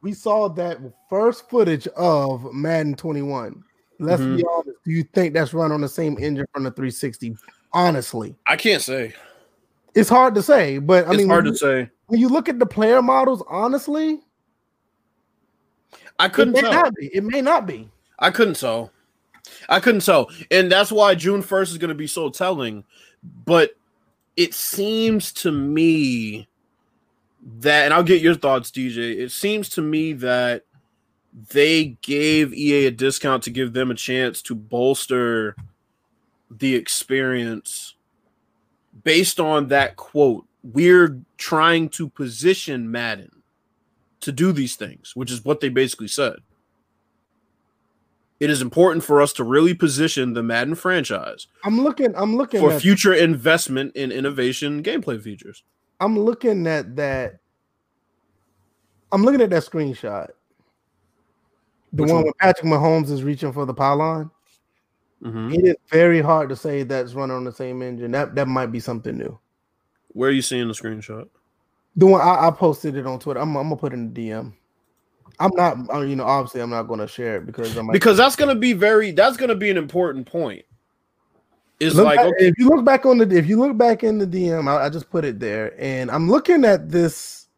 We 0.00 0.14
saw 0.14 0.48
that 0.48 0.78
first 1.10 1.48
footage 1.50 1.86
of 1.88 2.52
Madden 2.54 2.94
21. 2.94 3.62
Let's 3.98 4.22
Mhm. 4.22 4.38
be 4.38 4.44
honest. 4.50 4.78
Do 4.84 4.90
you 4.92 5.04
think 5.14 5.34
that's 5.34 5.52
run 5.52 5.72
on 5.72 5.82
the 5.82 5.88
same 5.88 6.16
engine 6.18 6.46
from 6.54 6.64
the 6.64 6.70
360? 6.70 7.36
Honestly, 7.74 8.34
I 8.46 8.56
can't 8.56 8.82
say. 8.82 9.12
It's 9.94 10.08
hard 10.08 10.34
to 10.34 10.42
say, 10.42 10.78
but 10.78 11.06
I 11.06 11.10
it's 11.10 11.18
mean, 11.18 11.28
hard 11.28 11.44
to 11.46 11.56
say. 11.56 11.90
when 12.06 12.20
you 12.20 12.28
look 12.28 12.48
at 12.48 12.58
the 12.58 12.66
player 12.66 13.02
models, 13.02 13.42
honestly, 13.48 14.20
I 16.18 16.26
it 16.26 16.32
couldn't 16.32 16.54
may 16.54 16.60
tell. 16.62 16.72
not 16.72 16.94
be. 16.94 17.06
It 17.14 17.24
may 17.24 17.40
not 17.40 17.66
be. 17.66 17.90
I 18.18 18.30
couldn't 18.30 18.54
tell. 18.58 18.92
I 19.68 19.80
couldn't 19.80 20.04
tell. 20.04 20.30
And 20.50 20.70
that's 20.70 20.92
why 20.92 21.14
June 21.14 21.42
1st 21.42 21.70
is 21.70 21.78
going 21.78 21.88
to 21.88 21.94
be 21.94 22.06
so 22.06 22.30
telling. 22.30 22.84
But 23.44 23.72
it 24.36 24.54
seems 24.54 25.32
to 25.34 25.50
me 25.50 26.48
that, 27.58 27.84
and 27.84 27.94
I'll 27.94 28.02
get 28.02 28.22
your 28.22 28.34
thoughts, 28.34 28.70
DJ. 28.70 29.18
It 29.18 29.32
seems 29.32 29.68
to 29.70 29.82
me 29.82 30.12
that 30.14 30.64
they 31.50 31.96
gave 32.02 32.54
EA 32.54 32.86
a 32.86 32.90
discount 32.90 33.42
to 33.44 33.50
give 33.50 33.72
them 33.72 33.90
a 33.90 33.94
chance 33.94 34.42
to 34.42 34.54
bolster 34.54 35.56
the 36.50 36.74
experience 36.74 37.94
based 39.04 39.40
on 39.40 39.68
that 39.68 39.96
quote. 39.96 40.46
We're 40.62 41.18
trying 41.38 41.88
to 41.90 42.08
position 42.08 42.90
Madden 42.90 43.42
to 44.20 44.30
do 44.30 44.52
these 44.52 44.76
things, 44.76 45.16
which 45.16 45.30
is 45.30 45.44
what 45.44 45.60
they 45.60 45.68
basically 45.68 46.08
said 46.08 46.36
it 48.42 48.50
is 48.50 48.60
important 48.60 49.04
for 49.04 49.22
us 49.22 49.32
to 49.34 49.44
really 49.44 49.72
position 49.72 50.32
the 50.32 50.42
Madden 50.42 50.74
franchise 50.74 51.46
I'm 51.62 51.80
looking. 51.80 52.12
I'm 52.16 52.34
looking 52.34 52.58
for 52.58 52.76
future 52.80 53.14
investment 53.14 53.94
in 53.94 54.10
innovation 54.10 54.82
gameplay 54.82 55.22
features. 55.22 55.62
I'm 56.00 56.18
looking 56.18 56.66
at 56.66 56.96
that. 56.96 57.38
I'm 59.12 59.22
looking 59.22 59.42
at 59.42 59.50
that 59.50 59.62
screenshot. 59.62 60.30
The 61.92 62.02
one 62.02 62.14
one? 62.14 62.24
where 62.24 62.32
Patrick 62.40 62.66
Mahomes 62.66 63.12
is 63.12 63.22
reaching 63.22 63.52
for 63.52 63.64
the 63.64 63.74
pylon. 63.74 64.28
Mhm. 65.22 65.54
It 65.54 65.64
is 65.64 65.76
very 65.88 66.20
hard 66.20 66.48
to 66.48 66.56
say 66.56 66.82
that's 66.82 67.14
running 67.14 67.36
on 67.36 67.44
the 67.44 67.52
same 67.52 67.80
engine. 67.82 68.10
That 68.10 68.34
that 68.34 68.48
might 68.48 68.72
be 68.72 68.80
something 68.80 69.16
new. 69.16 69.38
Where 70.08 70.28
are 70.30 70.32
you 70.32 70.42
seeing 70.42 70.66
the 70.68 70.74
screenshot? 70.74 71.28
The 71.96 72.06
one 72.06 72.20
I, 72.20 72.48
I 72.48 72.50
posted 72.50 72.96
it 72.96 73.06
on 73.06 73.18
Twitter. 73.18 73.40
I'm, 73.40 73.56
I'm 73.56 73.64
gonna 73.64 73.76
put 73.76 73.92
it 73.92 73.96
in 73.96 74.12
the 74.12 74.28
DM. 74.28 74.52
I'm 75.38 75.50
not, 75.54 75.76
uh, 75.92 76.00
you 76.00 76.16
know, 76.16 76.24
obviously 76.24 76.60
I'm 76.60 76.70
not 76.70 76.84
gonna 76.84 77.06
share 77.06 77.36
it 77.36 77.46
because 77.46 77.76
I'm 77.76 77.90
Because 77.90 78.16
that's 78.16 78.36
going 78.36 78.48
to 78.54 78.58
be 78.58 78.72
very 78.72 79.12
that's 79.12 79.36
to 79.36 79.54
be 79.54 79.70
an 79.70 79.76
important 79.76 80.26
point. 80.26 80.64
Is 81.80 81.96
Look 81.96 82.04
like 82.04 82.16
back- 82.18 82.26
okay, 82.26 82.46
if 82.48 82.54
you 82.58 82.68
look 82.68 82.84
back 82.84 83.06
on 83.06 83.18
the 83.18 83.28
if 83.36 83.48
you 83.48 83.58
look 83.58 83.76
back 83.76 84.04
in 84.04 84.18
the 84.18 84.26
DM, 84.26 84.68
I, 84.68 84.86
I 84.86 84.88
just 84.88 85.10
put 85.10 85.24
it 85.24 85.40
there, 85.40 85.74
and 85.78 86.10
I'm 86.10 86.28
looking 86.30 86.64
at 86.64 86.88
this. 86.90 87.48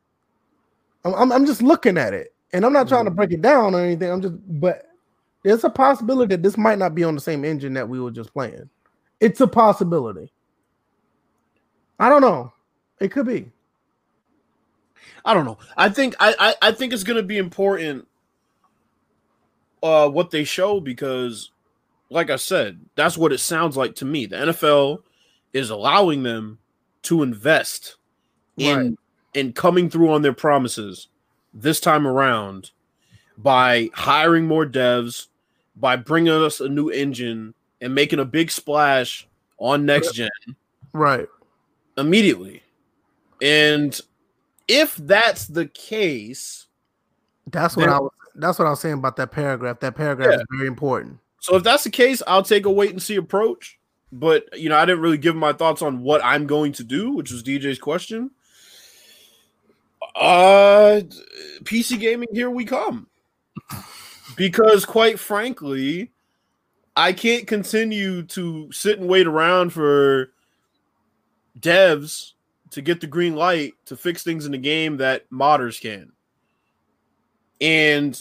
I'm, 1.05 1.13
I'm 1.15 1.33
I'm 1.33 1.47
just 1.47 1.61
looking 1.61 1.99
at 1.99 2.15
it, 2.15 2.35
and 2.55 2.65
I'm 2.65 2.73
not 2.73 2.89
trying 2.89 3.05
to 3.05 3.11
break 3.11 3.33
it 3.33 3.43
down 3.43 3.75
or 3.75 3.81
anything. 3.81 4.11
I'm 4.11 4.23
just, 4.23 4.35
but 4.61 4.87
there's 5.45 5.63
a 5.63 5.71
possibility 5.71 6.35
that 6.35 6.43
this 6.43 6.57
might 6.57 6.79
not 6.79 6.95
be 6.95 7.05
on 7.05 7.15
the 7.15 7.21
same 7.21 7.45
engine 7.45 7.75
that 7.75 7.89
we 7.89 8.01
were 8.01 8.11
just 8.11 8.33
playing. 8.33 8.69
It's 9.21 9.41
a 9.41 9.47
possibility. 9.47 10.33
I 12.01 12.09
don't 12.09 12.23
know. 12.23 12.53
It 13.01 13.13
could 13.13 13.27
be. 13.27 13.53
I 15.25 15.33
don't 15.33 15.45
know. 15.45 15.59
I 15.77 15.89
think 15.91 16.17
I 16.19 16.35
I, 16.41 16.69
I 16.69 16.73
think 16.73 16.93
it's 16.93 17.05
going 17.05 17.17
to 17.19 17.23
be 17.23 17.39
important 17.39 18.09
uh 19.83 20.09
what 20.09 20.31
they 20.31 20.45
show 20.45 20.81
because 20.81 21.51
like 22.11 22.31
I 22.31 22.37
said, 22.37 22.81
that's 22.97 23.17
what 23.17 23.33
it 23.33 23.39
sounds 23.39 23.77
like 23.77 23.95
to 23.97 24.05
me. 24.05 24.27
The 24.27 24.37
NFL 24.37 24.99
is 25.53 25.71
allowing 25.71 26.23
them 26.23 26.59
to 27.03 27.23
invest 27.23 27.97
in 28.57 28.77
Right. 28.79 28.99
in 29.35 29.53
coming 29.53 29.91
through 29.91 30.11
on 30.13 30.23
their 30.23 30.33
promises 30.33 31.09
this 31.53 31.81
time 31.81 32.07
around 32.07 32.71
by 33.39 33.91
hiring 33.95 34.47
more 34.47 34.67
devs, 34.67 35.29
by 35.77 35.97
bringing 35.97 36.33
us 36.33 36.61
a 36.61 36.69
new 36.69 36.89
engine 36.91 37.55
and 37.81 37.95
making 37.95 38.19
a 38.21 38.25
big 38.25 38.51
splash 38.51 39.27
on 39.59 39.85
next 39.85 40.13
gen 40.13 40.31
Right. 40.93 41.29
immediately. 41.99 42.63
And 43.43 43.99
if 44.69 44.97
that's 44.97 45.47
the 45.47 45.67
case, 45.67 46.67
That's 47.51 47.77
what 47.77 47.85
There- 47.85 47.95
I 47.95 47.99
was. 47.99 48.11
That's 48.37 48.59
what 48.59 48.67
I 48.67 48.71
was 48.71 48.81
saying 48.81 48.95
about 48.95 49.17
that 49.17 49.31
paragraph. 49.31 49.79
That 49.81 49.95
paragraph 49.95 50.29
Yeah. 50.31 50.37
is 50.39 50.45
very 50.51 50.67
important. 50.67 51.19
so 51.41 51.57
if 51.57 51.63
that's 51.63 51.85
the 51.85 51.91
case, 51.91 52.23
I'll 52.27 52.43
take 52.43 52.65
a 52.65 52.71
wait 52.71 52.91
and 52.91 53.03
see 53.03 53.17
approach. 53.17 53.79
But 54.11 54.59
you 54.59 54.69
know, 54.71 54.77
I 54.79 54.87
didn't 54.87 55.03
really 55.03 55.19
give 55.19 55.37
my 55.37 55.53
thoughts 55.53 55.83
on 55.83 56.01
what 56.03 56.25
I'm 56.25 56.47
going 56.47 56.73
to 56.73 56.85
do, 56.85 57.11
which 57.11 57.31
was 57.31 57.43
DJ's 57.43 57.79
question. 57.79 58.31
Uh 60.17 61.01
PC 61.65 61.99
gaming, 61.99 62.29
here 62.33 62.51
we 62.51 62.65
come. 62.65 63.09
Because 64.37 64.85
quite 64.85 65.19
frankly, 65.19 66.13
I 66.97 67.13
can't 67.13 67.47
continue 67.47 68.23
to 68.25 68.71
sit 68.73 68.99
and 68.99 69.09
wait 69.09 69.27
around 69.27 69.73
for 69.73 70.31
devs 71.59 72.33
to 72.71 72.83
get 72.83 73.01
the 73.01 73.07
green 73.07 73.37
light 73.37 73.75
to 73.87 73.97
fix 73.97 74.23
things 74.23 74.47
in 74.47 74.53
the 74.53 74.59
game 74.59 74.97
that 74.97 75.29
modders 75.31 75.81
can. 75.81 76.13
And 77.61 78.19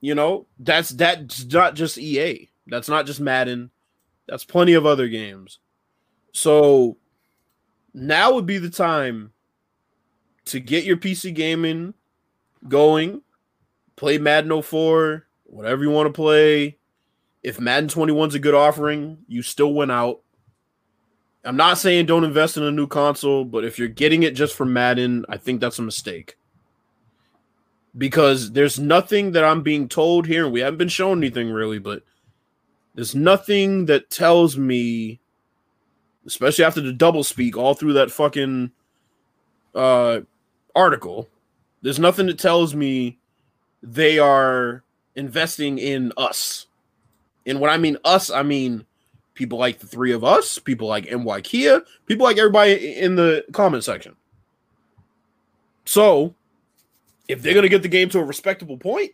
you 0.00 0.14
know, 0.14 0.46
that's 0.58 0.90
that's 0.90 1.44
not 1.46 1.74
just 1.74 1.98
EA. 1.98 2.48
That's 2.66 2.88
not 2.88 3.06
just 3.06 3.20
Madden. 3.20 3.70
That's 4.26 4.44
plenty 4.44 4.74
of 4.74 4.86
other 4.86 5.08
games. 5.08 5.58
So 6.32 6.98
now 7.94 8.34
would 8.34 8.46
be 8.46 8.58
the 8.58 8.70
time 8.70 9.32
to 10.46 10.60
get 10.60 10.84
your 10.84 10.96
PC 10.96 11.34
gaming 11.34 11.94
going, 12.68 13.22
play 13.98 14.16
Madden 14.16 14.62
04, 14.62 15.26
whatever 15.44 15.82
you 15.82 15.90
want 15.90 16.06
to 16.06 16.12
play. 16.12 16.78
If 17.42 17.60
Madden 17.60 17.88
21's 17.88 18.36
a 18.36 18.38
good 18.38 18.54
offering, 18.54 19.18
you 19.26 19.42
still 19.42 19.74
went 19.74 19.90
out. 19.90 20.20
I'm 21.44 21.56
not 21.56 21.78
saying 21.78 22.06
don't 22.06 22.24
invest 22.24 22.56
in 22.56 22.62
a 22.62 22.70
new 22.70 22.86
console, 22.86 23.44
but 23.44 23.64
if 23.64 23.78
you're 23.78 23.88
getting 23.88 24.22
it 24.22 24.36
just 24.36 24.54
for 24.54 24.64
Madden, 24.64 25.26
I 25.28 25.36
think 25.36 25.60
that's 25.60 25.78
a 25.78 25.82
mistake. 25.82 26.36
Because 27.96 28.52
there's 28.52 28.78
nothing 28.78 29.32
that 29.32 29.44
I'm 29.44 29.62
being 29.62 29.88
told 29.88 30.26
here, 30.26 30.44
and 30.44 30.52
we 30.52 30.60
haven't 30.60 30.78
been 30.78 30.88
shown 30.88 31.18
anything 31.18 31.50
really, 31.50 31.78
but 31.78 32.02
there's 32.94 33.14
nothing 33.14 33.86
that 33.86 34.10
tells 34.10 34.56
me, 34.56 35.20
especially 36.26 36.64
after 36.64 36.80
the 36.80 36.92
double 36.92 37.24
speak 37.24 37.56
all 37.56 37.74
through 37.74 37.94
that 37.94 38.10
fucking 38.12 38.70
uh 39.74 40.20
article, 40.74 41.28
there's 41.82 41.98
nothing 41.98 42.26
that 42.26 42.38
tells 42.38 42.74
me 42.74 43.18
they 43.82 44.18
are 44.18 44.82
investing 45.14 45.78
in 45.78 46.12
us. 46.16 46.66
And 47.46 47.60
when 47.60 47.70
I 47.70 47.78
mean 47.78 47.96
us, 48.04 48.30
I 48.30 48.42
mean 48.42 48.84
people 49.34 49.58
like 49.58 49.78
the 49.78 49.86
three 49.86 50.12
of 50.12 50.24
us, 50.24 50.58
people 50.58 50.88
like 50.88 51.10
NY 51.10 51.40
Kia, 51.42 51.82
people 52.06 52.24
like 52.24 52.38
everybody 52.38 52.96
in 52.96 53.16
the 53.16 53.44
comment 53.52 53.84
section. 53.84 54.16
So, 55.84 56.34
if 57.28 57.40
they're 57.40 57.54
gonna 57.54 57.68
get 57.68 57.82
the 57.82 57.88
game 57.88 58.08
to 58.10 58.18
a 58.18 58.24
respectable 58.24 58.76
point, 58.76 59.12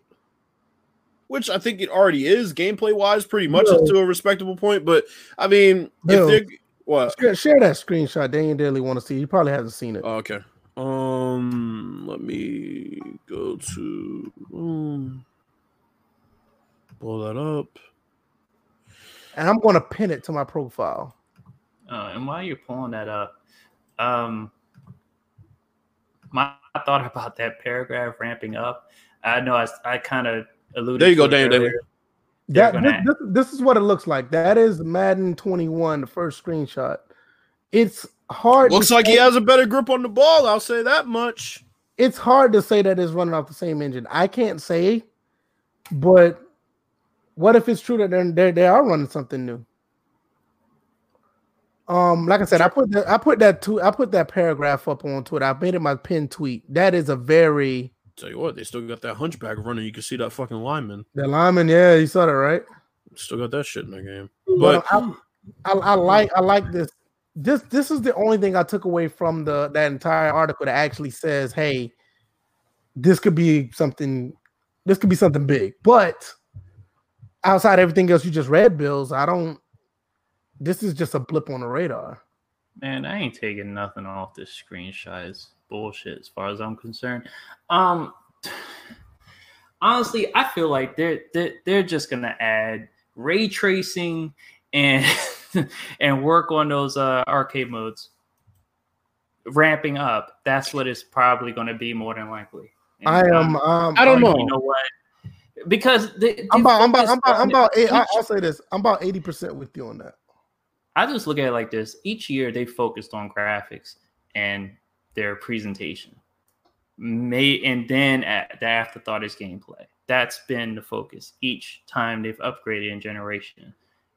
which 1.29 1.49
I 1.51 1.59
think 1.59 1.81
it 1.81 1.89
already 1.89 2.27
is 2.27 2.55
gameplay 2.55 2.95
wise, 2.95 3.25
pretty 3.25 3.49
much 3.49 3.67
to 3.67 3.99
a 3.99 4.05
respectable 4.05 4.57
point. 4.57 4.85
But 4.85 5.05
I 5.39 5.47
mean, 5.47 5.91
if 6.09 6.27
they're 6.27 6.45
what? 6.85 7.15
Share, 7.19 7.35
share 7.35 7.61
that 7.61 7.77
screenshot. 7.77 8.31
Daniel 8.31 8.57
Daly 8.57 8.81
want 8.81 8.99
to 8.99 9.05
see. 9.05 9.19
He 9.19 9.27
probably 9.27 9.53
hasn't 9.53 9.73
seen 9.73 9.97
it. 9.97 10.03
Oh, 10.05 10.17
okay. 10.17 10.41
Um, 10.77 12.05
let 12.07 12.21
me 12.21 12.99
go 13.27 13.57
to 13.57 14.33
um, 14.53 15.25
pull 17.01 17.21
that 17.21 17.39
up. 17.39 17.79
and 19.37 19.49
I'm 19.49 19.59
going 19.61 19.75
to 19.75 19.81
pin 19.81 20.11
it 20.11 20.25
to 20.25 20.33
my 20.33 20.45
profile. 20.45 21.15
Uh, 21.89 22.13
and 22.15 22.27
while 22.27 22.43
you're 22.43 22.57
pulling 22.57 22.91
that 22.93 23.09
up, 23.09 23.41
um, 23.99 24.51
my 26.33 26.53
thought 26.85 27.07
about 27.07 27.37
that 27.37 27.61
paragraph 27.63 28.15
ramping 28.19 28.57
up. 28.57 28.91
I 29.23 29.41
know 29.41 29.55
I, 29.55 29.67
I 29.85 29.99
kind 29.99 30.27
of 30.27 30.47
alluded. 30.77 31.01
There 31.01 31.09
you 31.09 31.17
go, 31.17 31.29
to 31.29 31.37
it 31.37 31.49
Daniel 31.49 31.61
Daly. 31.61 31.73
That 32.49 32.83
this, 32.83 32.95
this, 33.05 33.17
this 33.31 33.53
is 33.53 33.63
what 33.63 33.77
it 33.77 33.81
looks 33.81 34.07
like. 34.07 34.31
That 34.31 34.59
is 34.59 34.81
Madden 34.81 35.35
21, 35.35 36.03
the 36.03 36.07
first 36.07 36.45
screenshot. 36.45 36.99
It's 37.73 38.07
hard. 38.31 38.73
Looks 38.73 38.91
like 38.91 39.07
he 39.07 39.17
has 39.17 39.37
a 39.37 39.41
better 39.41 39.67
grip 39.67 39.91
on 39.91 40.03
the 40.03 40.09
ball. 40.09 40.47
I'll 40.47 40.61
say 40.61 40.83
that 40.83 41.07
much. 41.07 41.65
It's 41.97 42.19
hard 42.19 42.53
to 42.55 42.63
say 42.63 42.83
that 42.83 42.99
it's 42.99 43.13
running 43.13 43.35
off 43.35 43.47
the 43.47 43.55
same 43.55 43.81
engine. 43.81 44.07
I 44.11 44.27
can't 44.27 44.61
say, 44.61 45.05
but 45.93 46.41
what 47.37 47.57
if 47.57 47.69
it's 47.69 47.81
true 47.81 47.99
that 47.99 48.11
they're, 48.11 48.31
they 48.31 48.51
they 48.51 48.67
are 48.67 48.85
running 48.85 49.09
something 49.09 49.45
new? 49.47 49.65
Um, 51.87 52.27
like 52.27 52.41
I 52.41 52.45
said, 52.45 52.63
I 52.63 52.69
put 52.69 52.91
that 52.93 53.09
I 53.09 53.19
put 53.19 53.39
that 53.41 53.63
to 53.63 53.83
I 53.83 53.91
put 53.91 54.11
that 54.13 54.29
paragraph 54.29 54.89
up 54.89 55.05
on 55.05 55.23
Twitter. 55.25 55.45
I 55.45 55.53
made 55.53 55.75
it 55.75 55.81
my 55.81 55.95
pin 55.95 56.29
tweet. 56.29 56.63
That 56.73 56.95
is 56.95 57.09
a 57.09 57.17
very 57.17 57.95
Tell 58.17 58.29
you 58.29 58.39
what, 58.39 58.55
they 58.55 58.63
still 58.63 58.87
got 58.87 59.01
that 59.03 59.15
hunchback 59.15 59.59
running. 59.59 59.85
You 59.85 59.93
can 59.93 60.03
see 60.03 60.17
that 60.17 60.31
fucking 60.31 60.57
lineman. 60.57 61.05
the 61.15 61.27
lineman. 61.27 61.69
Yeah, 61.69 61.97
you 61.97 62.07
saw 62.07 62.27
that 62.27 62.33
right. 62.33 62.63
Still 63.17 63.39
got 63.39 63.51
that 63.51 63.67
shit 63.67 63.87
in 63.87 63.91
the 63.91 64.03
game. 64.03 64.31
But 64.47 64.85
But 64.91 65.17
I, 65.65 65.73
I, 65.73 65.73
I 65.73 65.95
like 65.95 66.31
I 66.37 66.41
like 66.41 66.71
this. 66.71 66.89
This 67.37 67.63
this 67.63 67.91
is 67.91 68.03
the 68.03 68.15
only 68.15 68.39
thing 68.39 68.55
I 68.55 68.63
took 68.63 68.85
away 68.85 69.09
from 69.09 69.45
the 69.45 69.69
that 69.75 69.91
entire 69.91 70.33
article 70.33 70.67
that 70.67 70.77
actually 70.77 71.11
says, 71.11 71.53
"Hey, 71.53 71.93
this 72.95 73.19
could 73.19 73.35
be 73.35 73.71
something. 73.73 74.33
This 74.87 74.99
could 74.99 75.11
be 75.11 75.17
something 75.17 75.47
big." 75.47 75.75
But 75.83 76.33
outside 77.43 77.79
everything 77.79 78.11
else 78.11 78.25
you 78.25 78.31
just 78.31 78.49
read, 78.49 78.79
Bills, 78.79 79.11
I 79.11 79.27
don't. 79.27 79.59
This 80.61 80.83
is 80.83 80.95
just 80.95 81.15
a 81.15 81.19
blip 81.19 81.51
on 81.51 81.61
the 81.61 81.67
radar. 81.67 82.23
Man, 82.81 83.05
I 83.05 83.19
ain't 83.19 83.35
taking 83.35 83.75
nothing 83.75 84.07
off 84.07 84.35
this 84.35 84.51
screenshot. 84.51 85.29
It's 85.29 85.49
bullshit 85.69 86.19
as 86.21 86.29
far 86.29 86.49
as 86.49 86.61
I'm 86.61 86.77
concerned. 86.77 87.29
Um 87.71 88.13
honestly, 89.81 90.35
I 90.35 90.45
feel 90.49 90.69
like 90.69 90.97
they're 90.97 91.23
they're, 91.33 91.55
they're 91.65 91.83
just 91.83 92.11
gonna 92.11 92.37
add 92.41 92.89
ray 93.17 93.49
tracing 93.49 94.35
and 94.73 95.05
and 96.01 96.23
work 96.23 96.51
on 96.51 96.69
those 96.69 96.97
uh 96.97 97.25
arcade 97.27 97.71
modes. 97.71 98.11
Ramping 99.47 99.99
up. 99.99 100.41
That's 100.45 100.73
what 100.73 100.87
it's 100.87 101.03
probably 101.03 101.53
gonna 101.53 101.75
be 101.75 101.93
more 101.93 102.15
than 102.15 102.31
likely. 102.31 102.71
And, 103.01 103.09
I 103.09 103.21
um, 103.31 103.35
am. 103.35 103.57
Um, 103.57 103.95
I 103.99 104.05
don't 104.05 104.21
know. 104.21 104.37
You 104.37 104.47
know 104.47 104.59
what? 104.59 104.77
Because 105.69 106.15
they, 106.17 106.35
they 106.35 106.49
I'm 106.53 106.63
about. 106.63 106.83
I'm 106.83 106.91
about. 106.91 107.09
I'm 107.09 107.19
about. 107.19 107.41
I'm 107.41 107.49
about 107.51 107.77
eight, 107.77 107.85
each, 107.85 107.91
I'll 107.93 108.23
say 108.23 108.41
this. 108.41 108.61
I'm 108.73 108.81
about 108.81 109.03
eighty 109.05 109.21
percent 109.21 109.55
with 109.55 109.77
you 109.77 109.89
on 109.89 109.99
that. 109.99 110.15
I 110.97 111.07
just 111.07 111.27
look 111.27 111.39
at 111.39 111.47
it 111.47 111.53
like 111.53 111.71
this. 111.71 111.97
Each 112.05 112.31
year 112.31 112.53
they 112.53 112.65
focused 112.65 113.15
on 113.15 113.31
graphics 113.31 113.97
and 114.35 114.73
their 115.15 115.37
presentation. 115.37 116.17
May 116.97 117.61
and 117.65 117.89
then 117.89 118.23
at 118.23 118.61
the 118.61 118.67
afterthought 118.67 119.25
is 119.25 119.35
gameplay. 119.35 119.85
That's 120.07 120.41
been 120.47 120.75
the 120.75 120.83
focus 120.83 121.33
each 121.41 121.83
time 121.87 122.23
they've 122.23 122.39
upgraded 122.39 122.93
in 122.93 123.01
generation. 123.01 123.75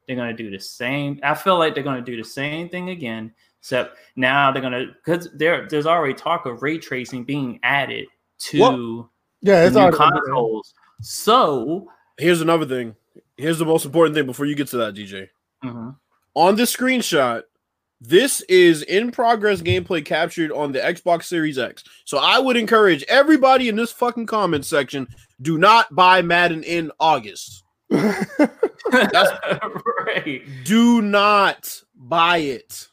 They're 0.08 0.16
gonna 0.16 0.32
do 0.32 0.50
the 0.50 0.58
same. 0.58 1.20
I 1.22 1.34
feel 1.34 1.58
like 1.58 1.74
they're 1.74 1.84
gonna 1.84 2.00
do 2.00 2.16
the 2.16 2.24
same 2.24 2.70
thing 2.70 2.88
again, 2.88 3.30
except 3.60 3.98
now 4.16 4.50
they're 4.50 4.62
gonna 4.62 4.86
because 5.04 5.28
there 5.34 5.68
there's 5.68 5.86
already 5.86 6.14
talk 6.14 6.46
of 6.46 6.62
ray 6.62 6.78
tracing 6.78 7.24
being 7.24 7.60
added 7.62 8.06
to 8.38 8.60
Well, 8.60 9.12
Yeah, 9.42 9.64
it's 9.64 9.76
new 9.76 9.90
consoles. 9.92 10.72
So 11.02 11.88
here's 12.16 12.40
another 12.40 12.64
thing. 12.64 12.96
Here's 13.36 13.58
the 13.58 13.66
most 13.66 13.84
important 13.84 14.16
thing 14.16 14.24
before 14.24 14.46
you 14.46 14.54
get 14.54 14.68
to 14.68 14.78
that, 14.78 14.94
DJ. 14.94 15.28
mhm. 15.62 15.94
On 16.34 16.56
this 16.56 16.74
screenshot, 16.74 17.42
this 18.00 18.40
is 18.42 18.82
in 18.82 19.10
progress 19.10 19.60
gameplay 19.60 20.04
captured 20.04 20.52
on 20.52 20.72
the 20.72 20.78
Xbox 20.78 21.24
Series 21.24 21.58
X. 21.58 21.84
So 22.04 22.18
I 22.18 22.38
would 22.38 22.56
encourage 22.56 23.02
everybody 23.08 23.68
in 23.68 23.76
this 23.76 23.92
fucking 23.92 24.26
comment 24.26 24.64
section 24.64 25.06
do 25.42 25.58
not 25.58 25.94
buy 25.94 26.22
Madden 26.22 26.62
in 26.62 26.90
August. 26.98 27.64
right. 28.92 30.42
Do 30.64 31.02
not 31.02 31.82
buy 31.94 32.38
it. 32.38 32.88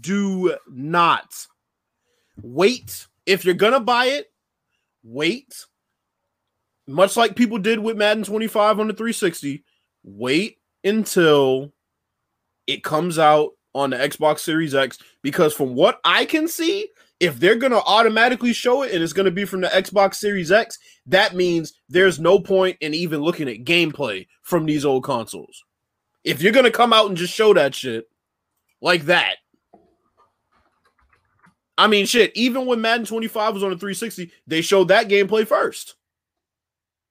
Do 0.00 0.56
not. 0.68 1.46
Wait. 2.42 3.06
If 3.26 3.44
you're 3.44 3.54
going 3.54 3.72
to 3.72 3.80
buy 3.80 4.06
it, 4.06 4.32
wait. 5.02 5.66
Much 6.86 7.16
like 7.16 7.36
people 7.36 7.58
did 7.58 7.78
with 7.78 7.96
Madden 7.96 8.24
25 8.24 8.80
on 8.80 8.88
the 8.88 8.94
360, 8.94 9.62
wait 10.02 10.58
until 10.82 11.72
it 12.66 12.82
comes 12.82 13.18
out 13.18 13.50
on 13.74 13.90
the 13.90 13.96
Xbox 13.96 14.40
Series 14.40 14.74
X 14.74 14.98
because 15.22 15.54
from 15.54 15.74
what 15.74 16.00
I 16.04 16.24
can 16.24 16.48
see, 16.48 16.88
if 17.20 17.38
they're 17.38 17.56
going 17.56 17.72
to 17.72 17.82
automatically 17.82 18.54
show 18.54 18.82
it 18.82 18.92
and 18.92 19.02
it's 19.02 19.12
going 19.12 19.26
to 19.26 19.30
be 19.30 19.44
from 19.44 19.60
the 19.60 19.68
Xbox 19.68 20.14
Series 20.14 20.50
X, 20.50 20.78
that 21.06 21.36
means 21.36 21.74
there's 21.88 22.18
no 22.18 22.40
point 22.40 22.78
in 22.80 22.94
even 22.94 23.20
looking 23.20 23.48
at 23.48 23.64
gameplay 23.64 24.26
from 24.42 24.64
these 24.64 24.86
old 24.86 25.04
consoles. 25.04 25.62
If 26.24 26.42
you're 26.42 26.52
going 26.52 26.64
to 26.64 26.70
come 26.70 26.94
out 26.94 27.08
and 27.08 27.16
just 27.16 27.34
show 27.34 27.52
that 27.54 27.74
shit 27.74 28.06
like 28.80 29.02
that, 29.02 29.36
I 31.76 31.86
mean, 31.86 32.06
shit, 32.06 32.32
even 32.34 32.66
when 32.66 32.80
Madden 32.80 33.06
25 33.06 33.54
was 33.54 33.62
on 33.62 33.70
the 33.70 33.76
360, 33.76 34.32
they 34.46 34.60
showed 34.60 34.88
that 34.88 35.08
gameplay 35.08 35.46
first. 35.46 35.96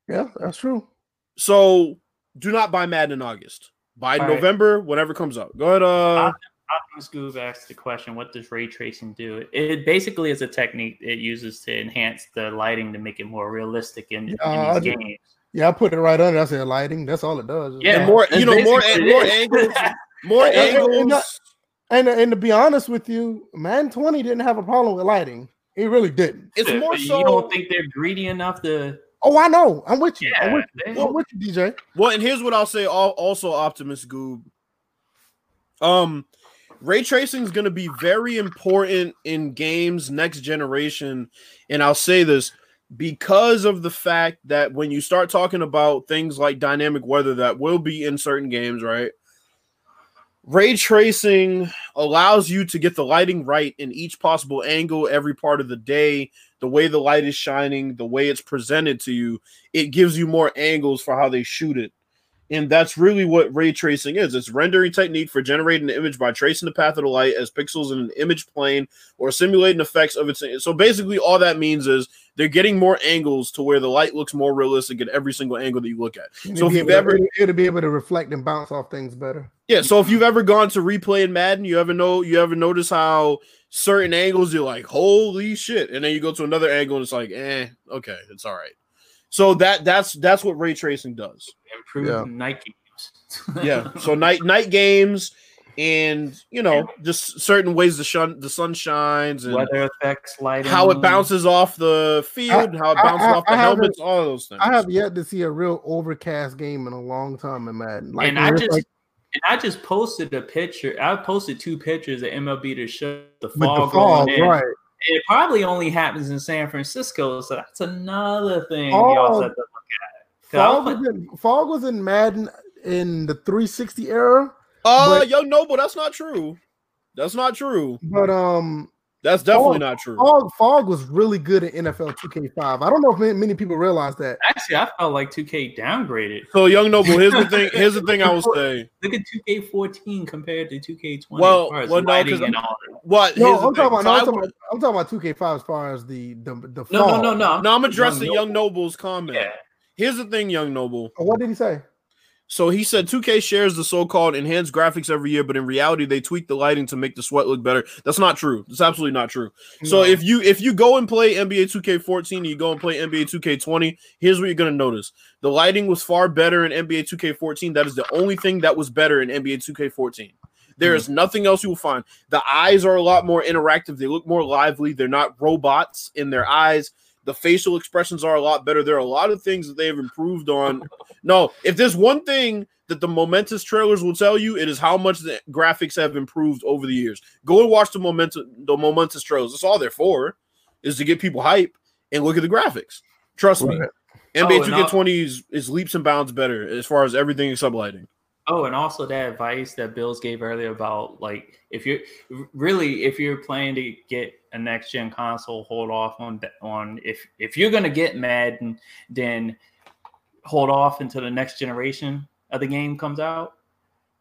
yeah, 0.08 0.28
that's 0.36 0.58
true. 0.58 0.88
So 1.38 1.98
do 2.38 2.52
not 2.52 2.72
buy 2.72 2.86
Madden 2.86 3.14
in 3.14 3.22
August. 3.22 3.72
Buy 3.98 4.18
All 4.18 4.28
right. 4.28 4.36
November, 4.36 4.80
whenever 4.80 5.14
it 5.14 5.16
comes 5.16 5.38
out. 5.38 5.56
Go 5.58 5.70
ahead. 5.70 5.84
Uh, 5.84 6.32
Optimus 6.76 7.10
Goob 7.10 7.36
asked 7.42 7.68
the 7.68 7.74
question, 7.74 8.16
what 8.16 8.32
does 8.34 8.52
ray 8.52 8.68
tracing 8.68 9.14
do? 9.14 9.46
It 9.52 9.86
basically 9.86 10.32
is 10.32 10.42
a 10.42 10.48
technique 10.48 10.98
it 11.02 11.20
uses 11.20 11.62
to 11.62 11.80
enhance 11.82 12.28
the 12.36 12.52
lighting 12.52 12.94
to 12.94 13.00
make 13.00 13.20
it 13.20 13.26
more 13.26 13.52
realistic 13.52 14.08
in, 14.12 14.38
Uh, 14.44 14.76
in 14.78 14.84
these 14.84 14.96
games. 14.96 15.20
Yeah, 15.52 15.70
I 15.70 15.72
put 15.72 15.94
it 15.94 16.00
right 16.00 16.20
under. 16.22 16.40
I 16.40 16.46
said 16.46 16.68
lighting. 16.68 17.06
That's 17.08 17.24
all 17.24 17.40
it 17.40 17.48
does. 17.48 17.76
Yeah, 17.82 18.00
and 18.02 18.06
more, 18.08 18.28
you 18.32 18.46
know, 18.46 18.62
more, 18.62 18.82
more 19.02 19.24
angles, 19.24 19.74
more 20.24 20.46
And- 20.46 20.56
and- 20.56 20.78
and 20.78 20.94
angles. 20.94 21.42
And 21.92 22.08
and 22.08 22.32
to 22.32 22.36
be 22.38 22.52
honest 22.52 22.88
with 22.88 23.10
you, 23.10 23.48
Man 23.56 23.90
20 23.90 24.22
didn't 24.22 24.42
have 24.42 24.60
a 24.60 24.64
problem 24.64 24.96
with 24.96 25.06
lighting. 25.06 25.50
He 25.76 25.86
really 25.88 26.12
didn't. 26.12 26.52
It's 26.56 26.70
more 26.70 26.96
so 26.98 27.02
you 27.02 27.08
so. 27.08 27.24
don't 27.24 27.52
think 27.52 27.68
they're 27.70 27.88
greedy 27.92 28.28
enough 28.28 28.62
to 28.62 29.00
Oh, 29.24 29.38
I 29.40 29.48
know. 29.48 29.84
I'm 29.88 30.00
with 30.00 30.22
you. 30.22 30.32
I'm 30.40 30.54
with 30.54 30.66
they- 30.86 30.94
you. 30.94 31.02
I'm 31.02 31.14
with 31.14 31.26
you, 31.34 31.40
DJ. 31.52 31.76
Well, 31.96 32.12
and 32.12 32.22
here's 32.22 32.44
what 32.44 32.54
I'll 32.54 32.68
say. 32.68 32.86
Also, 32.86 33.52
Optimus 33.52 34.06
Goob. 34.06 34.44
Um, 35.82 36.26
ray 36.82 37.04
tracing 37.04 37.44
is 37.44 37.52
going 37.52 37.66
to 37.66 37.72
be 37.72 37.90
very 38.00 38.38
important 38.38 39.16
in 39.24 39.54
games 39.54 40.10
next 40.10 40.42
generation, 40.42 41.30
and 41.70 41.84
I'll 41.84 41.96
say 41.96 42.24
this 42.24 42.52
because 42.96 43.66
of 43.66 43.82
the 43.82 43.92
fact 43.92 44.40
that 44.46 44.74
when 44.74 44.92
you 44.92 45.02
start 45.02 45.30
talking 45.30 45.62
about 45.62 46.08
things 46.08 46.40
like 46.40 46.60
dynamic 46.60 47.06
weather 47.06 47.36
that 47.36 47.60
will 47.60 47.80
be 47.80 48.04
in 48.04 48.18
certain 48.18 48.50
games, 48.50 48.82
right? 48.82 49.12
Ray 50.44 50.76
tracing 50.76 51.70
allows 51.96 52.50
you 52.50 52.66
to 52.66 52.80
get 52.80 52.96
the 52.96 53.06
lighting 53.06 53.46
right 53.46 53.76
in 53.78 53.92
each 53.92 54.20
possible 54.20 54.64
angle 54.66 55.08
every 55.08 55.36
part 55.36 55.62
of 55.62 55.68
the 55.68 55.76
day, 55.76 56.32
the 56.60 56.68
way 56.68 56.88
the 56.88 56.98
light 56.98 57.24
is 57.24 57.36
shining, 57.36 57.96
the 57.96 58.06
way 58.06 58.30
it's 58.30 58.42
presented 58.42 59.00
to 59.02 59.12
you. 59.12 59.40
It 59.74 59.88
gives 59.88 60.18
you 60.18 60.26
more 60.26 60.52
angles 60.56 61.04
for 61.04 61.16
how 61.16 61.30
they 61.30 61.44
shoot 61.44 61.78
it. 61.78 61.94
And 62.52 62.70
that's 62.70 62.98
really 62.98 63.26
what 63.26 63.54
ray 63.56 63.72
tracing 63.72 64.16
is. 64.16 64.34
It's 64.34 64.50
rendering 64.50 64.92
technique 64.92 65.30
for 65.30 65.42
generating 65.42 65.90
an 65.90 65.96
image 65.96 66.18
by 66.18 66.32
tracing 66.32 66.66
the 66.66 66.74
path 66.74 66.98
of 66.98 67.04
the 67.04 67.10
light 67.10 67.36
as 67.36 67.52
pixels 67.52 67.92
in 67.92 68.00
an 68.00 68.12
image 68.18 68.48
plane 68.48 68.88
or 69.20 69.32
simulating 69.32 69.82
effects 69.82 70.16
of 70.16 70.30
its. 70.30 70.42
So 70.64 70.74
basically, 70.74 71.20
all 71.20 71.38
that 71.40 71.60
means 71.60 71.86
is 71.86 72.10
they're 72.36 72.48
getting 72.48 72.80
more 72.80 72.98
angles 73.06 73.52
to 73.52 73.62
where 73.62 73.80
the 73.80 73.90
light 73.90 74.16
looks 74.16 74.34
more 74.34 74.56
realistic 74.56 75.00
at 75.02 75.10
every 75.10 75.34
single 75.34 75.58
angle 75.58 75.82
that 75.82 75.90
you 75.90 76.00
look 76.00 76.18
at. 76.18 76.34
So 76.58 76.68
if 76.68 76.74
you've 76.74 76.90
ever, 76.90 77.18
to, 77.18 77.28
it'll 77.40 77.54
be 77.54 77.66
able 77.66 77.82
to 77.82 77.90
reflect 77.90 78.34
and 78.34 78.44
bounce 78.44 78.72
off 78.72 78.90
things 78.90 79.14
better. 79.14 79.52
yeah. 79.68 79.82
So 79.82 80.00
if 80.00 80.10
you've 80.10 80.24
ever 80.24 80.42
gone 80.42 80.70
to 80.70 80.80
replay 80.80 81.24
in 81.24 81.34
Madden, 81.34 81.66
you 81.66 81.80
ever 81.80 81.94
know, 81.94 82.22
you 82.24 82.42
ever 82.42 82.56
notice 82.56 82.90
how 82.90 83.40
certain 83.70 84.14
angles 84.14 84.54
you're 84.54 84.66
like, 84.66 84.86
holy 84.86 85.56
shit, 85.56 85.92
and 85.92 86.04
then 86.04 86.14
you 86.14 86.20
go 86.20 86.34
to 86.34 86.44
another 86.44 86.70
angle 86.70 86.98
and 86.98 87.04
it's 87.04 87.12
like, 87.12 87.30
eh, 87.32 87.68
okay, 87.92 88.18
it's 88.32 88.46
all 88.46 88.56
right. 88.56 88.72
So 89.30 89.54
that 89.56 89.84
that's 89.84 90.14
that's 90.14 90.44
what 90.44 90.54
ray 90.60 90.74
tracing 90.74 91.16
does. 91.16 91.50
improve 91.78 92.08
Yeah. 92.08 92.24
night 92.28 92.64
games. 92.64 92.76
yeah 93.64 93.92
so 94.00 94.16
night 94.16 94.44
night 94.44 94.72
games 94.72 95.32
and 95.78 96.36
you 96.52 96.62
know, 96.64 96.88
just 97.04 97.40
certain 97.40 97.74
ways 97.74 97.98
the 97.98 98.04
sun 98.04 98.40
the 98.40 98.50
sun 98.50 98.74
shines 98.74 99.46
and 99.46 99.54
Weather 99.56 99.88
effects, 100.02 100.36
lighting, 100.42 100.70
how 100.70 100.90
it 100.90 101.02
bounces 101.02 101.46
off 101.46 101.78
the 101.78 102.26
field, 102.30 102.76
how 102.76 102.92
it 102.92 102.96
bounces 102.96 103.28
I- 103.28 103.34
off 103.34 103.46
the 103.48 103.56
helmets, 103.56 104.00
all 104.00 104.26
those 104.26 104.48
things. 104.48 104.60
I 104.64 104.74
have 104.74 104.90
yet 104.90 105.16
to 105.16 105.24
see 105.24 105.44
a 105.44 105.50
real 105.50 105.82
overcast 105.86 106.58
game 106.58 106.86
in 106.88 106.92
a 106.94 107.00
long 107.00 107.38
time 107.38 107.68
in 107.70 107.78
Madden. 107.78 108.12
Like, 108.14 108.28
and 108.28 108.38
I 108.40 108.52
just 108.52 108.72
like 108.72 108.84
and 109.36 109.42
I 109.48 109.56
just 109.58 109.82
posted 109.84 110.34
a 110.34 110.42
picture. 110.42 110.98
I 111.00 111.16
posted 111.16 111.60
two 111.60 111.78
pictures 111.78 112.24
of 112.24 112.30
MLB 112.32 112.76
to 112.76 112.88
show 112.88 113.22
the 113.42 113.48
with 113.48 113.60
fog 113.60 113.90
the 113.92 113.94
fog, 113.96 114.28
going 114.28 114.40
in. 114.42 114.50
right? 114.50 114.64
And 115.08 115.16
it 115.18 115.24
probably 115.28 115.64
only 115.64 115.90
happens 115.90 116.30
in 116.30 116.40
San 116.40 116.70
Francisco, 116.70 117.40
so 117.42 117.56
that's 117.56 117.80
another 117.80 118.66
thing 118.70 118.94
Oh, 118.94 119.14
y'all 119.14 119.42
have 119.42 119.52
to 119.56 119.58
look 119.62 119.68
at. 119.68 120.52
'Cause 120.52 120.60
I 120.60 120.66
Fog 120.66 120.86
was 120.86 120.98
was, 120.98 121.08
in, 121.08 121.38
fog 121.38 121.68
was 121.70 121.84
in 121.86 122.04
Madden 122.04 122.50
in 122.84 123.26
the 123.26 123.36
360 123.36 124.10
era, 124.10 124.54
uh, 124.86 125.20
but- 125.20 125.28
Young 125.30 125.48
Noble, 125.48 125.78
that's 125.78 125.96
not 125.96 126.12
true. 126.14 126.58
That's 127.16 127.36
not 127.36 127.56
true. 127.56 127.98
but 128.04 128.30
um, 128.30 128.90
That's 129.22 129.44
definitely 129.44 129.74
Fog- 129.74 129.80
not 129.82 130.00
true. 130.00 130.16
Fog 130.16 130.50
Fog 130.58 130.88
was 130.88 131.04
really 131.06 131.40
good 131.40 131.64
at 131.66 131.74
NFL 131.74 132.16
2K5. 132.18 132.82
I 132.82 132.90
don't 132.90 133.02
know 133.02 133.12
if 133.12 133.20
many, 133.20 133.34
many 133.34 133.54
people 133.54 133.76
realize 133.76 134.16
that. 134.16 134.38
actually 134.48 134.78
I 134.78 134.90
felt 134.98 135.14
like 135.14 135.30
2K 135.30 135.78
downgraded. 135.78 136.44
So, 136.52 136.68
Young 136.68 136.90
Noble, 136.90 137.18
here's 137.20 137.34
the 137.34 137.46
thing. 137.50 137.70
Here's 137.74 137.96
the 137.96 138.02
thing 138.04 138.22
I 138.24 138.32
will 138.32 138.42
say. 138.56 138.90
Look 139.04 139.14
at 139.14 139.22
2K14 139.48 140.26
compared 140.26 140.70
to 140.70 140.80
2K20. 140.80 141.24
Well- 141.30 141.66
as 141.66 141.70
far 141.70 141.82
as 141.82 141.90
well, 141.90 142.02
no, 142.02 142.08
lighting 142.14 142.34
'cause 142.38 142.42
and 142.48 142.56
all 142.56 142.78
that. 142.88 143.00
What? 143.04 143.38
No, 143.38 143.56
I'm 143.60 143.76
talking 143.76 143.88
about. 143.88 144.04
No, 144.06 144.12
I 144.12 144.20
I'm, 144.20 144.26
talking 144.26 144.40
about 144.40 144.52
I'm 144.72 144.80
talking 144.80 144.96
about 144.96 145.10
2K5 145.10 145.56
as 145.58 145.64
far 145.64 145.94
as 145.94 146.06
the 146.06 146.36
the 146.36 146.56
the 146.56 146.86
No, 146.90 147.00
no, 147.00 147.08
fog. 147.08 147.24
no, 147.24 147.34
no. 147.34 147.62
no, 147.62 147.76
I'm 147.76 147.84
addressing 147.84 148.24
Young 148.28 148.36
Young 148.36 148.54
Noble's 148.54 148.96
comment. 148.96 149.38
Yeah. 149.38 149.50
Here's 149.96 150.16
the 150.16 150.24
thing, 150.26 150.50
Young 150.50 150.74
Noble. 150.74 151.10
Oh, 151.20 151.26
What 151.26 151.42
did 151.42 151.50
he 151.50 151.56
say? 151.56 151.82
So 152.52 152.70
he 152.70 152.84
said 152.84 153.08
2K 153.08 153.44
shares 153.44 153.76
the 153.76 153.84
so-called 153.84 154.36
enhanced 154.36 154.74
graphics 154.74 155.12
every 155.12 155.30
year, 155.30 155.44
but 155.44 155.56
in 155.56 155.68
reality, 155.68 156.06
they 156.06 156.20
tweak 156.20 156.48
the 156.48 156.56
lighting 156.56 156.88
to 156.88 156.96
make 156.96 157.14
the 157.14 157.22
sweat 157.22 157.46
look 157.48 157.62
better. 157.62 157.86
That's 158.04 158.18
not 158.18 158.38
true. 158.38 158.66
That's 158.68 158.82
absolutely 158.82 159.14
not 159.14 159.30
true. 159.30 159.52
So 159.84 160.04
if 160.04 160.24
you 160.24 160.42
if 160.42 160.60
you 160.60 160.74
go 160.74 160.98
and 160.98 161.08
play 161.08 161.36
NBA 161.36 161.72
2K14 161.72 162.38
and 162.38 162.48
you 162.48 162.56
go 162.56 162.72
and 162.72 162.82
play 162.82 162.98
NBA 162.98 163.30
2K20, 163.30 163.96
here's 164.20 164.40
what 164.40 164.48
you're 164.48 164.56
gonna 164.56 164.72
notice: 164.72 165.12
the 165.42 165.52
lighting 165.52 165.86
was 165.86 166.02
far 166.02 166.28
better 166.28 166.66
in 166.66 166.88
NBA 166.88 167.08
2K14. 167.08 167.76
That 167.76 167.86
is 167.86 167.94
the 167.94 168.12
only 168.12 168.36
thing 168.36 168.62
that 168.62 168.76
was 168.76 168.90
better 168.90 169.22
in 169.22 169.30
NBA 169.30 169.64
2K14. 169.64 170.32
There 170.78 170.96
is 170.96 171.06
hmm. 171.06 171.14
nothing 171.14 171.46
else 171.46 171.62
you 171.62 171.70
will 171.70 171.76
find. 171.76 172.04
The 172.30 172.42
eyes 172.48 172.84
are 172.84 172.96
a 172.96 173.02
lot 173.02 173.28
more 173.28 173.44
interactive. 173.44 173.98
They 173.98 174.08
look 174.08 174.26
more 174.26 174.44
lively. 174.44 174.94
They're 174.94 175.08
not 175.08 175.36
robots 175.40 176.10
in 176.16 176.32
their 176.32 176.48
eyes. 176.48 176.92
The 177.30 177.34
facial 177.36 177.78
expressions 177.78 178.24
are 178.24 178.34
a 178.34 178.42
lot 178.42 178.66
better. 178.66 178.82
There 178.82 178.96
are 178.96 178.98
a 178.98 179.04
lot 179.06 179.30
of 179.30 179.44
things 179.44 179.68
that 179.68 179.78
they 179.78 179.86
have 179.86 180.00
improved 180.00 180.50
on. 180.50 180.82
No, 181.22 181.52
if 181.64 181.78
there's 181.78 181.96
one 181.96 182.26
thing 182.26 182.66
that 182.88 183.00
the 183.00 183.08
momentous 183.08 183.62
trailers 183.62 184.02
will 184.02 184.16
tell 184.16 184.36
you, 184.36 184.58
it 184.58 184.68
is 184.68 184.80
how 184.80 184.98
much 184.98 185.20
the 185.20 185.40
graphics 185.52 185.96
have 185.96 186.16
improved 186.16 186.64
over 186.66 186.88
the 186.88 186.94
years. 186.96 187.22
Go 187.46 187.62
and 187.62 187.70
watch 187.70 187.92
the 187.92 188.00
momentous 188.00 188.48
the 188.66 188.76
momentous 188.76 189.22
trailers. 189.22 189.52
That's 189.52 189.64
all 189.64 189.78
they're 189.78 189.92
for, 189.92 190.38
is 190.82 190.98
to 190.98 191.04
get 191.04 191.20
people 191.20 191.40
hype 191.44 191.78
and 192.12 192.24
look 192.24 192.36
at 192.36 192.42
the 192.42 192.50
graphics. 192.50 193.02
Trust 193.38 193.64
me. 193.64 193.80
NBA 194.34 194.60
Oh, 194.60 194.64
and 194.64 194.74
I'll- 194.74 194.90
2K20 194.90 195.24
is, 195.24 195.44
is 195.52 195.70
leaps 195.70 195.94
and 195.94 196.04
bounds 196.04 196.32
better 196.32 196.68
as 196.68 196.88
far 196.88 197.04
as 197.04 197.14
everything 197.14 197.52
except 197.52 197.76
lighting. 197.76 198.08
Oh, 198.48 198.66
and 198.66 198.74
also 198.76 199.06
that 199.06 199.30
advice 199.30 199.76
that 199.76 199.94
Bills 199.94 200.20
gave 200.20 200.42
earlier 200.42 200.72
about 200.72 201.22
like 201.22 201.60
if 201.70 201.86
you're 201.86 202.00
really 202.56 203.04
if 203.04 203.20
you're 203.20 203.38
planning 203.44 203.76
to 203.76 203.94
get 204.10 204.34
a 204.54 204.60
next 204.60 204.92
gen 204.92 205.12
console, 205.12 205.64
hold 205.66 205.92
off 205.92 206.16
on 206.20 206.40
on 206.62 207.00
if 207.04 207.26
if 207.38 207.56
you're 207.58 207.72
gonna 207.72 207.90
get 207.90 208.18
Madden, 208.18 208.80
then 209.10 209.56
hold 210.46 210.70
off 210.70 211.02
until 211.02 211.22
the 211.22 211.32
next 211.32 211.60
generation 211.60 212.28
of 212.52 212.60
the 212.60 212.68
game 212.68 212.98
comes 212.98 213.20
out. 213.20 213.54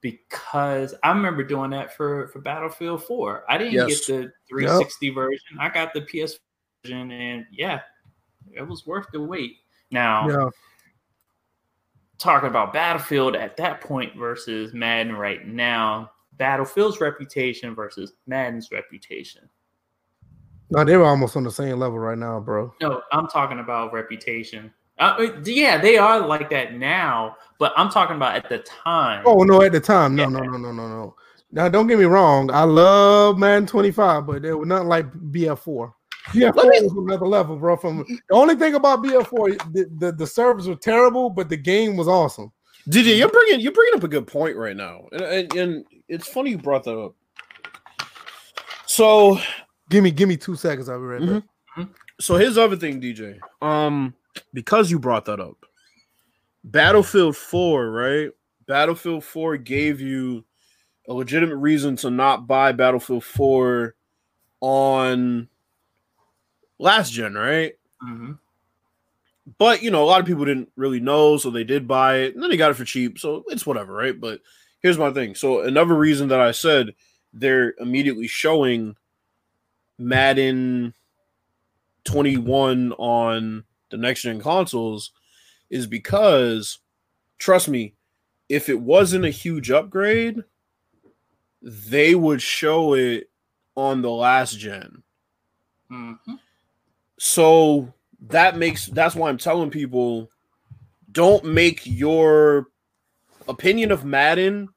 Because 0.00 0.94
I 1.02 1.10
remember 1.10 1.42
doing 1.42 1.70
that 1.70 1.96
for 1.96 2.28
for 2.28 2.40
Battlefield 2.40 3.04
4. 3.04 3.44
I 3.48 3.58
didn't 3.58 3.74
Yes. 3.74 4.06
get 4.06 4.06
the 4.06 4.32
360 4.48 5.10
version. 5.10 5.58
I 5.58 5.68
got 5.68 5.92
the 5.92 6.02
PS 6.02 6.38
version, 6.84 7.10
and 7.10 7.46
yeah, 7.50 7.80
it 8.52 8.62
was 8.62 8.86
worth 8.86 9.06
the 9.12 9.20
wait. 9.20 9.56
Now 9.90 10.28
Yeah, 10.28 10.50
talking 12.18 12.48
about 12.48 12.72
Battlefield 12.72 13.36
at 13.36 13.56
that 13.56 13.80
point 13.80 14.14
versus 14.16 14.72
Madden 14.74 15.16
right 15.16 15.46
now, 15.46 16.10
Battlefield's 16.32 17.00
reputation 17.00 17.74
versus 17.74 18.12
Madden's 18.26 18.70
reputation. 18.70 19.48
No, 20.70 20.84
they 20.84 20.96
were 20.96 21.04
almost 21.04 21.36
on 21.36 21.44
the 21.44 21.50
same 21.50 21.78
level 21.78 21.98
right 21.98 22.18
now, 22.18 22.40
bro. 22.40 22.72
No, 22.80 23.02
I'm 23.12 23.26
talking 23.28 23.60
about 23.60 23.92
reputation. 23.92 24.72
Uh, 24.98 25.28
yeah, 25.44 25.78
they 25.78 25.96
are 25.96 26.26
like 26.26 26.50
that 26.50 26.74
now, 26.74 27.36
but 27.58 27.72
I'm 27.76 27.88
talking 27.88 28.16
about 28.16 28.34
at 28.34 28.48
the 28.48 28.58
time. 28.58 29.22
Oh 29.26 29.44
no, 29.44 29.62
at 29.62 29.72
the 29.72 29.80
time, 29.80 30.16
no, 30.16 30.24
Yeah. 30.24 30.28
no, 30.30 30.40
no, 30.40 30.58
no, 30.58 30.72
no, 30.72 30.88
no. 30.88 31.14
Now, 31.50 31.68
don't 31.68 31.86
get 31.86 31.98
me 31.98 32.04
wrong. 32.04 32.50
I 32.50 32.64
love 32.64 33.38
Madden 33.38 33.66
25, 33.66 34.26
but 34.26 34.42
they 34.42 34.52
were 34.52 34.66
nothing 34.66 34.88
like 34.88 35.10
BF4. 35.12 35.92
BF4 36.26 36.54
was 36.54 36.92
another 36.94 37.26
level, 37.26 37.56
bro. 37.56 37.74
From 37.76 38.04
the 38.06 38.34
only 38.34 38.54
thing 38.54 38.74
about 38.74 39.02
BF4, 39.02 39.72
the, 39.72 39.88
the, 39.98 40.12
the 40.12 40.26
servers 40.26 40.68
were 40.68 40.74
terrible, 40.74 41.30
but 41.30 41.48
the 41.48 41.56
game 41.56 41.96
was 41.96 42.06
awesome. 42.06 42.52
DJ, 42.90 43.16
you're 43.16 43.28
bringing 43.30 43.60
you're 43.60 43.72
bringing 43.72 43.94
up 43.94 44.04
a 44.04 44.08
good 44.08 44.26
point 44.26 44.56
right 44.56 44.76
now, 44.76 45.06
and, 45.12 45.22
and, 45.22 45.54
and 45.56 45.84
it's 46.08 46.26
funny 46.26 46.50
you 46.50 46.58
brought 46.58 46.84
that 46.84 46.98
up. 46.98 47.14
So 48.86 49.38
Give 49.88 50.04
me, 50.04 50.10
give 50.10 50.28
me 50.28 50.36
two 50.36 50.56
seconds. 50.56 50.88
I'll 50.88 50.98
be 50.98 51.04
right 51.04 51.20
back. 51.20 51.42
Mhm. 51.76 51.88
So 52.20 52.36
here's 52.36 52.56
the 52.56 52.62
other 52.64 52.76
thing, 52.76 53.00
DJ. 53.00 53.38
Um, 53.62 54.14
because 54.52 54.90
you 54.90 54.98
brought 54.98 55.24
that 55.26 55.40
up, 55.40 55.64
Battlefield 56.64 57.36
4, 57.36 57.90
right? 57.90 58.30
Battlefield 58.66 59.24
4 59.24 59.56
gave 59.56 60.00
you 60.00 60.44
a 61.08 61.12
legitimate 61.14 61.56
reason 61.56 61.96
to 61.96 62.10
not 62.10 62.46
buy 62.46 62.72
Battlefield 62.72 63.24
4 63.24 63.94
on 64.60 65.48
last 66.78 67.12
gen, 67.12 67.34
right? 67.34 67.74
Mhm. 68.04 68.38
But 69.56 69.82
you 69.82 69.90
know, 69.90 70.02
a 70.02 70.06
lot 70.06 70.20
of 70.20 70.26
people 70.26 70.44
didn't 70.44 70.70
really 70.76 71.00
know, 71.00 71.38
so 71.38 71.50
they 71.50 71.64
did 71.64 71.88
buy 71.88 72.16
it, 72.18 72.34
and 72.34 72.42
then 72.42 72.50
they 72.50 72.56
got 72.56 72.70
it 72.70 72.74
for 72.74 72.84
cheap, 72.84 73.18
so 73.18 73.44
it's 73.48 73.64
whatever, 73.64 73.94
right? 73.94 74.18
But 74.20 74.40
here's 74.82 74.98
my 74.98 75.10
thing. 75.12 75.34
So 75.34 75.60
another 75.62 75.94
reason 75.94 76.28
that 76.28 76.40
I 76.40 76.50
said 76.50 76.94
they're 77.32 77.74
immediately 77.78 78.26
showing 78.26 78.96
Madden 79.98 80.94
21 82.04 82.92
on 82.92 83.64
the 83.90 83.96
next 83.96 84.22
gen 84.22 84.40
consoles 84.40 85.12
is 85.70 85.86
because 85.86 86.78
trust 87.38 87.68
me, 87.68 87.94
if 88.48 88.68
it 88.68 88.80
wasn't 88.80 89.24
a 89.24 89.30
huge 89.30 89.70
upgrade, 89.70 90.42
they 91.60 92.14
would 92.14 92.40
show 92.40 92.94
it 92.94 93.28
on 93.74 94.02
the 94.02 94.10
last 94.10 94.58
gen. 94.58 95.02
Mhm. 95.90 96.38
So 97.18 97.92
that 98.20 98.56
makes 98.56 98.86
that's 98.86 99.14
why 99.14 99.28
I'm 99.28 99.38
telling 99.38 99.70
people 99.70 100.30
don't 101.10 101.44
make 101.44 101.82
your 101.84 102.68
opinion 103.48 103.90
of 103.90 104.04
Madden 104.04 104.68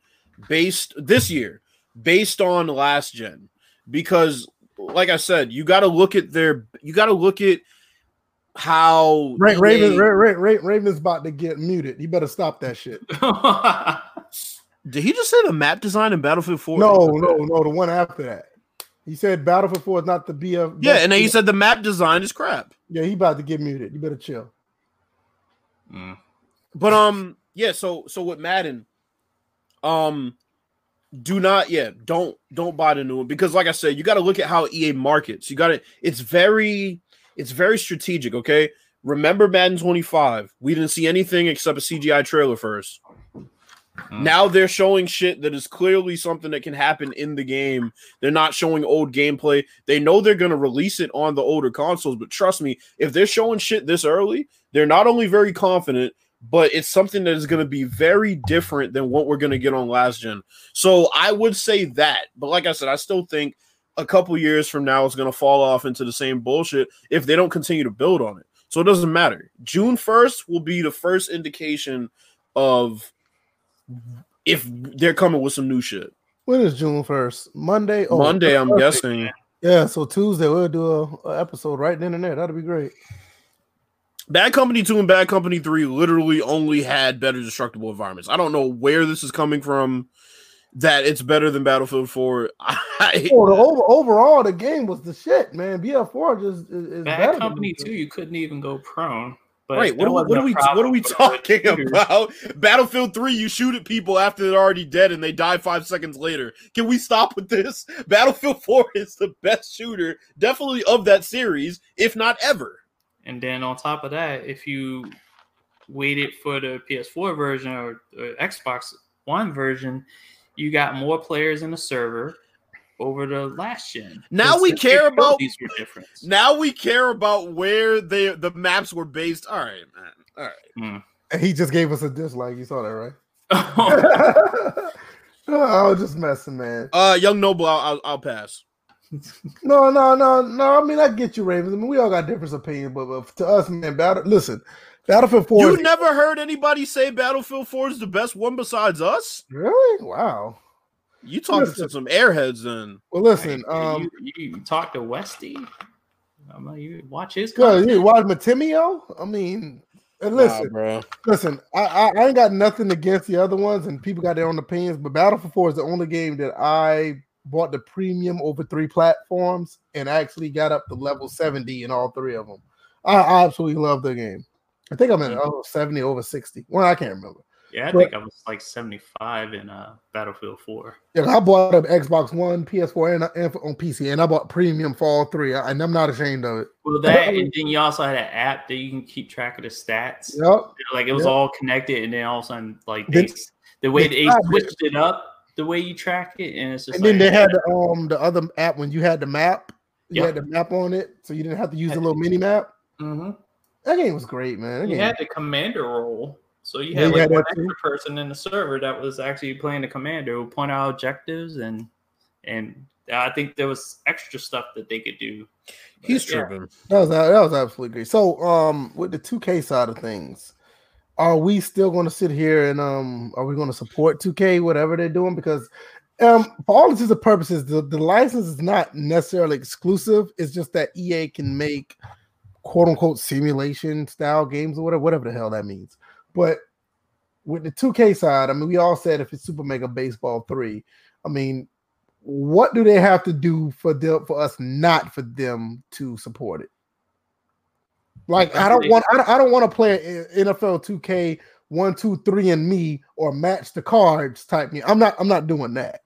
based 0.47 0.93
this 0.97 1.30
year 1.30 1.61
based 2.01 2.41
on 2.41 2.67
last 2.67 3.13
gen 3.13 3.49
because 3.89 4.47
like 4.88 5.09
I 5.09 5.17
said, 5.17 5.51
you 5.51 5.63
got 5.63 5.82
to 5.82 5.88
look 5.88 6.15
at 6.15 6.32
their 6.32 6.67
you 6.82 6.93
got 6.93 7.05
to 7.05 7.13
look 7.13 7.41
at 7.41 7.59
how 8.55 9.36
Ra- 9.39 9.51
EA 9.51 9.57
Raven, 9.57 9.97
Ra- 9.97 10.07
Ra- 10.07 10.32
Ra- 10.38 10.59
Raven's 10.61 10.97
about 10.97 11.23
to 11.23 11.32
get 11.32 11.57
muted. 11.57 11.99
You 11.99 12.07
better 12.07 12.27
stop 12.27 12.59
that 12.61 12.77
shit. 12.77 13.01
Did 14.89 15.03
he 15.03 15.13
just 15.13 15.29
say 15.29 15.38
the 15.45 15.53
map 15.53 15.79
design 15.79 16.11
in 16.11 16.21
Battlefield 16.21 16.59
4? 16.59 16.79
No, 16.79 17.07
no, 17.07 17.36
no. 17.38 17.63
The 17.63 17.69
one 17.69 17.89
after 17.89 18.23
that. 18.23 18.45
He 19.05 19.15
said 19.15 19.45
Battlefield 19.45 19.84
4 19.84 19.99
is 19.99 20.05
not 20.05 20.25
the 20.25 20.34
BF. 20.34 20.77
Yeah, 20.82 20.97
and 20.97 21.11
then 21.11 21.21
he 21.21 21.27
said 21.27 21.45
the 21.45 21.53
map 21.53 21.82
design 21.82 22.23
is 22.23 22.32
crap. 22.32 22.73
Yeah, 22.89 23.03
he 23.03 23.13
about 23.13 23.38
to 23.38 23.43
get 23.43 23.59
muted. 23.59 23.93
You 23.93 23.99
better 23.99 24.15
chill. 24.15 24.51
Mm. 25.93 26.17
But 26.73 26.93
um, 26.93 27.38
yeah. 27.53 27.73
So 27.73 28.05
so 28.07 28.23
with 28.23 28.39
Madden, 28.39 28.86
um, 29.84 30.36
do 31.24 31.41
not 31.41 31.70
yeah 31.70 31.89
don't 32.05 32.38
don't 32.53 32.78
buy 32.78 32.93
the 32.93 33.03
new 33.03 33.18
one 33.18 33.28
because 33.28 33.53
like 33.53 33.68
I 33.68 33.72
said, 33.72 33.97
you 33.97 34.03
got 34.03 34.14
to 34.14 34.22
look 34.22 34.39
at 34.39 34.47
how 34.47 34.68
EA 34.72 34.93
markets. 34.93 35.49
You 35.49 35.57
got 35.57 35.68
to 35.68 35.82
it's 36.01 36.20
very 36.20 37.01
it's 37.36 37.51
very 37.51 37.78
strategic. 37.78 38.34
Okay, 38.34 38.70
remember 39.03 39.47
Madden 39.47 39.78
25? 39.78 40.53
We 40.59 40.74
didn't 40.74 40.89
see 40.89 41.07
anything 41.07 41.47
except 41.47 41.78
a 41.78 41.82
CGI 41.82 42.24
trailer 42.24 42.55
first. 42.55 43.01
Mm. 43.97 44.22
Now 44.22 44.47
they're 44.47 44.68
showing 44.68 45.05
shit 45.05 45.41
that 45.41 45.53
is 45.53 45.68
clearly 45.68 46.16
something 46.16 46.51
that 46.51 46.64
can 46.64 46.74
happen 46.74 47.12
in 47.14 47.36
the 47.36 47.43
game. 47.43 47.91
They're 48.22 48.32
not 48.32 48.53
showing 48.53 48.86
old 48.86 49.14
gameplay. 49.14 49.66
They 49.86 49.99
know 49.99 50.22
they're 50.22 50.36
going 50.36 50.51
to 50.51 50.57
release 50.57 50.99
it 50.99 51.12
on 51.14 51.36
the 51.36 51.41
older 51.41 51.70
consoles, 51.70 52.16
but 52.16 52.30
trust 52.30 52.62
me, 52.62 52.80
if 52.97 53.12
they're 53.12 53.28
showing 53.28 53.59
shit 53.59 53.86
this 53.86 54.05
early, 54.05 54.47
they're 54.72 54.86
not 54.86 55.07
only 55.07 55.28
very 55.28 55.51
confident, 55.51 56.14
but 56.49 56.73
it's 56.73 56.87
something 56.87 57.23
that 57.23 57.35
is 57.35 57.45
going 57.45 57.63
to 57.63 57.69
be 57.69 57.83
very 57.83 58.35
different 58.47 58.93
than 58.93 59.09
what 59.09 59.27
we're 59.27 59.37
going 59.37 59.51
to 59.51 59.59
get 59.59 59.73
on 59.73 59.87
last 59.87 60.21
gen. 60.21 60.41
So 60.73 61.09
I 61.13 61.31
would 61.31 61.55
say 61.55 61.85
that. 61.85 62.27
But 62.35 62.49
like 62.49 62.65
I 62.65 62.71
said, 62.71 62.89
I 62.89 62.95
still 62.95 63.25
think 63.25 63.55
a 63.97 64.05
couple 64.05 64.37
years 64.37 64.67
from 64.67 64.83
now 64.83 65.05
it's 65.05 65.15
going 65.15 65.31
to 65.31 65.37
fall 65.37 65.61
off 65.61 65.85
into 65.85 66.03
the 66.03 66.13
same 66.13 66.39
bullshit 66.39 66.89
if 67.09 67.25
they 67.25 67.35
don't 67.35 67.49
continue 67.49 67.83
to 67.83 67.91
build 67.91 68.21
on 68.21 68.39
it. 68.39 68.45
So 68.69 68.81
it 68.81 68.85
doesn't 68.85 69.11
matter. 69.11 69.51
June 69.63 69.97
1st 69.97 70.47
will 70.47 70.61
be 70.61 70.81
the 70.81 70.91
first 70.91 71.29
indication 71.29 72.09
of 72.55 73.11
if 74.45 74.65
they're 74.65 75.13
coming 75.13 75.41
with 75.41 75.53
some 75.53 75.67
new 75.67 75.81
shit. 75.81 76.13
When 76.45 76.61
is 76.61 76.79
June 76.79 77.03
first? 77.03 77.49
Monday. 77.53 78.07
Oh, 78.07 78.17
Monday, 78.17 78.57
I'm 78.57 78.69
Thursday. 78.69 78.81
guessing. 78.81 79.29
Yeah, 79.61 79.85
so 79.85 80.05
Tuesday 80.05 80.47
we'll 80.47 80.67
do 80.69 80.85
a, 80.85 81.29
a, 81.29 81.41
episode 81.41 81.79
right 81.79 81.99
then 81.99 82.15
and 82.15 82.23
there. 82.23 82.33
That'd 82.33 82.55
be 82.55 82.63
great. 82.63 82.93
Bad 84.32 84.53
Company 84.53 84.84
2 84.84 84.99
and 84.99 85.07
Bad 85.07 85.27
Company 85.27 85.59
3 85.59 85.86
literally 85.86 86.41
only 86.41 86.84
had 86.84 87.19
better 87.19 87.41
destructible 87.41 87.89
environments. 87.89 88.29
I 88.29 88.38
don't 88.38 88.51
know 88.51 88.65
where 88.65 89.05
this 89.05 89.23
is 89.23 89.32
coming 89.32 89.61
from 89.61 90.09
that 90.73 91.05
it's 91.05 91.21
better 91.21 91.51
than 91.51 91.63
Battlefield 91.63 92.09
4. 92.09 92.49
I, 92.59 93.29
oh, 93.34 93.47
the 93.47 93.53
over, 93.53 93.82
overall, 93.88 94.43
the 94.43 94.53
game 94.53 94.86
was 94.86 95.01
the 95.01 95.13
shit, 95.13 95.53
man. 95.53 95.82
BF4 95.82 96.39
just 96.39 96.71
is, 96.71 96.88
is 96.88 97.05
Bad 97.05 97.39
Company 97.39 97.73
2, 97.73 97.91
you 97.91 98.07
couldn't 98.07 98.36
even 98.36 98.61
go 98.61 98.79
prone. 98.79 99.36
But 99.67 99.77
right, 99.77 99.95
what, 99.95 100.11
what, 100.11 100.38
are 100.38 100.43
we 100.43 100.51
what 100.51 100.86
are 100.86 100.89
we 100.89 100.99
talking 100.99 101.65
about? 101.65 102.34
Battlefield 102.57 103.13
3, 103.13 103.32
you 103.32 103.47
shoot 103.47 103.73
at 103.73 103.86
people 103.86 104.19
after 104.19 104.49
they're 104.49 104.59
already 104.59 104.84
dead 104.84 105.13
and 105.13 105.23
they 105.23 105.32
die 105.32 105.57
five 105.59 105.88
seconds 105.88 106.17
later. 106.17 106.53
Can 106.73 106.88
we 106.88 106.97
stop 106.97 107.38
with 107.38 107.47
this? 107.47 107.86
Battlefield 108.07 108.63
4 108.63 108.86
is 108.95 109.15
the 109.15 109.34
best 109.41 109.73
shooter, 109.73 110.19
definitely 110.38 110.84
of 110.84 111.05
that 111.05 111.23
series, 111.23 111.79
if 111.95 112.17
not 112.17 112.38
ever. 112.41 112.80
And 113.26 113.41
then 113.41 113.63
on 113.63 113.76
top 113.76 114.03
of 114.03 114.11
that, 114.11 114.45
if 114.45 114.65
you 114.65 115.11
waited 115.88 116.34
for 116.41 116.59
the 116.59 116.82
PS4 116.89 117.36
version 117.36 117.72
or, 117.72 118.01
or 118.17 118.34
Xbox 118.39 118.93
One 119.26 119.53
version, 119.53 120.05
you 120.55 120.72
got 120.72 120.95
more 120.95 121.19
players 121.19 121.61
in 121.61 121.72
the 121.72 121.78
server 121.78 122.36
over 122.99 123.26
the 123.26 123.47
last 123.47 123.93
gen. 123.93 124.24
Now 124.32 124.59
we 124.59 124.74
care 124.74 125.07
about 125.07 125.38
these 125.38 125.55
were 125.59 125.69
different. 125.78 126.07
Now 126.24 126.57
we 126.57 126.72
care 126.72 127.09
about 127.09 127.53
where 127.53 128.01
they 128.01 128.30
the 128.30 128.51
maps 128.51 128.93
were 128.93 129.05
based. 129.05 129.45
All 129.47 129.59
right, 129.59 129.84
man. 129.95 130.11
All 130.38 130.43
right. 130.43 130.53
Mm. 130.80 131.03
And 131.32 131.41
he 131.41 131.53
just 131.53 131.72
gave 131.72 131.91
us 131.91 132.01
a 132.03 132.09
dislike. 132.09 132.57
You 132.57 132.65
saw 132.65 132.84
that, 132.84 132.89
right? 132.89 133.13
I 135.47 135.84
was 135.84 135.99
just 135.99 136.17
messing, 136.17 136.57
man. 136.57 136.89
Uh, 136.93 137.17
young 137.19 137.39
noble, 137.39 137.65
I'll, 137.65 137.80
I'll, 137.80 138.01
I'll 138.03 138.19
pass. 138.19 138.63
no, 139.64 139.89
no, 139.89 140.16
no, 140.16 140.41
no. 140.41 140.82
I 140.82 140.84
mean, 140.84 140.99
I 140.99 141.09
get 141.09 141.36
you, 141.36 141.43
Ravens. 141.43 141.74
I 141.74 141.78
mean, 141.78 141.88
we 141.88 141.97
all 141.97 142.09
got 142.09 142.28
different 142.28 142.53
opinions, 142.53 142.93
but, 142.93 143.05
but 143.05 143.36
to 143.38 143.45
us, 143.45 143.70
man, 143.70 143.97
battle. 143.97 144.24
Listen, 144.24 144.62
Battlefield 145.07 145.47
Four. 145.47 145.62
You 145.62 145.76
is, 145.76 145.82
never 145.82 146.14
heard 146.14 146.39
anybody 146.39 146.86
say 146.86 147.12
Battlefield 147.12 147.68
Four 147.68 147.89
is 147.89 147.99
the 147.99 148.07
best 148.07 148.36
one 148.36 148.55
besides 148.55 149.01
us? 149.01 149.43
Really? 149.49 150.05
Wow. 150.05 150.59
You 151.24 151.41
talking 151.41 151.68
listen. 151.68 151.88
to 151.88 151.89
some 151.89 152.05
airheads 152.07 152.64
then? 152.64 152.99
Well, 153.12 153.24
listen. 153.24 153.64
Um, 153.68 154.03
you, 154.03 154.32
you, 154.38 154.45
you 154.55 154.62
talk 154.62 154.93
to 154.93 155.01
Westy. 155.01 155.57
I'm 156.53 156.66
like, 156.66 156.82
you 156.82 157.03
watch 157.09 157.36
his. 157.36 157.51
Content. 157.51 157.88
Yeah, 157.88 157.95
you 157.95 158.01
watch 158.01 158.26
Matimio. 158.26 159.01
I 159.20 159.26
mean, 159.26 159.82
and 160.22 160.36
listen, 160.36 160.66
nah, 160.66 160.70
bro. 160.70 161.01
listen. 161.26 161.59
I, 161.76 161.86
I, 161.86 162.12
I 162.18 162.26
ain't 162.28 162.36
got 162.36 162.53
nothing 162.53 162.91
against 162.91 163.28
the 163.28 163.38
other 163.38 163.55
ones, 163.55 163.88
and 163.88 164.01
people 164.01 164.24
got 164.24 164.36
their 164.36 164.47
own 164.47 164.57
opinions. 164.59 164.97
But 164.97 165.14
Battlefield 165.14 165.53
Four 165.53 165.70
is 165.70 165.76
the 165.76 165.84
only 165.84 166.07
game 166.07 166.38
that 166.38 166.53
I 166.59 167.22
bought 167.45 167.71
the 167.71 167.79
premium 167.79 168.39
over 168.41 168.63
three 168.63 168.87
platforms 168.87 169.79
and 169.93 170.07
actually 170.07 170.49
got 170.49 170.71
up 170.71 170.85
to 170.87 170.95
level 170.95 171.27
70 171.27 171.83
in 171.83 171.91
all 171.91 172.11
three 172.11 172.35
of 172.35 172.47
them. 172.47 172.61
I, 173.03 173.15
I 173.15 173.45
absolutely 173.45 173.81
love 173.81 174.03
the 174.03 174.15
game. 174.15 174.45
I 174.91 174.95
think 174.95 175.11
I'm 175.11 175.21
at 175.21 175.31
oh, 175.31 175.63
70 175.65 176.01
over 176.01 176.21
60. 176.21 176.65
Well, 176.67 176.85
I 176.85 176.95
can't 176.95 177.15
remember. 177.15 177.41
Yeah, 177.73 177.87
I 177.87 177.91
but, 177.91 177.99
think 177.99 178.13
I 178.13 178.17
was 178.17 178.43
like 178.47 178.59
75 178.59 179.53
in 179.53 179.69
uh, 179.69 179.95
Battlefield 180.13 180.59
4. 180.65 180.97
Yeah, 181.15 181.25
I 181.25 181.39
bought 181.39 181.73
an 181.73 181.83
Xbox 181.83 182.33
One, 182.33 182.65
PS4, 182.65 183.15
and, 183.15 183.23
and, 183.35 183.55
on 183.63 183.75
PC, 183.75 184.11
and 184.11 184.21
I 184.21 184.25
bought 184.25 184.49
premium 184.49 184.93
for 184.93 185.07
all 185.07 185.25
three, 185.25 185.53
and 185.53 185.81
I'm 185.81 185.93
not 185.93 186.09
ashamed 186.09 186.43
of 186.43 186.59
it. 186.59 186.67
Well, 186.83 187.01
that, 187.01 187.29
and 187.29 187.51
then 187.55 187.67
you 187.67 187.79
also 187.79 188.03
had 188.03 188.17
an 188.17 188.27
app 188.31 188.67
that 188.67 188.75
you 188.75 188.89
can 188.89 189.03
keep 189.03 189.29
track 189.29 189.57
of 189.57 189.63
the 189.63 189.69
stats. 189.69 190.33
Yep. 190.35 190.73
Like 190.93 191.07
it 191.07 191.13
was 191.13 191.23
yep. 191.23 191.31
all 191.31 191.49
connected, 191.57 192.03
and 192.03 192.13
then 192.13 192.25
all 192.25 192.39
of 192.39 192.45
a 192.45 192.47
sudden, 192.47 192.79
like 192.87 193.07
they, 193.07 193.29
the 193.81 193.89
way 193.89 194.07
they, 194.07 194.25
they 194.25 194.31
switched 194.47 194.81
it 194.81 194.95
up, 194.95 195.30
the 195.56 195.66
way 195.66 195.80
you 195.80 195.93
track 195.93 196.36
it, 196.39 196.56
and 196.56 196.74
it's 196.74 196.86
just. 196.86 196.97
And 196.97 197.06
like, 197.06 197.12
then 197.12 197.20
they 197.20 197.32
had 197.32 197.49
the 197.52 197.62
um 197.72 198.08
the 198.08 198.20
other 198.20 198.41
app 198.58 198.78
when 198.78 198.91
you 198.91 199.02
had 199.02 199.20
the 199.20 199.26
map, 199.26 199.72
you 200.10 200.22
yep. 200.22 200.36
had 200.36 200.43
the 200.43 200.49
map 200.49 200.72
on 200.72 200.93
it, 200.93 201.16
so 201.24 201.34
you 201.34 201.43
didn't 201.43 201.58
have 201.58 201.72
to 201.72 201.78
use 201.78 201.91
a 201.91 201.95
little 201.95 202.16
mini 202.16 202.38
map. 202.38 202.74
Mm-hmm. 202.99 203.32
That 203.84 203.97
game 203.97 204.14
was 204.14 204.26
great, 204.26 204.60
man. 204.60 204.82
That 204.82 204.89
you 204.89 204.95
game. 204.95 205.06
had 205.06 205.16
the 205.20 205.26
commander 205.26 205.84
role. 205.84 206.39
So 206.64 206.80
you 206.80 206.95
had 206.95 207.16
yeah, 207.16 207.24
like 207.24 207.30
one 207.32 207.43
extra 207.49 207.76
person 207.82 208.18
in 208.18 208.30
the 208.30 208.36
server 208.36 208.80
that 208.80 208.99
was 208.99 209.20
actually 209.20 209.56
playing 209.56 209.82
the 209.82 209.88
commander 209.88 210.34
who 210.36 210.45
point 210.45 210.72
out 210.72 210.91
objectives 210.91 211.58
and 211.58 211.88
and 212.43 212.86
I 213.12 213.30
think 213.32 213.56
there 213.56 213.68
was 213.68 213.97
extra 214.06 214.39
stuff 214.39 214.66
that 214.76 214.88
they 214.88 214.99
could 214.99 215.18
do. 215.18 215.47
He's 216.02 216.30
yeah. 216.30 216.45
tripping. 216.45 216.70
That 216.89 216.99
was 216.99 217.10
that 217.10 217.32
was 217.32 217.54
absolutely 217.54 217.93
great. 217.93 218.08
So 218.08 218.39
um 218.41 218.91
with 218.95 219.12
the 219.12 219.20
2K 219.20 219.64
side 219.64 219.89
of 219.89 219.97
things, 219.97 220.54
are 221.22 221.38
we 221.38 221.59
still 221.59 221.91
going 221.91 222.05
to 222.05 222.11
sit 222.11 222.32
here 222.32 222.72
and 222.72 222.82
um 222.82 223.32
are 223.36 223.45
we 223.45 223.55
going 223.55 223.69
to 223.69 223.74
support 223.74 224.19
2K 224.19 224.59
whatever 224.59 224.97
they're 224.97 225.07
doing? 225.07 225.36
Because 225.36 225.69
um 226.19 226.43
for 226.65 226.76
all 226.76 226.89
intents 226.89 227.11
and 227.11 227.22
purposes 227.22 227.63
the, 227.63 227.84
the 227.84 227.97
license 227.99 228.47
is 228.47 228.59
not 228.59 228.95
necessarily 228.95 229.55
exclusive. 229.55 230.32
It's 230.39 230.51
just 230.51 230.74
that 230.74 230.89
EA 230.95 231.28
can 231.28 231.55
make 231.55 231.95
quote 232.63 232.88
unquote 232.88 233.19
simulation 233.19 234.07
style 234.07 234.47
games 234.47 234.80
or 234.80 234.84
whatever 234.84 235.03
whatever 235.03 235.26
the 235.26 235.38
hell 235.38 235.51
that 235.51 235.65
means. 235.65 235.95
But 236.34 236.57
with 237.45 237.63
the 237.63 237.72
2K 237.72 238.17
side, 238.17 238.49
I 238.49 238.53
mean, 238.53 238.67
we 238.67 238.78
all 238.78 238.95
said 238.95 239.22
if 239.22 239.32
it's 239.32 239.43
Super 239.43 239.63
Mega 239.63 239.88
Baseball 239.88 240.45
3, 240.47 240.84
I 241.26 241.30
mean, 241.30 241.67
what 242.19 242.74
do 242.74 242.84
they 242.84 242.99
have 242.99 243.24
to 243.24 243.34
do 243.34 243.72
for 243.72 243.93
them 243.93 244.26
for 244.26 244.39
us 244.39 244.55
not 244.59 245.13
for 245.13 245.22
them 245.22 245.84
to 245.91 246.17
support 246.17 246.61
it? 246.61 246.69
Like 248.28 248.55
I 248.55 248.69
don't 248.69 248.88
want 248.89 249.05
I 249.11 249.38
don't, 249.38 249.51
want 249.51 249.69
to 249.69 249.76
play 249.76 250.26
NFL 250.36 250.86
2K 250.86 251.39
one, 251.69 251.95
two, 251.95 252.22
three, 252.26 252.49
and 252.49 252.67
me 252.67 253.01
or 253.15 253.32
match 253.32 253.74
the 253.74 253.82
cards 253.82 254.45
type 254.45 254.74
me. 254.74 254.84
I'm 254.84 254.99
not 254.99 255.15
I'm 255.19 255.28
not 255.28 255.47
doing 255.47 255.74
that. 255.76 256.01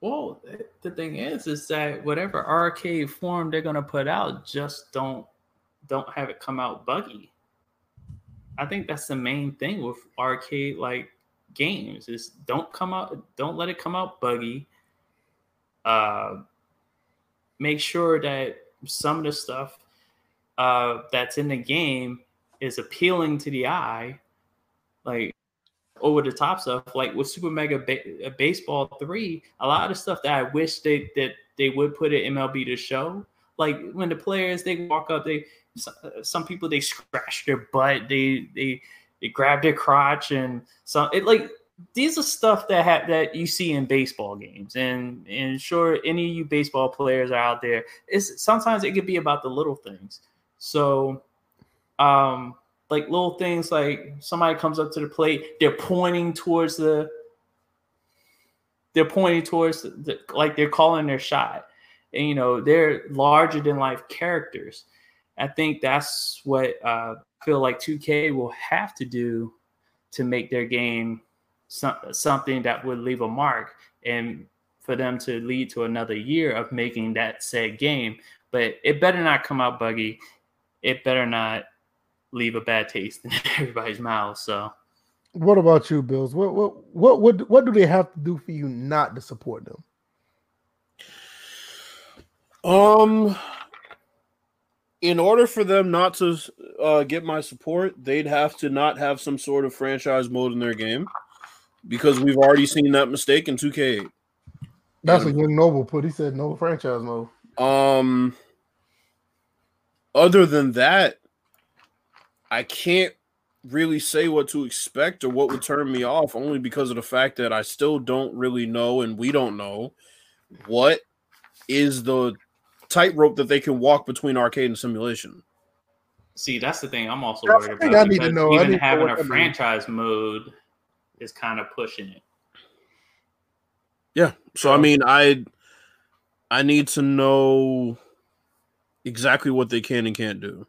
Well, 0.00 0.40
the 0.82 0.90
thing 0.92 1.16
is, 1.16 1.46
is 1.46 1.66
that 1.68 2.04
whatever 2.04 2.46
arcade 2.46 3.10
form 3.10 3.50
they're 3.50 3.60
gonna 3.60 3.82
put 3.82 4.08
out, 4.08 4.46
just 4.46 4.92
don't 4.92 5.26
don't 5.88 6.08
have 6.10 6.30
it 6.30 6.38
come 6.38 6.60
out 6.60 6.86
buggy. 6.86 7.32
I 8.56 8.66
think 8.66 8.86
that's 8.86 9.06
the 9.06 9.16
main 9.16 9.52
thing 9.56 9.82
with 9.82 9.98
arcade 10.18 10.76
like 10.76 11.08
games 11.54 12.08
is 12.08 12.28
don't 12.46 12.72
come 12.72 12.94
out 12.94 13.18
don't 13.36 13.56
let 13.56 13.68
it 13.68 13.78
come 13.78 13.96
out 13.96 14.20
buggy. 14.20 14.68
Uh 15.84 16.42
make 17.58 17.80
sure 17.80 18.20
that 18.20 18.56
some 18.86 19.18
of 19.18 19.24
the 19.24 19.32
stuff 19.32 19.79
uh 20.60 21.02
that's 21.12 21.38
in 21.38 21.48
the 21.48 21.56
game 21.56 22.20
is 22.60 22.78
appealing 22.78 23.38
to 23.38 23.50
the 23.50 23.66
eye 23.66 24.18
like 25.04 25.34
over 26.00 26.22
the 26.22 26.32
top 26.32 26.60
stuff 26.60 26.94
like 26.94 27.14
with 27.14 27.28
super 27.28 27.50
mega 27.50 27.78
ba- 27.78 28.26
uh, 28.26 28.30
baseball 28.38 28.86
3 29.00 29.42
a 29.60 29.66
lot 29.66 29.90
of 29.90 29.96
stuff 29.96 30.20
that 30.22 30.32
i 30.32 30.42
wish 30.42 30.80
they 30.80 31.10
that 31.16 31.32
they 31.56 31.70
would 31.70 31.94
put 31.96 32.12
at 32.12 32.24
mlb 32.24 32.64
to 32.64 32.76
show 32.76 33.24
like 33.58 33.78
when 33.92 34.08
the 34.08 34.16
players 34.16 34.62
they 34.62 34.86
walk 34.86 35.10
up 35.10 35.24
they 35.24 35.44
some 36.22 36.44
people 36.44 36.68
they 36.68 36.80
scratch 36.80 37.44
their 37.46 37.68
butt, 37.72 38.08
they 38.08 38.48
they 38.54 38.80
they 39.20 39.28
grab 39.28 39.62
their 39.62 39.72
crotch, 39.72 40.30
and 40.32 40.62
some 40.84 41.08
it 41.12 41.24
like 41.24 41.50
these 41.94 42.18
are 42.18 42.22
stuff 42.22 42.68
that 42.68 42.84
ha- 42.84 43.06
that 43.08 43.34
you 43.34 43.46
see 43.46 43.72
in 43.72 43.86
baseball 43.86 44.36
games, 44.36 44.76
and 44.76 45.26
and 45.28 45.60
sure 45.60 45.98
any 46.04 46.30
of 46.30 46.36
you 46.36 46.44
baseball 46.44 46.88
players 46.88 47.30
are 47.30 47.36
out 47.36 47.62
there. 47.62 47.84
It's 48.08 48.42
sometimes 48.42 48.84
it 48.84 48.92
could 48.92 49.06
be 49.06 49.16
about 49.16 49.42
the 49.42 49.50
little 49.50 49.76
things. 49.76 50.20
So, 50.60 51.22
um, 51.98 52.54
like 52.88 53.04
little 53.04 53.34
things 53.34 53.72
like 53.72 54.14
somebody 54.20 54.56
comes 54.56 54.78
up 54.78 54.92
to 54.92 55.00
the 55.00 55.08
plate, 55.08 55.58
they're 55.58 55.76
pointing 55.76 56.32
towards 56.32 56.76
the, 56.76 57.10
they're 58.92 59.04
pointing 59.04 59.42
towards 59.42 59.82
the, 59.82 59.90
the 59.90 60.20
like 60.32 60.54
they're 60.54 60.68
calling 60.68 61.06
their 61.06 61.18
shot, 61.18 61.66
and 62.14 62.28
you 62.28 62.36
know 62.36 62.60
they're 62.60 63.02
larger 63.10 63.60
than 63.60 63.78
life 63.78 64.06
characters 64.08 64.84
I 65.40 65.48
think 65.48 65.80
that's 65.80 66.42
what 66.44 66.74
uh, 66.84 67.14
I 67.16 67.44
feel 67.44 67.60
like 67.60 67.80
2K 67.80 68.34
will 68.34 68.50
have 68.50 68.94
to 68.96 69.04
do 69.04 69.54
to 70.12 70.22
make 70.22 70.50
their 70.50 70.66
game 70.66 71.22
some, 71.68 71.96
something 72.12 72.62
that 72.62 72.84
would 72.84 72.98
leave 72.98 73.22
a 73.22 73.28
mark 73.28 73.74
and 74.04 74.46
for 74.80 74.96
them 74.96 75.18
to 75.18 75.40
lead 75.40 75.70
to 75.70 75.84
another 75.84 76.14
year 76.14 76.52
of 76.52 76.72
making 76.72 77.14
that 77.14 77.42
said 77.42 77.78
game. 77.78 78.18
But 78.50 78.74
it 78.84 79.00
better 79.00 79.22
not 79.22 79.44
come 79.44 79.60
out 79.60 79.78
buggy. 79.78 80.18
It 80.82 81.04
better 81.04 81.26
not 81.26 81.64
leave 82.32 82.54
a 82.54 82.60
bad 82.60 82.88
taste 82.88 83.20
in 83.24 83.32
everybody's 83.58 84.00
mouth. 84.00 84.38
So, 84.38 84.72
what 85.32 85.58
about 85.58 85.90
you, 85.90 86.02
Bills? 86.02 86.34
What 86.34 86.54
what 86.54 86.94
what 86.94 87.20
what 87.20 87.50
what 87.50 87.64
do 87.64 87.72
they 87.72 87.86
have 87.86 88.12
to 88.12 88.18
do 88.18 88.38
for 88.38 88.52
you 88.52 88.68
not 88.68 89.14
to 89.14 89.20
support 89.20 89.64
them? 89.64 89.84
Um, 92.62 93.36
in 95.00 95.18
order 95.18 95.46
for 95.46 95.64
them 95.64 95.90
not 95.90 96.14
to 96.14 96.36
uh, 96.82 97.04
get 97.04 97.24
my 97.24 97.40
support, 97.40 97.94
they'd 98.02 98.26
have 98.26 98.56
to 98.58 98.68
not 98.68 98.98
have 98.98 99.20
some 99.20 99.38
sort 99.38 99.64
of 99.64 99.74
franchise 99.74 100.28
mode 100.28 100.52
in 100.52 100.58
their 100.58 100.74
game 100.74 101.06
because 101.88 102.20
we've 102.20 102.36
already 102.36 102.66
seen 102.66 102.92
that 102.92 103.08
mistake 103.08 103.48
in 103.48 103.56
2K. 103.56 104.10
That's 105.02 105.24
and, 105.24 105.34
what 105.34 105.40
Young 105.40 105.56
Noble 105.56 105.84
put. 105.84 106.04
He 106.04 106.10
said 106.10 106.36
no 106.36 106.54
franchise 106.54 107.02
mode. 107.02 107.28
Um, 107.56 108.36
other 110.14 110.46
than 110.46 110.72
that, 110.72 111.18
I 112.50 112.62
can't 112.62 113.14
really 113.68 113.98
say 113.98 114.28
what 114.28 114.48
to 114.48 114.64
expect 114.64 115.22
or 115.22 115.28
what 115.28 115.50
would 115.50 115.62
turn 115.62 115.92
me 115.92 116.02
off 116.02 116.34
only 116.34 116.58
because 116.58 116.90
of 116.90 116.96
the 116.96 117.02
fact 117.02 117.36
that 117.36 117.52
I 117.52 117.62
still 117.62 117.98
don't 117.98 118.34
really 118.34 118.66
know 118.66 119.02
and 119.02 119.18
we 119.18 119.32
don't 119.32 119.56
know 119.56 119.92
what 120.66 121.00
is 121.68 122.02
the 122.02 122.34
tightrope 122.88 123.36
that 123.36 123.48
they 123.48 123.60
can 123.60 123.78
walk 123.78 124.06
between 124.06 124.36
arcade 124.36 124.66
and 124.66 124.78
simulation. 124.78 125.42
See, 126.34 126.58
that's 126.58 126.80
the 126.80 126.88
thing 126.88 127.08
I'm 127.08 127.22
also 127.22 127.46
That's 127.46 127.68
worried 127.68 127.82
about. 127.82 127.94
I 127.94 128.04
need 128.04 128.22
to 128.22 128.30
because 128.30 128.32
know. 128.32 128.52
I 128.52 128.54
Even 128.54 128.70
need 128.70 128.78
to 128.78 128.80
know 128.82 128.88
having 128.88 129.04
a 129.04 129.08
that 129.08 129.16
means. 129.18 129.28
franchise 129.28 129.88
mode 129.88 130.52
is 131.18 131.32
kind 131.32 131.60
of 131.60 131.66
pushing 131.74 132.08
it. 132.08 132.22
Yeah. 134.14 134.32
So 134.56 134.72
I 134.72 134.78
mean, 134.78 135.00
I 135.04 135.44
I 136.50 136.62
need 136.62 136.88
to 136.88 137.02
know 137.02 137.98
exactly 139.04 139.50
what 139.50 139.68
they 139.70 139.80
can 139.80 140.06
and 140.06 140.16
can't 140.16 140.40
do. 140.40 140.66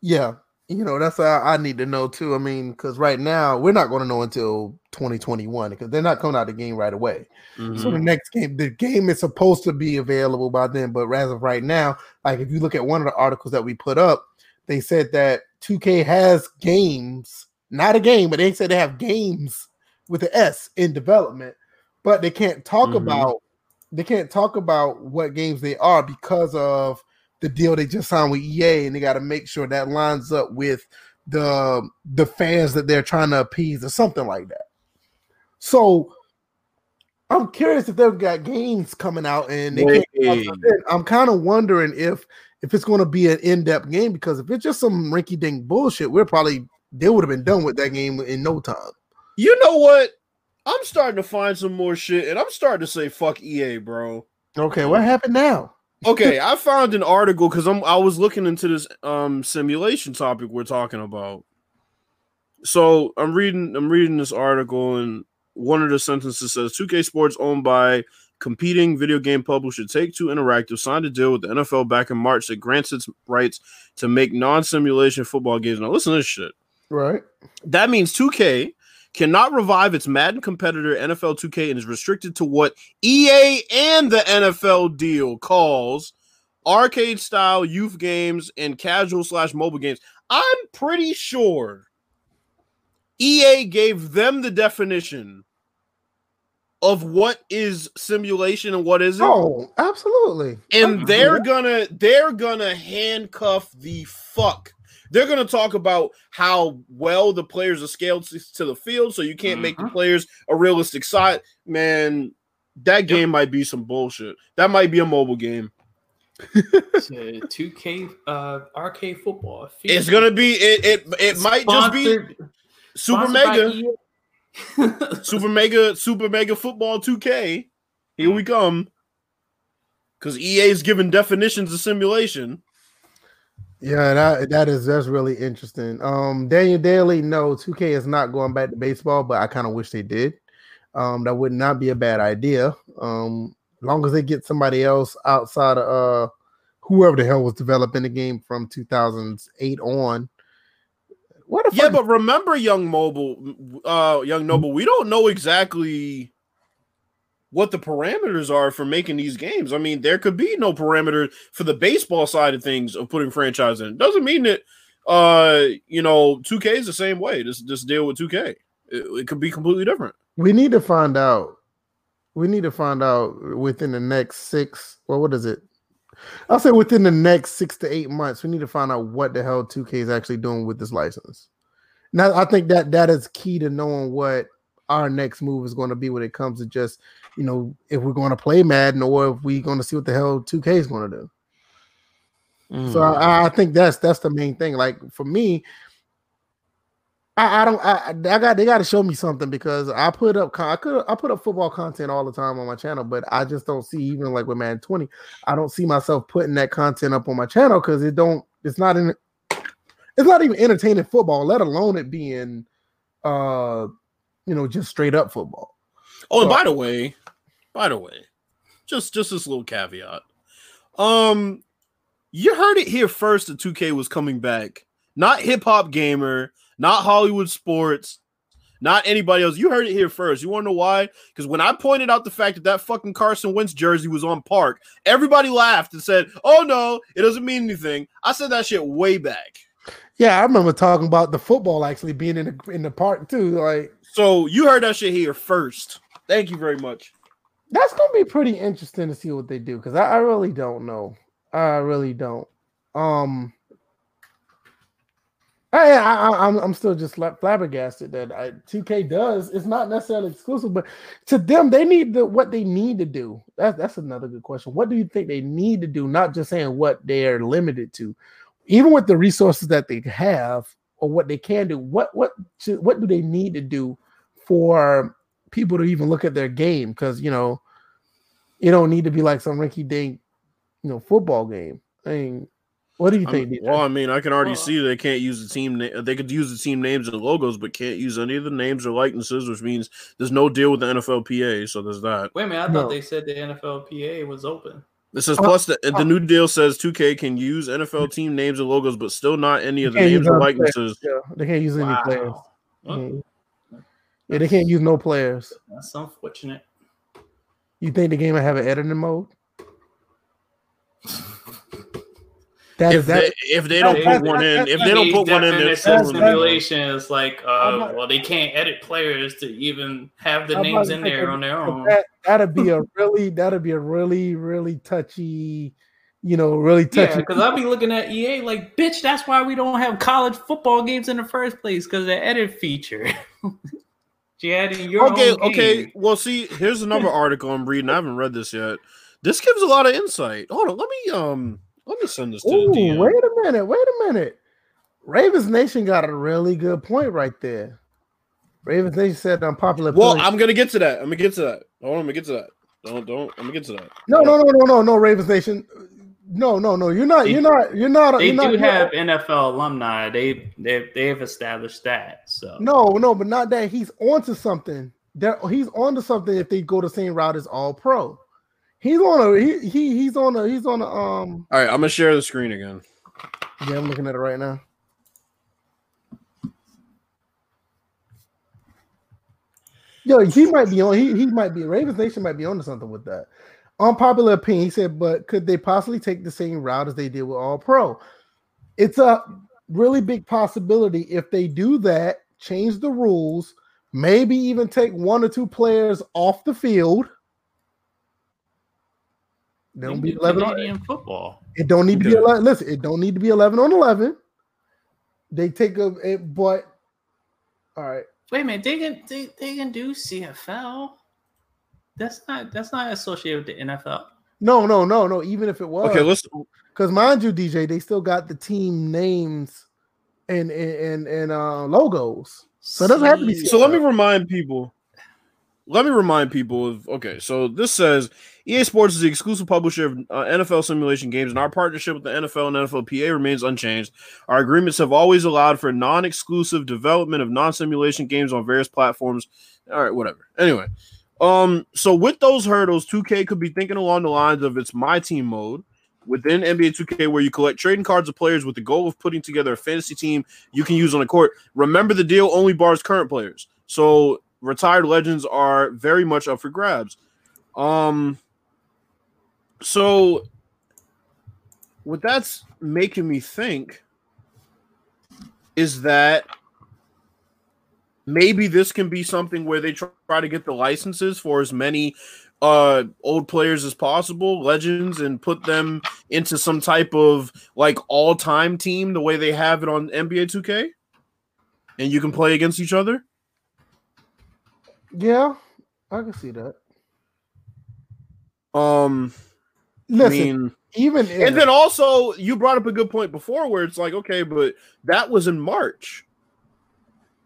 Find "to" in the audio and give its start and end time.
1.78-1.86, 4.02-4.08, 9.64-9.72, 29.14-29.20, 33.30-33.40, 43.00-43.06, 51.16-51.22, 52.86-52.86, 73.96-74.08, 76.12-76.18, 82.36-82.44, 108.28-108.40, 108.54-108.64, 138.70-138.76, 170.72-170.80, 172.62-172.70, 177.78-177.92, 178.60-178.66, 183.58-183.68, 185.90-185.96, 186.60-186.66, 188.30-188.36, 189.78-189.84, 191.10-191.16, 198.78-198.84, 230.64-230.70, 249.08-249.14, 261.24-261.38, 262.98-263.06, 265.80-265.86, 267.94-268.14, 273.54-273.62, 275.78-275.84, 279.04-279.10, 319.36-319.46, 342.42-342.48, 350.70-350.78, 351.34-351.42, 352.26-352.32, 353.64-353.72, 382.56-382.62, 402.00-402.10, 403.14-403.20, 423.20-423.26, 470.20-470.28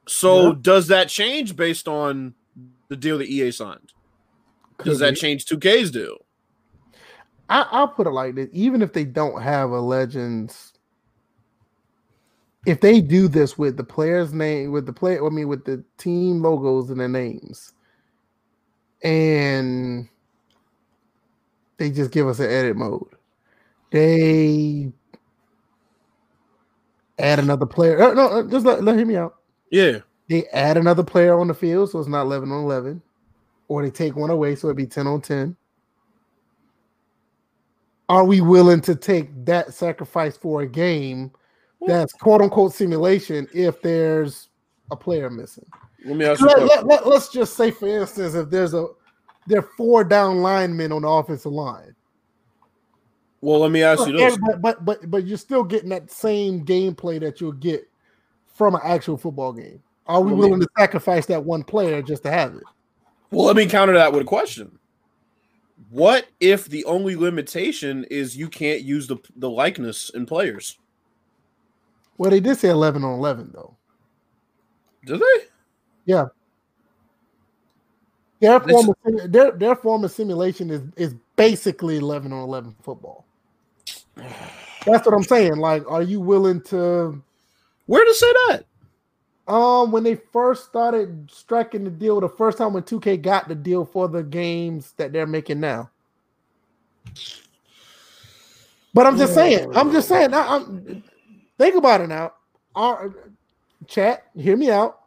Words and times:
So 0.06 0.48
yeah. 0.48 0.54
does 0.60 0.88
that 0.88 1.08
change 1.08 1.56
based 1.56 1.88
on 1.88 2.34
the 2.88 2.96
deal 2.96 3.18
that 3.18 3.28
EA 3.28 3.50
signed? 3.50 3.92
Does 4.84 4.98
that 5.00 5.16
change 5.16 5.46
2K's 5.46 5.90
deal? 5.90 6.18
I, 7.48 7.66
I'll 7.70 7.88
put 7.88 8.06
it 8.06 8.10
like 8.10 8.34
this: 8.34 8.48
even 8.52 8.82
if 8.82 8.92
they 8.92 9.04
don't 9.04 9.40
have 9.40 9.70
a 9.70 9.80
Legends 9.80 10.72
if 12.66 12.80
they 12.80 13.00
do 13.00 13.28
this 13.28 13.56
with 13.56 13.76
the 13.76 13.84
players' 13.84 14.34
name, 14.34 14.72
with 14.72 14.86
the 14.86 14.92
player, 14.92 15.24
I 15.24 15.30
mean, 15.30 15.46
with 15.46 15.64
the 15.64 15.82
team 15.98 16.42
logos 16.42 16.90
and 16.90 16.98
their 16.98 17.08
names, 17.08 17.72
and 19.02 20.08
they 21.76 21.90
just 21.90 22.10
give 22.10 22.26
us 22.26 22.40
an 22.40 22.50
edit 22.50 22.76
mode, 22.76 23.14
they 23.92 24.90
add 27.20 27.38
another 27.38 27.66
player. 27.66 28.02
Uh, 28.02 28.14
no, 28.14 28.28
uh, 28.28 28.42
just 28.42 28.66
let, 28.66 28.82
let 28.82 28.96
hear 28.96 29.06
me 29.06 29.16
out. 29.16 29.35
Yeah, 29.70 30.00
they 30.28 30.46
add 30.48 30.76
another 30.76 31.04
player 31.04 31.38
on 31.38 31.48
the 31.48 31.54
field, 31.54 31.90
so 31.90 31.98
it's 31.98 32.08
not 32.08 32.22
eleven 32.22 32.50
on 32.52 32.64
eleven, 32.64 33.02
or 33.68 33.82
they 33.82 33.90
take 33.90 34.16
one 34.16 34.30
away, 34.30 34.54
so 34.54 34.68
it'd 34.68 34.76
be 34.76 34.86
ten 34.86 35.06
on 35.06 35.20
ten. 35.20 35.56
Are 38.08 38.24
we 38.24 38.40
willing 38.40 38.80
to 38.82 38.94
take 38.94 39.44
that 39.46 39.74
sacrifice 39.74 40.36
for 40.36 40.62
a 40.62 40.66
game? 40.66 41.32
that's 41.86 42.12
quote 42.14 42.42
unquote 42.42 42.72
simulation 42.72 43.46
if 43.54 43.80
there's 43.82 44.48
a 44.90 44.96
player 44.96 45.30
missing. 45.30 45.66
Let 46.04 46.16
me 46.16 46.24
ask 46.24 46.40
you. 46.40 46.46
Let, 46.46 46.62
let, 46.62 46.86
let, 46.86 47.06
let's 47.06 47.28
just 47.28 47.56
say, 47.56 47.70
for 47.70 47.88
instance, 47.88 48.34
if 48.34 48.50
there's 48.50 48.74
a 48.74 48.88
there 49.46 49.60
are 49.60 49.68
four 49.76 50.04
down 50.04 50.38
linemen 50.38 50.92
on 50.92 51.02
the 51.02 51.08
offensive 51.08 51.52
line. 51.52 51.94
Well, 53.40 53.60
let 53.60 53.70
me 53.70 53.82
ask 53.82 54.06
you 54.06 54.16
this. 54.16 54.38
But, 54.38 54.60
but 54.60 54.84
but 54.84 55.10
but 55.10 55.26
you're 55.26 55.38
still 55.38 55.62
getting 55.64 55.90
that 55.90 56.10
same 56.10 56.64
gameplay 56.64 57.20
that 57.20 57.40
you'll 57.40 57.52
get 57.52 57.88
from 58.56 58.74
an 58.74 58.80
actual 58.84 59.16
football 59.16 59.52
game. 59.52 59.82
Are 60.06 60.20
we 60.20 60.32
willing 60.32 60.60
to 60.60 60.68
sacrifice 60.78 61.26
that 61.26 61.44
one 61.44 61.62
player 61.62 62.00
just 62.00 62.22
to 62.22 62.30
have 62.30 62.54
it? 62.54 62.62
Well, 63.30 63.46
let 63.46 63.56
me 63.56 63.66
counter 63.66 63.92
that 63.94 64.12
with 64.12 64.22
a 64.22 64.24
question. 64.24 64.78
What 65.90 66.26
if 66.40 66.66
the 66.66 66.84
only 66.84 67.16
limitation 67.16 68.04
is 68.04 68.36
you 68.36 68.48
can't 68.48 68.82
use 68.82 69.06
the 69.06 69.18
the 69.36 69.50
likeness 69.50 70.10
in 70.10 70.26
players? 70.26 70.78
Well, 72.18 72.30
they 72.30 72.40
did 72.40 72.56
say 72.56 72.70
eleven 72.70 73.04
on 73.04 73.12
eleven 73.12 73.50
though. 73.52 73.76
Did 75.04 75.20
they? 75.20 75.46
Yeah. 76.06 76.26
Their 78.40 78.60
form 78.60 78.88
of 78.88 79.32
their 79.32 79.50
their 79.52 79.76
form 79.76 80.04
of 80.04 80.10
simulation 80.10 80.70
is 80.70 80.82
is 80.96 81.14
basically 81.36 81.96
eleven 81.96 82.32
on 82.32 82.42
eleven 82.42 82.74
football. 82.82 83.26
That's 84.16 85.04
what 85.04 85.14
I'm 85.14 85.24
saying. 85.24 85.56
Like, 85.56 85.88
are 85.90 86.02
you 86.02 86.20
willing 86.20 86.60
to? 86.62 87.22
Where 87.86 88.04
to 88.04 88.14
say 88.14 88.32
that? 88.48 88.64
Um, 89.48 89.92
when 89.92 90.02
they 90.02 90.16
first 90.16 90.64
started 90.66 91.30
striking 91.32 91.84
the 91.84 91.90
deal, 91.90 92.20
the 92.20 92.28
first 92.28 92.58
time 92.58 92.72
when 92.72 92.82
2K 92.82 93.22
got 93.22 93.48
the 93.48 93.54
deal 93.54 93.84
for 93.84 94.08
the 94.08 94.22
games 94.22 94.92
that 94.96 95.12
they're 95.12 95.26
making 95.26 95.60
now. 95.60 95.90
But 98.92 99.06
I'm 99.06 99.16
just 99.16 99.34
saying, 99.34 99.76
I'm 99.76 99.92
just 99.92 100.08
saying. 100.08 100.34
I, 100.34 100.56
am 100.56 101.04
think 101.58 101.76
about 101.76 102.00
it 102.00 102.08
now. 102.08 102.32
Chat, 103.86 104.24
hear 104.34 104.56
me 104.56 104.70
out. 104.70 105.00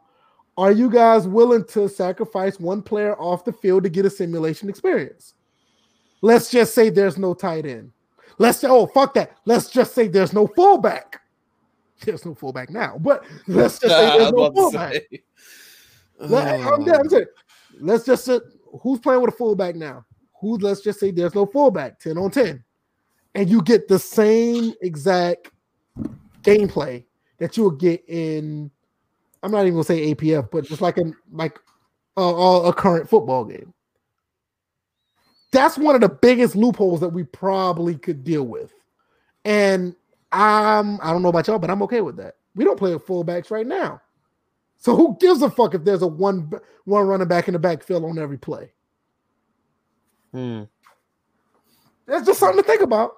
Are 0.56 0.72
you 0.72 0.90
guys 0.90 1.26
willing 1.26 1.64
to 1.66 1.88
sacrifice 1.88 2.60
one 2.60 2.82
player 2.82 3.14
off 3.16 3.44
the 3.44 3.52
field 3.52 3.82
to 3.84 3.88
get 3.88 4.06
a 4.06 4.10
simulation 4.10 4.68
experience? 4.68 5.34
Let's 6.22 6.50
just 6.50 6.74
say 6.74 6.90
there's 6.90 7.18
no 7.18 7.34
tight 7.34 7.66
end. 7.66 7.92
Let's 8.38 8.58
say, 8.58 8.68
oh 8.68 8.86
fuck 8.86 9.14
that. 9.14 9.36
Let's 9.44 9.70
just 9.70 9.94
say 9.94 10.08
there's 10.08 10.32
no 10.32 10.46
fullback. 10.46 11.20
There's 12.04 12.24
no 12.24 12.34
fullback 12.34 12.70
now, 12.70 12.98
but 12.98 13.24
let's 13.46 13.78
just 13.78 13.94
say 13.94 14.18
there's 14.18 14.32
no 14.32 14.52
fullback. 14.52 15.02
Let, 16.18 16.60
I'm, 16.60 16.88
I'm 16.88 17.08
saying, 17.08 17.26
let's 17.78 18.04
just 18.04 18.24
say 18.24 18.40
who's 18.82 18.98
playing 18.98 19.20
with 19.22 19.34
a 19.34 19.36
fullback 19.36 19.74
now? 19.74 20.04
Who? 20.40 20.56
Let's 20.58 20.80
just 20.80 21.00
say 21.00 21.10
there's 21.10 21.34
no 21.34 21.46
fullback, 21.46 21.98
ten 21.98 22.18
on 22.18 22.30
ten, 22.30 22.64
and 23.34 23.48
you 23.48 23.62
get 23.62 23.88
the 23.88 23.98
same 23.98 24.74
exact 24.82 25.50
gameplay 26.42 27.04
that 27.38 27.56
you 27.56 27.64
would 27.64 27.78
get 27.78 28.02
in. 28.08 28.70
I'm 29.42 29.50
not 29.50 29.62
even 29.62 29.74
gonna 29.74 29.84
say 29.84 30.14
APF, 30.14 30.50
but 30.50 30.64
just 30.64 30.82
like 30.82 30.98
a 30.98 31.12
like 31.32 31.58
a 32.16 32.72
current 32.76 33.08
football 33.08 33.44
game. 33.44 33.72
That's 35.52 35.76
one 35.76 35.94
of 35.94 36.00
the 36.00 36.08
biggest 36.08 36.54
loopholes 36.54 37.00
that 37.00 37.08
we 37.08 37.24
probably 37.24 37.96
could 37.96 38.24
deal 38.24 38.44
with, 38.44 38.72
and 39.44 39.94
I'm 40.32 41.00
I 41.02 41.12
don't 41.12 41.22
know 41.22 41.28
about 41.28 41.46
y'all, 41.46 41.58
but 41.58 41.70
I'm 41.70 41.82
okay 41.82 42.00
with 42.00 42.16
that. 42.16 42.36
We 42.54 42.64
don't 42.64 42.78
play 42.78 42.92
with 42.92 43.06
fullbacks 43.06 43.50
right 43.50 43.66
now. 43.66 44.00
So 44.76 44.96
who 44.96 45.16
gives 45.20 45.42
a 45.42 45.50
fuck 45.50 45.74
if 45.74 45.84
there's 45.84 46.02
a 46.02 46.06
one 46.06 46.50
one 46.84 47.06
running 47.06 47.28
back 47.28 47.48
in 47.48 47.52
the 47.52 47.58
backfield 47.58 48.04
on 48.04 48.18
every 48.18 48.38
play? 48.38 48.72
Hmm. 50.32 50.62
That's 52.06 52.26
just 52.26 52.40
something 52.40 52.62
to 52.62 52.66
think 52.66 52.82
about. 52.82 53.12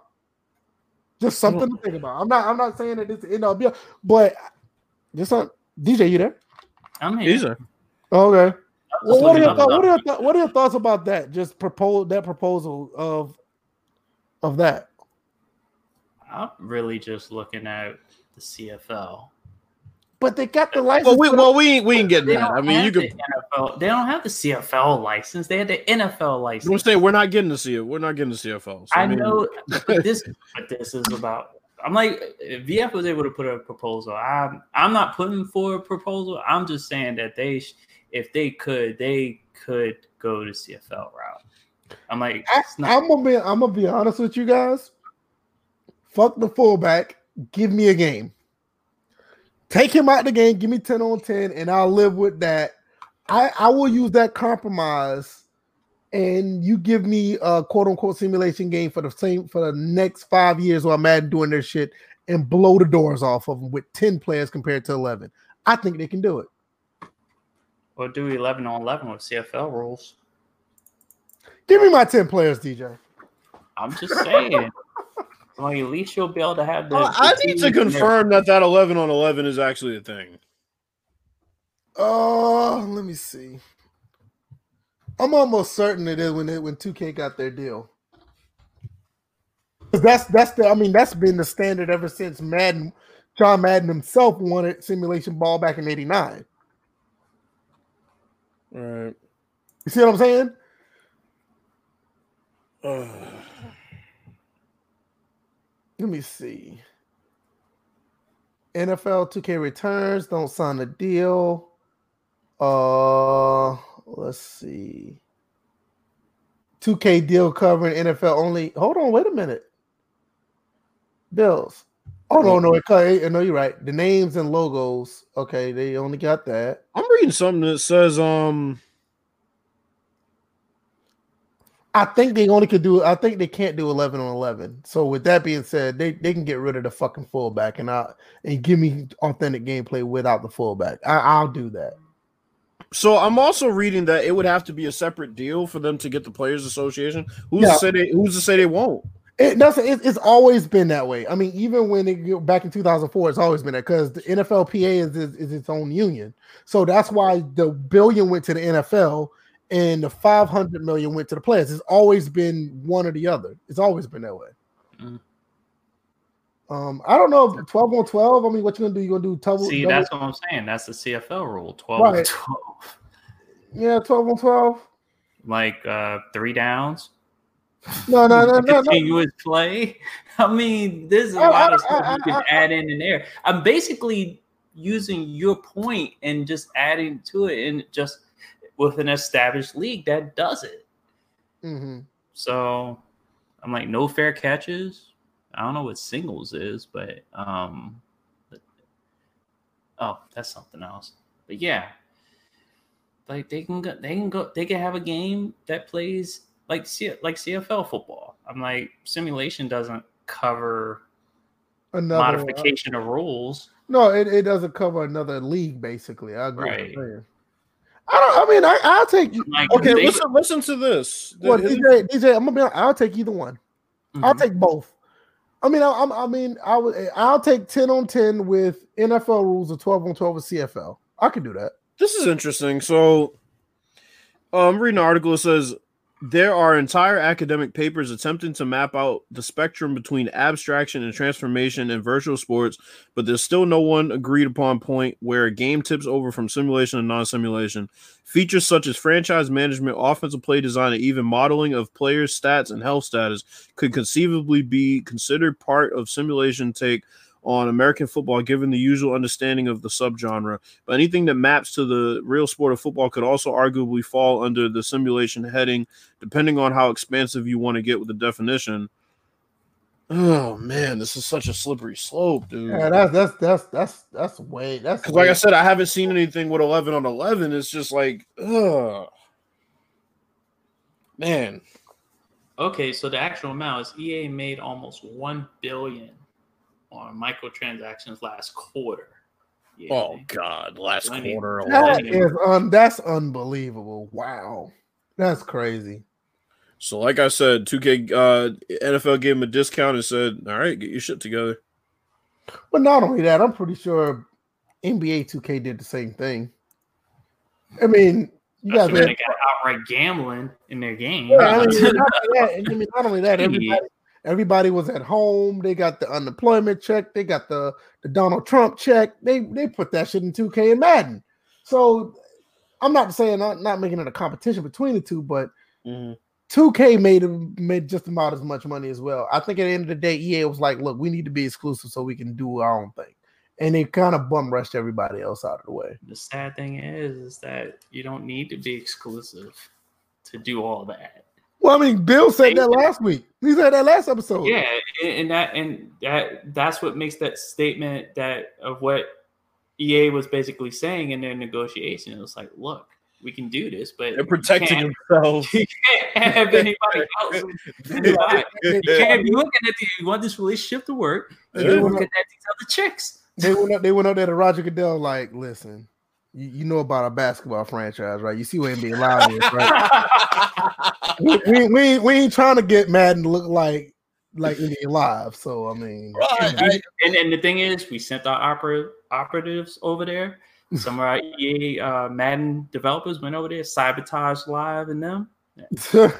Just 1.20 1.38
something 1.38 1.70
to 1.70 1.76
think 1.82 1.96
about. 1.96 2.20
I'm 2.20 2.28
not 2.28 2.46
I'm 2.46 2.56
not 2.56 2.76
saying 2.76 2.96
that 2.96 3.10
it's 3.10 3.24
end 3.24 3.44
all 3.44 3.54
be 3.54 3.66
all, 3.66 3.74
but 4.02 4.34
just 5.14 5.30
not, 5.30 5.50
DJ, 5.80 6.10
you 6.10 6.18
there? 6.18 6.36
I'm 7.00 7.18
here. 7.18 7.30
Easy. 7.30 7.46
Okay. 7.46 8.56
Well, 9.04 9.22
what 9.22 9.36
are 9.36 9.38
your 9.38 9.50
up 9.50 9.56
thoughts? 9.56 9.70
What 9.70 9.80
are 9.80 9.86
your, 9.86 9.96
numbers. 9.96 10.04
thoughts, 10.06 10.22
what 10.22 10.36
are 10.36 10.38
your 10.38 10.48
thoughts 10.48 10.74
about 10.74 11.04
that? 11.06 11.30
Just 11.30 11.58
propose 11.58 12.08
that 12.08 12.24
proposal 12.24 12.90
of 12.94 13.36
of 14.42 14.56
that. 14.58 14.88
I'm 16.32 16.50
really 16.58 16.98
just 16.98 17.32
looking 17.32 17.66
at 17.66 17.96
the 18.34 18.40
CFL. 18.40 19.28
But 20.20 20.36
they 20.36 20.46
got 20.46 20.72
the 20.72 20.80
license. 20.80 21.08
Well, 21.08 21.18
we 21.18 21.28
for- 21.30 21.36
well 21.36 21.54
we 21.54 21.68
ain't 21.68 21.84
we 21.84 21.96
ain't 21.98 22.08
getting 22.08 22.28
They 22.28 22.36
that. 22.36 22.50
I 22.52 22.60
mean, 22.60 22.84
you 22.84 22.90
the 22.92 23.08
could. 23.08 23.20
NFL. 23.52 23.80
They 23.80 23.86
don't 23.86 24.06
have 24.06 24.22
the 24.22 24.28
CFL 24.28 25.02
license. 25.02 25.48
They 25.48 25.58
had 25.58 25.66
the 25.68 25.78
NFL 25.88 26.36
I'm 26.36 26.42
license. 26.42 26.82
saying 26.84 27.00
we're 27.00 27.10
not 27.10 27.30
getting 27.32 27.50
to 27.50 27.58
see 27.58 27.74
it. 27.74 27.80
We're 27.84 27.98
not 27.98 28.14
getting 28.14 28.30
the 28.30 28.36
CFL. 28.36 28.88
So, 28.88 28.92
I 28.94 29.06
mean, 29.08 29.18
know, 29.18 29.48
but 29.68 30.04
this, 30.04 30.22
but 30.54 30.68
this 30.68 30.94
is 30.94 31.02
about. 31.12 31.50
I'm 31.84 31.92
like, 31.92 32.20
if 32.38 32.64
VF 32.64 32.92
was 32.92 33.06
able 33.06 33.24
to 33.24 33.30
put 33.30 33.46
a 33.46 33.58
proposal. 33.58 34.12
I'm, 34.14 34.62
I'm 34.72 34.92
not 34.92 35.16
putting 35.16 35.44
for 35.46 35.74
a 35.74 35.80
proposal. 35.80 36.40
I'm 36.46 36.64
just 36.68 36.88
saying 36.88 37.16
that 37.16 37.34
they, 37.34 37.58
sh- 37.58 37.74
if 38.12 38.32
they 38.32 38.52
could, 38.52 38.98
they 38.98 39.40
could 39.52 39.96
go 40.20 40.44
to 40.44 40.52
CFL 40.52 41.12
route. 41.12 41.42
I'm 42.08 42.20
like, 42.20 42.46
I, 42.48 42.62
not, 42.78 42.90
I'm 42.90 43.08
gonna 43.08 43.24
be 43.24 43.36
I'm 43.36 43.58
gonna 43.58 43.72
be 43.72 43.88
honest 43.88 44.20
with 44.20 44.36
you 44.36 44.46
guys. 44.46 44.92
Fuck 46.12 46.38
the 46.38 46.48
fullback. 46.48 47.16
Give 47.52 47.72
me 47.72 47.88
a 47.88 47.94
game. 47.94 48.32
Take 49.68 49.94
him 49.94 50.08
out 50.08 50.20
of 50.20 50.24
the 50.26 50.32
game. 50.32 50.58
Give 50.58 50.68
me 50.68 50.78
10 50.78 51.00
on 51.00 51.20
10, 51.20 51.52
and 51.52 51.70
I'll 51.70 51.90
live 51.90 52.14
with 52.14 52.38
that. 52.40 52.72
I, 53.28 53.50
I 53.58 53.68
will 53.68 53.88
use 53.88 54.10
that 54.10 54.34
compromise, 54.34 55.44
and 56.12 56.62
you 56.62 56.76
give 56.76 57.06
me 57.06 57.38
a 57.40 57.64
quote 57.64 57.88
unquote 57.88 58.18
simulation 58.18 58.68
game 58.68 58.90
for 58.90 59.00
the 59.00 59.10
same 59.10 59.48
for 59.48 59.64
the 59.64 59.78
next 59.78 60.24
five 60.24 60.60
years 60.60 60.84
while 60.84 60.98
Madden 60.98 61.30
doing 61.30 61.48
their 61.48 61.62
shit 61.62 61.92
and 62.28 62.48
blow 62.48 62.78
the 62.78 62.84
doors 62.84 63.22
off 63.22 63.48
of 63.48 63.60
them 63.60 63.70
with 63.70 63.90
10 63.94 64.18
players 64.18 64.50
compared 64.50 64.84
to 64.84 64.92
11. 64.92 65.30
I 65.64 65.76
think 65.76 65.96
they 65.96 66.06
can 66.06 66.20
do 66.20 66.40
it. 66.40 66.48
or 67.96 68.08
do 68.08 68.26
11 68.26 68.66
on 68.66 68.82
11 68.82 69.10
with 69.10 69.20
CFL 69.20 69.72
rules. 69.72 70.14
Give 71.66 71.80
me 71.80 71.88
my 71.88 72.04
10 72.04 72.28
players, 72.28 72.58
DJ. 72.58 72.98
I'm 73.76 73.92
just 73.96 74.14
saying. 74.22 74.70
like, 75.58 75.78
at 75.78 75.90
least 75.90 76.16
you'll 76.16 76.28
be 76.28 76.40
able 76.40 76.56
to 76.56 76.64
have 76.64 76.90
the. 76.90 76.96
Uh, 76.96 77.12
I 77.16 77.34
need 77.46 77.58
to 77.58 77.72
teams 77.72 77.92
there. 77.92 78.02
confirm 78.02 78.30
that 78.30 78.46
that 78.46 78.62
11 78.62 78.96
on 78.96 79.10
11 79.10 79.46
is 79.46 79.58
actually 79.58 79.96
a 79.96 80.00
thing. 80.00 80.38
Oh, 81.96 82.84
let 82.88 83.04
me 83.04 83.14
see. 83.14 83.58
I'm 85.18 85.34
almost 85.34 85.74
certain 85.74 86.08
it 86.08 86.18
is 86.20 86.32
when 86.32 86.48
it, 86.48 86.62
when 86.62 86.76
2K 86.76 87.14
got 87.14 87.36
their 87.36 87.50
deal. 87.50 87.90
'Cause 89.92 90.02
That's 90.02 90.24
that's 90.26 90.52
the 90.52 90.68
I 90.68 90.74
mean 90.74 90.92
that's 90.92 91.14
been 91.14 91.36
the 91.36 91.44
standard 91.44 91.90
ever 91.90 92.08
since 92.08 92.40
Madden. 92.40 92.92
John 93.38 93.60
Madden 93.62 93.88
himself 93.88 94.38
wanted 94.38 94.84
simulation 94.84 95.38
ball 95.38 95.58
back 95.58 95.78
in 95.78 95.88
'89. 95.88 96.44
All 98.74 98.80
right. 98.80 99.14
You 99.86 99.90
see 99.92 100.00
what 100.00 100.10
I'm 100.10 100.16
saying? 100.18 100.52
Let 106.02 106.10
me 106.10 106.20
see. 106.20 106.80
NFL 108.74 109.32
2K 109.32 109.60
returns, 109.60 110.26
don't 110.26 110.50
sign 110.50 110.80
a 110.80 110.86
deal. 110.86 111.68
Uh 112.58 113.76
let's 114.06 114.40
see. 114.40 115.20
2K 116.80 117.24
deal 117.24 117.52
covering 117.52 117.94
NFL 117.94 118.36
only. 118.36 118.72
Hold 118.74 118.96
on, 118.96 119.12
wait 119.12 119.28
a 119.28 119.30
minute. 119.30 119.62
Bills. 121.32 121.84
Oh 122.32 122.40
no, 122.40 122.58
no, 122.58 122.80
cut- 122.82 123.30
no, 123.30 123.38
you're 123.38 123.54
right. 123.54 123.84
The 123.86 123.92
names 123.92 124.34
and 124.34 124.50
logos. 124.50 125.24
Okay, 125.36 125.70
they 125.70 125.96
only 125.96 126.18
got 126.18 126.44
that. 126.46 126.82
I'm 126.96 127.08
reading 127.12 127.30
something 127.30 127.60
that 127.60 127.78
says 127.78 128.18
um 128.18 128.80
I 131.94 132.06
think 132.06 132.34
they 132.34 132.48
only 132.48 132.66
could 132.66 132.82
do. 132.82 133.02
I 133.04 133.14
think 133.14 133.38
they 133.38 133.46
can't 133.46 133.76
do 133.76 133.90
eleven 133.90 134.20
on 134.20 134.28
eleven. 134.34 134.80
So 134.84 135.04
with 135.06 135.24
that 135.24 135.44
being 135.44 135.62
said, 135.62 135.98
they, 135.98 136.12
they 136.12 136.32
can 136.32 136.44
get 136.44 136.58
rid 136.58 136.76
of 136.76 136.84
the 136.84 136.90
fucking 136.90 137.26
fullback 137.26 137.78
and 137.78 137.90
I 137.90 138.12
and 138.44 138.62
give 138.62 138.78
me 138.78 139.08
authentic 139.20 139.64
gameplay 139.64 140.02
without 140.02 140.42
the 140.42 140.48
fullback. 140.48 141.00
I, 141.06 141.18
I'll 141.18 141.48
do 141.48 141.68
that. 141.70 141.94
so 142.94 143.18
I'm 143.18 143.38
also 143.38 143.68
reading 143.68 144.06
that 144.06 144.24
it 144.24 144.34
would 144.34 144.46
have 144.46 144.64
to 144.64 144.72
be 144.72 144.86
a 144.86 144.92
separate 144.92 145.34
deal 145.34 145.66
for 145.66 145.80
them 145.80 145.98
to 145.98 146.08
get 146.08 146.24
the 146.24 146.30
players 146.30 146.64
association. 146.64 147.26
Who's 147.50 147.62
Yeah. 147.64 147.72
to 147.74 147.78
say 147.78 147.90
they 147.90 148.08
who's 148.10 148.34
to 148.36 148.40
say 148.40 148.56
they 148.56 148.66
won't? 148.66 149.04
It 149.38 149.58
doesn't. 149.58 149.84
It, 149.86 150.00
it's 150.04 150.18
always 150.18 150.66
been 150.68 150.88
that 150.88 151.08
way. 151.08 151.26
I 151.26 151.34
mean, 151.34 151.52
even 151.54 151.88
when 151.88 152.06
it 152.08 152.46
back 152.46 152.64
in 152.64 152.70
2004, 152.70 153.28
it's 153.30 153.38
always 153.38 153.62
been 153.62 153.72
that 153.72 153.84
because 153.86 154.12
the 154.12 154.20
NFLPA 154.22 155.08
is, 155.08 155.16
is 155.16 155.34
is 155.36 155.52
its 155.52 155.68
own 155.68 155.90
union. 155.90 156.32
So 156.64 156.84
that's 156.84 157.10
why 157.10 157.42
the 157.54 157.70
billion 157.70 158.28
went 158.30 158.44
to 158.44 158.54
the 158.54 158.60
NFL 158.60 159.28
and 159.72 160.04
the 160.04 160.10
500 160.10 160.84
million 160.84 161.14
went 161.14 161.28
to 161.30 161.34
the 161.34 161.40
players. 161.40 161.72
It's 161.72 161.80
always 161.88 162.28
been 162.28 162.80
one 162.84 163.06
or 163.06 163.10
the 163.12 163.26
other. 163.26 163.56
It's 163.68 163.78
always 163.78 164.06
been 164.06 164.22
that 164.22 164.36
way. 164.36 164.48
Mm. 165.00 165.18
Um, 166.70 167.02
I 167.06 167.16
don't 167.16 167.30
know. 167.30 167.60
12 167.62 167.92
on 167.94 168.06
12. 168.06 168.44
I 168.44 168.48
mean, 168.48 168.62
what 168.62 168.78
you 168.78 168.84
gonna 168.84 168.94
do? 168.94 169.00
You 169.00 169.10
gonna 169.10 169.22
do 169.22 169.36
double? 169.36 169.64
See, 169.64 169.82
double- 169.82 169.90
that's 170.00 170.12
what 170.12 170.22
I'm 170.22 170.32
saying. 170.50 170.66
That's 170.66 170.86
the 170.86 170.92
CFL 170.92 171.46
rule 171.52 171.74
12 171.74 172.00
on 172.00 172.24
12. 172.24 172.98
yeah, 173.74 173.98
12 173.98 174.28
on 174.28 174.38
12. 174.38 174.80
Like 175.46 175.84
uh, 175.86 176.18
three 176.32 176.52
downs. 176.52 177.10
No, 178.08 178.26
no, 178.26 178.46
no, 178.46 178.60
no, 178.60 178.60
no. 178.60 178.82
continuous 178.82 179.32
play. 179.42 179.98
I 180.38 180.52
mean, 180.52 181.08
there's 181.08 181.34
a 181.34 181.40
I- 181.40 181.48
lot 181.48 181.72
I- 181.72 181.74
of 181.74 181.80
stuff 181.80 182.02
I- 182.04 182.12
you 182.14 182.22
can 182.22 182.42
add 182.48 182.72
in 182.72 182.88
in 182.90 182.98
there. 182.98 183.26
I'm 183.44 183.62
basically 183.62 184.42
using 184.74 185.22
your 185.28 185.56
point 185.56 186.14
and 186.22 186.46
just 186.46 186.68
adding 186.76 187.20
to 187.32 187.46
it, 187.46 187.68
and 187.68 187.84
just 187.90 188.20
with 188.82 188.98
an 188.98 189.08
established 189.08 189.76
league 189.76 190.04
that 190.06 190.34
does 190.36 190.64
it. 190.64 190.86
hmm 191.62 192.00
So 192.34 193.00
I'm 193.62 193.72
like, 193.72 193.88
no 193.88 194.08
fair 194.08 194.32
catches. 194.32 195.12
I 195.54 195.62
don't 195.62 195.74
know 195.74 195.84
what 195.84 195.98
singles 195.98 196.52
is, 196.52 196.86
but 196.86 197.22
um, 197.34 198.00
but- 198.50 198.60
oh, 199.98 200.18
that's 200.34 200.48
something 200.48 200.82
else. 200.82 201.12
But 201.46 201.60
yeah, 201.60 201.88
like 203.28 203.48
they 203.48 203.62
can 203.62 203.80
go, 203.80 203.94
they 204.00 204.14
can 204.16 204.30
go, 204.30 204.50
they 204.54 204.64
can 204.64 204.80
have 204.80 204.94
a 204.94 205.00
game 205.00 205.54
that 205.66 205.86
plays 205.88 206.42
like 206.68 206.86
C, 206.86 207.12
like 207.22 207.36
CFL 207.36 207.88
football. 207.88 208.36
I'm 208.48 208.60
like, 208.60 208.90
simulation 209.04 209.68
doesn't 209.68 210.02
cover 210.26 211.02
another 211.92 212.38
uh, 212.38 212.44
modification 212.44 212.94
of 212.94 213.06
rules. 213.06 213.70
No, 213.88 214.10
it, 214.10 214.26
it 214.26 214.42
doesn't 214.42 214.74
cover 214.74 215.04
another 215.04 215.38
league. 215.40 215.80
Basically, 215.80 216.34
I 216.34 216.48
agree. 216.48 216.96
Right. 216.96 217.24
With 218.06 218.14
you. 218.14 218.18
I 218.18 218.20
don't. 218.20 218.48
I 218.48 218.52
mean, 218.52 218.64
I, 218.64 218.78
I'll 218.82 219.06
take. 219.06 219.32
Like, 219.48 219.70
Okay, 219.72 219.94
they- 219.94 220.06
listen, 220.06 220.32
listen 220.32 220.60
to 220.62 220.76
this. 220.76 221.34
Well, 221.40 221.58
DJ, 221.58 222.06
DJ, 222.08 222.34
I'm 222.36 222.44
gonna 222.44 222.52
be. 222.52 222.60
honest, 222.60 222.76
I'll 222.76 222.94
take 222.94 223.16
either 223.16 223.30
one. 223.32 223.58
I'll 224.22 224.34
Mhm. 224.34 224.38
take 224.40 224.54
both. 224.54 224.92
I 225.62 225.68
mean, 225.68 225.82
I, 225.82 225.90
I'm. 225.92 226.12
I 226.12 226.26
mean, 226.26 226.56
I 226.64 226.76
would. 226.76 226.94
I'll 227.16 227.40
take 227.40 227.68
ten 227.68 227.88
on 227.90 228.06
ten 228.06 228.46
with 228.46 228.84
NFL 228.96 229.44
rules 229.44 229.70
or 229.70 229.78
twelve 229.78 230.04
on 230.06 230.14
twelve 230.14 230.34
with 230.34 230.44
CFL. 230.44 230.98
I 231.18 231.28
can 231.28 231.42
do 231.42 231.52
that. 231.54 231.72
This 231.98 232.14
is 232.14 232.26
interesting. 232.26 232.80
So, 232.80 233.34
I'm 234.52 234.74
um, 234.76 234.78
reading 234.80 234.98
an 234.98 235.04
article, 235.04 235.34
it 235.34 235.38
says 235.38 235.74
there 236.24 236.54
are 236.54 236.78
entire 236.78 237.18
academic 237.18 237.74
papers 237.74 238.12
attempting 238.12 238.52
to 238.52 238.64
map 238.64 238.94
out 238.94 239.22
the 239.32 239.42
spectrum 239.42 239.92
between 239.92 240.28
abstraction 240.28 241.02
and 241.02 241.12
transformation 241.12 241.90
in 241.90 242.00
virtual 242.00 242.36
sports, 242.36 242.78
but 243.16 243.26
there's 243.26 243.42
still 243.42 243.66
no 243.66 243.80
one 243.80 244.12
agreed 244.12 244.46
upon 244.46 244.78
point 244.78 245.16
where 245.18 245.46
a 245.46 245.50
game 245.50 245.82
tips 245.82 246.06
over 246.06 246.30
from 246.30 246.48
simulation 246.48 247.00
to 247.00 247.04
non-simulation. 247.04 247.90
Features 248.24 248.64
such 248.64 248.86
as 248.86 248.96
franchise 248.96 249.50
management, 249.50 249.96
offensive 249.98 250.42
play 250.42 250.60
design, 250.60 250.92
and 250.92 251.02
even 251.02 251.26
modeling 251.26 251.74
of 251.74 251.92
players' 251.92 252.40
stats 252.40 252.70
and 252.70 252.84
health 252.84 253.02
status 253.02 253.42
could 253.74 253.92
conceivably 253.92 254.62
be 254.62 255.00
considered 255.00 255.58
part 255.58 255.92
of 255.92 256.08
simulation 256.08 256.72
take 256.72 257.02
on 257.42 257.68
American 257.68 258.06
football, 258.06 258.40
given 258.42 258.70
the 258.70 258.78
usual 258.78 259.14
understanding 259.14 259.68
of 259.68 259.82
the 259.82 259.88
subgenre. 259.88 260.58
But 260.86 260.94
anything 260.94 261.24
that 261.26 261.34
maps 261.34 261.72
to 261.74 261.84
the 261.84 262.20
real 262.24 262.46
sport 262.46 262.72
of 262.72 262.80
football 262.80 263.10
could 263.10 263.24
also 263.24 263.52
arguably 263.52 264.04
fall 264.04 264.44
under 264.44 264.68
the 264.68 264.82
simulation 264.82 265.44
heading, 265.44 265.86
depending 266.20 266.58
on 266.58 266.72
how 266.72 266.90
expansive 266.90 267.46
you 267.46 267.58
want 267.58 267.76
to 267.76 267.82
get 267.82 267.98
with 267.98 268.08
the 268.08 268.14
definition. 268.14 268.88
Oh 270.10 270.56
man, 270.58 270.98
this 270.98 271.16
is 271.16 271.24
such 271.24 271.48
a 271.48 271.54
slippery 271.54 271.96
slope, 271.96 272.48
dude. 272.48 272.70
Yeah, 272.70 272.90
that's 272.90 273.12
that's 273.12 273.36
that's 273.36 273.64
that's 273.66 274.02
that's 274.12 274.40
way. 274.40 274.78
That's 274.78 275.00
Because, 275.00 275.14
like 275.14 275.30
I 275.30 275.32
said, 275.32 275.54
I 275.54 275.64
haven't 275.64 275.86
seen 275.86 276.10
anything 276.10 276.50
with 276.50 276.60
11 276.60 276.92
on 276.92 277.06
11. 277.06 277.52
It's 277.52 277.70
just 277.70 277.92
like, 277.92 278.26
ugh. 278.38 279.08
Man, 281.16 281.60
Okay, 282.58 282.92
so 282.92 283.08
the 283.08 283.18
actual 283.18 283.50
amount 283.50 283.86
is 283.86 283.94
EA 283.98 284.28
made 284.28 284.60
almost 284.60 285.04
one 285.04 285.48
billion 285.62 286.10
on 286.92 287.18
microtransactions 287.20 288.22
last 288.22 288.54
quarter. 288.54 289.08
Yeah. 289.78 289.94
oh 289.94 290.20
god, 290.26 290.78
last 290.78 291.10
I 291.10 291.20
mean, 291.20 291.32
quarter 291.40 291.64
that 291.68 292.02
alone. 292.02 292.06
is 292.06 292.32
un, 292.46 292.70
that's 292.70 293.00
unbelievable. 293.00 294.08
Wow, 294.12 294.70
that's 295.16 295.42
crazy. 295.42 296.02
So, 296.78 296.98
like 296.98 297.18
I 297.18 297.28
said, 297.28 297.64
2K 297.64 298.12
uh, 298.12 298.50
NFL 298.82 299.20
gave 299.20 299.36
him 299.36 299.42
a 299.42 299.46
discount 299.46 299.94
and 299.94 300.04
said, 300.04 300.42
"All 300.46 300.58
right, 300.58 300.78
get 300.78 300.90
your 300.90 301.00
shit 301.00 301.20
together." 301.20 301.60
But 302.70 302.82
not 302.82 303.02
only 303.02 303.22
that, 303.22 303.40
I'm 303.40 303.52
pretty 303.52 303.76
sure 303.76 304.26
NBA 304.84 305.30
2K 305.30 305.62
did 305.62 305.78
the 305.80 305.84
same 305.84 306.12
thing. 306.12 306.50
I 307.82 307.86
mean, 307.86 308.30
you 308.62 308.74
guys. 308.74 308.88
when 308.90 308.96
had- 308.96 309.08
they 309.08 309.14
got 309.14 309.36
outright 309.48 309.86
gambling 309.86 310.50
in 310.68 310.80
their 310.80 310.96
game. 310.96 311.28
Yeah, 311.28 311.38
I 311.38 311.66
mean, 311.66 311.82
not 311.82 312.06
only 312.26 312.40
that, 312.40 312.50
I 312.54 312.74
mean, 312.74 312.86
not 312.94 313.06
only 313.06 313.20
that, 313.22 313.40
everybody, 313.40 313.80
everybody 314.24 314.70
was 314.70 314.88
at 314.88 315.02
home. 315.02 315.60
They 315.60 315.74
got 315.74 316.00
the 316.00 316.10
unemployment 316.10 316.82
check. 316.82 317.14
They 317.14 317.24
got 317.24 317.48
the, 317.48 317.72
the 318.02 318.08
Donald 318.08 318.46
Trump 318.46 318.76
check. 318.76 319.14
They 319.22 319.40
they 319.40 319.68
put 319.68 319.92
that 319.92 320.08
shit 320.08 320.22
in 320.22 320.32
2K 320.32 320.72
and 320.72 320.80
Madden. 320.80 321.22
So 321.64 322.14
I'm 322.80 322.92
not 322.92 323.14
saying 323.14 323.38
not, 323.38 323.60
not 323.60 323.80
making 323.80 324.00
it 324.00 324.06
a 324.06 324.12
competition 324.12 324.62
between 324.62 324.94
the 324.94 325.00
two, 325.00 325.22
but 325.22 325.50
mm-hmm. 325.86 326.12
2K 326.52 327.00
made 327.00 327.22
made 327.58 327.88
just 327.88 328.08
about 328.08 328.34
as 328.34 328.42
much 328.42 328.66
money 328.66 328.90
as 328.90 329.00
well. 329.00 329.28
I 329.32 329.40
think 329.40 329.58
at 329.58 329.64
the 329.64 329.70
end 329.70 329.84
of 329.84 329.88
the 329.88 329.94
day, 329.94 330.16
EA 330.16 330.44
was 330.44 330.60
like, 330.60 330.78
"Look, 330.78 330.98
we 330.98 331.08
need 331.10 331.24
to 331.24 331.30
be 331.30 331.44
exclusive 331.44 331.90
so 331.90 332.02
we 332.02 332.16
can 332.16 332.34
do 332.34 332.58
our 332.58 332.82
own 332.82 332.90
thing," 332.92 333.14
and 333.58 333.74
they 333.74 333.84
kind 333.84 334.14
of 334.14 334.28
bum 334.28 334.52
rushed 334.52 334.74
everybody 334.74 335.22
else 335.22 335.44
out 335.44 335.60
of 335.60 335.66
the 335.66 335.72
way. 335.72 335.96
the 336.06 336.16
sad 336.16 336.54
thing 336.56 336.78
is, 336.78 337.16
is 337.16 337.38
that 337.38 337.78
you 337.90 338.02
don't 338.02 338.24
need 338.24 338.50
to 338.50 338.56
be 338.56 338.74
exclusive 338.74 339.54
to 340.24 340.38
do 340.38 340.62
all 340.62 340.84
that. 340.84 341.24
Well, 341.62 341.76
I 341.80 341.84
mean, 341.84 342.04
Bill 342.04 342.30
said 342.32 342.56
that 342.56 342.68
last 342.70 343.00
week. 343.00 343.24
He 343.40 343.54
said 343.54 343.72
that 343.72 343.84
last 343.84 344.08
episode. 344.08 344.46
Yeah, 344.46 344.64
and 345.02 345.12
and 345.12 345.30
that 345.30 345.54
and 345.54 345.90
that 346.02 346.54
that's 346.54 346.82
what 346.82 346.96
makes 346.96 347.16
that 347.16 347.38
statement 347.38 348.14
that 348.16 348.54
of 348.62 348.80
what 348.82 349.04
EA 349.78 350.10
was 350.10 350.26
basically 350.26 350.70
saying 350.70 351.12
in 351.12 351.20
their 351.20 351.34
negotiation. 351.34 352.12
It 352.12 352.20
was 352.20 352.36
like, 352.36 352.50
look, 352.56 352.86
we 353.22 353.32
can 353.32 353.48
do 353.48 353.70
this, 353.70 353.92
but 353.96 354.14
They're 354.16 354.24
protecting 354.24 354.78
you 354.80 354.92
themselves. 355.08 355.52
you 355.54 355.66
can't 356.14 356.34
have 356.34 356.48
anybody 356.54 357.06
else. 357.22 357.42
You 358.64 358.80
can't 358.86 359.24
be 359.24 359.30
looking 359.32 359.68
at 359.68 359.74
the, 359.80 359.86
you 360.00 360.06
want 360.06 360.22
this 360.22 360.38
relationship 360.38 360.86
to 360.86 360.94
work. 360.94 361.32
You 361.54 361.62
Yeah. 361.62 361.68
don't 361.76 361.92
look 361.92 362.02
at 362.02 362.08
these 362.08 362.42
other 362.50 362.68
chicks. 362.68 363.18
they 363.38 363.54
went 363.54 363.72
up. 363.74 363.82
They 363.82 363.92
went 363.92 364.08
up 364.08 364.16
there 364.16 364.26
to 364.26 364.34
Roger 364.34 364.62
Goodell. 364.62 364.98
Like, 364.98 365.32
listen, 365.32 365.88
you, 366.34 366.48
you 366.48 366.64
know 366.64 366.78
about 366.78 367.04
a 367.06 367.10
basketball 367.10 367.64
franchise, 367.64 368.20
right? 368.20 368.36
You 368.36 368.44
see 368.44 368.58
what 368.58 368.72
NBA 368.78 368.98
Live 368.98 369.30
is, 369.32 369.52
right? 369.52 370.04
we, 371.20 371.36
we, 371.46 371.68
we, 371.68 371.80
ain't- 371.80 372.02
we 372.02 372.12
ain't 372.14 372.32
trying 372.32 372.56
to 372.56 372.62
get 372.62 372.88
Madden 372.88 373.22
to 373.24 373.28
look 373.28 373.46
like 373.46 373.94
like 374.36 374.56
NBA 374.56 374.86
Live. 374.86 375.36
So 375.36 375.68
I 375.68 375.74
mean, 375.74 376.12
Right. 376.14 376.80
And, 377.04 377.14
and 377.16 377.32
the 377.32 377.36
thing 377.38 377.58
is, 377.58 377.90
we 377.90 377.98
sent 377.98 378.26
our 378.26 378.40
opera, 378.40 378.88
operatives 379.10 379.78
over 379.82 380.04
there. 380.06 380.38
Some 380.74 380.94
of 380.94 381.00
our 381.04 381.20
EA 381.38 381.80
uh, 381.80 382.08
Madden 382.08 382.66
developers 382.72 383.20
went 383.20 383.34
over 383.34 383.46
there, 383.48 383.62
sabotage 383.62 384.46
live 384.46 384.88
and 384.88 385.02
them. 385.02 385.28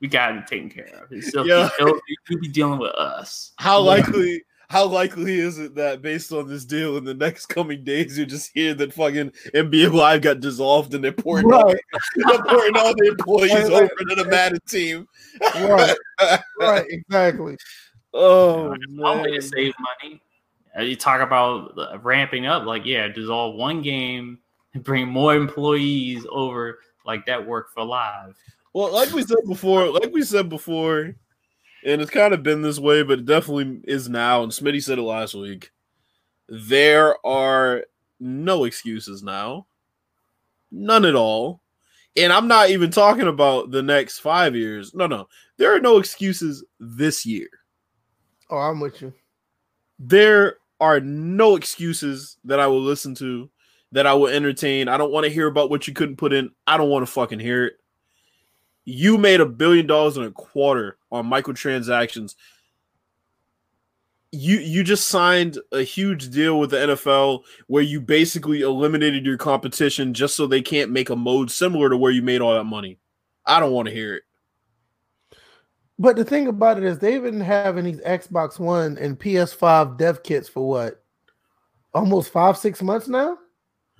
We 0.00 0.08
got 0.08 0.34
it 0.34 0.46
taken 0.46 0.70
care 0.70 0.86
of. 1.02 1.12
It's 1.12 1.28
still, 1.28 1.46
Yeah. 1.46 1.68
it'll- 1.78 2.00
you'll 2.30 2.40
be 2.40 2.48
dealing 2.48 2.78
with 2.78 2.92
us. 2.94 3.52
How 3.58 3.80
Yeah. 3.80 3.84
likely? 3.86 4.42
How 4.70 4.86
likely 4.86 5.40
is 5.40 5.58
it 5.58 5.74
that 5.74 6.00
based 6.00 6.30
on 6.30 6.46
this 6.46 6.64
deal 6.64 6.96
in 6.96 7.02
the 7.02 7.12
next 7.12 7.46
coming 7.46 7.82
days, 7.82 8.16
you 8.16 8.24
just 8.24 8.52
hear 8.54 8.72
that 8.74 8.92
fucking 8.92 9.32
NBA 9.52 9.92
Live 9.92 10.22
got 10.22 10.38
dissolved 10.38 10.94
and 10.94 11.02
they're 11.02 11.10
pouring, 11.10 11.52
all, 11.52 11.64
right, 11.64 11.76
they're 12.14 12.42
pouring 12.44 12.76
all 12.76 12.94
the 12.94 13.08
employees 13.08 13.52
Right, 13.52 13.64
over 13.64 13.82
right. 13.82 14.08
to 14.08 14.14
the 14.14 14.26
Madden 14.30 14.60
team? 14.68 15.08
right, 15.56 15.96
right, 16.60 16.86
exactly. 16.88 17.56
Oh 18.14 18.72
One 18.94 19.22
way 19.22 19.30
man. 19.32 19.40
to 19.40 19.42
save 19.42 19.74
money. 19.80 20.20
Uh, 20.78 20.82
You 20.82 20.94
talk 20.94 21.20
about 21.20 22.04
ramping 22.04 22.46
up, 22.46 22.64
like 22.64 22.86
yeah, 22.86 23.08
dissolve 23.08 23.56
one 23.56 23.82
game 23.82 24.38
and 24.74 24.84
bring 24.84 25.08
more 25.08 25.34
employees 25.34 26.24
over. 26.30 26.78
Like 27.04 27.26
that 27.26 27.44
work 27.44 27.72
for 27.74 27.82
live. 27.82 28.36
Well, 28.72 28.92
like 28.92 29.10
we 29.12 29.24
said 29.24 29.38
before, 29.48 29.90
like 29.90 30.12
we 30.12 30.22
said 30.22 30.48
before, 30.48 31.16
and 31.84 32.00
it's 32.00 32.10
kind 32.10 32.34
of 32.34 32.42
been 32.42 32.62
this 32.62 32.78
way, 32.78 33.02
but 33.02 33.20
it 33.20 33.26
definitely 33.26 33.80
is 33.84 34.08
now. 34.08 34.42
And 34.42 34.52
Smitty 34.52 34.82
said 34.82 34.98
it 34.98 35.02
last 35.02 35.34
week. 35.34 35.70
There 36.48 37.14
are 37.26 37.84
no 38.18 38.64
excuses 38.64 39.22
now, 39.22 39.66
none 40.70 41.04
at 41.04 41.14
all. 41.14 41.60
And 42.16 42.32
I'm 42.32 42.48
not 42.48 42.70
even 42.70 42.90
talking 42.90 43.28
about 43.28 43.70
the 43.70 43.82
next 43.82 44.18
five 44.18 44.56
years. 44.56 44.94
No, 44.94 45.06
no, 45.06 45.28
there 45.58 45.74
are 45.74 45.80
no 45.80 45.98
excuses 45.98 46.64
this 46.80 47.24
year. 47.24 47.48
Oh, 48.50 48.58
I'm 48.58 48.80
with 48.80 49.00
you. 49.00 49.12
There 49.98 50.56
are 50.80 50.98
no 50.98 51.56
excuses 51.56 52.38
that 52.44 52.58
I 52.58 52.66
will 52.66 52.82
listen 52.82 53.14
to, 53.16 53.48
that 53.92 54.06
I 54.06 54.14
will 54.14 54.28
entertain. 54.28 54.88
I 54.88 54.96
don't 54.96 55.12
want 55.12 55.24
to 55.24 55.32
hear 55.32 55.46
about 55.46 55.70
what 55.70 55.86
you 55.86 55.94
couldn't 55.94 56.16
put 56.16 56.32
in. 56.32 56.50
I 56.66 56.76
don't 56.76 56.90
want 56.90 57.06
to 57.06 57.12
fucking 57.12 57.38
hear 57.38 57.66
it. 57.66 57.74
You 58.84 59.18
made 59.18 59.40
a 59.40 59.46
billion 59.46 59.86
dollars 59.86 60.16
in 60.16 60.24
a 60.24 60.30
quarter 60.30 60.98
on 61.12 61.28
microtransactions. 61.30 62.34
You 64.32 64.58
you 64.58 64.84
just 64.84 65.08
signed 65.08 65.58
a 65.72 65.82
huge 65.82 66.30
deal 66.30 66.58
with 66.58 66.70
the 66.70 66.76
NFL 66.76 67.42
where 67.66 67.82
you 67.82 68.00
basically 68.00 68.60
eliminated 68.60 69.26
your 69.26 69.36
competition 69.36 70.14
just 70.14 70.36
so 70.36 70.46
they 70.46 70.62
can't 70.62 70.92
make 70.92 71.10
a 71.10 71.16
mode 71.16 71.50
similar 71.50 71.90
to 71.90 71.96
where 71.96 72.12
you 72.12 72.22
made 72.22 72.40
all 72.40 72.54
that 72.54 72.64
money. 72.64 72.98
I 73.44 73.58
don't 73.58 73.72
want 73.72 73.88
to 73.88 73.94
hear 73.94 74.14
it. 74.14 74.22
But 76.00 76.16
the 76.16 76.24
thing 76.24 76.46
about 76.48 76.78
it 76.78 76.84
is, 76.84 76.98
they've 76.98 77.22
been 77.22 77.40
having 77.40 77.84
these 77.84 78.00
Xbox 78.00 78.58
One 78.58 78.96
and 78.96 79.20
PS5 79.20 79.98
dev 79.98 80.22
kits 80.22 80.48
for 80.48 80.66
what, 80.66 81.02
almost 81.92 82.32
five, 82.32 82.56
six 82.56 82.80
months 82.80 83.06
now. 83.06 83.36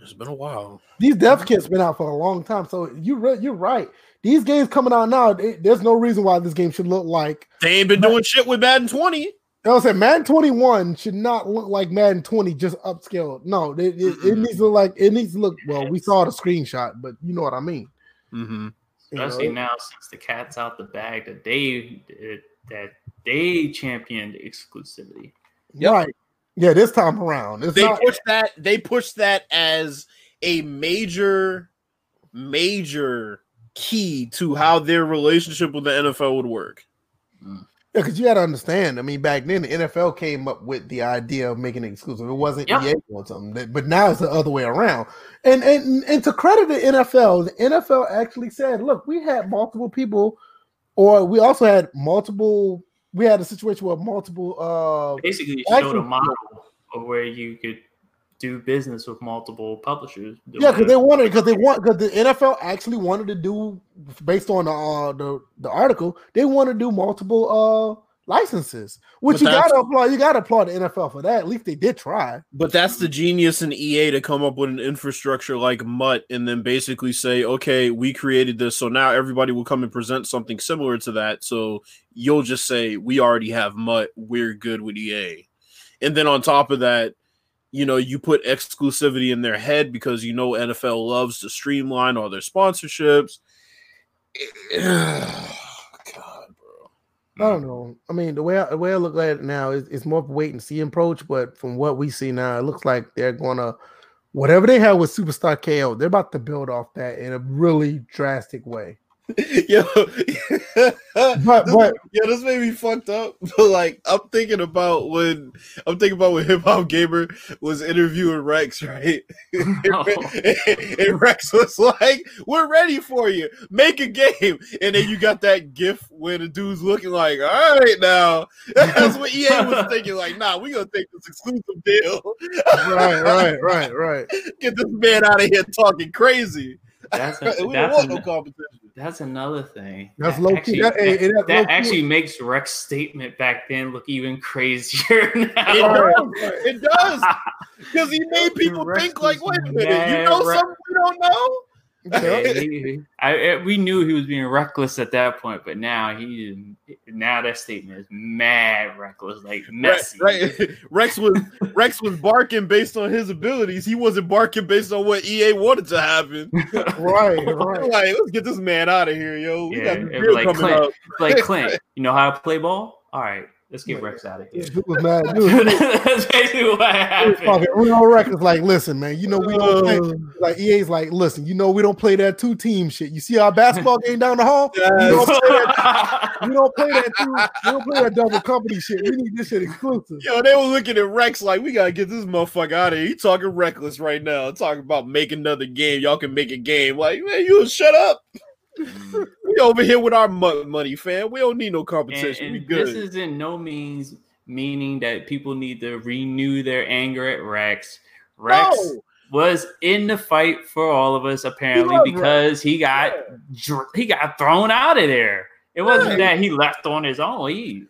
It's 0.00 0.14
been 0.14 0.28
a 0.28 0.34
while. 0.34 0.80
These 0.98 1.16
dev 1.16 1.44
kits 1.44 1.68
been 1.68 1.82
out 1.82 1.98
for 1.98 2.08
a 2.08 2.16
long 2.16 2.42
time, 2.42 2.66
so 2.66 2.90
you 2.96 3.16
re- 3.16 3.38
you're 3.38 3.52
right. 3.52 3.90
These 4.22 4.44
games 4.44 4.68
coming 4.68 4.92
out 4.92 5.08
now, 5.08 5.32
they- 5.32 5.56
there's 5.56 5.82
no 5.82 5.94
reason 5.94 6.24
why 6.24 6.38
this 6.38 6.54
game 6.54 6.70
should 6.70 6.86
look 6.86 7.06
like. 7.06 7.48
They 7.62 7.80
ain't 7.80 7.88
been 7.88 8.00
doing 8.00 8.22
shit 8.22 8.46
with 8.46 8.60
Madden 8.60 8.86
20. 8.88 9.32
I 9.64 9.68
was 9.68 9.82
saying 9.82 9.98
Madden 9.98 10.24
21 10.24 10.94
should 10.96 11.14
not 11.14 11.48
look 11.48 11.68
like 11.68 11.90
Madden 11.90 12.22
20 12.22 12.54
just 12.54 12.78
upscaled. 12.78 13.44
No, 13.44 13.72
it, 13.72 13.94
it, 14.00 14.24
it 14.24 14.38
needs 14.38 14.56
to 14.56 14.64
look 14.64 14.72
like 14.72 14.92
it 14.96 15.12
needs 15.12 15.34
to 15.34 15.38
look. 15.38 15.56
Well, 15.68 15.86
we 15.88 15.98
saw 15.98 16.24
the 16.24 16.30
screenshot, 16.30 16.92
but 17.02 17.14
you 17.22 17.34
know 17.34 17.42
what 17.42 17.52
I 17.52 17.60
mean. 17.60 17.88
Mm-hmm. 18.32 18.68
You 19.10 19.18
know, 19.18 19.24
Especially 19.26 19.48
now 19.50 19.70
since 19.78 20.08
the 20.10 20.16
cat's 20.16 20.56
out 20.56 20.78
the 20.78 20.84
bag 20.84 21.26
that 21.26 21.44
they 21.44 22.02
that 22.70 22.92
they 23.26 23.68
championed 23.70 24.34
exclusivity. 24.34 25.32
Yep. 25.74 25.92
Right? 25.92 26.14
Yeah, 26.56 26.72
this 26.72 26.92
time 26.92 27.22
around, 27.22 27.62
it's 27.62 27.74
they 27.74 27.84
not. 27.84 28.00
pushed 28.00 28.20
that 28.26 28.52
they 28.56 28.78
pushed 28.78 29.16
that 29.16 29.44
as 29.50 30.06
a 30.40 30.62
major 30.62 31.68
major 32.32 33.42
key 33.74 34.26
to 34.32 34.54
how 34.54 34.78
their 34.78 35.04
relationship 35.04 35.72
with 35.72 35.84
the 35.84 35.90
NFL 35.90 36.36
would 36.36 36.46
work. 36.46 36.84
Mm. 37.44 37.66
Yeah, 37.94 38.02
because 38.02 38.20
you 38.20 38.24
got 38.24 38.34
to 38.34 38.42
understand. 38.42 39.00
I 39.00 39.02
mean, 39.02 39.20
back 39.20 39.46
then 39.46 39.62
the 39.62 39.68
NFL 39.68 40.16
came 40.16 40.46
up 40.46 40.62
with 40.62 40.88
the 40.88 41.02
idea 41.02 41.50
of 41.50 41.58
making 41.58 41.82
it 41.82 41.92
exclusive. 41.92 42.28
It 42.28 42.34
wasn't 42.34 42.68
Yep. 42.68 42.82
EA 42.84 42.94
or 43.08 43.26
something, 43.26 43.72
but 43.72 43.86
now 43.88 44.10
it's 44.10 44.20
the 44.20 44.30
other 44.30 44.50
way 44.50 44.62
around. 44.62 45.08
And 45.42 45.64
and 45.64 46.04
and 46.04 46.22
to 46.22 46.32
credit 46.32 46.68
the 46.68 46.74
NFL, 46.74 47.46
the 47.46 47.64
NFL 47.64 48.08
actually 48.08 48.50
said, 48.50 48.80
"Look, 48.80 49.08
we 49.08 49.20
had 49.24 49.50
multiple 49.50 49.90
people, 49.90 50.38
or 50.94 51.24
we 51.24 51.40
also 51.40 51.64
had 51.64 51.88
multiple. 51.92 52.84
We 53.12 53.24
had 53.24 53.40
a 53.40 53.44
situation 53.44 53.84
where 53.84 53.96
multiple. 53.96 54.54
uh 54.60 55.20
Basically, 55.20 55.64
Well, 55.68 55.80
showed 55.80 55.96
a 55.96 56.02
model 56.02 56.34
of 56.94 57.02
where 57.06 57.24
you 57.24 57.56
could 57.56 57.78
do 58.40 58.58
business 58.58 59.06
with 59.06 59.20
multiple 59.22 59.76
publishers. 59.78 60.38
Yeah, 60.50 60.72
because 60.72 60.88
they 60.88 60.96
wanted 60.96 61.24
because 61.24 61.44
they 61.44 61.52
want 61.52 61.82
because 61.82 61.98
the 61.98 62.08
NFL 62.08 62.56
actually 62.60 62.96
wanted 62.96 63.28
to 63.28 63.34
do 63.36 63.80
based 64.24 64.50
on 64.50 64.64
the 64.64 64.72
uh, 64.72 65.12
the 65.12 65.40
the 65.58 65.70
article 65.70 66.16
they 66.32 66.44
want 66.44 66.68
to 66.68 66.74
do 66.74 66.90
multiple 66.90 68.00
uh 68.00 68.06
licenses, 68.26 68.98
which 69.20 69.34
But 69.34 69.40
you 69.40 69.46
gotta 69.48 69.74
applaud. 69.74 70.12
You 70.12 70.18
gotta 70.18 70.38
applaud 70.38 70.68
the 70.68 70.72
NFL 70.72 71.12
for 71.12 71.20
that. 71.22 71.40
At 71.40 71.48
least 71.48 71.64
they 71.64 71.74
did 71.74 71.96
try. 71.96 72.40
But 72.52 72.72
that's 72.72 72.96
the 72.96 73.08
genius 73.08 73.60
in 73.60 73.72
EA 73.72 74.12
to 74.12 74.20
come 74.20 74.42
up 74.42 74.56
with 74.56 74.70
an 74.70 74.78
infrastructure 74.78 75.58
like 75.58 75.84
MUT 75.84 76.24
and 76.30 76.48
then 76.48 76.62
basically 76.62 77.12
say, 77.12 77.44
okay, 77.44 77.90
we 77.90 78.12
created 78.12 78.58
this, 78.58 78.76
so 78.76 78.88
now 78.88 79.10
everybody 79.10 79.52
will 79.52 79.64
come 79.64 79.82
and 79.82 79.92
present 79.92 80.26
something 80.26 80.60
similar 80.60 80.96
to 80.98 81.12
that. 81.12 81.44
So 81.44 81.82
you'll 82.14 82.42
just 82.42 82.66
say, 82.66 82.96
we 82.96 83.20
already 83.20 83.50
have 83.50 83.74
MUT, 83.74 84.10
we're 84.16 84.54
good 84.54 84.80
with 84.80 84.96
EA. 84.96 85.46
And 86.00 86.16
then 86.16 86.26
on 86.26 86.40
top 86.40 86.70
of 86.70 86.80
that, 86.80 87.14
you 87.72 87.86
know, 87.86 87.96
you 87.96 88.18
put 88.18 88.44
exclusivity 88.44 89.32
in 89.32 89.42
their 89.42 89.58
head 89.58 89.92
because 89.92 90.24
you 90.24 90.32
know 90.32 90.52
NFL 90.52 91.06
loves 91.06 91.40
to 91.40 91.50
streamline 91.50 92.16
all 92.16 92.30
their 92.30 92.40
sponsorships. 92.40 93.38
God, 94.74 96.46
bro. 96.58 96.90
I 97.38 97.50
don't 97.50 97.62
know. 97.62 97.96
I 98.08 98.12
mean, 98.12 98.34
the 98.34 98.42
way 98.42 98.58
I, 98.58 98.70
the 98.70 98.78
way 98.78 98.92
I 98.92 98.96
look 98.96 99.16
at 99.16 99.38
it 99.38 99.42
now 99.42 99.70
is 99.70 99.88
it's 99.88 100.06
more 100.06 100.20
of 100.20 100.28
a 100.30 100.32
wait 100.32 100.52
and 100.52 100.62
see 100.62 100.80
approach. 100.80 101.26
But 101.26 101.56
from 101.56 101.76
what 101.76 101.96
we 101.96 102.10
see 102.10 102.32
now, 102.32 102.58
it 102.58 102.62
looks 102.62 102.84
like 102.84 103.06
they're 103.14 103.32
gonna 103.32 103.74
whatever 104.32 104.66
they 104.66 104.78
have 104.78 104.98
with 104.98 105.10
Superstar 105.10 105.60
KO, 105.60 105.94
they're 105.94 106.08
about 106.08 106.32
to 106.32 106.38
build 106.38 106.70
off 106.70 106.94
that 106.94 107.18
in 107.18 107.32
a 107.32 107.38
really 107.38 108.00
drastic 108.12 108.64
way. 108.66 108.98
Yo, 109.68 109.82
But 111.14 111.66
this, 111.66 111.74
but 111.74 111.94
yeah, 112.12 112.26
this 112.26 112.42
made 112.42 112.60
me 112.60 112.70
fucked 112.70 113.08
up. 113.08 113.36
But 113.56 113.68
like, 113.68 114.00
I'm 114.06 114.20
thinking 114.30 114.60
about 114.60 115.10
when 115.10 115.52
I'm 115.86 115.98
thinking 115.98 116.16
about 116.16 116.32
when 116.32 116.44
Hip 116.48 116.62
Hop 116.62 116.88
Gamer 116.88 117.28
was 117.60 117.82
interviewing 117.82 118.40
Rex, 118.40 118.82
right? 118.82 119.22
Oh. 119.92 120.04
and 120.98 121.20
Rex 121.20 121.52
was 121.52 121.78
like, 121.78 122.24
"We're 122.46 122.68
ready 122.68 123.00
for 123.00 123.28
you. 123.28 123.50
Make 123.70 124.00
a 124.00 124.06
game." 124.06 124.58
And 124.80 124.94
then 124.94 125.08
you 125.08 125.18
got 125.18 125.40
that 125.42 125.74
gif 125.74 126.06
where 126.10 126.38
the 126.38 126.48
dude's 126.48 126.82
looking 126.82 127.10
like, 127.10 127.40
"All 127.40 127.78
right, 127.78 127.96
now." 128.00 128.46
That's 128.74 129.18
what 129.18 129.34
EA 129.34 129.64
was 129.66 129.86
thinking. 129.88 130.14
Like, 130.14 130.38
nah, 130.38 130.58
we 130.58 130.72
gonna 130.72 130.86
take 130.94 131.10
this 131.12 131.26
exclusive 131.26 131.84
deal. 131.84 132.22
right, 132.88 133.22
right, 133.22 133.62
right, 133.62 133.94
right. 133.94 134.26
Get 134.60 134.76
this 134.76 134.86
man 134.88 135.24
out 135.24 135.42
of 135.42 135.50
here 135.50 135.64
talking 135.64 136.12
crazy. 136.12 136.78
That's 137.12 137.40
we 137.40 137.48
a, 137.48 137.54
don't 137.56 137.72
that's, 137.72 137.96
want 137.96 138.08
no 138.10 138.20
competition. 138.20 138.79
That's 138.96 139.20
another 139.20 139.62
thing. 139.62 140.10
That's 140.18 140.36
That 140.36 140.42
low 140.42 140.56
actually- 140.56 140.74
key. 140.74 140.80
That, 140.82 140.96
hey, 140.98 141.16
hey, 141.16 141.30
that's 141.32 141.46
that 141.46 141.56
low-key. 141.60 141.72
actually 141.72 142.02
makes 142.02 142.40
Rex's 142.40 142.76
statement 142.76 143.38
back 143.38 143.68
then 143.68 143.92
look 143.92 144.04
even 144.08 144.40
crazier 144.40 145.30
It 145.34 145.54
now. 145.56 145.72
does. 145.74 146.30
It 146.64 146.82
does. 146.82 147.22
Because 147.80 148.10
he 148.10 148.20
made 148.28 148.54
people 148.56 148.84
Rex 148.84 149.02
think 149.02 149.22
like, 149.22 149.42
wait 149.42 149.56
a 149.66 149.72
minute, 149.72 150.18
you 150.18 150.24
know 150.24 150.44
Rex- 150.44 150.60
something 150.60 150.76
we 150.90 150.94
don't 150.96 151.18
know? 151.18 151.58
Yeah, 152.04 152.42
he- 152.54 153.02
I, 153.18 153.50
I- 153.52 153.62
we 153.62 153.76
knew 153.76 154.06
he 154.06 154.14
was 154.14 154.24
being 154.26 154.46
reckless 154.46 154.98
at 154.98 155.10
that 155.12 155.40
point, 155.40 155.62
but 155.64 155.76
now 155.76 156.16
he 156.16 156.74
now 157.06 157.42
that 157.42 157.58
statement 157.58 157.98
is 158.00 158.06
mad 158.10 158.98
reckless, 158.98 159.44
like 159.44 159.64
messy. 159.70 160.18
Right, 160.20 160.58
right. 160.58 160.70
Rex 160.90 161.18
was 161.18 161.38
Rex 161.74 162.00
was 162.00 162.16
barking 162.16 162.66
based 162.66 162.96
on 162.96 163.10
his 163.10 163.28
abilities. 163.28 163.84
He 163.84 163.94
wasn't 163.94 164.28
barking 164.28 164.66
based 164.66 164.92
on 164.92 165.04
what 165.04 165.24
EA 165.24 165.52
wanted 165.52 165.88
to 165.88 166.00
happen. 166.00 166.50
right, 166.98 167.36
right. 167.46 167.82
Like, 167.82 168.16
let's 168.18 168.30
get 168.30 168.44
this 168.44 168.56
man 168.58 168.88
out 168.88 169.08
of 169.08 169.16
here, 169.16 169.36
yo. 169.36 169.66
We 169.68 169.78
Yeah, 169.78 169.84
got 169.84 169.94
this 170.00 170.04
it 170.06 170.20
beer 170.20 170.32
like 170.32 170.46
coming 170.46 170.60
Clint. 170.62 170.80
up. 170.80 170.90
like 171.18 171.36
Clint, 171.38 171.78
you 171.96 172.02
know 172.02 172.12
how 172.12 172.30
to 172.30 172.40
play 172.40 172.56
ball? 172.58 173.02
All 173.12 173.20
right, 173.20 173.46
let's 173.70 173.84
get 173.84 174.02
Rex 174.02 174.24
out 174.24 174.40
of 174.40 174.48
here. 174.52 174.64
Dude 174.64 174.84
was 174.86 175.02
mad. 175.02 175.22
Dude, 175.34 175.66
That's 176.04 176.26
basically 176.26 176.64
what 176.70 176.94
happened. 176.94 177.36
talking 177.44 177.66
real 177.74 178.04
records 178.06 178.42
like, 178.42 178.62
listen, 178.62 178.98
man, 178.98 179.18
you 179.18 179.28
know 179.28 179.38
we 179.38 179.56
don't 179.56 179.82
play. 179.84 179.98
Uh, 179.98 180.12
Like 180.40 180.58
EA's 180.58 180.88
like, 180.88 181.12
listen, 181.12 181.46
you 181.46 181.54
know 181.54 181.70
we 181.70 181.82
don't 181.82 181.98
play 181.98 182.16
that 182.16 182.38
two 182.38 182.54
team 182.54 182.88
shit. 182.88 183.12
You 183.12 183.20
see 183.20 183.38
our 183.38 183.52
basketball 183.52 183.98
game 183.98 184.18
down 184.18 184.36
the 184.38 184.44
hall? 184.44 184.70
Yes. 184.76 185.00
We 185.00 185.06
don't 185.10 185.26
play 185.26 185.48
that. 185.50 186.30
We 186.40 186.54
don't 186.54 186.74
play 186.74 186.88
that. 186.90 187.12
Two, 187.18 187.32
we 187.66 187.70
don't 187.72 187.84
play 187.84 188.02
that 188.02 188.14
double 188.14 188.40
company 188.40 188.80
shit. 188.80 189.02
We 189.04 189.10
need 189.10 189.36
this 189.36 189.48
shit 189.48 189.62
exclusive. 189.62 190.18
Yo, 190.22 190.40
they 190.40 190.54
were 190.56 190.62
looking 190.62 190.96
at 190.96 191.06
Rex 191.06 191.42
like, 191.42 191.60
we 191.60 191.72
gotta 191.72 191.92
get 191.92 192.08
this 192.08 192.24
motherfucker 192.24 192.72
out 192.72 192.92
of 192.94 192.98
here. 192.98 193.08
He 193.08 193.14
talking 193.14 193.48
reckless 193.48 194.00
right 194.00 194.22
now. 194.22 194.50
Talking 194.50 194.80
about 194.80 195.06
making 195.06 195.40
another 195.40 195.66
game. 195.66 196.00
Y'all 196.00 196.16
can 196.16 196.32
make 196.32 196.50
a 196.50 196.56
game. 196.56 196.96
Like, 196.96 197.22
man, 197.22 197.44
you 197.44 197.68
shut 197.68 197.94
up. 197.94 198.22
we 199.44 199.56
over 199.60 199.82
here 199.82 199.98
with 199.98 200.12
our 200.12 200.28
money, 200.28 200.96
fam. 200.96 201.30
We 201.30 201.40
don't 201.40 201.58
need 201.58 201.72
no 201.72 201.80
and, 201.80 201.88
competition. 201.88 202.52
we 202.52 202.58
and 202.58 202.66
good. 202.68 202.86
this 202.88 202.94
is 202.96 203.16
in 203.16 203.36
no 203.38 203.58
means 203.58 204.14
meaning 204.46 204.98
that 205.00 205.26
people 205.26 205.54
need 205.54 205.80
to 205.80 205.98
renew 205.98 206.62
their 206.62 206.88
anger 206.88 207.28
at 207.28 207.42
Rex. 207.42 207.98
Rex 208.36 208.76
No. 208.76 209.00
was 209.32 209.66
in 209.82 210.06
the 210.06 210.18
fight 210.18 210.66
for 210.66 210.90
all 210.90 211.14
of 211.14 211.24
us 211.24 211.44
apparently 211.44 211.94
Rex. 211.96 212.10
because 212.10 212.62
he 212.62 212.78
got 212.78 213.12
Yeah. 213.12 213.36
dr- 213.64 213.88
he 213.94 214.06
got 214.06 214.38
thrown 214.38 214.70
out 214.70 214.98
of 214.98 215.06
there. 215.08 215.48
It 215.74 215.82
wasn't 215.82 216.18
Yeah. 216.18 216.34
that 216.34 216.38
he 216.38 216.50
left 216.50 216.86
on 216.86 217.04
his 217.04 217.20
own. 217.20 217.50
He 217.50 217.84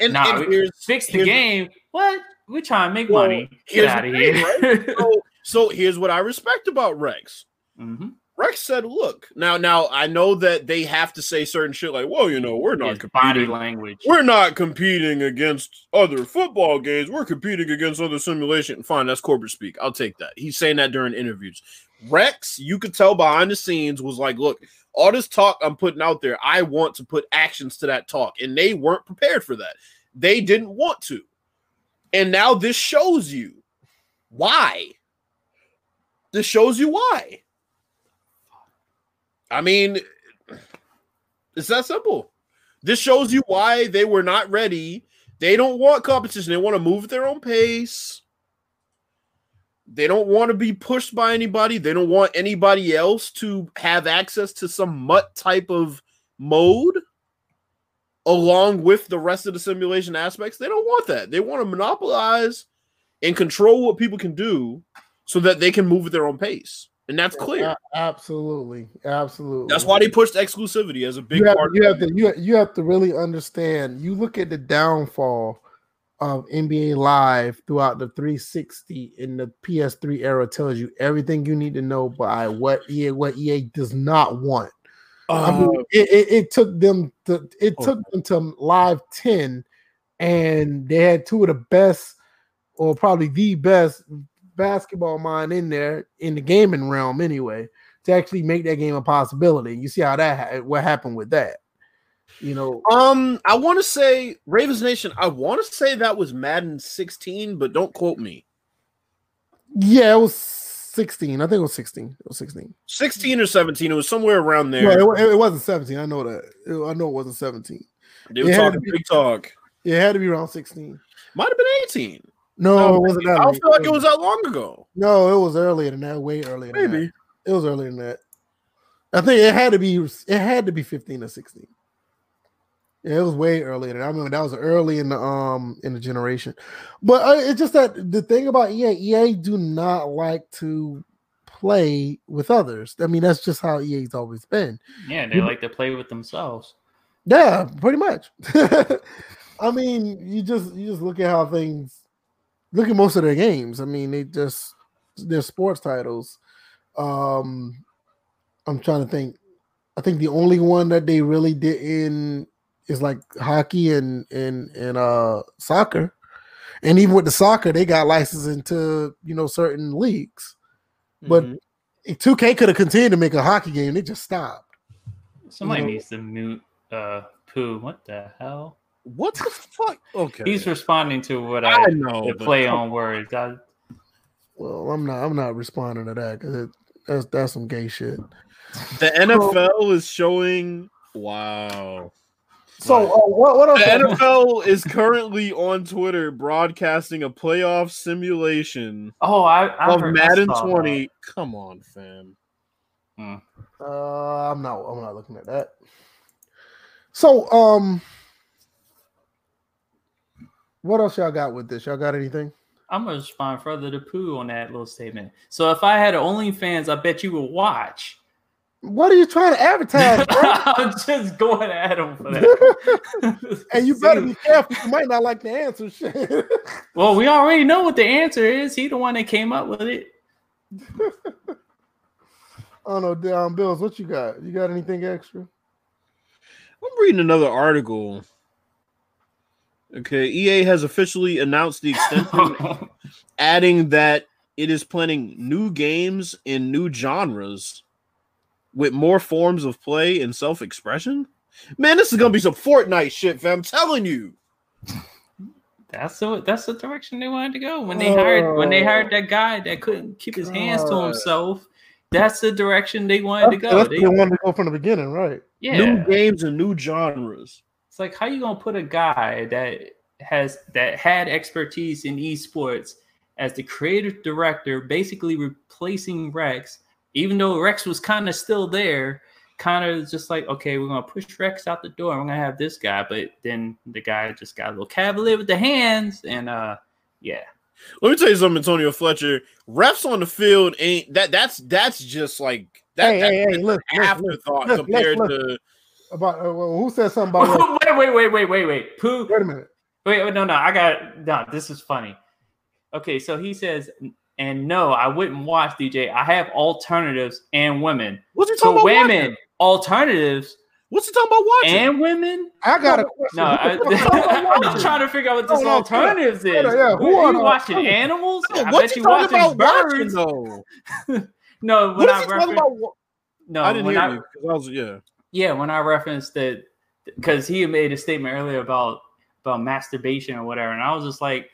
And, 0.00 0.12
nah, 0.14 0.36
and 0.40 0.48
we 0.48 0.68
fixed 0.80 1.12
the 1.12 1.24
game. 1.24 1.68
What? 1.92 2.20
We're 2.48 2.60
trying 2.60 2.90
to 2.90 2.94
make 2.94 3.08
Well, 3.08 3.22
money. 3.24 3.48
Get 3.68 3.84
out 3.84 4.04
of 4.04 4.12
thing, 4.12 4.34
here. 4.34 4.94
so, 4.98 5.22
so 5.44 5.68
here's 5.68 5.96
what 5.96 6.10
I 6.10 6.18
respect 6.18 6.66
about 6.66 6.98
Rex. 6.98 7.44
Mhm. 7.80 8.14
Rex 8.40 8.60
said, 8.60 8.86
"Look, 8.86 9.28
now, 9.36 9.58
now 9.58 9.88
I 9.90 10.06
know 10.06 10.34
that 10.36 10.66
they 10.66 10.84
have 10.84 11.12
to 11.12 11.20
say 11.20 11.44
certain 11.44 11.74
shit 11.74 11.92
like, 11.92 12.06
well, 12.08 12.30
you 12.30 12.40
know, 12.40 12.56
we're 12.56 12.74
not 12.74 12.98
His 13.00 13.10
body 13.10 13.40
competing. 13.40 13.50
language. 13.50 13.98
We're 14.06 14.22
not 14.22 14.56
competing 14.56 15.20
against 15.22 15.88
other 15.92 16.24
football 16.24 16.78
games. 16.80 17.10
We're 17.10 17.26
competing 17.26 17.70
against 17.70 18.00
other 18.00 18.18
simulation. 18.18 18.82
Fine, 18.82 19.08
that's 19.08 19.20
corporate 19.20 19.50
speak. 19.50 19.76
I'll 19.82 19.92
take 19.92 20.16
that. 20.18 20.32
He's 20.36 20.56
saying 20.56 20.76
that 20.76 20.90
during 20.90 21.12
interviews. 21.12 21.60
Rex, 22.08 22.58
you 22.58 22.78
could 22.78 22.94
tell 22.94 23.14
behind 23.14 23.50
the 23.50 23.56
scenes, 23.56 24.00
was 24.00 24.16
like, 24.16 24.38
look, 24.38 24.58
all 24.94 25.12
this 25.12 25.28
talk 25.28 25.58
I'm 25.60 25.76
putting 25.76 26.00
out 26.00 26.22
there, 26.22 26.38
I 26.42 26.62
want 26.62 26.94
to 26.94 27.04
put 27.04 27.26
actions 27.32 27.76
to 27.78 27.86
that 27.88 28.08
talk. 28.08 28.40
And 28.40 28.56
they 28.56 28.72
weren't 28.72 29.04
prepared 29.04 29.44
for 29.44 29.54
that. 29.56 29.76
They 30.14 30.40
didn't 30.40 30.70
want 30.70 31.02
to. 31.02 31.20
And 32.14 32.32
now 32.32 32.54
this 32.54 32.74
shows 32.74 33.30
you 33.30 33.62
why. 34.30 34.92
This 36.32 36.46
shows 36.46 36.78
you 36.78 36.88
why. 36.88 37.42
I 39.50 39.60
mean, 39.60 39.98
it's 41.56 41.68
that 41.68 41.86
simple. 41.86 42.32
This 42.82 42.98
shows 42.98 43.32
you 43.32 43.42
why 43.46 43.88
they 43.88 44.04
were 44.04 44.22
not 44.22 44.50
ready. 44.50 45.06
They 45.38 45.56
don't 45.56 45.78
want 45.78 46.04
competition. 46.04 46.50
They 46.50 46.56
want 46.56 46.76
to 46.76 46.80
move 46.80 47.04
at 47.04 47.10
their 47.10 47.26
own 47.26 47.40
pace. 47.40 48.22
They 49.92 50.06
don't 50.06 50.28
want 50.28 50.50
to 50.50 50.56
be 50.56 50.72
pushed 50.72 51.14
by 51.14 51.34
anybody. 51.34 51.78
They 51.78 51.92
don't 51.92 52.08
want 52.08 52.30
anybody 52.34 52.94
else 52.94 53.30
to 53.32 53.68
have 53.76 54.06
access 54.06 54.52
to 54.54 54.68
some 54.68 54.96
MUT 54.96 55.34
type 55.34 55.68
of 55.68 56.00
mode 56.38 57.00
along 58.26 58.82
with 58.82 59.08
the 59.08 59.18
rest 59.18 59.46
of 59.46 59.54
the 59.54 59.58
simulation 59.58 60.14
aspects. 60.14 60.58
They 60.58 60.68
don't 60.68 60.86
want 60.86 61.06
that. 61.08 61.30
They 61.30 61.40
want 61.40 61.62
to 61.62 61.64
monopolize 61.64 62.66
and 63.22 63.36
control 63.36 63.86
what 63.86 63.98
people 63.98 64.18
can 64.18 64.34
do 64.34 64.82
so 65.24 65.40
that 65.40 65.58
they 65.58 65.72
can 65.72 65.86
move 65.86 66.06
at 66.06 66.12
their 66.12 66.28
own 66.28 66.38
pace. 66.38 66.89
And 67.10 67.18
that's 67.18 67.34
clear. 67.34 67.64
A- 67.70 67.76
absolutely, 67.96 68.88
absolutely. 69.04 69.66
That's 69.68 69.84
why 69.84 69.98
they 69.98 70.08
pushed 70.08 70.34
exclusivity 70.34 71.06
as 71.08 71.16
a 71.16 71.22
big 71.22 71.40
you 71.40 71.44
have, 71.46 71.56
part. 71.56 71.74
you 71.74 71.82
have 71.82 71.98
to 71.98 72.08
you, 72.14 72.32
you 72.38 72.54
have 72.54 72.72
to 72.74 72.84
really 72.84 73.12
understand. 73.12 74.00
You 74.00 74.14
look 74.14 74.38
at 74.38 74.48
the 74.48 74.56
downfall 74.56 75.60
of 76.20 76.46
NBA 76.54 76.94
Live 76.96 77.60
throughout 77.66 77.98
the 77.98 78.10
360 78.10 79.14
in 79.18 79.36
the 79.38 79.50
PS3 79.64 80.20
era 80.20 80.46
tells 80.46 80.78
you 80.78 80.88
everything 81.00 81.44
you 81.44 81.56
need 81.56 81.74
to 81.74 81.82
know 81.82 82.08
by 82.08 82.46
what 82.46 82.82
EA 82.88 83.10
what 83.10 83.36
EA 83.36 83.62
does 83.62 83.92
not 83.92 84.40
want. 84.40 84.70
I 85.28 85.50
mean, 85.50 85.64
Uh, 85.68 85.82
it, 85.90 86.08
it, 86.12 86.32
it 86.32 86.50
took 86.52 86.78
them 86.78 87.12
to 87.26 87.48
it 87.60 87.74
Oh. 87.78 87.84
took 87.86 87.98
them 88.12 88.22
to 88.22 88.38
Live 88.58 89.00
10 89.12 89.64
and 90.20 90.88
they 90.88 90.96
had 90.96 91.26
two 91.26 91.42
of 91.42 91.48
the 91.48 91.54
best 91.54 92.14
or 92.76 92.94
probably 92.94 93.26
the 93.26 93.56
best 93.56 94.04
basketball 94.60 95.18
mind 95.18 95.52
in 95.52 95.68
there 95.68 96.06
in 96.20 96.34
the 96.34 96.40
gaming 96.40 96.88
realm 96.88 97.20
anyway 97.20 97.68
to 98.04 98.12
actually 98.12 98.42
make 98.42 98.64
that 98.64 98.76
game 98.76 98.94
a 98.94 99.02
possibility. 99.02 99.76
You 99.76 99.88
see 99.88 100.00
how 100.02 100.16
that 100.16 100.52
ha- 100.52 100.60
what 100.60 100.82
happened 100.84 101.16
with 101.16 101.30
that. 101.30 101.58
You 102.40 102.54
know, 102.54 102.80
Um, 102.90 103.40
I 103.44 103.56
want 103.56 103.78
to 103.78 103.82
say 103.82 104.36
Ravens 104.46 104.80
Nation. 104.82 105.12
I 105.18 105.26
want 105.28 105.64
to 105.66 105.74
say 105.74 105.94
that 105.96 106.16
was 106.16 106.32
Madden 106.32 106.78
16, 106.78 107.56
but 107.56 107.72
don't 107.72 107.92
quote 107.92 108.18
me. 108.18 108.46
yeah, 109.76 110.14
it 110.14 110.18
was 110.20 110.34
16. 110.34 111.40
I 111.40 111.46
think 111.46 111.58
it 111.58 111.62
was 111.62 111.72
16. 111.74 112.16
It 112.18 112.26
was 112.28 112.38
16. 112.38 112.72
16 112.86 113.40
or 113.40 113.46
17. 113.46 113.90
It 113.90 113.94
was 113.94 114.08
somewhere 114.08 114.38
around 114.40 114.70
there. 114.70 114.82
No, 114.98 115.12
it, 115.12 115.30
it 115.32 115.38
wasn't 115.38 115.62
17. 115.62 115.98
I 115.98 116.06
know 116.06 116.22
that. 116.24 116.44
It- 116.66 116.84
I 116.84 116.94
know 116.94 117.08
it 117.08 117.12
wasn't 117.14 117.36
17. 117.36 117.84
they 118.30 118.42
were 118.42 118.50
it 118.50 118.56
talking 118.56 118.80
be- 118.80 118.90
big 118.92 119.04
talk. 119.06 119.52
It 119.84 119.98
had 119.98 120.12
to 120.12 120.18
be 120.18 120.26
around 120.28 120.48
16. 120.48 120.98
Might 121.34 121.48
have 121.48 121.56
been 121.58 121.66
18. 121.84 122.29
No, 122.60 122.94
it 122.96 123.00
wasn't 123.00 123.28
I 123.28 123.32
that. 123.32 123.42
don't 123.42 123.54
feel 123.54 123.70
like 123.70 123.84
it 123.84 123.92
was 123.92 124.02
that 124.02 124.20
long 124.20 124.42
ago. 124.46 124.86
No, 124.94 125.34
it 125.34 125.44
was 125.44 125.56
earlier 125.56 125.90
than 125.90 126.00
that. 126.00 126.20
Way 126.20 126.42
earlier. 126.44 126.72
Than 126.72 126.90
Maybe. 126.90 127.06
that. 127.06 127.12
it 127.50 127.52
was 127.52 127.64
earlier 127.64 127.88
than 127.90 127.98
that. 127.98 128.18
I 129.12 129.20
think 129.22 129.40
it 129.40 129.54
had 129.54 129.72
to 129.72 129.78
be. 129.78 129.96
It 129.96 130.38
had 130.38 130.66
to 130.66 130.72
be 130.72 130.82
15 130.82 131.24
or 131.24 131.28
16. 131.28 131.66
Yeah, 133.02 133.18
it 133.18 133.22
was 133.22 133.34
way 133.34 133.62
earlier. 133.62 133.94
Than 133.94 134.02
I 134.02 134.06
remember 134.06 134.30
that 134.30 134.42
was 134.42 134.54
early 134.54 134.98
in 134.98 135.08
the 135.08 135.18
um 135.18 135.80
in 135.82 135.94
the 135.94 136.00
generation. 136.00 136.54
But 137.02 137.22
uh, 137.22 137.40
it's 137.40 137.58
just 137.58 137.72
that 137.72 138.12
the 138.12 138.20
thing 138.22 138.46
about 138.48 138.72
EA, 138.72 138.92
EA 138.92 139.32
do 139.34 139.56
not 139.56 140.10
like 140.10 140.48
to 140.52 141.02
play 141.46 142.20
with 142.28 142.50
others. 142.50 142.94
I 143.00 143.06
mean, 143.06 143.22
that's 143.22 143.42
just 143.42 143.62
how 143.62 143.80
EA's 143.80 144.14
always 144.14 144.44
been. 144.44 144.78
Yeah, 145.08 145.26
they 145.26 145.40
like 145.40 145.62
to 145.62 145.68
play 145.70 145.90
with 145.90 146.08
themselves. 146.10 146.74
Yeah, 147.24 147.68
pretty 147.80 147.98
much. 147.98 148.30
I 149.60 149.70
mean, 149.72 150.18
you 150.26 150.42
just 150.42 150.74
you 150.74 150.88
just 150.88 151.00
look 151.02 151.20
at 151.20 151.30
how 151.30 151.46
things 151.46 152.00
look 152.72 152.88
at 152.88 152.96
most 152.96 153.16
of 153.16 153.22
their 153.24 153.34
games. 153.34 153.80
I 153.80 153.84
mean, 153.84 154.10
they 154.10 154.24
just 154.24 154.74
they're 155.16 155.42
sports 155.42 155.80
titles. 155.80 156.38
Um 156.96 157.84
I'm 158.66 158.78
trying 158.80 159.04
to 159.04 159.10
think. 159.10 159.36
I 159.96 160.00
think 160.02 160.18
the 160.18 160.28
only 160.28 160.60
one 160.60 160.88
that 160.90 161.06
they 161.06 161.20
really 161.22 161.54
didn't 161.54 162.46
is 162.86 163.02
like 163.02 163.18
hockey 163.40 163.92
and 163.94 164.26
and 164.30 164.74
and 164.76 164.96
uh 164.96 165.42
soccer. 165.58 166.14
And 166.82 166.98
even 166.98 167.14
with 167.14 167.26
the 167.26 167.30
soccer, 167.30 167.72
they 167.72 167.84
got 167.84 168.06
licensed 168.06 168.46
into, 168.48 169.14
you 169.22 169.34
know, 169.34 169.46
certain 169.46 169.92
leagues. 169.98 170.56
But 171.22 171.44
Mhm. 171.44 171.58
2K 172.08 172.54
could 172.56 172.68
have 172.68 172.76
continued 172.76 173.10
to 173.10 173.18
make 173.18 173.34
a 173.34 173.42
hockey 173.42 173.70
game. 173.70 173.92
They 173.94 174.00
just 174.02 174.22
stopped. 174.22 174.64
Somebody 175.50 175.82
know- 175.82 175.88
needs 175.88 176.08
to 176.08 176.18
mute 176.18 176.62
uh 176.92 177.22
Pooh. 177.46 177.78
What 177.78 178.04
the 178.04 178.30
hell? 178.38 178.76
What 179.02 179.34
the 179.34 179.50
fuck? 179.50 179.98
Okay. 180.14 180.44
He's 180.44 180.66
responding 180.66 181.22
to 181.22 181.42
what 181.42 181.64
I, 181.64 181.84
I 181.84 181.86
know. 181.86 182.26
the 182.26 182.34
play 182.34 182.66
come 182.66 182.74
on 182.74 182.90
words. 182.90 183.32
I, 183.32 183.54
Well, 184.56 184.90
I'm 184.90 185.06
not. 185.06 185.24
I'm 185.24 185.36
not 185.36 185.56
responding 185.56 186.06
to 186.06 186.14
that 186.14 186.40
because 186.40 186.68
that's 187.06 187.26
that's 187.26 187.52
some 187.52 187.66
gay 187.66 187.88
shit. 187.88 188.20
The 188.98 189.10
NFL 189.16 189.92
is 189.92 190.06
showing. 190.06 190.90
Wow. 191.14 192.12
So 192.78 193.06
uh, 193.06 193.28
what? 193.28 193.56
What 193.56 193.78
The? 193.78 193.84
NFL 193.84 194.66
is 194.66 194.84
currently 194.84 195.52
on 195.52 195.84
Twitter 195.84 196.30
broadcasting 196.30 197.22
a 197.22 197.30
playoff 197.30 197.90
simulation 197.90 199.12
oh, 199.20 199.44
I, 199.44 199.66
I 199.66 199.94
of 199.94 200.00
Madden 200.12 200.48
saw 200.48 200.64
that. 200.64 200.70
20. 200.70 201.10
Come 201.34 201.54
on, 201.54 201.80
fam. 201.82 202.36
Uh, 203.18 204.50
I'm 204.50 204.62
not. 204.62 204.80
I'm 204.80 205.00
not 205.02 205.14
looking 205.14 205.36
at 205.36 205.46
that. 205.46 205.70
So 207.12 207.50
um, 207.50 208.00
what 210.82 211.00
else 211.00 211.18
y'all 211.18 211.30
got 211.30 211.54
with 211.54 211.68
this? 211.68 211.86
Y'all 211.86 211.96
got 211.96 212.14
anything? 212.14 212.52
I'm 212.88 213.04
gonna 213.04 213.16
respond 213.16 213.62
further 213.62 213.90
to 213.90 214.00
Pooh 214.00 214.38
on 214.38 214.48
that 214.48 214.70
little 214.70 214.86
statement. 214.86 215.30
So 215.48 215.70
if 215.70 215.84
I 215.84 215.96
had 215.96 216.14
an 216.14 216.20
OnlyFans, 216.20 216.88
I 216.88 217.00
bet 217.00 217.22
you 217.22 217.32
would 217.32 217.50
watch. 217.50 218.18
What 218.82 219.12
are 219.12 219.14
you 219.14 219.26
trying 219.26 219.52
to 219.52 219.60
advertise? 219.60 220.24
I'm 220.30 220.92
just 220.92 221.36
going 221.38 221.70
at 221.70 221.98
him 221.98 222.16
for 222.16 222.30
that. 222.32 223.64
and 223.74 223.86
you 223.86 223.94
better 224.00 224.22
be 224.22 224.34
careful. 224.44 224.74
You 224.84 224.90
might 224.90 225.06
not 225.06 225.22
like 225.22 225.42
the 225.42 225.50
answer. 225.50 225.90
Shit. 225.90 226.46
Well, 226.94 227.14
we 227.14 227.28
already 227.28 227.62
know 227.64 227.82
what 227.82 227.96
the 227.96 228.04
answer 228.04 228.44
is. 228.44 228.74
He 228.74 228.88
the 228.88 228.96
one 228.96 229.14
that 229.14 229.28
came 229.28 229.52
up 229.52 229.68
with 229.68 229.82
it. 229.82 230.08
I 232.86 233.00
don't 233.00 233.22
know, 233.22 233.36
um, 233.36 233.54
Bills. 233.54 233.80
What 233.80 233.98
you 233.98 234.06
got? 234.06 234.42
You 234.42 234.50
got 234.50 234.70
anything 234.70 235.04
extra? 235.04 235.42
I'm 235.42 237.00
reading 237.02 237.20
another 237.20 237.48
article. 237.48 238.24
Okay, 239.96 240.26
EA 240.26 240.62
has 240.64 240.84
officially 240.84 241.38
announced 241.40 241.82
the 241.82 241.90
extension, 241.90 242.88
adding 243.38 243.88
that 243.88 244.26
it 244.56 244.70
is 244.70 244.84
planning 244.84 245.34
new 245.36 245.70
games 245.70 246.36
in 246.44 246.70
new 246.70 246.92
genres 246.92 247.82
with 248.72 248.92
more 248.92 249.18
forms 249.18 249.64
of 249.64 249.80
play 249.82 250.20
and 250.20 250.34
self 250.34 250.62
expression. 250.62 251.26
Man, 251.76 251.96
this 251.96 252.12
is 252.12 252.18
gonna 252.18 252.30
be 252.32 252.38
some 252.38 252.54
Fortnite 252.54 253.10
shit, 253.10 253.40
fam. 253.40 253.58
I'm 253.58 253.62
telling 253.62 254.06
you. 254.06 254.34
That's 255.88 256.20
the 256.20 256.40
that's 256.42 256.66
the 256.66 256.74
direction 256.74 257.18
they 257.18 257.26
wanted 257.26 257.52
to 257.54 257.58
go 257.58 257.80
when 257.82 257.98
they 257.98 258.12
hired 258.14 258.56
when 258.56 258.70
they 258.70 258.84
hired 258.84 259.10
that 259.10 259.28
guy 259.28 259.58
that 259.60 259.80
couldn't 259.80 260.20
keep 260.20 260.36
his 260.36 260.48
hands 260.48 260.84
to 260.84 261.02
himself. 261.02 261.66
That's 262.12 262.38
the 262.40 262.52
direction 262.52 263.08
they 263.08 263.22
wanted 263.22 263.50
to 263.52 263.56
go. 263.56 263.76
that's 263.76 263.88
They- 263.88 263.98
the 264.00 264.10
one 264.10 264.30
to 264.30 264.36
go 264.44 264.52
from 264.52 264.66
the 264.66 264.72
beginning, 264.72 265.12
right? 265.12 265.42
yeah, 265.60 265.76
New 265.78 266.04
games 266.04 266.44
and 266.44 266.56
new 266.56 266.76
genres. 266.78 267.62
It's 268.00 268.12
like 268.12 268.18
how 268.18 268.34
you 268.34 268.40
gonna 268.40 268.58
put 268.58 268.76
a 268.76 268.82
guy 268.82 269.44
that 269.50 269.78
has 270.20 270.56
that 270.72 270.98
had 270.98 271.28
expertise 271.28 272.06
in 272.06 272.16
esports 272.16 272.94
as 273.36 273.52
the 273.52 273.62
creative 273.62 274.22
director, 274.22 274.80
basically 274.80 275.36
replacing 275.36 276.32
Rex, 276.32 276.78
even 277.12 277.36
though 277.36 277.60
Rex 277.60 277.84
was 277.84 278.00
kind 278.00 278.26
of 278.26 278.34
still 278.34 278.66
there, 278.66 279.20
kind 279.58 279.84
of 279.84 280.10
just 280.10 280.30
like, 280.30 280.48
okay, 280.48 280.78
we're 280.78 280.88
gonna 280.88 281.02
push 281.02 281.38
Rex 281.38 281.66
out 281.66 281.82
the 281.82 281.90
door. 281.90 282.16
We're 282.16 282.22
gonna 282.22 282.36
have 282.36 282.56
this 282.56 282.78
guy, 282.78 283.04
but 283.06 283.32
then 283.42 283.76
the 283.84 284.00
guy 284.00 284.32
just 284.32 284.56
got 284.56 284.68
a 284.68 284.70
little 284.70 284.86
cavalier 284.86 285.36
with 285.36 285.46
the 285.46 285.58
hands, 285.58 286.22
and 286.24 286.48
uh, 286.48 286.76
yeah, 287.20 287.42
Let 288.00 288.12
me 288.12 288.16
tell 288.16 288.30
you 288.30 288.36
something, 288.36 288.56
Antonio 288.56 288.92
Fletcher. 288.92 289.42
Refs 289.68 290.10
on 290.10 290.20
the 290.20 290.26
field 290.26 290.74
ain't 290.78 291.12
that. 291.12 291.30
That's 291.30 291.58
that's 291.58 292.02
just 292.02 292.40
like 292.40 292.82
that. 292.94 293.12
Hey, 293.12 293.20
that- 293.20 293.30
hey, 293.30 293.38
hey, 293.40 293.44
that's 293.44 293.58
look, 293.58 293.64
look, 293.64 293.82
look, 293.92 294.06
afterthought 294.06 294.68
look, 294.68 294.86
compared 294.86 295.18
look, 295.18 295.28
to. 295.28 295.58
About 296.12 296.40
uh, 296.44 296.52
well, 296.52 296.76
who 296.78 296.90
said 296.90 297.12
something 297.12 297.30
about? 297.40 297.80
wait, 297.86 297.96
wait, 297.96 298.14
wait, 298.14 298.28
wait, 298.32 298.44
wait, 298.48 298.66
wait, 298.66 298.98
Pooh. 298.98 299.26
wait 299.30 299.42
a 299.42 299.44
minute. 299.44 299.68
Wait, 300.06 300.24
wait, 300.24 300.34
no, 300.34 300.44
no, 300.44 300.54
I 300.54 300.72
got 300.72 301.18
no. 301.18 301.44
This 301.52 301.70
is 301.70 301.80
funny. 301.80 302.16
Okay, 302.94 303.18
so 303.18 303.38
he 303.38 303.54
says, 303.54 303.88
and 304.38 304.66
no, 304.66 304.92
I 304.92 305.06
wouldn't 305.06 305.44
watch 305.44 305.72
DJ. 305.78 306.12
I 306.12 306.24
have 306.24 306.48
alternatives 306.48 307.42
and 307.52 307.80
women. 307.82 308.20
What's 308.34 308.50
he 308.50 308.56
talking 308.56 308.68
So 308.68 308.72
about? 308.72 308.84
watching? 308.84 309.08
women, 309.08 309.36
alternatives 309.60 310.56
What's 310.90 311.06
he 311.06 311.12
talking 311.12 311.28
about 311.30 311.44
watching? 311.46 311.76
and 311.78 312.00
women. 312.00 312.50
I 312.64 312.78
got 312.80 312.98
a 312.98 313.04
question. 313.04 313.36
No, 313.36 313.44
I, 313.44 314.54
I'm 314.54 314.62
just 314.62 314.82
trying 314.82 314.98
to 315.00 315.08
figure 315.08 315.30
out 315.30 315.36
what 315.36 315.46
this 315.48 315.60
No, 315.60 315.64
no, 315.68 315.74
alternatives 315.76 316.44
is. 316.44 316.52
yeah, 316.52 316.74
yeah, 316.74 316.96
who 316.96 317.04
Who 317.06 317.14
are 317.16 317.26
are 317.26 317.32
you 317.32 317.38
watching 317.38 317.76
alternatives? 317.76 317.94
animals? 317.96 318.44
No, 318.56 318.64
I 318.64 318.70
bet 318.72 318.90
he 318.90 318.98
you 319.00 319.04
talking 319.04 319.38
watching 319.38 319.56
about 319.56 319.84
watching 319.84 319.98
birds. 320.00 320.14
though? 320.14 320.64
No, 321.62 321.88
when 321.94 321.96
What 321.98 322.08
I 322.08 322.18
is 322.18 322.24
he 322.24 322.30
talking 322.32 322.52
about? 322.54 322.72
no, 323.48 323.62
I 323.62 323.72
didn't 323.72 323.90
hear 323.92 324.00
I, 324.00 324.08
you 324.14 324.16
'cause 324.18 324.48
I 324.48 324.52
was 324.52 324.68
yeah. 324.68 324.98
Yeah, 325.32 325.52
when 325.52 325.70
I 325.70 325.80
referenced 325.80 326.34
that, 326.34 326.64
because 327.04 327.46
he 327.46 327.62
had 327.62 327.70
made 327.70 327.92
a 327.92 327.96
statement 327.96 328.34
earlier 328.34 328.60
about 328.60 329.00
about 329.44 329.62
masturbation 329.62 330.36
or 330.36 330.44
whatever, 330.44 330.72
and 330.72 330.82
I 330.82 330.94
was 330.94 331.04
just 331.04 331.20
like, 331.20 331.50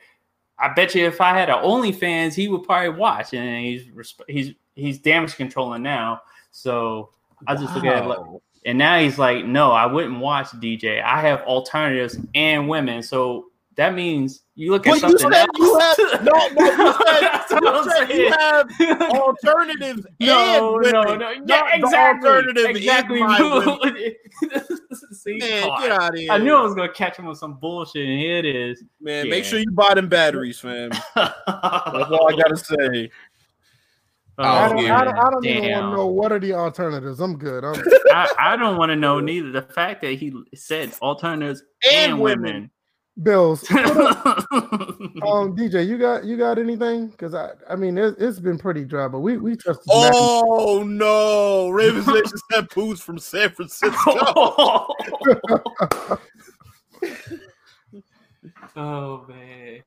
I 0.59 0.73
bet 0.73 0.95
you 0.95 1.05
if 1.05 1.21
I 1.21 1.37
had 1.37 1.49
an 1.49 1.63
OnlyFans, 1.63 2.33
he 2.33 2.47
would 2.47 2.63
probably 2.63 2.89
watch, 2.89 3.33
and 3.33 3.65
he's 3.65 3.85
he's 4.27 4.53
he's 4.75 4.99
damage 4.99 5.35
controlling 5.35 5.83
now, 5.83 6.21
so 6.51 7.09
I 7.45 7.55
just 7.55 7.73
look 7.75 7.85
at 7.85 8.03
it 8.03 8.07
like, 8.07 8.19
and 8.65 8.77
now 8.77 8.99
he's 8.99 9.17
like, 9.17 9.45
no, 9.45 9.71
I 9.71 9.85
wouldn't 9.85 10.19
watch 10.19 10.47
DJ. 10.47 11.01
I 11.01 11.21
have 11.21 11.41
alternatives 11.41 12.17
and 12.35 12.67
women, 12.67 13.01
so 13.01 13.45
that 13.77 13.93
means 13.93 14.43
you 14.55 14.71
look 14.71 14.87
at 14.87 14.99
But 14.99 15.09
you 15.11 15.17
something 15.19 15.31
said 15.33 15.47
else. 15.47 15.57
you 15.59 15.79
have 15.79 15.97
no, 16.23 16.31
no. 16.31 16.65
You 16.65 16.93
said, 17.05 17.61
you, 17.61 17.91
said 17.91 18.09
you 18.09 18.31
have 18.31 19.11
alternatives. 19.11 20.07
No, 20.19 20.79
and 20.79 20.91
no, 20.91 21.01
women, 21.03 21.19
no. 21.19 21.33
not 21.33 21.45
Yeah, 21.45 21.75
exactly. 21.75 22.71
exactly. 22.71 23.19
See, 25.11 25.37
Man, 25.37 25.67
God. 25.67 25.81
get 25.81 25.91
out 25.91 26.13
of 26.13 26.19
here. 26.19 26.31
I 26.31 26.37
knew 26.39 26.55
I 26.55 26.61
was 26.61 26.73
gonna 26.73 26.91
catch 26.91 27.17
him 27.17 27.25
with 27.25 27.37
some 27.37 27.59
bullshit, 27.59 28.07
and 28.07 28.19
here 28.19 28.37
it 28.37 28.45
is. 28.45 28.83
Man, 28.99 29.29
make 29.29 29.45
sure 29.45 29.59
you 29.59 29.69
buy 29.71 29.93
them 29.93 30.09
batteries, 30.09 30.59
fam. 30.59 30.89
That's 31.15 31.31
all 31.45 32.33
I 32.33 32.35
gotta 32.35 32.57
say. 32.57 33.11
Oh, 34.39 34.43
oh 34.43 34.47
I 34.47 34.69
don't, 34.69 34.79
I 34.91 35.03
don't, 35.03 35.17
I 35.19 35.29
don't 35.31 35.45
even 35.45 35.71
want 35.71 35.85
to 35.85 35.91
know 35.97 36.05
what 36.07 36.31
are 36.31 36.39
the 36.39 36.53
alternatives. 36.53 37.19
I'm 37.19 37.37
good. 37.37 37.63
I'm, 37.63 37.75
I, 38.11 38.31
I 38.39 38.55
don't 38.55 38.77
want 38.77 38.89
to 38.91 38.95
know 38.95 39.19
neither. 39.19 39.51
The 39.51 39.63
fact 39.63 40.01
that 40.01 40.11
he 40.13 40.33
said 40.55 40.93
alternatives 41.01 41.63
and, 41.91 42.11
And 42.13 42.21
women. 42.21 42.43
women. 42.43 42.71
Bills. 43.23 43.69
um, 43.71 45.55
DJ, 45.55 45.87
you 45.87 45.97
got 45.97 46.23
you 46.23 46.37
got 46.37 46.59
anything? 46.59 47.07
Because 47.07 47.33
I, 47.33 47.51
I 47.69 47.75
mean, 47.75 47.97
it, 47.97 48.15
it's 48.19 48.39
been 48.39 48.59
pretty 48.59 48.85
dry, 48.85 49.07
but 49.07 49.21
we 49.21 49.37
we 49.37 49.55
touched. 49.55 49.83
the 49.85 50.01
back- 50.03 50.11
Oh 50.15 50.83
no, 50.83 51.69
Ravens 51.69 52.05
Nation 52.13 52.37
said 52.51 52.69
Pooh's 52.69 53.01
from 53.01 53.17
San 53.17 53.49
Francisco. 53.49 53.95
oh 58.75 59.25
man, 59.27 59.81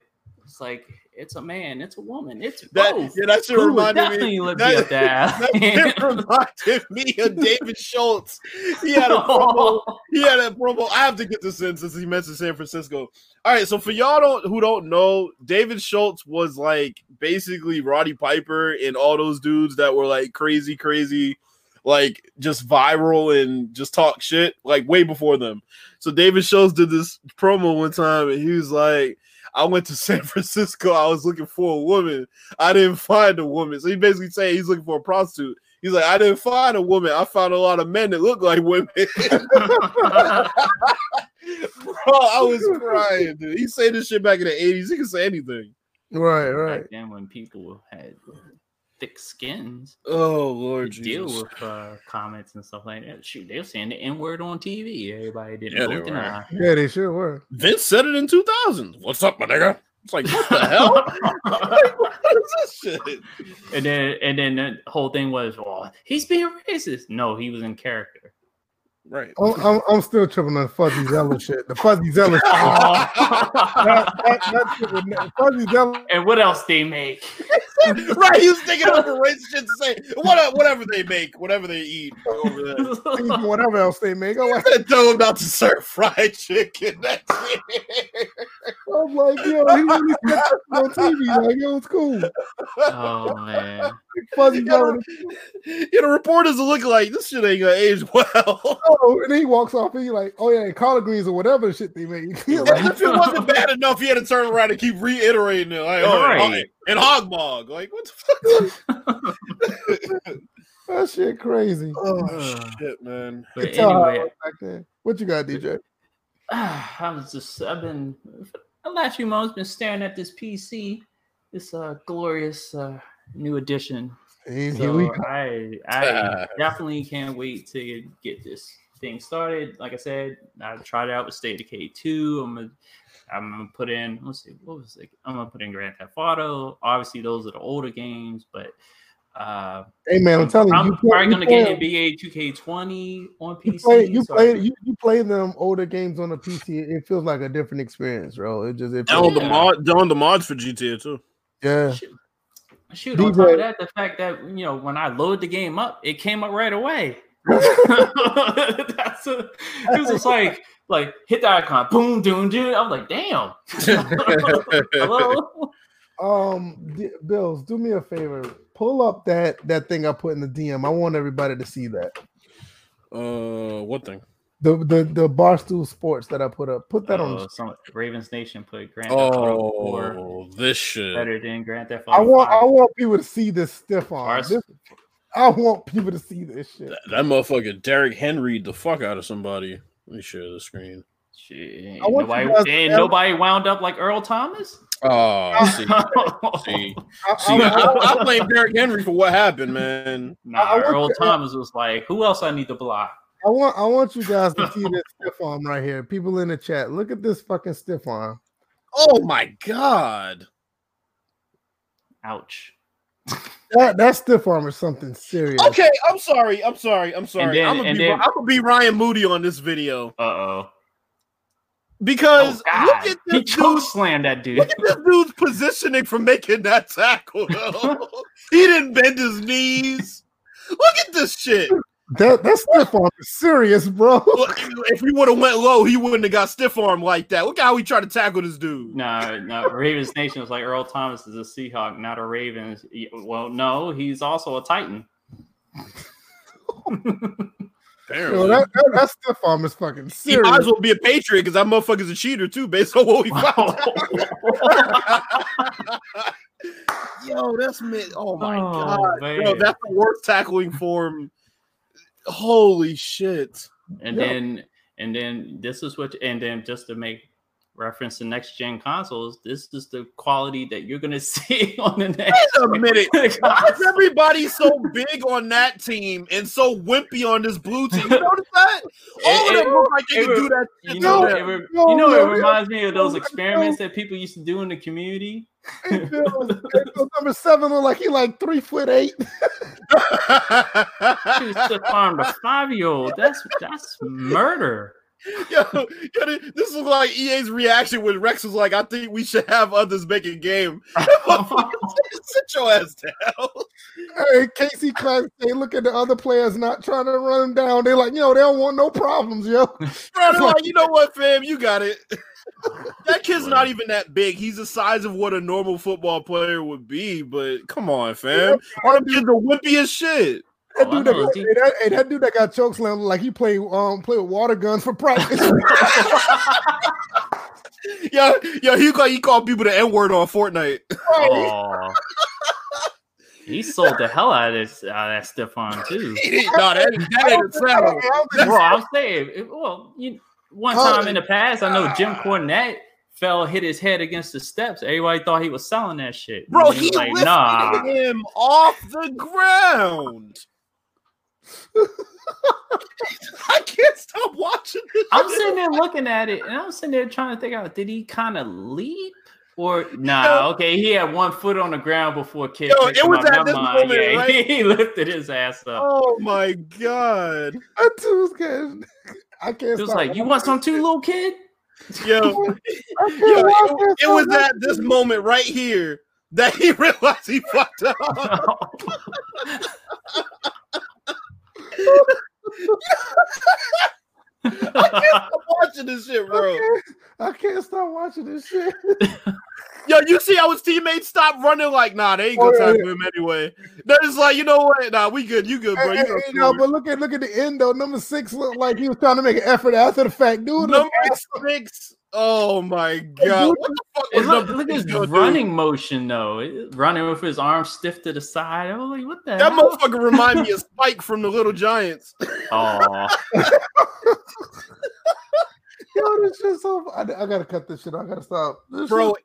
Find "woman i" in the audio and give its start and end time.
31.83-32.73, 36.83-37.25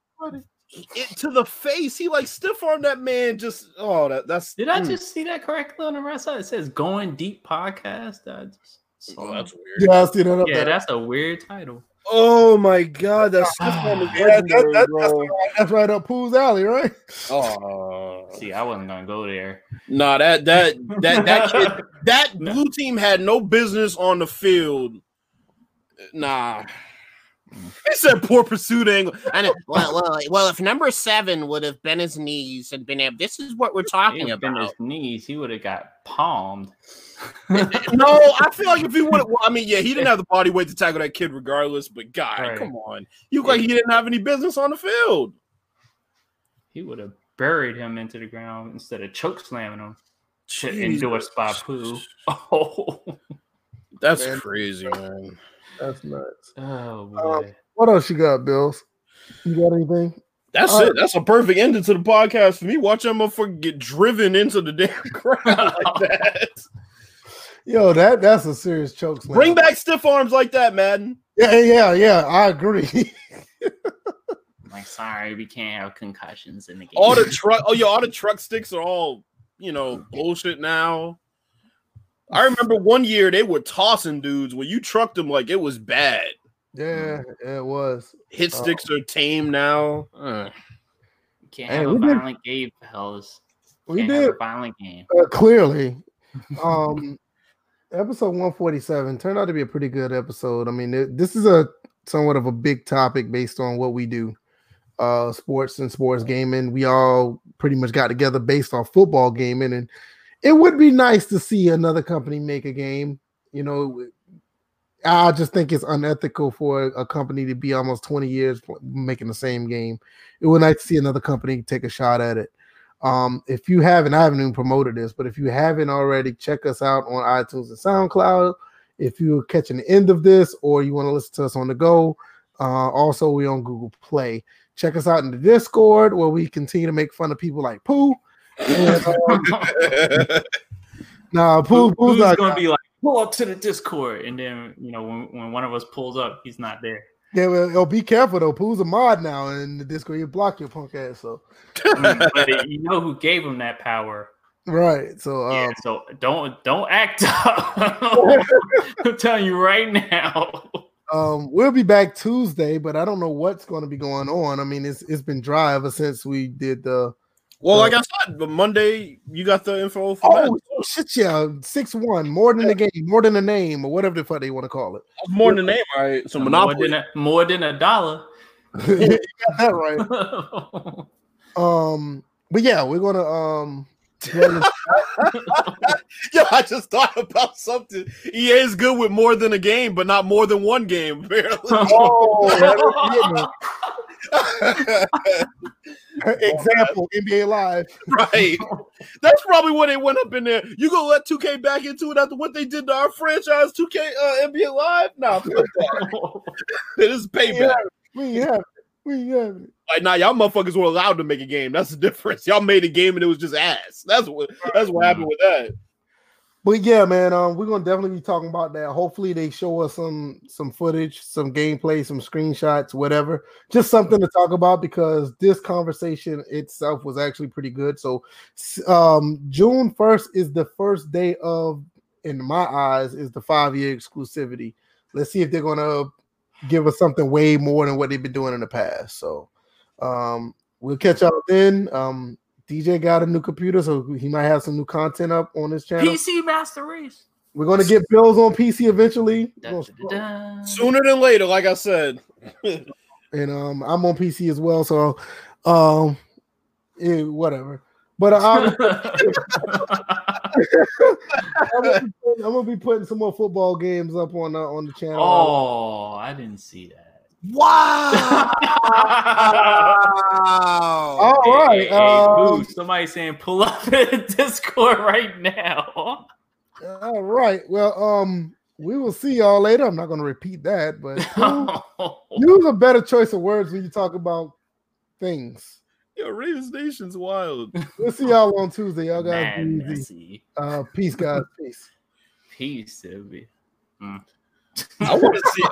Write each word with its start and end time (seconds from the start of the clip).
it 0.96 1.18
to 1.18 1.32
the 1.32 1.46
face. 1.46 1.98
He 1.98 2.08
like 2.08 2.28
stiff 2.28 2.62
arm 2.64 2.82
that 2.84 3.00
man. 3.00 3.38
Just 3.38 3.70
oh, 3.80 4.10
that 4.10 4.28
that's. 4.28 4.54
did 4.54 4.70
I 4.70 4.82
mm. 4.82 4.88
just 4.88 5.12
see 5.14 5.24
that 5.24 5.44
correctly 5.44 5.86
on 5.86 5.94
the 5.94 6.02
right 6.02 6.20
side? 6.20 6.42
It 6.42 6.46
says 6.46 6.70
"Going 6.70 7.16
Deep" 7.16 7.46
podcast. 7.48 8.28
I 8.28 8.46
just 8.46 8.80
saw 9.00 9.24
Oh, 9.24 9.34
that's 9.34 9.54
weird. 9.54 9.66
Yeah, 9.80 10.02
I 10.02 10.06
see 10.06 10.24
that 10.24 10.40
up 10.40 10.48
yeah, 10.48 10.56
there. 10.56 10.66
that's 10.66 10.86
a 10.90 10.98
weird 10.98 11.48
title. 11.48 11.84
Oh 12.12 12.58
my 12.58 12.84
god, 12.84 13.32
that 13.32 13.44
ah, 13.44 13.46
stiff 13.46 14.16
Yeah, 14.16 14.42
that, 14.42 14.48
that, 14.48 14.68
that's, 14.74 14.92
right, 14.92 15.30
that's 15.58 15.72
right 15.72 15.90
up 15.90 16.08
Pooh's 16.08 16.36
alley, 16.36 16.64
right? 16.64 16.92
Oh, 17.32 18.30
See, 18.34 18.54
I 18.54 18.62
wasn't 18.62 18.88
gonna 18.88 19.08
go 19.08 19.26
there. 19.26 19.64
nah, 19.88 20.18
that 20.18 20.46
that 20.46 20.76
that 21.02 21.26
that 21.26 21.52
kid, 21.52 21.72
that 22.04 22.38
blue 22.38 22.66
team 22.66 22.98
had 22.98 23.22
no 23.22 23.40
business 23.42 23.96
on 23.96 24.20
the 24.20 24.28
field. 24.28 24.98
Nah. 26.14 26.64
He 27.52 27.94
said 27.96 28.22
poor 28.22 28.44
pursuit 28.44 28.88
angle. 28.90 29.16
And 29.34 29.48
it, 29.48 29.54
well, 29.68 29.94
well, 29.94 30.20
well, 30.30 30.50
if 30.50 30.60
number 30.60 30.92
seven 30.92 31.48
would 31.48 31.64
have 31.64 31.82
been 31.84 32.00
his 32.00 32.18
knees 32.18 32.74
and 32.74 32.86
been 32.86 33.00
able, 33.00 33.18
this 33.18 33.40
is 33.40 33.56
what 33.56 33.74
we're 33.74 33.84
talking 33.84 34.28
He 34.28 34.36
been 34.36 34.54
about. 34.56 34.64
his 34.64 34.74
knees. 34.80 35.26
He 35.26 35.38
would 35.38 35.52
have 35.52 35.64
got 35.64 36.04
palmed. 36.04 36.72
no, 37.50 38.06
I 38.40 38.50
feel 38.54 38.68
like 38.68 38.84
if 38.84 38.94
he 38.94 39.02
would 39.02 39.14
have, 39.16 39.28
well, 39.28 39.38
I 39.44 39.50
mean, 39.50 39.68
yeah, 39.68 39.80
he 39.80 39.94
didn't 39.94 40.08
have 40.08 40.18
the 40.18 40.26
body 40.26 40.50
weight 40.50 40.68
to 40.70 40.76
tackle 40.76 41.00
that 41.00 41.14
kid 41.14 41.32
regardless. 41.34 41.88
But 41.88 42.12
God, 42.12 42.40
Right. 42.40 42.58
come 42.58 42.76
on, 42.76 43.06
you 43.30 43.42
look 43.42 43.50
like 43.50 43.62
he 43.62 43.68
didn't 43.68 43.92
have 43.92 44.08
any 44.08 44.18
business 44.18 44.58
on 44.58 44.72
the 44.72 44.78
field. 44.78 45.34
he 46.74 46.82
would 46.82 47.00
have 47.00 47.14
buried 47.38 47.78
him 47.78 47.98
into 47.98 48.20
the 48.20 48.26
ground 48.28 48.74
instead 48.74 49.02
of 49.02 49.14
choke 49.14 49.40
slamming 49.40 49.80
him. 49.80 49.96
Jesus. 50.48 50.76
Endorsed 51.04 51.36
by 51.36 51.54
Pooh. 51.54 52.00
Oh, 52.52 53.04
That's 54.02 54.26
Man. 54.26 54.40
crazy, 54.40 54.88
man. 54.88 55.38
That's 55.80 56.04
nuts. 56.04 56.54
oh 56.58 57.06
boy. 57.06 57.56
What 57.76 57.90
else 57.90 58.10
you 58.10 58.18
got, 58.18 58.46
Bills? 58.46 58.84
You 59.44 59.56
got 59.56 59.74
anything? 59.76 60.22
That's 60.54 60.74
Uh, 60.74 60.86
it. 60.88 60.94
That's 60.98 61.16
a 61.16 61.22
perfect 61.22 61.58
ending 61.60 61.84
to 61.84 61.94
the 61.94 62.00
podcast 62.00 62.60
for 62.60 62.66
me. 62.66 62.78
Watch 62.78 63.04
that 63.04 63.14
motherfucker 63.14 63.60
get 63.60 63.78
driven 63.80 64.36
into 64.36 64.62
the 64.62 64.72
damn 64.72 65.02
ground 65.12 65.44
like 65.84 66.10
that. 66.10 66.50
Yo, 67.66 67.94
that 67.94 68.22
that's 68.22 68.46
a 68.46 68.54
serious 68.54 68.94
choke 68.94 69.24
slam. 69.24 69.36
Bring 69.36 69.56
back 69.56 69.76
stiff 69.78 70.06
arms 70.06 70.32
like 70.32 70.52
that, 70.52 70.74
Madden. 70.76 71.18
Yeah, 71.38 71.60
yeah, 71.60 71.94
yeah. 71.94 72.26
I 72.28 72.48
agree. 72.48 73.12
like, 74.72 74.86
sorry, 74.86 75.36
we 75.36 75.46
can't 75.46 75.82
have 75.84 75.96
concussions 75.96 76.70
in 76.70 76.80
the 76.80 76.86
game. 76.86 76.94
All 76.96 77.16
the 77.16 77.26
truck, 77.26 77.64
oh 77.66 77.74
yeah, 77.74 77.86
all 77.86 78.02
the 78.02 78.08
truck 78.08 78.40
sticks 78.40 78.72
are 78.74 78.82
all 78.82 79.24
you 79.58 79.72
know 79.72 80.06
bullshit 80.12 80.60
now. 80.60 81.20
I 82.32 82.44
remember 82.46 82.76
one 82.76 83.04
year 83.04 83.30
they 83.32 83.44
were 83.44 83.60
tossing 83.60 84.20
dudes 84.22 84.56
when 84.56 84.68
you 84.68 84.80
trucked 84.80 85.16
them 85.16 85.30
like 85.30 85.50
it 85.50 85.60
was 85.60 85.78
bad. 85.78 86.28
yeah, 86.74 87.22
it 87.46 87.64
was. 87.66 88.16
Hit 88.30 88.54
Oh. 88.56 88.62
sticks 88.64 88.90
are 88.90 89.00
tame 89.02 89.50
now. 89.52 90.08
Uh, 90.14 90.50
You 91.42 91.50
can't 91.52 91.70
Hey, 91.72 91.78
have 91.78 91.88
a 91.88 91.94
we 91.94 92.08
did- 92.08 92.18
violent 92.18 92.44
game, 92.44 92.72
fellas. 92.92 93.42
We 93.88 93.98
Can't 94.00 94.10
did 94.10 94.22
have 94.24 94.32
a 94.34 94.38
violent 94.38 94.78
game. 94.80 95.06
uh, 95.18 95.26
clearly. 95.28 95.96
Um, 96.64 97.18
episode 97.92 98.36
one 98.36 98.54
forty 98.54 98.80
seven 98.80 99.18
turned 99.18 99.38
out 99.38 99.46
to 99.46 99.54
be 99.54 99.62
a 99.62 99.66
pretty 99.66 99.90
good 99.90 100.12
episode. 100.12 100.68
I 100.68 100.72
mean, 100.72 100.94
it, 100.94 101.18
this 101.18 101.36
is 101.36 101.46
a 101.46 101.68
somewhat 102.06 102.36
of 102.36 102.46
a 102.46 102.52
big 102.52 102.86
topic 102.86 103.32
based 103.32 103.60
on 103.60 103.78
what 103.78 103.94
we 103.94 104.06
do, 104.06 104.36
uh, 105.00 105.32
sports 105.32 105.80
and 105.80 105.92
sports 105.92 106.24
gaming. 106.24 106.72
We 106.72 106.86
all 106.86 107.42
pretty 107.58 107.76
much 107.76 107.92
got 107.92 108.08
together 108.08 108.40
based 108.40 108.74
on 108.74 108.86
football 108.86 109.32
gaming, 109.32 109.74
and 109.74 109.90
it 110.42 110.54
would 110.54 110.78
be 110.78 110.92
nice 110.92 111.26
to 111.28 111.40
see 111.40 111.70
another 111.70 112.04
company 112.04 112.40
make 112.40 112.66
a 112.66 112.74
game. 112.74 113.20
You 113.52 113.64
know, 113.64 114.08
I 115.06 115.32
just 115.32 115.54
think 115.54 115.72
it's 115.72 115.84
unethical 115.88 116.52
for 116.52 116.88
a 116.88 117.06
company 117.06 117.46
to 117.46 117.56
be 117.56 117.74
almost 117.74 118.04
20 118.04 118.28
years 118.28 118.62
making 118.82 119.28
the 119.28 119.34
same 119.34 119.68
game. 119.68 120.00
It 120.42 120.48
would 120.48 120.62
nice 120.62 120.82
to 120.82 120.88
see 120.88 120.98
another 120.98 121.20
company 121.20 121.62
take 121.62 121.84
a 121.84 121.90
shot 121.90 122.22
at 122.22 122.38
it. 122.38 122.52
Um, 123.06 123.44
if 123.46 123.70
you 123.70 123.82
haven't, 123.82 124.16
I 124.16 124.24
haven't 124.24 124.40
even 124.40 124.52
promoted 124.52 124.96
this, 124.96 125.14
but 125.14 125.28
if 125.28 125.38
you 125.38 125.46
haven't 125.46 125.92
already, 125.92 126.34
check 126.34 126.66
us 126.66 126.82
out 126.82 127.04
on 127.06 127.24
iTunes 127.24 127.70
and 127.70 127.78
SoundCloud. 127.78 128.56
If 128.98 129.20
you're 129.20 129.44
catching 129.44 129.78
the 129.78 129.88
end 129.88 130.10
of 130.10 130.24
this 130.24 130.56
or 130.64 130.82
you 130.82 130.96
want 130.96 131.06
to 131.06 131.12
listen 131.12 131.36
to 131.36 131.44
us 131.44 131.56
on 131.56 131.68
the 131.68 131.76
go, 131.76 132.18
uh, 132.60 132.90
also 132.90 133.30
we're 133.30 133.52
on 133.52 133.62
Google 133.62 133.94
Play. 134.02 134.44
Check 134.76 134.96
us 134.96 135.06
out 135.06 135.24
in 135.24 135.30
the 135.30 135.38
Discord 135.38 136.16
where 136.16 136.30
we 136.30 136.48
continue 136.48 136.88
to 136.88 136.94
make 136.94 137.14
fun 137.14 137.32
of 137.32 137.38
people 137.38 137.62
like 137.62 137.84
Pooh. 137.84 138.16
And, 138.58 139.06
um, 139.06 139.44
nah, 141.32 141.62
Pooh, 141.62 141.90
Who- 141.90 141.96
Pooh's 141.96 142.36
gonna 142.38 142.56
be 142.56 142.70
like, 142.70 142.80
pull 143.04 143.20
up 143.20 143.32
to 143.34 143.46
the 143.46 143.56
Discord, 143.56 144.26
and 144.26 144.40
then 144.40 144.74
you 144.82 144.92
know 144.92 145.04
when, 145.04 145.28
when 145.32 145.52
one 145.52 145.64
of 145.64 145.74
us 145.76 145.86
pulls 145.94 146.18
up, 146.18 146.42
he's 146.44 146.58
not 146.58 146.82
there. 146.82 147.04
Yeah, 147.36 147.48
well, 147.48 147.70
yo, 147.70 147.86
be 147.86 148.02
careful 148.02 148.40
though. 148.40 148.54
Pooh's 148.54 148.80
a 148.80 148.86
mod 148.86 149.22
now 149.22 149.50
in 149.50 149.78
the 149.78 149.84
Discord. 149.84 150.20
You 150.20 150.26
block 150.26 150.62
your 150.62 150.70
punk 150.70 150.96
ass. 150.96 151.20
So 151.20 151.42
but 151.84 152.70
you 152.70 152.82
know 152.82 153.02
who 153.02 153.18
gave 153.18 153.46
him 153.46 153.58
that 153.58 153.80
power? 153.80 154.30
right. 154.68 155.20
So 155.20 155.46
um, 155.48 155.52
yeah. 155.52 155.70
So 155.84 156.04
don't 156.22 156.64
don't 156.64 156.90
act 156.90 157.24
up. 157.28 157.74
I'm 159.06 159.18
telling 159.18 159.44
you 159.44 159.58
right 159.62 159.92
now. 159.92 160.70
um, 161.12 161.52
we'll 161.52 161.74
be 161.74 161.84
back 161.84 162.16
Tuesday, 162.16 162.78
but 162.78 162.96
I 162.96 163.04
don't 163.04 163.20
know 163.20 163.30
what's 163.30 163.66
going 163.66 163.84
to 163.84 163.90
be 163.90 163.98
going 163.98 164.30
on. 164.30 164.62
I 164.62 164.64
mean, 164.64 164.86
it's 164.86 165.02
it's 165.02 165.22
been 165.22 165.42
dry 165.42 165.76
ever 165.76 165.92
since 165.92 166.26
we 166.26 166.48
did 166.48 166.84
the 166.84 167.14
Well, 167.62 167.78
like 167.78 167.94
I 167.94 168.02
said, 168.26 168.38
but 168.38 168.50
Monday 168.50 169.20
you 169.32 169.44
got 169.44 169.64
the 169.64 169.82
info 169.82 170.16
for 170.16 170.30
Oh, 170.32 170.42
that. 170.54 170.62
oh, 170.78 170.84
shit, 170.84 171.16
yeah, 171.16 171.48
six 171.62 171.96
one, 171.96 172.30
more 172.30 172.54
than 172.54 172.68
the 172.68 172.76
game, 172.76 172.90
more 173.06 173.22
than 173.22 173.34
the 173.34 173.42
name, 173.42 173.86
or 173.86 173.92
whatever 173.92 174.16
the 174.16 174.24
fuck 174.24 174.42
they 174.42 174.52
want 174.52 174.66
to 174.66 174.70
call 174.70 174.98
it. 174.98 175.04
More 175.30 175.54
than 175.56 175.66
the 175.66 175.72
name, 175.74 175.84
right? 175.98 176.30
So 176.30 176.38
more 176.40 176.46
Monopoly. 176.50 176.90
than 176.90 176.94
a, 177.02 177.06
more 177.18 177.46
than 177.46 177.64
a 177.64 177.78
dollar. 177.80 178.26
you 178.88 179.08
got 179.08 179.58
that 179.58 179.74
right. 179.74 181.06
Um, 181.58 182.22
but 182.52 182.62
yeah, 182.64 182.84
we're 182.84 183.00
gonna 183.00 183.24
um. 183.24 183.88
Run 184.34 184.56
this- 184.56 184.72
Yo, 186.34 186.44
I 186.52 186.62
just 186.62 186.90
thought 186.90 187.16
about 187.18 187.58
something. 187.58 188.06
EA 188.34 188.52
is 188.52 188.76
good 188.76 188.98
with 188.98 189.12
more 189.12 189.36
than 189.36 189.54
a 189.54 189.60
game, 189.60 189.94
but 189.96 190.08
not 190.08 190.26
more 190.26 190.48
than 190.48 190.62
one 190.64 190.86
game, 190.86 191.26
apparently. 191.26 191.60
oh, 191.72 193.48
example 196.24 197.08
NBA 197.16 197.48
Live. 197.48 197.86
right. 198.08 198.58
That's 199.22 199.42
probably 199.46 199.72
what 199.72 199.88
they 199.88 199.98
went 199.98 200.18
up 200.20 200.34
in 200.34 200.44
there. 200.46 200.64
You 200.78 200.90
gonna 200.90 201.08
let 201.08 201.28
2K 201.28 201.62
back 201.62 201.86
into 201.86 202.12
it 202.12 202.18
after 202.18 202.36
what 202.36 202.54
they 202.54 202.66
did 202.66 202.88
to 202.88 202.94
our 202.94 203.12
franchise, 203.12 203.72
2K 203.74 203.98
uh, 203.98 204.48
NBA 204.48 204.74
Live? 204.74 205.12
Nah, 205.18 205.40
fuck 205.40 205.54
that. 205.54 206.42
It 206.98 207.12
is 207.12 207.28
payback. 207.28 207.54
We 207.54 207.58
have, 207.58 207.76
we 208.16 208.36
have. 208.36 208.64
Like, 209.94 210.04
nah, 210.04 210.16
y'all 210.16 210.34
motherfuckers 210.34 210.76
were 210.76 210.86
allowed 210.86 211.18
to 211.20 211.24
make 211.24 211.42
a 211.42 211.46
game. 211.46 211.72
That's 211.72 211.92
the 211.92 211.98
difference. 211.98 212.48
Y'all 212.48 212.62
made 212.62 212.84
a 212.84 212.90
game 212.90 213.16
and 213.16 213.24
it 213.24 213.28
was 213.28 213.38
just 213.38 213.54
ass. 213.54 214.04
That's 214.08 214.28
what 214.28 214.50
that's 214.74 214.90
what 214.90 215.06
happened 215.06 215.28
with 215.28 215.40
that. 215.40 215.72
But 216.66 216.82
yeah, 216.82 217.06
man, 217.06 217.32
um, 217.32 217.56
we're 217.56 217.68
gonna 217.68 217.86
definitely 217.86 218.18
be 218.18 218.22
talking 218.22 218.50
about 218.50 218.74
that. 218.74 218.90
Hopefully, 218.90 219.34
they 219.34 219.52
show 219.52 219.82
us 219.82 219.94
some 219.94 220.42
some 220.48 220.72
footage, 220.72 221.22
some 221.22 221.54
gameplay, 221.54 222.04
some 222.04 222.20
screenshots, 222.20 222.92
whatever. 222.92 223.46
Just 223.72 223.92
something 223.92 224.20
to 224.20 224.28
talk 224.30 224.52
about 224.52 224.82
because 224.82 225.32
this 225.40 225.60
conversation 225.60 226.44
itself 226.50 227.06
was 227.06 227.20
actually 227.20 227.50
pretty 227.50 227.70
good. 227.70 228.00
So, 228.00 228.24
um, 228.88 229.40
June 229.50 229.94
first 229.96 230.32
is 230.34 230.52
the 230.52 230.66
first 230.76 231.12
day 231.12 231.36
of, 231.44 231.86
in 232.24 232.44
my 232.44 232.66
eyes, 232.66 233.14
is 233.14 233.30
the 233.30 233.42
five 233.42 233.76
year 233.76 233.96
exclusivity. 233.96 234.74
Let's 235.14 235.32
see 235.32 235.44
if 235.44 235.52
they're 235.52 235.62
gonna 235.62 236.06
give 236.68 236.88
us 236.88 236.98
something 236.98 237.30
way 237.30 237.58
more 237.58 237.86
than 237.86 237.98
what 237.98 238.10
they've 238.10 238.22
been 238.22 238.32
doing 238.32 238.54
in 238.54 238.60
the 238.60 238.68
past. 238.68 239.20
So, 239.20 239.50
um, 240.00 240.54
we'll 240.80 240.98
catch 240.98 241.22
y'all 241.22 241.42
then. 241.48 241.90
Um, 241.92 242.38
DJ 242.68 243.00
got 243.00 243.24
a 243.24 243.26
new 243.26 243.42
computer, 243.42 243.82
so 243.82 244.14
he 244.14 244.28
might 244.28 244.44
have 244.44 244.64
some 244.64 244.76
new 244.78 244.86
content 244.86 245.32
up 245.32 245.52
on 245.56 245.72
his 245.72 245.86
channel. 245.86 246.06
PC 246.06 246.44
Master 246.44 246.86
Race. 246.86 247.26
We're 247.54 247.66
gonna 247.66 247.86
get 247.86 248.04
bills 248.10 248.38
on 248.38 248.54
PC 248.54 248.90
eventually. 248.90 249.54
Da, 249.62 249.72
da, 249.72 249.82
da, 249.82 250.08
da. 250.10 250.64
Sooner 250.64 251.00
than 251.04 251.22
later, 251.22 251.46
like 251.46 251.66
I 251.66 251.74
said. 251.74 252.20
and 252.64 253.52
um, 253.52 253.82
I'm 253.84 254.04
on 254.04 254.18
PC 254.18 254.50
as 254.50 254.60
well, 254.60 254.84
so 254.84 255.18
um, 255.64 256.18
eh, 257.00 257.22
whatever. 257.22 257.82
But 258.18 258.34
uh, 258.34 258.38
I'm, 258.38 258.64
I'm, 258.68 258.76
gonna 261.84 262.02
be 262.02 262.14
putting, 262.24 262.46
I'm 262.46 262.54
gonna 262.54 262.64
be 262.64 262.78
putting 262.78 263.06
some 263.06 263.18
more 263.18 263.34
football 263.34 263.76
games 263.76 264.16
up 264.16 264.34
on 264.34 264.56
uh, 264.56 264.60
on 264.60 264.86
the 264.86 264.94
channel. 264.94 265.22
oh, 265.22 266.14
I 266.16 266.34
didn't 266.34 266.60
see 266.60 266.88
that. 266.88 267.16
Wow. 267.52 268.52
All 271.20 271.42
right, 271.46 271.82
Hey, 271.82 271.88
hey, 271.88 272.20
um, 272.20 272.36
Boo, 272.36 272.64
somebody 272.64 273.06
saying 273.08 273.36
pull 273.36 273.64
up 273.64 273.88
in 273.94 274.26
Discord 274.28 275.00
right 275.00 275.40
now. 275.40 276.28
all 277.02 277.22
right. 277.22 277.62
Well, 277.70 278.02
um, 278.02 278.56
we 278.78 278.98
will 278.98 279.14
see 279.14 279.36
y'all 279.36 279.62
later. 279.62 279.86
I'm 279.86 279.96
not 279.96 280.08
gonna 280.08 280.24
repeat 280.24 280.64
that, 280.64 281.02
but 281.02 281.18
use, 281.38 282.50
use 282.50 282.66
a 282.66 282.74
better 282.74 283.02
choice 283.02 283.34
of 283.34 283.42
words 283.42 283.72
when 283.72 283.84
you 283.84 283.90
talk 283.90 284.16
about 284.16 284.54
things. 285.20 285.82
Yo, 286.18 286.30
Ravens 286.30 286.72
Nation's 286.72 287.18
wild. 287.18 287.72
We'll 288.00 288.12
see 288.12 288.28
y'all 288.30 288.58
on 288.60 288.70
Tuesday. 288.72 289.08
Y'all 289.08 289.24
guys 289.24 289.58
Man, 289.58 289.80
be 289.80 289.94
easy. 289.94 290.44
Uh, 290.56 290.84
peace, 290.94 291.16
guys. 291.16 291.42
Peace. 291.60 291.90
Peace, 292.58 292.98
Sylvie. 292.98 293.48
I 294.02 295.16
want 295.16 295.36
to 295.36 295.52
see. 295.54 295.64